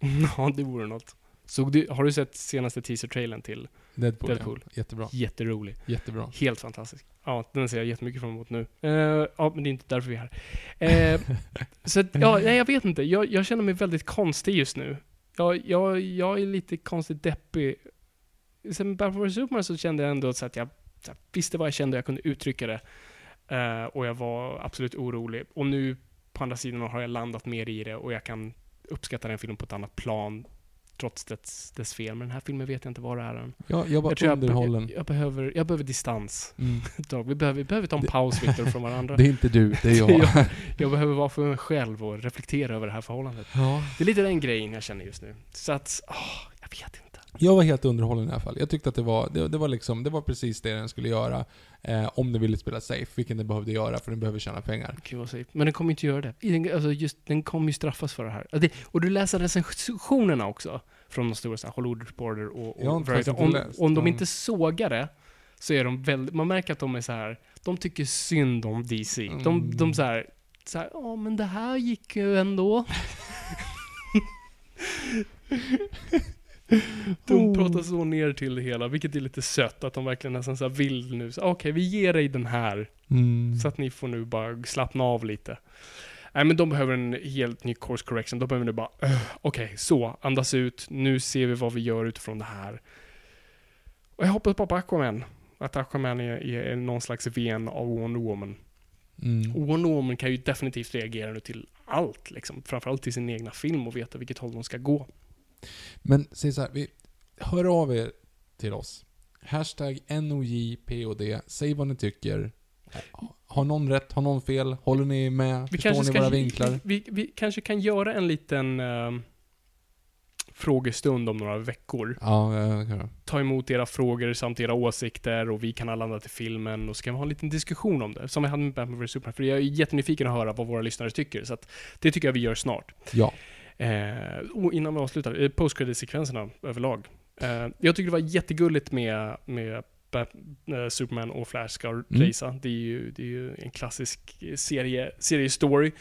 ja, 0.36 0.50
det 0.56 0.62
vore 0.62 0.86
något. 0.86 1.16
Såg 1.44 1.72
du, 1.72 1.86
har 1.90 2.04
du 2.04 2.12
sett 2.12 2.34
senaste 2.34 2.82
teaser-trailern 2.82 3.42
till? 3.42 3.68
Deadpool, 3.96 4.28
Deadpool. 4.28 4.60
Ja. 4.64 4.70
Jättebra. 4.74 5.08
Jätterolig. 5.12 5.76
Jättebra. 5.86 6.30
Helt 6.40 6.60
fantastisk. 6.60 7.06
Ja, 7.24 7.50
den 7.52 7.68
ser 7.68 7.76
jag 7.76 7.86
jättemycket 7.86 8.20
fram 8.20 8.30
emot 8.30 8.50
nu. 8.50 8.66
Eh, 8.80 8.90
ja, 9.36 9.52
men 9.54 9.64
det 9.64 9.68
är 9.68 9.70
inte 9.70 9.84
därför 9.88 10.10
vi 10.10 10.16
är 10.16 10.30
här. 10.78 11.14
Eh, 11.14 11.20
så 11.84 12.00
att, 12.00 12.06
ja, 12.12 12.38
nej, 12.38 12.56
jag 12.56 12.66
vet 12.66 12.84
inte. 12.84 13.02
Jag, 13.02 13.32
jag 13.32 13.46
känner 13.46 13.62
mig 13.62 13.74
väldigt 13.74 14.06
konstig 14.06 14.54
just 14.54 14.76
nu. 14.76 14.96
Jag, 15.36 15.66
jag, 15.66 16.00
jag 16.00 16.40
är 16.40 16.46
lite 16.46 16.76
konstigt 16.76 17.22
deppig. 17.22 17.74
Sen 18.72 18.96
Batman 18.96 19.28
vs 19.28 19.34
Superman 19.34 19.64
så 19.64 19.76
kände 19.76 20.02
jag 20.02 20.10
ändå 20.10 20.32
så 20.32 20.46
att 20.46 20.56
jag 20.56 20.68
så 21.04 21.10
här, 21.10 21.18
visste 21.32 21.58
vad 21.58 21.66
jag 21.66 21.74
kände 21.74 21.94
och 21.94 21.98
jag 21.98 22.06
kunde 22.06 22.28
uttrycka 22.28 22.66
det. 22.66 22.80
Eh, 23.48 23.84
och 23.84 24.06
jag 24.06 24.14
var 24.14 24.60
absolut 24.64 24.94
orolig. 24.94 25.44
Och 25.54 25.66
nu 25.66 25.96
på 26.32 26.42
andra 26.42 26.56
sidan 26.56 26.80
har 26.80 27.00
jag 27.00 27.10
landat 27.10 27.46
mer 27.46 27.68
i 27.68 27.84
det 27.84 27.94
och 27.94 28.12
jag 28.12 28.24
kan 28.24 28.54
uppskatta 28.88 29.28
den 29.28 29.38
filmen 29.38 29.56
på 29.56 29.64
ett 29.64 29.72
annat 29.72 29.96
plan. 29.96 30.46
Trots 31.00 31.24
dess, 31.24 31.72
dess 31.76 31.94
fel. 31.94 32.14
Men 32.14 32.28
den 32.28 32.30
här 32.30 32.40
filmen 32.40 32.66
vet 32.66 32.84
jag 32.84 32.90
inte 32.90 33.00
vad 33.00 33.18
det 33.18 33.22
är 33.22 33.34
än. 33.34 33.52
Jag, 33.66 34.02
var 34.02 34.14
Jag 34.20 34.32
underhållen. 34.32 34.88
jag, 34.88 34.98
jag, 34.98 35.06
behöver, 35.06 35.52
jag 35.56 35.66
behöver 35.66 35.84
distans. 35.84 36.54
Mm. 36.58 36.80
Vi 37.28 37.34
behöver, 37.34 37.56
vi 37.58 37.64
behöver 37.64 37.88
ta 37.88 37.96
en 37.96 38.02
paus, 38.02 38.42
Viktor, 38.42 38.64
från 38.64 38.82
varandra. 38.82 39.16
Det 39.16 39.22
är 39.22 39.28
inte 39.28 39.48
du, 39.48 39.68
det 39.82 39.90
är 39.90 39.94
jag. 39.98 40.10
jag, 40.34 40.46
jag 40.78 40.90
behöver 40.90 41.14
vara 41.14 41.28
för 41.28 41.42
mig 41.42 41.56
själv 41.56 42.04
och 42.04 42.22
reflektera 42.22 42.76
över 42.76 42.86
det 42.86 42.92
här 42.92 43.00
förhållandet. 43.00 43.46
ja. 43.54 43.82
Det 43.98 44.04
är 44.04 44.06
lite 44.06 44.22
den 44.22 44.40
grejen 44.40 44.72
jag 44.72 44.82
känner 44.82 45.04
just 45.04 45.22
nu. 45.22 45.34
Så 45.52 45.72
att, 45.72 46.00
åh, 46.08 46.14
jag 46.60 46.68
vet 46.70 46.96
inte. 47.04 47.20
Jag 47.38 47.56
var 47.56 47.62
helt 47.62 47.84
underhållen 47.84 48.28
i 48.28 48.30
alla 48.30 48.40
fall. 48.40 48.56
Jag 48.58 48.70
tyckte 48.70 48.88
att 48.88 48.94
det 48.94 49.02
var, 49.02 49.28
det, 49.32 49.48
det 49.48 49.58
var 49.58 49.68
liksom, 49.68 50.02
det 50.02 50.10
var 50.10 50.20
precis 50.20 50.60
det 50.60 50.72
den 50.72 50.88
skulle 50.88 51.08
göra. 51.08 51.44
Eh, 51.88 52.10
om 52.14 52.32
den 52.32 52.42
ville 52.42 52.56
spela 52.56 52.80
safe, 52.80 53.06
vilket 53.14 53.36
den 53.36 53.46
behövde 53.46 53.72
göra, 53.72 53.98
för 53.98 54.10
den 54.10 54.20
behöver 54.20 54.38
tjäna 54.38 54.60
pengar. 54.60 54.96
Gud 55.04 55.18
vad 55.18 55.30
safe. 55.30 55.44
Men 55.52 55.66
den 55.66 55.72
kommer 55.72 55.90
inte 55.90 56.06
göra 56.06 56.20
det. 56.20 56.34
Den- 56.40 56.74
Alltså 56.74 56.92
just, 56.92 57.26
den 57.26 57.42
kommer 57.42 57.66
ju 57.66 57.72
straffas 57.72 58.12
för 58.14 58.24
det 58.24 58.30
här. 58.30 58.46
Och 58.52 58.60
det- 58.60 58.72
Och 58.84 59.00
du 59.00 59.10
läser 59.10 59.38
recensionerna 59.38 60.46
också. 60.46 60.80
Från 61.08 61.28
de 61.28 61.34
stora 61.34 61.56
så 61.56 61.66
här, 61.66 61.74
Hollywood 61.74 62.02
Reporter 62.06 62.46
och, 62.48 62.86
och 62.86 63.06
Variety. 63.06 63.30
Om, 63.30 63.50
läst. 63.50 63.78
om 63.80 63.94
de 63.94 64.06
inte 64.06 64.26
sågar 64.26 64.90
det, 64.90 65.08
så 65.60 65.72
är 65.74 65.84
de 65.84 66.02
väldigt, 66.02 66.34
man 66.34 66.48
märker 66.48 66.72
att 66.72 66.78
de 66.78 66.94
är 66.94 67.00
så 67.00 67.12
här. 67.12 67.38
de 67.64 67.76
tycker 67.76 68.04
synd 68.04 68.64
om 68.66 68.86
DC. 68.86 69.22
De, 69.26 69.56
Mm. 69.56 69.76
de 69.76 69.94
så 69.94 70.02
här, 70.02 70.26
så 70.64 70.78
här, 70.78 70.90
ja 70.92 71.16
men 71.16 71.36
det 71.36 71.44
här 71.44 71.76
gick 71.76 72.16
ju 72.16 72.38
ändå. 72.38 72.84
De 77.24 77.34
Oh. 77.34 77.54
pratar 77.54 77.82
så 77.82 78.04
ner 78.04 78.32
till 78.32 78.54
det 78.54 78.62
hela, 78.62 78.88
vilket 78.88 79.14
är 79.16 79.20
lite 79.20 79.42
sött 79.42 79.84
att 79.84 79.94
de 79.94 80.04
verkligen 80.04 80.32
nästan 80.32 80.56
så 80.56 80.64
här 80.64 80.70
vill 80.74 81.16
nu. 81.16 81.32
så, 81.32 81.40
Okej, 81.42 81.72
vi 81.72 81.80
ger 81.88 82.12
dig 82.12 82.28
den 82.28 82.46
här. 82.46 82.90
Mm. 83.10 83.56
Så 83.62 83.68
att 83.68 83.78
ni 83.78 83.90
får 83.90 84.08
nu 84.08 84.24
bara 84.24 84.62
slappna 84.62 85.04
av 85.04 85.24
lite. 85.24 85.58
Nej 86.32 86.44
men 86.44 86.56
de 86.56 86.68
behöver 86.70 86.94
en 86.94 87.12
helt 87.24 87.64
ny 87.64 87.74
course 87.74 88.04
correction. 88.04 88.38
De 88.38 88.48
behöver 88.48 88.66
nu 88.66 88.72
bara, 88.72 88.88
"Öh, 89.02 89.22
okej, 89.40 89.72
så, 89.76 90.16
andas 90.20 90.54
ut. 90.54 90.86
Nu 90.90 91.20
ser 91.20 91.46
vi 91.46 91.54
vad 91.54 91.72
vi 91.72 91.80
gör 91.80 92.04
utifrån 92.04 92.38
det 92.38 92.44
här. 92.44 92.80
Och 94.16 94.24
jag 94.24 94.28
hoppas 94.32 94.56
på 94.56 94.62
Aquaman. 94.76 95.24
Att 95.58 95.76
Aquaman 95.76 96.20
är, 96.20 96.36
är 96.46 96.76
någon 96.76 97.00
slags 97.00 97.26
ven 97.26 97.68
av 97.68 97.86
Wonder 97.86 98.20
Woman. 98.20 98.56
Mm. 99.22 99.66
Wonder 99.66 99.90
Woman 99.90 100.16
kan 100.16 100.30
ju 100.30 100.36
definitivt 100.36 100.94
reagera 100.94 101.32
nu 101.32 101.40
till 101.40 101.66
allt, 101.84 102.30
liksom. 102.30 102.62
Framförallt 102.62 103.02
till 103.02 103.12
sin 103.12 103.30
egna 103.30 103.50
film 103.50 103.86
och 103.88 103.96
veta 103.96 104.18
vilket 104.18 104.38
håll 104.38 104.52
de 104.52 104.64
ska 104.64 104.78
gå. 104.78 105.06
Men 106.02 106.28
säg 106.32 106.52
så 106.52 106.60
här, 106.60 106.70
vi, 106.72 106.88
hör 107.36 107.82
av 107.82 107.96
er 107.96 108.12
till 108.56 108.72
oss. 108.72 109.04
Hashtag 109.42 109.98
NOJPOD. 110.08 111.22
Säg 111.46 111.74
vad 111.74 111.86
ni 111.86 111.96
tycker. 111.96 112.52
Har 113.46 113.64
någon 113.64 113.88
rätt? 113.88 114.12
Har 114.12 114.22
någon 114.22 114.42
fel? 114.42 114.72
Håller 114.72 115.04
ni 115.04 115.30
med? 115.30 115.68
Vi 115.70 115.78
Förstår 115.78 115.90
ni 115.90 116.04
ska, 116.04 116.18
våra 116.18 116.30
vinklar? 116.30 116.80
vi, 116.84 117.04
vi 117.06 117.32
kanske 117.36 117.60
kan 117.60 117.80
göra 117.80 118.14
en 118.14 118.26
liten... 118.26 118.80
ehm, 118.80 119.22
frågestund 120.56 121.28
om 121.28 121.36
några 121.36 121.58
veckor. 121.58 122.18
Ja, 122.20 122.50
kan 122.88 123.10
Ta 123.24 123.40
emot 123.40 123.70
era 123.70 123.86
frågor 123.86 124.32
samt 124.32 124.60
era 124.60 124.74
åsikter 124.74 125.50
och 125.50 125.64
vi 125.64 125.72
kan 125.72 125.88
alla 125.88 126.04
landa 126.06 126.20
till 126.20 126.30
filmen 126.30 126.88
och 126.88 126.96
så 126.96 127.02
kan 127.02 127.14
vi 127.14 127.18
ha 127.18 127.22
en 127.22 127.28
liten 127.28 127.48
diskussion 127.48 128.02
om 128.02 128.14
det. 128.14 128.28
Som 128.28 128.42
vi 128.42 128.48
hade 128.48 128.62
med 128.62 128.74
Batman 128.74 129.04
vs 129.04 129.10
Superman. 129.10 129.32
För 129.32 129.42
jag 129.42 129.58
är 129.58 129.62
jättenyfiken 129.62 130.26
att 130.26 130.32
höra 130.32 130.52
vad 130.52 130.66
våra 130.66 130.82
lyssnare 130.82 131.10
tycker. 131.10 131.44
Så 131.44 131.54
att 131.54 131.68
det 131.98 132.12
tycker 132.12 132.28
jag 132.28 132.32
vi 132.32 132.40
gör 132.40 132.54
snart. 132.54 132.94
Ja. 133.12 133.32
Eh, 133.78 134.38
och 134.54 134.72
innan 134.72 134.94
vi 134.94 135.00
avslutar, 135.00 135.42
eh, 135.42 135.48
post-credit-sekvenserna 135.48 136.50
överlag. 136.62 137.06
Eh, 137.40 137.68
jag 137.78 137.96
tycker 137.96 138.04
det 138.04 138.10
var 138.10 138.18
jättegulligt 138.18 138.92
med, 138.92 139.36
med 139.44 139.74
eh, 139.74 140.88
Superman 140.88 141.30
och 141.30 141.48
Flash 141.48 141.68
ska 141.68 141.88
Mm. 141.88 142.04
racea. 142.10 142.58
Det 142.62 142.68
är 142.68 142.72
ju, 142.72 143.10
det 143.10 143.22
är 143.22 143.26
ju 143.26 143.54
en 143.58 143.70
klassisk 143.70 144.42
serie, 144.56 145.10
seriestory. 145.18 145.92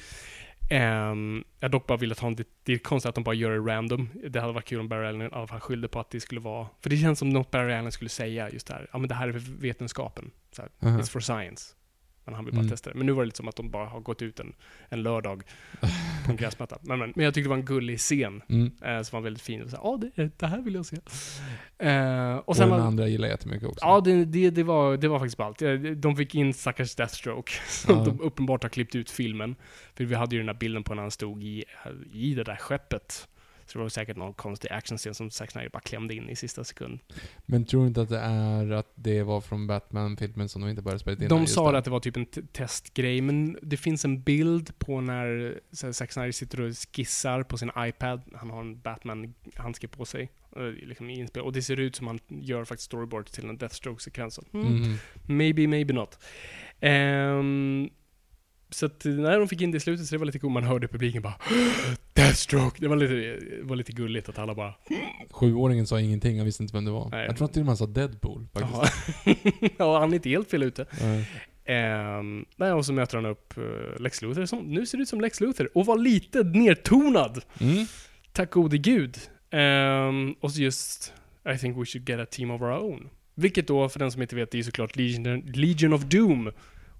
Um, 1.11 1.43
jag 1.59 1.71
dock 1.71 1.87
bara 1.87 1.97
ville 1.97 2.15
ta 2.15 2.27
en, 2.27 2.35
det, 2.35 2.47
det 2.63 2.73
är 2.73 2.77
konstigt 2.77 3.09
att 3.09 3.15
de 3.15 3.23
bara 3.23 3.35
gör 3.35 3.51
det 3.51 3.57
random. 3.73 4.09
Det 4.29 4.39
hade 4.39 4.53
varit 4.53 4.65
kul 4.65 4.79
om 4.79 4.87
Barry 4.89 5.07
Allen 5.07 5.21
i 5.21 5.29
alla 5.31 5.47
fall 5.47 5.59
skyllde 5.59 5.87
på 5.87 5.99
att 5.99 6.09
det 6.09 6.19
skulle 6.19 6.41
vara, 6.41 6.67
för 6.81 6.89
det 6.89 6.97
känns 6.97 7.19
som 7.19 7.29
något 7.29 7.51
Barry 7.51 7.73
Allen 7.73 7.91
skulle 7.91 8.09
säga 8.09 8.49
just 8.49 8.67
det 8.67 8.73
här, 8.73 8.87
ja 8.93 8.97
men 8.99 9.09
det 9.09 9.15
här 9.15 9.27
är 9.27 9.31
för 9.31 9.61
vetenskapen. 9.61 10.31
Så 10.51 10.61
här, 10.61 10.71
Aha. 10.89 10.99
It's 10.99 11.11
for 11.11 11.19
science. 11.19 11.73
Men 12.25 12.33
han 12.35 12.45
vill 12.45 12.53
bara 12.53 12.59
Mm. 12.59 12.69
testa 12.71 12.89
det. 12.89 12.95
Men 12.97 13.05
nu 13.05 13.11
var 13.11 13.21
det 13.21 13.25
lite 13.25 13.37
som 13.37 13.47
att 13.47 13.55
de 13.55 13.69
bara 13.69 13.85
har 13.85 13.99
gått 13.99 14.21
ut 14.21 14.39
en, 14.39 14.53
en 14.89 15.03
lördag 15.03 15.43
på 16.25 16.31
en 16.31 16.35
gräsmatta. 16.41 16.77
Men, 16.81 16.99
men, 16.99 17.13
men 17.15 17.25
jag 17.25 17.33
tyckte 17.33 17.45
det 17.45 17.49
var 17.49 17.57
en 17.57 17.65
gullig 17.65 17.99
scen. 17.99 18.41
Mm. 18.49 18.71
Eh, 18.81 19.01
som 19.01 19.17
var 19.17 19.21
väldigt 19.23 19.43
fin. 19.43 19.61
Och 19.61 19.69
så, 19.69 19.97
det, 20.15 20.39
det 20.39 20.47
här 20.47 20.61
vill 20.61 20.75
jag 20.75 20.85
se. 20.85 20.97
Eh, 21.77 22.35
och 22.35 22.49
Och 22.49 22.55
den 22.55 22.69
var, 22.69 22.79
andra 22.79 23.07
gillar 23.07 23.27
jag 23.27 23.33
jättemycket 23.33 23.67
också. 23.67 23.79
Ja, 23.85 24.01
det, 24.01 24.25
det, 24.25 24.49
det, 24.49 24.63
var, 24.63 24.97
det 24.97 25.07
var 25.07 25.19
faktiskt 25.19 25.37
ballt. 25.37 25.61
Eh, 25.61 25.73
De 25.73 26.15
fick 26.15 26.35
in 26.35 26.53
stackars 26.53 26.95
Deathstroke, 26.95 27.51
som 27.67 27.97
Ja. 27.97 28.03
de 28.05 28.21
uppenbart 28.21 28.63
har 28.63 28.69
klippt 28.69 28.95
ut 28.95 29.11
filmen. 29.11 29.55
För 29.95 30.03
vi 30.05 30.15
hade 30.15 30.35
ju 30.35 30.41
den 30.41 30.49
här 30.49 30.55
bilden 30.55 30.83
på 30.83 30.95
när 30.95 31.01
han 31.01 31.11
stod 31.11 31.43
i, 31.43 31.63
i 32.13 32.33
det 32.33 32.43
där 32.43 32.55
skeppet. 32.55 33.27
Så 33.65 33.77
det 33.77 33.81
var 33.81 33.89
säkert 33.89 34.17
någon 34.17 34.33
konstig 34.33 34.71
actionscen 34.71 35.13
som 35.15 35.31
Zack 35.31 35.51
Snyder 35.51 35.69
bara 35.69 35.79
klämde 35.79 36.15
in 36.15 36.29
i 36.29 36.35
sista 36.35 36.63
sekund. 36.63 36.99
Men 37.45 37.65
tror 37.65 37.81
du 37.81 37.87
inte 37.87 38.01
att 38.01 38.09
det 38.09 38.19
är 38.19 38.71
att 38.71 38.91
det 38.95 39.23
var 39.23 39.41
från 39.41 39.67
Batman-filmen 39.67 40.49
som 40.49 40.61
de 40.61 40.69
inte 40.69 40.81
bara 40.81 40.99
spelat 40.99 41.21
in? 41.21 41.27
De 41.27 41.47
sa 41.47 41.65
där? 41.65 41.71
det 41.71 41.77
att 41.79 41.85
det 41.85 41.91
var 41.91 41.99
typ 41.99 42.17
en 42.17 42.25
testgrej, 42.51 43.21
men 43.21 43.57
det 43.61 43.77
finns 43.77 44.05
en 44.05 44.21
bild 44.21 44.79
på 44.79 45.01
när 45.01 45.59
här, 45.83 45.91
Zack 45.91 46.11
Snyder 46.11 46.31
sitter 46.31 46.61
och 46.61 46.73
skissar 46.95 47.43
på 47.43 47.57
sin 47.57 47.71
iPad. 47.77 48.21
Han 48.35 48.49
har 48.49 48.61
en 48.61 48.81
Batman-handske 48.81 49.87
på 49.87 50.05
sig. 50.05 50.29
eh, 50.55 50.61
Liksom 50.87 51.09
i 51.09 51.19
inspel. 51.19 51.43
Och 51.43 51.53
det 51.53 51.61
ser 51.61 51.79
ut 51.79 51.95
som 51.95 52.07
han 52.07 52.19
gör 52.27 52.65
faktiskt 52.65 52.85
storyboard 52.85 53.25
till 53.27 53.49
en 53.49 53.57
Deathstroke-sekvens. 53.57 54.39
Mm. 54.53 54.67
Mhm. 54.75 54.97
Maybe, 55.25 55.67
maybe 55.67 55.93
not. 55.93 56.19
Ehm, 56.79 57.89
så 58.69 58.85
att 58.85 59.05
när 59.05 59.39
de 59.39 59.47
fick 59.47 59.61
in 59.61 59.71
det 59.71 59.77
i 59.77 59.79
slutet 59.79 60.05
så 60.07 60.15
det 60.15 60.19
var 60.19 60.25
lite 60.25 60.39
coolt. 60.39 60.53
Man 60.53 60.63
hörde 60.63 60.87
publiken 60.87 61.21
bara 61.21 61.35
Deathstroke! 62.25 62.77
Det 62.79 62.87
var 62.87 62.95
lite, 62.95 63.13
det 63.13 63.63
var 63.63 63.75
lite 63.75 63.91
gulligt 63.91 64.29
att 64.29 64.39
alla 64.39 64.55
bara 64.55 64.73
Sjuåringen 65.31 65.87
sa 65.87 65.99
ingenting, 65.99 66.37
han 66.37 66.45
visste 66.45 66.63
inte 66.63 66.73
vem 66.73 66.85
det 66.85 66.91
var. 66.91 67.09
Nej. 67.09 67.25
Jag 67.25 67.37
tror 67.37 67.45
att 67.45 67.53
till 67.53 67.61
och 67.61 67.65
med 67.65 67.69
han 67.69 67.77
sa 67.77 67.85
Deadpool 67.85 68.47
faktiskt. 68.53 68.93
Ja, 69.77 69.99
han 69.99 70.09
är 70.11 70.15
inte 70.15 70.29
helt 70.29 70.49
fel 70.49 70.63
ute. 70.63 70.85
Nej. 71.01 71.29
Nej, 72.55 72.71
och 72.71 72.85
så 72.85 72.93
möter 72.93 73.17
han 73.17 73.25
upp 73.25 73.57
eh, 73.57 74.01
Lex 74.01 74.21
Luthor 74.21 74.45
som 74.45 74.59
nu 74.59 74.85
ser 74.85 75.01
ut 75.01 75.09
som 75.09 75.21
Lex 75.21 75.41
Luthor 75.41 75.69
och 75.73 75.85
var 75.85 75.97
lite 75.97 76.43
nertonad. 76.43 77.41
Mm. 77.59 77.85
Tack 78.31 78.51
gode 78.51 78.77
gud. 78.77 79.17
Ehm, 79.51 80.33
och 80.39 80.51
så 80.51 80.61
just 80.61 81.13
I 81.55 81.57
think 81.57 81.77
we 81.77 81.85
should 81.85 82.09
get 82.09 82.19
a 82.19 82.25
team 82.31 82.51
of 82.51 82.61
our 82.61 82.71
own. 82.71 83.09
Vilket 83.35 83.67
då, 83.67 83.89
för 83.89 83.99
den 83.99 84.11
som 84.11 84.21
inte 84.21 84.35
vet, 84.35 84.51
det 84.51 84.59
är 84.59 84.63
såklart 84.63 84.95
Legion, 84.95 85.39
Legion 85.39 85.93
of 85.93 86.01
Doom. 86.01 86.51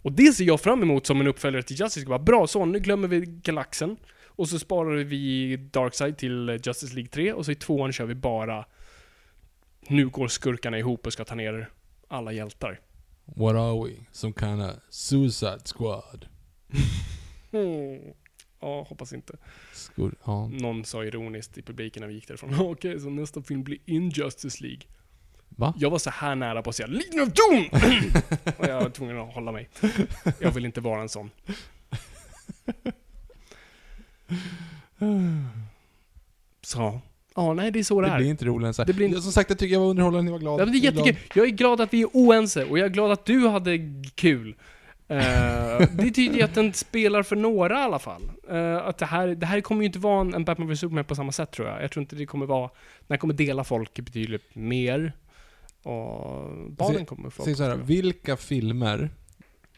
Och 0.02 0.11
det 0.11 0.34
ser 0.34 0.45
jag 0.45 0.61
fram 0.61 0.81
emot 0.81 1.06
som 1.06 1.22
en 1.22 1.27
uppföljare 1.27 1.64
till 1.64 1.80
Justice 1.80 1.99
League. 1.99 2.18
Bara, 2.18 2.23
Bra, 2.23 2.47
så 2.47 2.65
nu 2.65 2.80
glömmer 2.80 3.07
vi 3.07 3.26
galaxen. 3.26 3.97
Och 4.36 4.49
så 4.49 4.60
sparar 4.60 4.95
vi 4.95 5.57
Darkseid 5.57 6.18
till 6.18 6.60
Justice 6.64 6.95
League 6.95 7.10
3 7.10 7.34
och 7.34 7.45
så 7.45 7.52
i 7.52 7.56
tvåan 7.56 7.91
kör 7.91 8.06
vi 8.06 8.16
bara 8.16 8.66
Nu 9.88 10.07
går 10.07 10.28
skurkarna 10.28 10.80
ihop 10.80 11.07
och 11.07 11.14
ska 11.14 11.26
ta 11.26 11.36
ner 11.36 11.70
alla 12.07 12.32
hjältar. 12.32 12.80
What 13.26 13.56
are 13.56 13.88
we? 13.88 13.95
Some 14.12 14.34
kind 14.40 14.62
of 14.62 14.72
suicide 14.90 15.62
squad? 15.66 16.28
Mm. 17.52 17.99
Ja, 18.60 18.86
hoppas 18.90 19.14
inte. 19.14 19.38
Skur 19.74 20.16
ja. 20.26 20.48
Någon 20.48 20.86
sa 20.86 21.03
ironiskt 21.03 21.57
i 21.57 21.62
publiken 21.62 22.02
när 22.02 22.07
vi 22.07 22.14
gick 22.14 22.28
därifrån. 22.28 22.56
Okej, 22.60 22.99
så 22.99 23.10
nästa 23.10 23.41
film 23.41 23.64
blir 23.64 23.78
Injustice 23.86 24.62
League. 24.62 24.82
Va? 25.49 25.74
Jag 25.78 25.90
var 25.90 25.98
så 25.98 26.10
här 26.10 26.36
nära 26.36 26.62
på 26.62 26.70
att 26.70 26.76
säga 26.76 26.88
Legion 26.88 27.22
of 27.22 27.34
Doom! 27.34 27.66
och 28.57 28.68
jag 28.68 28.82
var 28.82 28.90
tvungen 28.90 29.20
att 29.20 29.34
hålla 29.34 29.52
mig. 29.52 29.70
Jag 30.40 30.52
vill 30.52 30.66
inte 30.66 30.82
vara 30.82 31.02
en 31.02 31.10
sån. 31.10 31.30
Så. 36.62 36.99
Ja, 37.36 37.53
nej 37.53 37.72
det 37.72 37.80
är 37.80 37.84
så 37.84 38.02
det, 38.02 38.07
Det 38.07 38.14
är. 38.14 38.18
blir 38.18 38.30
inte 38.30 38.45
roligare 38.45 38.68
än 38.68 38.74
så 38.74 38.82
här. 38.82 38.88
Det 38.88 38.94
blir 38.94 39.06
inte- 39.07 39.22
Som 39.22 39.32
sagt, 39.32 39.49
jag 39.49 39.60
tycker 39.60 39.74
jag 39.74 39.80
var 39.80 39.88
underhållande, 39.90 40.30
jag 40.30 40.34
var 40.34 40.40
glad. 40.40 40.62
Ja, 40.62 40.66
men 40.66 40.74
det 40.74 40.88
är 40.88 40.91
glad. 40.91 41.07
jättekul. 41.07 41.32
Jag 41.36 41.45
är 41.45 41.52
glad 41.52 41.82
att 41.82 41.94
vi 41.94 42.02
är 42.02 42.07
oense 42.14 42.66
och 42.66 42.80
jag 42.80 42.86
är 42.86 42.90
glad 42.90 43.12
att 43.12 43.26
du 43.26 43.48
hade 43.48 43.80
kul. 44.16 44.56
Eh, 45.07 45.18
det 45.91 46.12
tyder 46.12 46.36
ju 46.38 46.41
att 46.41 46.56
den 46.56 46.74
spelar 46.74 47.24
för 47.24 47.36
några 47.36 47.80
i 47.80 47.84
alla 47.84 47.99
fall. 47.99 48.22
Eh, 48.49 48.78
att 48.78 48.98
det 48.98 49.06
här, 49.06 49.28
det 49.28 49.45
här 49.45 49.62
kommer 49.62 49.82
ju 49.82 49.86
inte 49.86 49.99
vara 49.99 50.22
en, 50.22 50.34
en 50.34 50.45
Batman 50.45 50.68
vs 50.74 50.80
Superman 50.80 51.06
på 51.06 51.16
samma 51.16 51.32
sätt 51.32 51.52
tror 51.52 51.68
jag. 51.68 51.84
Jag 51.84 51.91
tror 51.91 52.02
inte 52.02 52.16
det 52.16 52.26
kommer 52.26 52.45
vara, 52.45 52.70
den 53.07 53.18
kommer 53.18 53.34
dela 53.34 53.64
folk 53.64 53.95
betydligt 53.99 54.56
mer. 54.56 55.14
Och 55.84 56.49
barnen 56.70 56.99
Se- 56.99 57.06
kommer 57.06 57.30
få 57.30 57.44
Säg 57.44 57.56
så 57.56 57.64
här, 57.64 57.76
vilka 57.76 58.38
filmer, 58.38 59.10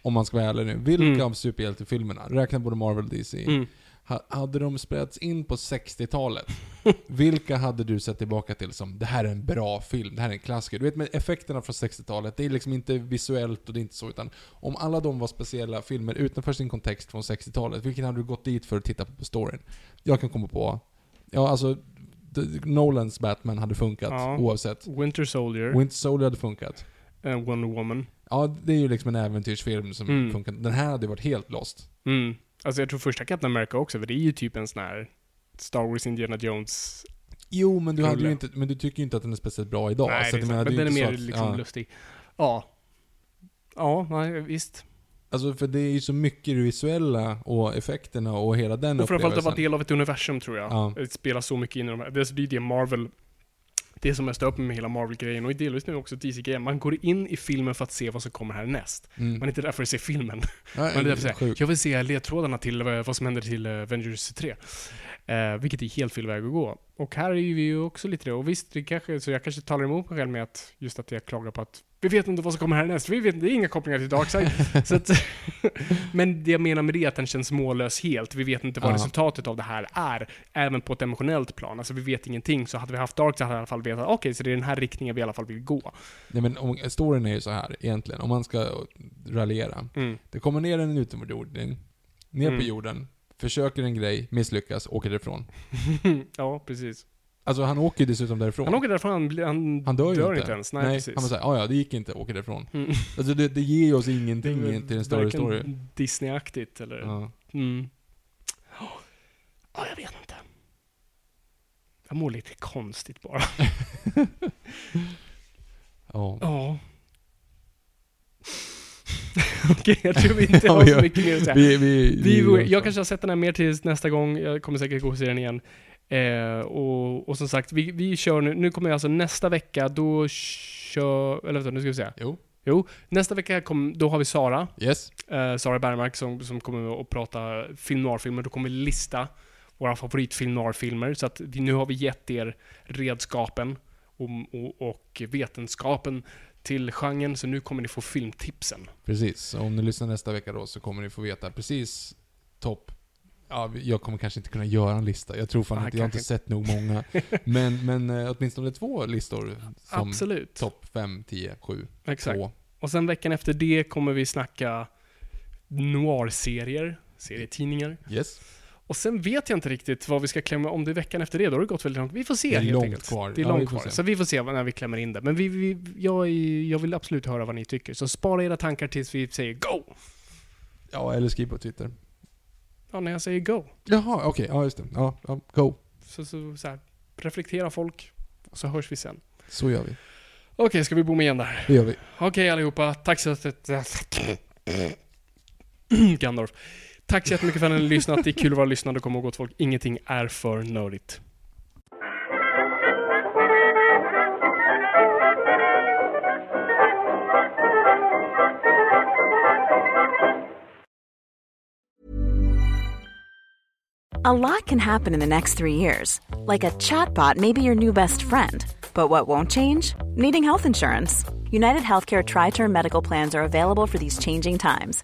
om 0.01 0.13
man 0.13 0.25
ska 0.25 0.37
vara 0.37 0.49
ärlig 0.49 0.65
nu, 0.65 0.77
vilka 0.83 1.03
Mm. 1.05 1.21
av 1.21 1.33
superhjältefilmerna, 1.33 2.21
räkna 2.29 2.59
både 2.59 2.75
Marvel 2.75 3.03
och 3.03 3.09
DC, 3.09 3.43
Mm. 3.45 3.67
Ha, 4.07 4.25
hade 4.29 4.59
de 4.59 4.77
spelats 4.77 5.17
in 5.17 5.43
på 5.43 5.55
60-talet, 5.55 6.45
vilka 7.07 7.57
hade 7.57 7.83
du 7.83 7.99
sett 7.99 8.17
tillbaka 8.17 8.55
till 8.55 8.71
som, 8.71 8.99
det 8.99 9.05
här 9.05 9.25
är 9.25 9.29
en 9.31 9.45
bra 9.45 9.81
film, 9.81 10.15
det 10.15 10.21
här 10.21 10.29
är 10.29 10.33
en 10.33 10.39
klassiker? 10.39 10.79
Du 10.79 10.85
vet 10.85 10.95
med 10.95 11.09
effekterna 11.13 11.61
från 11.61 11.73
60-talet, 11.73 12.37
det 12.37 12.45
är 12.45 12.49
liksom 12.49 12.73
inte 12.73 12.97
visuellt 12.97 13.67
och 13.67 13.73
det 13.73 13.79
är 13.79 13.81
inte 13.81 13.95
så, 13.95 14.09
utan 14.09 14.29
om 14.51 14.75
alla 14.75 14.99
de 14.99 15.19
var 15.19 15.27
speciella 15.27 15.81
filmer 15.81 16.13
utanför 16.13 16.53
sin 16.53 16.69
kontext 16.69 17.11
från 17.11 17.21
60-talet, 17.21 17.85
vilken 17.85 18.05
hade 18.05 18.17
du 18.17 18.23
gått 18.23 18.45
dit 18.45 18.65
för 18.65 18.77
att 18.77 18.83
titta 18.83 19.05
på 19.05 19.25
storyn? 19.25 19.59
Jag 20.03 20.19
kan 20.21 20.29
komma 20.29 20.47
på, 20.47 20.79
ja 21.31 21.49
alltså, 21.49 21.77
Nolans 22.63 23.19
Batman 23.19 23.57
hade 23.57 23.75
funkat 23.75 24.11
Ja. 24.11 24.37
oavsett. 24.37 24.87
Winter 24.87 25.25
Soldier, 25.25 25.73
Winter 25.79 25.95
Soldier 25.95 26.25
hade 26.25 26.37
funkat. 26.37 26.85
eh, 27.23 27.39
Wonder 27.41 27.67
Woman. 27.67 28.05
Ja, 28.29 28.55
det 28.63 28.73
är 28.73 28.77
ju 28.77 28.87
liksom 28.87 29.15
en 29.15 29.25
äventyrsfilm 29.25 29.93
som 29.93 30.09
Mm. 30.09 30.31
funkar. 30.31 30.51
Den 30.51 30.71
här 30.73 30.85
hade 30.91 31.07
varit 31.07 31.19
helt 31.21 31.51
lost. 31.51 31.89
Mm. 32.05 32.35
Alltså 32.63 32.81
jag 32.81 32.89
tror 32.89 32.99
första 32.99 33.25
Captain 33.25 33.51
America 33.51 33.77
också, 33.77 33.99
för 33.99 34.05
det 34.05 34.13
är 34.13 34.17
ju 34.17 34.31
typ 34.31 34.55
en 34.55 34.67
sån 34.67 34.81
här 34.83 35.09
Star 35.57 35.83
Wars 35.83 36.07
Indiana 36.07 36.35
Jones 36.37 37.05
Jo, 37.49 37.79
men 37.79 37.95
du, 37.95 38.05
hade 38.05 38.21
ju 38.23 38.31
inte, 38.31 38.49
men 38.53 38.67
du 38.67 38.75
tycker 38.75 38.97
ju 38.97 39.03
inte 39.03 39.17
att 39.17 39.23
den 39.23 39.31
är 39.31 39.35
speciellt 39.35 39.69
bra 39.69 39.91
idag. 39.91 40.09
Nej, 40.09 40.31
så 40.31 40.37
det 40.37 40.41
är 40.43 40.45
sant. 40.45 40.67
men 40.67 40.75
den 40.75 40.87
är 40.87 40.91
ju 40.91 41.05
mer 41.05 41.13
att- 41.13 41.19
liksom 41.19 41.47
ja. 41.47 41.55
lustig. 41.55 41.89
Ja. 42.37 42.69
Ja, 43.75 44.07
nej, 44.09 44.41
visst. 44.41 44.85
Alltså 45.29 45.53
för 45.53 45.67
det 45.67 45.79
är 45.79 45.91
ju 45.91 46.01
så 46.01 46.13
mycket 46.13 46.55
det 46.55 46.61
visuella 46.61 47.39
och 47.45 47.75
effekterna 47.75 48.33
och 48.33 48.57
hela 48.57 48.77
den 48.77 48.99
Och 48.99 49.07
framförallt 49.07 49.37
att 49.37 49.43
vara 49.43 49.53
upplevelsen. 49.53 49.63
del 49.71 49.73
av 49.73 49.81
ett 49.81 49.91
universum 49.91 50.39
tror 50.39 50.57
jag. 50.57 50.71
Ja. 50.71 50.93
Det 50.95 51.11
spelar 51.11 51.41
så 51.41 51.57
mycket 51.57 51.75
in 51.75 51.87
i 51.87 51.89
de 51.91 51.99
här. 51.99 52.09
Det 52.09 52.21
är 52.21 52.33
det 52.33 52.43
är 52.43 52.47
det 52.47 52.59
Marvel 52.59 53.07
det 54.01 54.15
som 54.15 54.27
jag 54.27 54.35
stör 54.35 54.47
upp 54.47 54.57
med 54.57 54.75
hela 54.75 54.87
Marvel-grejen 54.87 55.45
och 55.45 55.55
delvis 55.55 55.87
nu 55.87 55.95
också 55.95 56.15
DC-grejen. 56.15 56.61
Man 56.61 56.79
går 56.79 57.05
in 57.05 57.27
i 57.27 57.37
filmen 57.37 57.75
för 57.75 57.83
att 57.83 57.91
se 57.91 58.09
vad 58.09 58.21
som 58.21 58.31
kommer 58.31 58.53
härnäst. 58.53 59.09
Mm. 59.15 59.31
Man 59.31 59.43
är 59.43 59.47
inte 59.47 59.61
där 59.61 59.71
för 59.71 59.83
att 59.83 59.89
se 59.89 59.97
filmen. 59.97 60.41
Ja, 60.75 60.81
Man 60.81 60.89
är 60.89 61.03
där 61.03 61.15
för 61.15 61.29
att 61.29 61.37
säga, 61.37 61.55
jag 61.57 61.67
vill 61.67 61.77
se 61.77 62.03
ledtrådarna 62.03 62.57
till 62.57 62.81
eh, 62.81 62.87
vad 62.87 63.15
som 63.15 63.25
händer 63.25 63.41
till 63.41 63.65
eh, 63.65 63.71
Avengers 63.71 64.27
3. 64.33 64.55
Eh, 65.27 65.57
vilket 65.61 65.81
är 65.81 65.85
helt 65.97 66.13
fel 66.13 66.27
väg 66.27 66.43
att 66.45 66.51
gå. 66.51 66.77
Och 66.97 67.15
här 67.15 67.29
är 67.29 67.33
vi 67.33 67.61
ju 67.61 67.79
också 67.79 68.07
lite 68.07 68.25
det. 68.25 68.33
Och 68.33 68.47
visst, 68.47 68.73
det 68.73 68.83
kanske, 68.83 69.19
så 69.19 69.31
jag 69.31 69.43
kanske 69.43 69.61
talar 69.61 69.83
emot 69.83 70.09
mig 70.09 70.19
själv 70.19 70.29
med 70.31 70.43
att 70.43 70.73
just 70.77 70.99
att 70.99 71.11
jag 71.11 71.25
klagar 71.25 71.51
på 71.51 71.61
att 71.61 71.83
vi 72.01 72.07
vet 72.09 72.27
inte 72.27 72.41
vad 72.41 72.53
som 72.53 72.59
kommer 72.59 72.75
härnäst. 72.75 73.09
Vi 73.09 73.19
vet 73.19 73.41
det 73.41 73.47
är 73.47 73.53
inga 73.53 73.67
kopplingar 73.67 73.99
till 73.99 74.09
så 74.85 74.95
att, 74.95 75.09
men 76.13 76.43
det 76.43 76.51
jag 76.51 76.61
menar 76.61 76.81
med 76.81 76.93
det 76.95 77.03
är 77.03 77.07
att 77.07 77.15
den 77.15 77.27
känns 77.27 77.51
mållös 77.51 78.03
helt. 78.03 78.35
Vi 78.35 78.43
vet 78.43 78.63
inte 78.63 78.79
vad 78.79 78.91
Ja. 78.91 78.95
resultatet 78.95 79.47
av 79.47 79.55
det 79.57 79.63
här 79.63 79.87
är. 79.93 80.29
Även 80.53 80.81
på 80.81 80.93
ett 80.93 81.01
emotionellt 81.01 81.55
plan. 81.55 81.79
Alltså 81.79 81.93
vi 81.93 82.01
vet 82.01 82.27
ingenting. 82.27 82.67
Så 82.67 82.77
hade 82.77 82.91
vi 82.91 82.97
haft 82.97 83.15
Darkseid 83.15 83.45
hade 83.47 83.53
jag 83.55 83.57
i 83.57 83.61
alla 83.61 83.65
fall 83.67 83.81
vetat, 83.81 84.07
okej, 84.07 84.33
så 84.33 84.43
det 84.43 84.49
är 84.51 84.55
den 84.55 84.63
här 84.63 84.75
riktningen 84.75 85.15
vi 85.15 85.19
i 85.19 85.23
alla 85.23 85.33
fall 85.33 85.45
vill 85.45 85.59
gå. 85.59 85.91
Nej 86.31 86.41
men 86.41 86.57
om, 86.57 86.77
storyn 86.87 87.25
är 87.25 87.33
ju 87.33 87.41
så 87.41 87.51
här 87.51 87.75
egentligen, 87.79 88.21
om 88.21 88.29
man 88.29 88.43
ska 88.43 88.67
raljera. 89.29 89.89
Mm. 89.95 90.17
Det 90.29 90.39
kommer 90.39 90.61
ner 90.61 90.79
en 90.79 90.97
utomjording, 90.97 91.77
ner 92.29 92.47
Mm. 92.47 92.59
på 92.59 92.65
jorden, 92.65 93.07
försöker 93.39 93.83
en 93.83 93.95
grej, 93.95 94.27
misslyckas, 94.31 94.87
åker 94.87 95.09
därifrån. 95.09 95.45
ja, 96.37 96.59
precis. 96.59 97.05
Alltså 97.43 97.63
han 97.63 97.77
åker 97.77 97.99
ju 97.99 98.05
dessutom 98.05 98.39
därifrån. 98.39 98.65
Han 98.65 98.75
åker 98.75 98.87
därifrån, 98.87 99.11
han, 99.11 99.39
han, 99.45 99.83
Han 99.85 99.95
dör 99.95 100.33
ju 100.33 100.39
inte. 100.39 100.51
ens. 100.51 100.73
Nej, 100.73 100.83
precis. 100.83 101.15
han 101.15 101.23
bara 101.23 101.29
säger 101.29 101.61
ja 101.61 101.67
det 101.67 101.75
gick 101.75 101.93
inte, 101.93 102.13
åker 102.13 102.33
därifrån. 102.33 102.67
Mm. 102.73 102.91
Alltså 103.17 103.33
det, 103.33 103.47
det 103.47 103.61
ger 103.61 103.95
oss 103.95 104.07
ingenting 104.07 104.61
Det 104.61 104.87
till 104.87 104.97
en 104.97 105.05
större 105.05 105.31
story. 105.31 105.63
Disney-aktigt, 105.95 106.81
eller? 106.81 106.99
Ja. 106.99 107.31
Mm. 107.53 107.89
Ja, 109.73 109.85
jag 109.89 109.95
vet 109.95 110.13
inte. 110.21 110.35
Jag 112.09 112.17
mår 112.17 112.31
lite 112.31 112.55
konstigt 112.55 113.21
bara. 113.21 113.41
Ja. 116.13 116.37
Ja. 116.41 116.77
Okej, 119.71 119.99
jag 120.03 120.15
tror 120.15 120.33
vi 120.35 120.45
inte 120.45 120.69
har 120.71 120.83
vi 120.85 120.91
så 120.91 121.01
mycket 121.01 121.25
mer 121.25 121.37
att 121.37 121.43
säga. 121.43 121.55
Vi, 121.55 121.77
vi, 121.77 122.19
Vi, 122.23 122.39
gör 122.41 122.59
jag 122.59 122.83
kanske 122.83 122.99
har 122.99 123.05
sett 123.05 123.21
den 123.21 123.29
här 123.29 123.35
mer 123.35 123.51
tills 123.51 123.83
nästa 123.83 124.09
gång. 124.09 124.37
Jag 124.37 124.61
kommer 124.61 124.77
säkert 124.77 125.01
gå 125.01 125.07
och 125.09 125.17
se 125.17 125.25
den 125.25 125.37
igen. 125.37 125.61
Eh, 126.09 126.59
och, 126.59 127.29
och 127.29 127.37
som 127.37 127.47
sagt, 127.47 127.73
vi, 127.73 127.91
vi 127.91 128.17
kör 128.17 128.41
nu, 128.41 128.53
nu 128.53 128.71
kommer 128.71 128.89
jag 128.89 128.93
alltså 128.95 129.07
nästa 129.07 129.49
vecka, 129.49 129.87
då 129.89 130.27
kör, 130.27 131.47
eller 131.49 131.59
vänta, 131.59 131.71
nu 131.71 131.79
ska 131.79 131.87
vi 131.87 131.93
se. 131.93 132.07
Jo. 132.17 132.37
Jo, 132.65 132.87
nästa 133.09 133.35
vecka 133.35 133.61
kom, 133.61 133.93
då 133.97 134.09
har 134.09 134.17
vi 134.17 134.25
Sara, 134.25 134.67
Yes. 134.81 135.11
eh, 135.27 135.55
Sara 135.57 135.79
Bergmark 135.79 136.15
som, 136.15 136.39
som 136.39 136.59
kommer 136.59 137.01
att 137.01 137.09
prata 137.09 137.39
film 137.77 138.03
noir-filmer. 138.03 138.41
Då 138.41 138.49
kommer 138.49 138.69
vi 138.69 138.75
lista 138.75 139.27
våra 139.77 139.95
favoritfilm 139.95 140.53
noir-filmer. 140.53 141.13
Så 141.13 141.25
att 141.25 141.39
vi, 141.41 141.59
nu 141.59 141.73
har 141.73 141.85
vi 141.85 141.93
gett 141.93 142.29
er 142.29 142.55
redskapen 142.83 143.77
och, 144.17 144.29
och, 144.53 144.89
och 144.89 145.21
vetenskapen 145.27 146.23
till 146.67 146.91
genren, 146.91 147.37
så 147.37 147.47
nu 147.47 147.59
kommer 147.61 147.81
ni 147.81 147.87
få 147.87 148.01
filmtipsen. 148.01 148.89
Precis. 149.05 149.41
Så 149.41 149.59
om 149.59 149.75
ni 149.75 149.81
lyssnar 149.81 150.07
nästa 150.07 150.31
vecka 150.31 150.53
då 150.53 150.67
så 150.67 150.79
kommer 150.79 151.01
ni 151.01 151.09
få 151.09 151.21
veta 151.21 151.51
precis 151.51 152.15
topp... 152.59 152.91
Ja, 153.49 153.73
jag 153.83 154.01
kommer 154.01 154.17
kanske 154.17 154.39
inte 154.39 154.49
kunna 154.49 154.65
göra 154.65 154.97
en 154.97 155.05
lista. 155.05 155.37
Jag 155.37 155.49
tror 155.49 155.63
fan 155.63 155.85
inte, 155.85 155.97
jag 155.97 156.03
har 156.03 156.07
inte 156.07 156.23
sett 156.23 156.49
nog 156.49 156.67
många. 156.67 157.03
men, 157.43 157.85
men 157.85 158.09
eh, 158.09 158.35
åtminstone 158.37 158.71
två 158.71 159.05
listor 159.05 159.55
som 159.83 160.09
Absolut. 160.09 160.55
topp 160.55 160.85
5, 160.93 161.23
10, 161.27 161.55
7, 161.61 161.87
Exakt. 162.05 162.37
2. 162.37 162.51
Och 162.79 162.91
sen 162.91 163.05
veckan 163.05 163.31
efter 163.31 163.53
det 163.53 163.83
kommer 163.83 164.13
vi 164.13 164.25
snacka 164.25 164.87
noir-serier, 165.67 166.99
serietidningar. 167.17 167.97
Yes. 168.09 168.39
Och 168.87 168.97
sen 168.97 169.21
vet 169.21 169.49
jag 169.49 169.57
inte 169.57 169.69
riktigt 169.69 170.09
vad 170.09 170.21
vi 170.21 170.27
ska 170.27 170.41
klämma, 170.41 170.69
om 170.69 170.85
det 170.85 170.91
är 170.91 170.95
veckan 170.95 171.21
efter 171.21 171.39
det, 171.39 171.45
då 171.45 171.51
har 171.55 171.59
det 171.59 171.65
gått 171.65 171.85
väldigt 171.85 171.97
långt. 171.99 172.13
Vi 172.13 172.23
får 172.23 172.35
se 172.35 172.49
Det 172.49 172.55
är 172.55 172.59
helt 172.59 172.71
långt 172.73 172.85
enkelt. 172.85 173.07
kvar. 173.07 173.31
Det 173.35 173.41
är 173.41 173.45
Ja, 173.45 173.49
långt 173.57 173.69
kvar. 173.69 173.89
Så 173.89 174.03
vi 174.03 174.15
får 174.15 174.25
se 174.25 174.43
när 174.43 174.63
vi 174.63 174.71
klämmer 174.71 174.97
in 174.97 175.13
det. 175.13 175.21
Men 175.21 175.35
vi, 175.35 175.47
vi, 175.47 175.77
jag, 175.97 176.29
jag 176.69 176.79
vill 176.79 176.93
absolut 176.93 177.25
höra 177.25 177.45
vad 177.45 177.55
ni 177.55 177.65
tycker. 177.65 177.93
Så 177.93 178.07
spara 178.07 178.43
era 178.43 178.57
tankar 178.57 178.87
tills 178.87 179.15
vi 179.15 179.27
säger 179.27 179.53
go! 179.53 179.83
Ja, 180.91 181.13
eller 181.13 181.29
skriv 181.29 181.49
på 181.49 181.57
Twitter. 181.57 181.89
Ja, 182.91 182.99
när 182.99 183.11
jag 183.11 183.21
säger 183.21 183.39
go. 183.39 183.65
Jaha, 183.85 184.21
okej. 184.25 184.45
Ja, 184.49 184.63
just 184.63 184.77
det. 184.77 184.83
Ja, 184.93 185.17
ja, 185.27 185.39
go. 185.53 185.75
Så, 186.05 186.25
så, 186.25 186.57
så 186.57 186.67
här, 186.67 186.79
reflektera 187.17 187.69
folk, 187.69 188.11
och 188.49 188.57
så 188.57 188.67
hörs 188.67 188.91
vi 188.91 188.95
sen. 188.95 189.19
Så 189.49 189.71
gör 189.71 189.83
vi. 189.83 189.95
Okej, 190.55 190.85
ska 190.85 190.95
vi 190.95 191.03
bomma 191.03 191.21
igen 191.21 191.37
där? 191.37 191.63
Det 191.67 191.73
gör 191.73 191.85
vi. 191.85 191.95
Okej 192.19 192.49
allihopa, 192.49 192.93
tack 192.93 193.19
så 193.19 193.29
att... 193.29 193.45
Gandalf. 196.19 196.53
Tack 197.07 197.27
så 197.27 197.33
jättemycket 197.33 197.59
för 197.59 197.65
att 197.65 197.71
ni 197.71 197.81
har 197.81 197.89
lyssnat. 197.89 198.23
Det 198.23 198.29
är 198.29 198.31
kul 198.31 198.51
att 198.51 198.57
vara 198.57 198.65
lyssnande 198.65 198.97
och 198.97 199.03
komma 199.03 199.15
ihåg 199.15 199.23
gott 199.23 199.35
folk. 199.35 199.51
Ingenting 199.57 199.97
är 200.05 200.27
för 200.27 200.63
nördigt. 200.63 201.21
A 214.23 214.33
lot 214.33 214.65
can 214.65 214.79
happen 214.79 215.13
in 215.13 215.21
the 215.21 215.25
next 215.25 215.57
three 215.57 215.75
years. 215.75 216.19
Like 216.45 216.65
a 216.65 216.71
chatbot 216.71 217.37
may 217.37 217.53
be 217.53 217.61
your 217.61 217.75
new 217.75 217.93
best 217.93 218.23
friend. 218.23 218.65
But 218.93 219.07
what 219.09 219.27
won't 219.27 219.49
change? 219.49 219.95
Needing 220.15 220.43
health 220.43 220.65
insurance. 220.65 221.23
United 221.49 221.83
Healthcare 221.83 222.25
Tri 222.25 222.49
Term 222.49 222.73
Medical 222.73 223.01
Plans 223.01 223.33
are 223.35 223.43
available 223.43 223.87
for 223.87 223.97
these 223.97 224.19
changing 224.19 224.57
times. 224.57 225.03